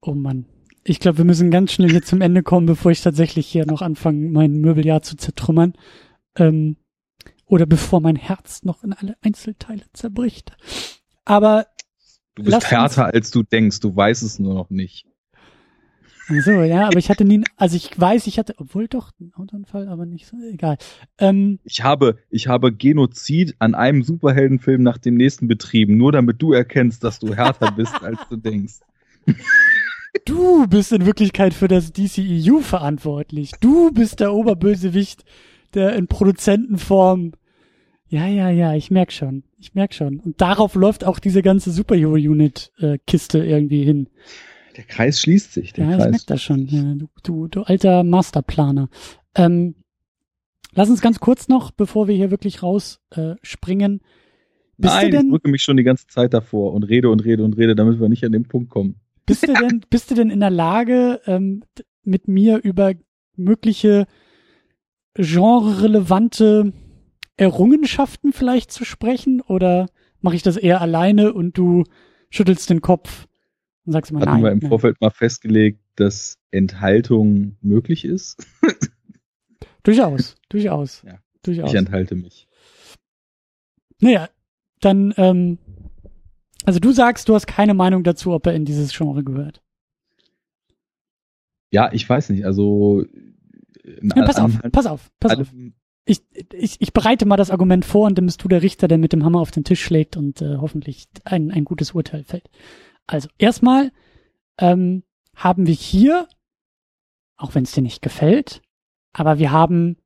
Oh 0.00 0.14
Mann. 0.14 0.46
Ich 0.84 1.00
glaube, 1.00 1.18
wir 1.18 1.24
müssen 1.24 1.50
ganz 1.50 1.72
schnell 1.72 1.90
hier 1.90 2.02
zum 2.02 2.20
Ende 2.20 2.44
kommen, 2.44 2.66
bevor 2.66 2.92
ich 2.92 3.02
tatsächlich 3.02 3.48
hier 3.48 3.66
noch 3.66 3.82
anfange, 3.82 4.28
mein 4.28 4.60
Möbeljahr 4.60 5.02
zu 5.02 5.16
zertrümmern. 5.16 5.74
Ähm, 6.36 6.76
oder 7.46 7.66
bevor 7.66 8.00
mein 8.00 8.16
Herz 8.16 8.62
noch 8.64 8.82
in 8.82 8.92
alle 8.92 9.16
Einzelteile 9.22 9.84
zerbricht. 9.92 10.56
Aber 11.24 11.66
du 12.34 12.44
bist 12.44 12.70
härter, 12.70 13.06
als 13.06 13.30
du 13.30 13.42
denkst. 13.42 13.80
Du 13.80 13.94
weißt 13.94 14.22
es 14.22 14.38
nur 14.38 14.54
noch 14.54 14.70
nicht. 14.70 15.06
so, 16.28 16.50
ja, 16.62 16.86
aber 16.86 16.98
ich 16.98 17.08
hatte 17.08 17.24
nie, 17.24 17.42
also 17.56 17.76
ich 17.76 17.98
weiß, 17.98 18.26
ich 18.26 18.38
hatte, 18.38 18.54
obwohl 18.58 18.88
doch 18.88 19.12
ein 19.20 19.32
Autounfall, 19.34 19.88
aber 19.88 20.06
nicht 20.06 20.26
so, 20.26 20.36
egal. 20.52 20.76
Ähm, 21.18 21.60
ich 21.64 21.82
habe, 21.82 22.18
ich 22.30 22.48
habe 22.48 22.72
Genozid 22.72 23.54
an 23.60 23.74
einem 23.74 24.02
Superheldenfilm 24.02 24.82
nach 24.82 24.98
dem 24.98 25.16
nächsten 25.16 25.46
betrieben, 25.46 25.96
nur 25.96 26.12
damit 26.12 26.42
du 26.42 26.52
erkennst, 26.52 27.04
dass 27.04 27.20
du 27.20 27.34
härter 27.34 27.70
bist, 27.72 28.02
als 28.02 28.18
du 28.28 28.36
denkst. 28.36 28.80
Du 30.24 30.66
bist 30.66 30.92
in 30.92 31.04
Wirklichkeit 31.04 31.52
für 31.52 31.68
das 31.68 31.92
DCEU 31.92 32.60
verantwortlich. 32.60 33.52
Du 33.60 33.92
bist 33.92 34.20
der 34.20 34.32
Oberbösewicht, 34.32 35.24
der 35.76 35.94
in 35.96 36.08
Produzentenform. 36.08 37.32
Ja, 38.08 38.26
ja, 38.26 38.50
ja, 38.50 38.74
ich 38.74 38.90
merk 38.90 39.12
schon. 39.12 39.44
Ich 39.58 39.74
merk 39.74 39.94
schon. 39.94 40.20
Und 40.20 40.40
darauf 40.40 40.74
läuft 40.74 41.04
auch 41.04 41.18
diese 41.18 41.42
ganze 41.42 41.70
Superhero-Unit-Kiste 41.72 43.44
irgendwie 43.44 43.84
hin. 43.84 44.08
Der 44.76 44.84
Kreis 44.84 45.20
schließt 45.20 45.52
sich. 45.52 45.72
Der 45.72 45.84
ja, 45.84 45.96
Kreis. 45.96 46.04
ich 46.04 46.10
merk 46.12 46.26
das 46.26 46.42
schon. 46.42 46.66
Ja, 46.66 46.94
du, 46.94 47.08
du, 47.22 47.48
du 47.48 47.62
alter 47.62 48.04
Masterplaner. 48.04 48.88
Ähm, 49.34 49.74
lass 50.74 50.90
uns 50.90 51.00
ganz 51.00 51.18
kurz 51.18 51.48
noch, 51.48 51.70
bevor 51.70 52.08
wir 52.08 52.14
hier 52.14 52.30
wirklich 52.30 52.62
rausspringen. 52.62 53.36
Äh, 53.36 53.36
springen. 53.42 54.00
Bist 54.78 54.94
Nein, 54.94 55.10
denn, 55.10 55.26
ich 55.26 55.30
drücke 55.30 55.48
mich 55.48 55.62
schon 55.62 55.78
die 55.78 55.84
ganze 55.84 56.06
Zeit 56.06 56.34
davor 56.34 56.74
und 56.74 56.82
rede 56.82 57.08
und 57.08 57.24
rede 57.24 57.42
und 57.42 57.56
rede, 57.56 57.74
damit 57.74 57.98
wir 57.98 58.08
nicht 58.08 58.24
an 58.24 58.32
den 58.32 58.44
Punkt 58.44 58.68
kommen. 58.70 58.96
Bist 59.24 59.48
du 59.48 59.54
denn, 59.54 59.80
bist 59.90 60.10
du 60.10 60.14
denn 60.14 60.30
in 60.30 60.40
der 60.40 60.50
Lage, 60.50 61.20
ähm, 61.26 61.62
mit 62.04 62.28
mir 62.28 62.58
über 62.62 62.92
mögliche 63.36 64.06
genre-relevante 65.16 66.72
Errungenschaften 67.36 68.32
vielleicht 68.32 68.70
zu 68.70 68.84
sprechen? 68.84 69.40
Oder 69.40 69.86
mache 70.20 70.36
ich 70.36 70.42
das 70.42 70.56
eher 70.56 70.80
alleine 70.80 71.32
und 71.32 71.58
du 71.58 71.84
schüttelst 72.30 72.70
den 72.70 72.80
Kopf 72.80 73.26
und 73.84 73.92
sagst 73.92 74.10
immer 74.10 74.20
Hatten 74.20 74.32
nein? 74.32 74.42
wir 74.44 74.52
im 74.52 74.58
nein. 74.58 74.68
Vorfeld 74.68 75.00
mal 75.00 75.10
festgelegt, 75.10 75.80
dass 75.96 76.38
Enthaltung 76.50 77.56
möglich 77.60 78.04
ist? 78.04 78.46
durchaus, 79.82 80.36
durchaus, 80.48 81.02
ja, 81.06 81.18
durchaus. 81.42 81.70
Ich 81.70 81.76
enthalte 81.76 82.14
mich. 82.14 82.48
Naja, 84.00 84.28
dann 84.80 85.14
ähm, 85.16 85.58
also 86.66 86.80
du 86.80 86.90
sagst, 86.90 87.28
du 87.28 87.34
hast 87.34 87.46
keine 87.46 87.74
Meinung 87.74 88.02
dazu, 88.02 88.32
ob 88.32 88.44
er 88.46 88.54
in 88.54 88.64
dieses 88.64 88.92
Genre 88.92 89.22
gehört. 89.22 89.62
Ja, 91.70 91.92
ich 91.92 92.08
weiß 92.08 92.30
nicht. 92.30 92.44
Also 92.44 93.04
ja, 94.14 94.24
pass 94.24 94.38
auf, 94.38 94.52
pass 94.72 94.86
auf, 94.86 95.10
pass 95.20 95.38
auf. 95.38 95.52
Ich, 96.04 96.22
ich, 96.52 96.80
ich 96.80 96.92
bereite 96.92 97.26
mal 97.26 97.36
das 97.36 97.50
Argument 97.50 97.84
vor 97.84 98.06
und 98.06 98.16
dann 98.16 98.26
bist 98.26 98.42
du 98.42 98.48
der 98.48 98.62
Richter, 98.62 98.86
der 98.86 98.98
mit 98.98 99.12
dem 99.12 99.24
Hammer 99.24 99.40
auf 99.40 99.50
den 99.50 99.64
Tisch 99.64 99.82
schlägt 99.82 100.16
und 100.16 100.40
äh, 100.40 100.56
hoffentlich 100.58 101.08
ein, 101.24 101.50
ein 101.50 101.64
gutes 101.64 101.92
Urteil 101.92 102.22
fällt. 102.22 102.48
Also 103.06 103.28
erstmal 103.38 103.90
ähm, 104.58 105.02
haben 105.34 105.66
wir 105.66 105.74
hier, 105.74 106.28
auch 107.36 107.54
wenn 107.54 107.64
es 107.64 107.72
dir 107.72 107.82
nicht 107.82 108.02
gefällt, 108.02 108.62
aber 109.12 109.38
wir 109.38 109.50
haben 109.50 109.96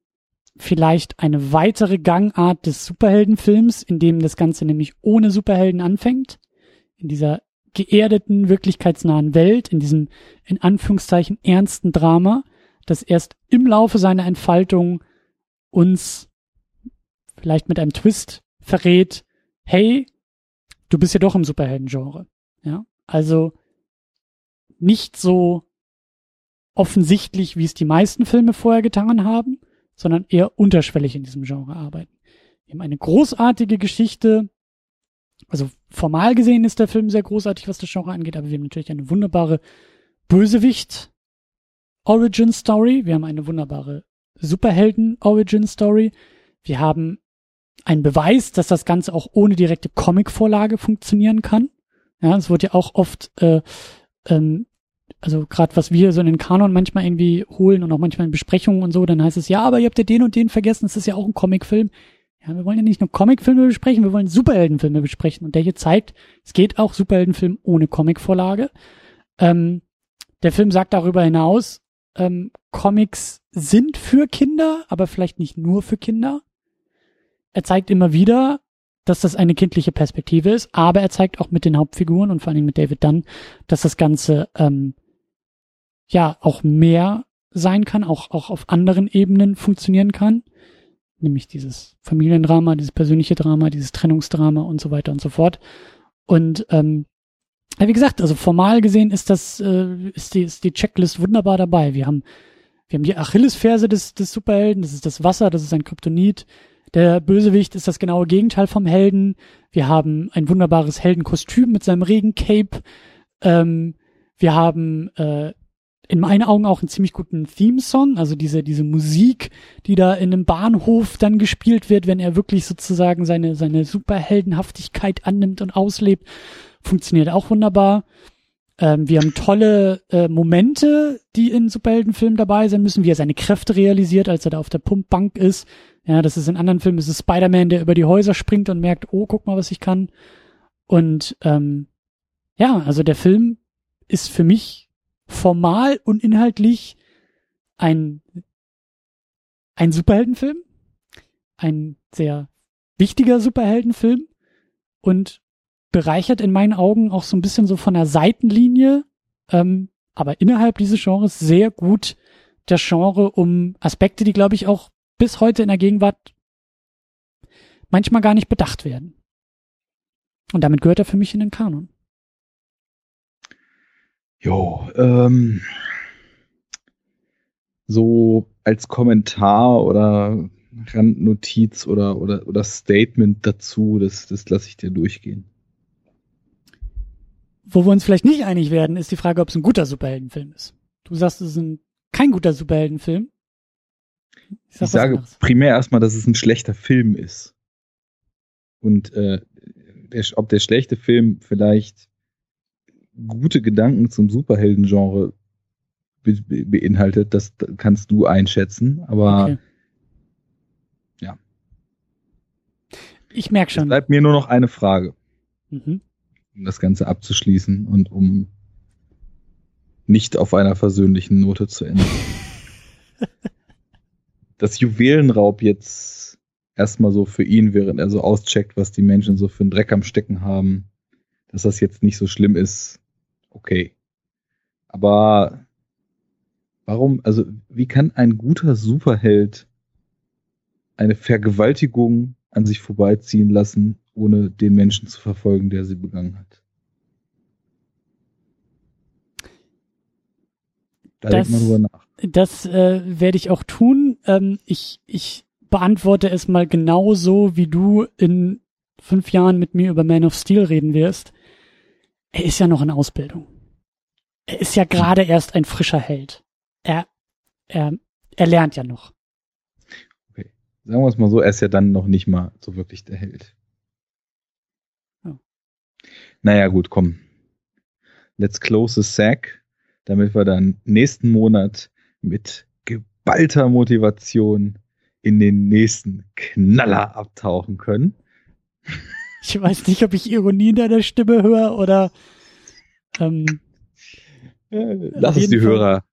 vielleicht 0.57 1.19
eine 1.20 1.52
weitere 1.52 1.98
Gangart 1.98 2.66
des 2.66 2.86
Superheldenfilms, 2.86 3.82
in 3.82 3.98
dem 3.98 4.20
das 4.20 4.36
Ganze 4.36 4.65
nämlich 4.65 4.93
ohne 5.02 5.31
Superhelden 5.31 5.81
anfängt 5.81 6.39
in 6.97 7.09
dieser 7.09 7.43
geerdeten, 7.73 8.48
wirklichkeitsnahen 8.48 9.35
Welt, 9.35 9.69
in 9.69 9.81
diesem 9.81 10.09
in 10.44 10.61
Anführungszeichen 10.61 11.39
ernsten 11.43 11.93
Drama, 11.93 12.43
das 12.91 13.03
erst 13.03 13.37
im 13.49 13.67
Laufe 13.67 13.99
seiner 13.99 14.27
Entfaltung 14.27 15.03
uns 15.71 16.29
vielleicht 17.41 17.69
mit 17.69 17.79
einem 17.79 17.93
Twist 17.93 18.43
verrät, 18.61 19.25
hey, 19.65 20.07
du 20.89 20.99
bist 20.99 21.15
ja 21.15 21.21
doch 21.21 21.35
im 21.35 21.45
Superhelden-Genre. 21.45 22.27
Ja, 22.62 22.85
also 23.07 23.53
nicht 24.79 25.17
so 25.17 25.65
offensichtlich, 26.75 27.57
wie 27.57 27.65
es 27.65 27.75
die 27.75 27.85
meisten 27.85 28.27
Filme 28.27 28.53
vorher 28.53 28.83
getan 28.83 29.25
haben, 29.25 29.61
sondern 29.95 30.25
eher 30.29 30.59
unterschwellig 30.59 31.15
in 31.15 31.25
diesem 31.25 31.43
Genre 31.43 31.77
arbeiten. 31.77 32.17
Wir 32.65 32.75
haben 32.75 32.81
eine 32.81 32.97
großartige 32.97 33.79
Geschichte 33.79 34.49
also 35.49 35.71
formal 35.91 36.35
gesehen 36.35 36.65
ist 36.65 36.79
der 36.79 36.89
Film 36.89 37.11
sehr 37.11 37.23
großartig, 37.23 37.69
was 37.69 37.79
das 37.79 37.91
Genre 37.91 38.12
angeht, 38.12 38.37
aber 38.37 38.49
wir 38.49 38.55
haben 38.57 38.62
natürlich 38.62 38.91
eine 38.91 39.11
wunderbare 39.11 39.61
Bösewicht 40.29 41.12
Origin 42.05 42.52
Story. 42.52 43.02
Wir 43.05 43.14
haben 43.14 43.24
eine 43.24 43.47
wunderbare 43.47 44.05
Superhelden 44.39 45.16
Origin 45.20 45.66
Story. 45.66 46.12
Wir 46.62 46.81
haben 46.81 47.18
einen 47.85 48.02
Beweis, 48.02 48.52
dass 48.52 48.68
das 48.68 48.85
Ganze 48.85 49.14
auch 49.14 49.28
ohne 49.32 49.56
direkte 49.56 49.89
Comic-Vorlage 49.89 50.78
funktionieren 50.78 51.43
kann. 51.43 51.70
Ja, 52.20 52.36
es 52.36 52.51
wird 52.51 52.62
ja 52.62 52.74
auch 52.74 52.94
oft, 52.94 53.31
äh, 53.40 53.62
ähm, 54.28 54.66
also 55.20 55.47
gerade 55.47 55.77
was 55.77 55.90
wir 55.90 56.12
so 56.12 56.20
in 56.20 56.27
den 56.27 56.39
Kanon 56.39 56.72
manchmal 56.72 57.05
irgendwie 57.05 57.44
holen 57.48 57.82
und 57.82 57.93
auch 57.93 57.98
manchmal 57.98 58.27
in 58.27 58.31
Besprechungen 58.31 58.82
und 58.82 58.93
so, 58.93 59.06
dann 59.06 59.22
heißt 59.22 59.36
es, 59.36 59.48
ja, 59.48 59.62
aber 59.62 59.81
ihr 59.81 59.86
habt 59.86 59.98
ja 59.98 60.05
den 60.05 60.22
und 60.22 60.35
den 60.36 60.48
vergessen, 60.48 60.86
es 60.86 60.97
ist 60.97 61.06
ja 61.06 61.14
auch 61.14 61.27
ein 61.27 61.35
Comicfilm. 61.35 61.90
Ja, 62.47 62.55
wir 62.55 62.64
wollen 62.64 62.78
ja 62.78 62.82
nicht 62.82 63.01
nur 63.01 63.10
Comicfilme 63.10 63.66
besprechen, 63.66 64.02
wir 64.02 64.12
wollen 64.12 64.27
Superheldenfilme 64.27 65.02
besprechen. 65.02 65.44
Und 65.44 65.55
der 65.55 65.62
hier 65.62 65.74
zeigt, 65.74 66.14
es 66.44 66.52
geht 66.52 66.78
auch 66.78 66.94
Superheldenfilm 66.94 67.59
ohne 67.62 67.86
Comicvorlage. 67.86 68.70
Ähm, 69.39 69.82
der 70.43 70.52
Film 70.52 70.70
sagt 70.70 70.94
darüber 70.94 71.22
hinaus, 71.22 71.82
ähm, 72.21 72.53
Comics 72.71 73.43
sind 73.51 73.97
für 73.97 74.27
Kinder, 74.27 74.85
aber 74.89 75.07
vielleicht 75.07 75.39
nicht 75.39 75.57
nur 75.57 75.83
für 75.83 75.97
Kinder. 75.97 76.43
Er 77.53 77.65
zeigt 77.65 77.91
immer 77.91 78.13
wieder, 78.13 78.61
dass 79.05 79.21
das 79.21 79.35
eine 79.35 79.55
kindliche 79.55 79.91
Perspektive 79.91 80.51
ist, 80.51 80.69
aber 80.73 81.01
er 81.01 81.11
zeigt 81.11 81.41
auch 81.41 81.51
mit 81.51 81.65
den 81.65 81.77
Hauptfiguren 81.77 82.31
und 82.31 82.41
vor 82.41 82.53
Dingen 82.53 82.67
mit 82.67 82.79
David 82.79 83.03
Dunn, 83.03 83.25
dass 83.67 83.81
das 83.81 83.97
Ganze 83.97 84.49
ähm, 84.57 84.95
ja 86.07 86.37
auch 86.41 86.63
mehr 86.63 87.25
sein 87.51 87.85
kann, 87.85 88.05
auch, 88.05 88.31
auch 88.31 88.51
auf 88.51 88.69
anderen 88.69 89.09
Ebenen 89.09 89.57
funktionieren 89.57 90.13
kann 90.13 90.45
nämlich 91.23 91.49
dieses 91.49 91.97
Familiendrama, 92.03 92.77
dieses 92.77 92.93
persönliche 92.93 93.35
Drama, 93.35 93.71
dieses 93.71 93.93
Trennungsdrama 93.93 94.63
und 94.63 94.81
so 94.81 94.91
weiter 94.91 95.13
und 95.13 95.21
so 95.21 95.29
fort. 95.29 95.59
Und 96.27 96.67
ähm, 96.71 97.07
wie 97.89 97.93
gesagt, 97.93 98.20
also 98.20 98.35
formal 98.35 98.81
gesehen 98.81 99.11
ist 99.11 99.31
das 99.31 99.61
äh, 99.61 100.11
ist 100.15 100.35
die 100.35 100.43
ist 100.43 100.65
die 100.65 100.73
Checklist 100.73 101.20
wunderbar 101.20 101.57
dabei. 101.57 101.94
Wir 101.94 102.07
haben 102.07 102.23
wir 102.89 102.98
haben 102.98 103.05
die 103.05 103.16
Achillesferse 103.16 103.89
des 103.89 104.15
des 104.15 104.32
Superhelden, 104.32 104.82
das 104.82 104.93
ist 104.93 105.07
das 105.07 105.24
Wasser, 105.24 105.51
das 105.51 105.62
ist 105.62 105.73
ein 105.73 105.85
Kryptonit. 105.85 106.47
Der 106.94 107.20
Bösewicht 107.20 107.74
ist 107.77 107.86
das 107.86 107.98
genaue 107.98 108.27
Gegenteil 108.27 108.66
vom 108.66 108.85
Helden. 108.85 109.36
Wir 109.70 109.86
haben 109.86 110.28
ein 110.32 110.48
wunderbares 110.48 111.02
Heldenkostüm 111.02 111.70
mit 111.70 111.85
seinem 111.85 112.02
Regencape. 112.02 112.82
Ähm, 113.43 113.94
wir 114.39 114.55
haben 114.55 115.09
äh, 115.16 115.52
in 116.11 116.19
meinen 116.19 116.43
Augen 116.43 116.66
auch 116.66 116.82
einen 116.82 116.89
ziemlich 116.89 117.12
guten 117.12 117.45
Theme-Song, 117.47 118.19
also 118.19 118.35
diese, 118.35 118.65
diese 118.65 118.82
Musik, 118.82 119.51
die 119.87 119.95
da 119.95 120.12
in 120.12 120.32
einem 120.32 120.45
Bahnhof 120.45 121.19
dann 121.19 121.39
gespielt 121.39 121.89
wird, 121.89 122.09
wenn 122.09 122.19
er 122.19 122.35
wirklich 122.35 122.66
sozusagen 122.66 123.24
seine, 123.24 123.55
seine 123.55 123.85
Superheldenhaftigkeit 123.85 125.24
annimmt 125.24 125.62
und 125.62 125.77
auslebt, 125.77 126.27
funktioniert 126.82 127.28
auch 127.28 127.51
wunderbar. 127.51 128.05
Ähm, 128.78 129.09
wir 129.09 129.20
haben 129.20 129.35
tolle 129.35 130.03
äh, 130.11 130.27
Momente, 130.27 131.20
die 131.37 131.53
in 131.53 131.69
Superheldenfilmen 131.69 132.37
dabei 132.37 132.66
sein 132.66 132.82
müssen, 132.82 133.05
wie 133.05 133.11
er 133.12 133.16
seine 133.16 133.35
Kräfte 133.35 133.77
realisiert, 133.77 134.28
als 134.28 134.45
er 134.45 134.51
da 134.51 134.59
auf 134.59 134.69
der 134.69 134.81
Pumpbank 134.81 135.39
ist. 135.39 135.69
Ja, 136.05 136.23
das 136.23 136.37
ist 136.37 136.49
in 136.49 136.57
anderen 136.57 136.81
Filmen, 136.81 136.99
ist 136.99 137.07
es 137.07 137.20
Spider-Man, 137.20 137.69
der 137.69 137.82
über 137.82 137.95
die 137.95 138.05
Häuser 138.05 138.35
springt 138.35 138.69
und 138.69 138.81
merkt, 138.81 139.12
oh, 139.12 139.27
guck 139.27 139.47
mal, 139.47 139.57
was 139.57 139.70
ich 139.70 139.78
kann. 139.78 140.11
Und 140.87 141.37
ähm, 141.43 141.87
ja, 142.57 142.82
also 142.85 143.05
der 143.05 143.15
Film 143.15 143.59
ist 144.09 144.28
für 144.28 144.43
mich 144.43 144.90
formal 145.31 146.01
und 146.05 146.23
inhaltlich 146.23 146.97
ein, 147.77 148.23
ein 149.74 149.93
Superheldenfilm, 149.93 150.59
ein 151.57 151.97
sehr 152.15 152.48
wichtiger 152.98 153.40
Superheldenfilm 153.40 154.27
und 155.01 155.40
bereichert 155.93 156.40
in 156.40 156.52
meinen 156.52 156.74
Augen 156.74 157.11
auch 157.11 157.23
so 157.23 157.36
ein 157.36 157.40
bisschen 157.40 157.66
so 157.66 157.77
von 157.77 157.94
der 157.94 158.07
Seitenlinie, 158.07 159.05
ähm, 159.51 159.89
aber 160.15 160.40
innerhalb 160.40 160.78
dieses 160.78 161.02
Genres 161.02 161.39
sehr 161.39 161.70
gut 161.70 162.16
das 162.66 162.86
Genre 162.86 163.31
um 163.31 163.77
Aspekte, 163.81 164.24
die, 164.24 164.32
glaube 164.32 164.55
ich, 164.55 164.66
auch 164.66 164.90
bis 165.19 165.40
heute 165.40 165.62
in 165.62 165.69
der 165.69 165.78
Gegenwart 165.78 166.35
manchmal 167.89 168.20
gar 168.20 168.35
nicht 168.35 168.48
bedacht 168.48 168.85
werden. 168.85 169.15
Und 170.52 170.62
damit 170.62 170.81
gehört 170.81 170.98
er 170.98 171.05
für 171.05 171.16
mich 171.16 171.35
in 171.35 171.40
den 171.40 171.51
Kanon. 171.51 171.89
Jo, 174.41 174.89
ähm, 174.95 175.61
so 177.87 178.47
als 178.65 178.89
Kommentar 178.89 179.85
oder 179.85 180.49
Randnotiz 180.87 181.87
oder, 181.87 182.17
oder, 182.17 182.47
oder 182.47 182.65
Statement 182.65 183.47
dazu, 183.47 183.99
das, 183.99 184.27
das 184.27 184.49
lasse 184.49 184.69
ich 184.69 184.77
dir 184.77 184.91
durchgehen. 184.91 185.45
Wo 187.65 187.85
wir 187.85 187.93
uns 187.93 188.05
vielleicht 188.05 188.25
nicht 188.25 188.45
einig 188.45 188.71
werden, 188.71 188.97
ist 188.97 189.11
die 189.11 189.17
Frage, 189.17 189.43
ob 189.43 189.49
es 189.49 189.57
ein 189.57 189.62
guter 189.62 189.87
Superheldenfilm 189.87 190.53
ist. 190.53 190.75
Du 191.05 191.15
sagst, 191.15 191.41
es 191.41 191.51
ist 191.51 191.57
ein, 191.57 191.81
kein 192.12 192.31
guter 192.31 192.53
Superheldenfilm. 192.53 193.31
Ich, 194.69 194.77
sag 194.77 194.87
ich 194.87 194.91
sage 194.93 195.15
anderes. 195.17 195.37
primär 195.39 195.69
erstmal, 195.69 196.01
dass 196.01 196.15
es 196.15 196.27
ein 196.27 196.35
schlechter 196.35 196.75
Film 196.75 197.15
ist. 197.15 197.55
Und 198.81 199.12
äh, 199.12 199.41
der, 200.12 200.25
ob 200.37 200.49
der 200.49 200.61
schlechte 200.61 200.97
Film 200.97 201.41
vielleicht 201.41 202.10
gute 203.27 203.63
Gedanken 203.63 204.11
zum 204.11 204.31
Superhelden-Genre 204.31 205.33
be 206.23 206.35
beinhaltet, 206.67 207.33
das 207.33 207.55
kannst 207.77 208.11
du 208.11 208.27
einschätzen, 208.27 209.01
aber 209.07 209.45
okay. 209.45 209.59
ja. 211.21 211.39
Ich 213.33 213.51
merke 213.51 213.73
schon. 213.73 213.85
Es 213.85 213.89
bleibt 213.89 214.11
mir 214.11 214.21
nur 214.21 214.33
noch 214.33 214.47
eine 214.47 214.69
Frage, 214.69 215.15
mhm. 215.71 216.03
um 216.55 216.65
das 216.65 216.79
Ganze 216.79 217.07
abzuschließen 217.07 217.87
und 217.87 218.13
um 218.13 218.49
nicht 220.07 220.37
auf 220.37 220.53
einer 220.55 220.77
versöhnlichen 220.77 221.41
Note 221.41 221.69
zu 221.69 221.85
enden. 221.85 222.05
das 224.59 224.81
Juwelenraub 224.81 225.63
jetzt 225.63 226.39
erstmal 226.77 227.13
so 227.13 227.25
für 227.25 227.45
ihn, 227.45 227.73
während 227.73 228.01
er 228.01 228.11
so 228.11 228.21
auscheckt, 228.21 228.77
was 228.77 228.93
die 228.93 229.03
Menschen 229.03 229.37
so 229.37 229.49
für 229.49 229.63
einen 229.63 229.71
Dreck 229.71 229.93
am 229.93 230.03
Stecken 230.03 230.43
haben, 230.43 230.87
dass 231.49 231.63
das 231.63 231.81
jetzt 231.81 232.03
nicht 232.03 232.17
so 232.17 232.27
schlimm 232.27 232.57
ist, 232.57 232.99
okay. 233.51 233.94
Aber 234.89 235.66
warum, 236.85 237.20
also 237.22 237.44
wie 237.68 237.86
kann 237.86 238.12
ein 238.14 238.39
guter 238.39 238.74
Superheld 238.74 239.66
eine 240.97 241.14
Vergewaltigung 241.14 242.35
an 242.51 242.66
sich 242.66 242.81
vorbeiziehen 242.81 243.51
lassen, 243.51 243.98
ohne 244.14 244.51
den 244.51 244.74
Menschen 244.74 245.06
zu 245.06 245.20
verfolgen, 245.20 245.70
der 245.70 245.85
sie 245.85 245.94
begangen 245.94 246.39
hat? 246.39 246.62
Da 251.20 251.28
das, 251.28 251.48
denkt 251.48 251.51
man 251.51 251.60
drüber 251.60 251.78
nach. 251.78 252.06
Das 252.22 252.66
äh, 252.66 253.02
werde 253.05 253.36
ich 253.36 253.51
auch 253.51 253.62
tun. 253.62 254.18
Ähm, 254.27 254.59
ich, 254.64 255.01
ich 255.06 255.44
beantworte 255.68 256.31
es 256.31 256.48
mal 256.48 256.66
genauso, 256.66 257.56
wie 257.56 257.66
du 257.66 258.06
in 258.16 258.60
fünf 259.01 259.31
Jahren 259.32 259.59
mit 259.59 259.74
mir 259.74 259.90
über 259.90 260.05
Man 260.05 260.24
of 260.24 260.35
Steel 260.35 260.64
reden 260.64 260.94
wirst 260.94 261.32
er 262.32 262.44
ist 262.44 262.59
ja 262.59 262.66
noch 262.66 262.82
in 262.82 262.90
Ausbildung. 262.90 263.47
Er 264.47 264.61
ist 264.61 264.77
ja 264.77 264.85
gerade 264.85 265.23
erst 265.23 265.55
ein 265.55 265.65
frischer 265.65 266.01
Held. 266.01 266.44
Er, 266.82 267.07
er, 267.69 267.93
er 268.36 268.47
lernt 268.47 268.77
ja 268.77 268.85
noch. 268.85 269.15
Okay. 270.31 270.51
Sagen 270.85 271.02
wir 271.02 271.09
es 271.09 271.19
mal 271.19 271.31
so, 271.31 271.40
er 271.40 271.51
ist 271.51 271.61
ja 271.61 271.69
dann 271.69 271.93
noch 271.93 272.07
nicht 272.07 272.27
mal 272.27 272.52
so 272.61 272.74
wirklich 272.77 273.05
der 273.05 273.16
Held. 273.16 273.57
Oh. 275.24 275.39
Naja, 276.43 276.69
gut, 276.69 276.90
komm. 276.90 277.20
Let's 278.36 278.61
close 278.61 279.01
the 279.01 279.09
sack, 279.09 279.62
damit 280.05 280.35
wir 280.35 280.44
dann 280.44 280.81
nächsten 280.85 281.31
Monat 281.31 281.90
mit 282.23 282.66
geballter 282.86 283.69
Motivation 283.69 284.78
in 285.23 285.39
den 285.39 285.69
nächsten 285.69 286.24
Knaller 286.36 287.15
abtauchen 287.16 287.77
können. 287.77 288.15
Ich 289.43 289.61
weiß 289.61 289.87
nicht, 289.87 290.03
ob 290.03 290.15
ich 290.15 290.31
Ironie 290.31 290.71
in 290.71 290.77
deiner 290.77 291.03
Stimme 291.03 291.43
höre 291.43 291.77
oder. 291.77 292.12
Ähm, 293.19 293.61
Lass 294.71 295.37
es 295.37 295.49
die 295.49 295.59
Fall, 295.59 295.69
Hörer 295.69 296.05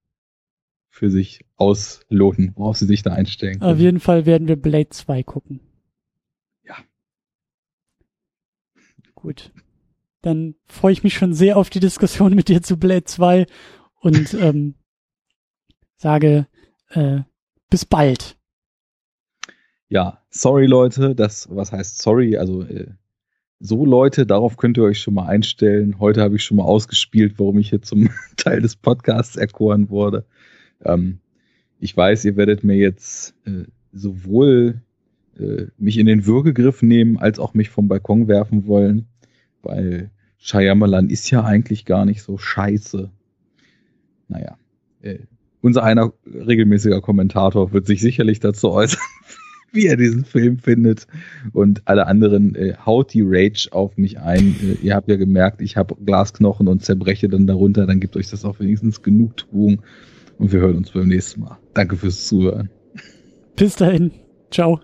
für 0.90 1.10
sich 1.10 1.44
ausloten, 1.56 2.52
worauf 2.56 2.76
sie 2.76 2.86
sich 2.86 3.02
da 3.02 3.12
einstellen. 3.12 3.60
Können. 3.60 3.72
Auf 3.72 3.78
jeden 3.78 4.00
Fall 4.00 4.26
werden 4.26 4.48
wir 4.48 4.56
Blade 4.56 4.88
2 4.88 5.22
gucken. 5.22 5.60
Ja. 6.66 6.76
Gut. 9.14 9.52
Dann 10.22 10.56
freue 10.66 10.92
ich 10.92 11.04
mich 11.04 11.14
schon 11.14 11.34
sehr 11.34 11.56
auf 11.56 11.70
die 11.70 11.80
Diskussion 11.80 12.34
mit 12.34 12.48
dir 12.48 12.62
zu 12.62 12.76
Blade 12.76 13.04
2 13.04 13.46
und 14.00 14.34
ähm, 14.40 14.74
sage 15.96 16.48
äh, 16.90 17.20
bis 17.70 17.84
bald. 17.84 18.36
Ja, 19.88 20.22
sorry 20.30 20.66
Leute, 20.66 21.14
das, 21.14 21.48
was 21.50 21.72
heißt 21.72 22.02
sorry? 22.02 22.36
Also 22.36 22.62
äh, 22.62 22.88
so 23.60 23.84
Leute, 23.84 24.26
darauf 24.26 24.56
könnt 24.56 24.76
ihr 24.76 24.84
euch 24.84 25.00
schon 25.00 25.14
mal 25.14 25.26
einstellen. 25.26 25.98
Heute 25.98 26.22
habe 26.22 26.36
ich 26.36 26.44
schon 26.44 26.58
mal 26.58 26.64
ausgespielt, 26.64 27.34
warum 27.38 27.58
ich 27.58 27.70
hier 27.70 27.82
zum 27.82 28.08
Teil 28.36 28.60
des 28.60 28.76
Podcasts 28.76 29.36
erkoren 29.36 29.90
wurde. 29.90 30.24
Ähm, 30.84 31.18
ich 31.80 31.96
weiß, 31.96 32.24
ihr 32.24 32.36
werdet 32.36 32.64
mir 32.64 32.76
jetzt 32.76 33.34
äh, 33.46 33.64
sowohl 33.92 34.82
äh, 35.38 35.66
mich 35.76 35.98
in 35.98 36.06
den 36.06 36.26
Würgegriff 36.26 36.82
nehmen, 36.82 37.18
als 37.18 37.38
auch 37.38 37.54
mich 37.54 37.70
vom 37.70 37.88
Balkon 37.88 38.28
werfen 38.28 38.66
wollen. 38.66 39.06
weil 39.62 40.10
Shyamalan 40.38 41.10
ist 41.10 41.30
ja 41.30 41.44
eigentlich 41.44 41.84
gar 41.84 42.04
nicht 42.04 42.22
so 42.22 42.38
scheiße. 42.38 43.10
Naja, 44.28 44.56
äh, 45.02 45.18
unser 45.60 45.82
einer 45.82 46.12
regelmäßiger 46.26 47.00
Kommentator 47.00 47.72
wird 47.72 47.86
sich 47.86 48.00
sicherlich 48.00 48.38
dazu 48.38 48.70
äußern, 48.70 49.00
wie 49.72 49.86
er 49.86 49.96
diesen 49.96 50.24
Film 50.24 50.58
findet. 50.58 51.06
Und 51.52 51.82
alle 51.84 52.06
anderen 52.06 52.54
äh, 52.54 52.74
haut 52.84 53.12
die 53.14 53.22
Rage 53.24 53.68
auf 53.72 53.96
mich 53.96 54.18
ein. 54.18 54.56
Äh, 54.62 54.84
ihr 54.84 54.94
habt 54.94 55.08
ja 55.08 55.16
gemerkt, 55.16 55.60
ich 55.60 55.76
habe 55.76 55.96
Glasknochen 56.04 56.68
und 56.68 56.84
zerbreche 56.84 57.28
dann 57.28 57.46
darunter. 57.46 57.86
Dann 57.86 58.00
gibt 58.00 58.16
euch 58.16 58.30
das 58.30 58.44
auch 58.44 58.60
wenigstens 58.60 59.02
Genugtuung. 59.02 59.82
Und 60.38 60.52
wir 60.52 60.60
hören 60.60 60.76
uns 60.76 60.90
beim 60.90 61.08
nächsten 61.08 61.40
Mal. 61.40 61.58
Danke 61.74 61.96
fürs 61.96 62.26
Zuhören. 62.26 62.70
Bis 63.56 63.76
dahin. 63.76 64.12
Ciao. 64.50 64.80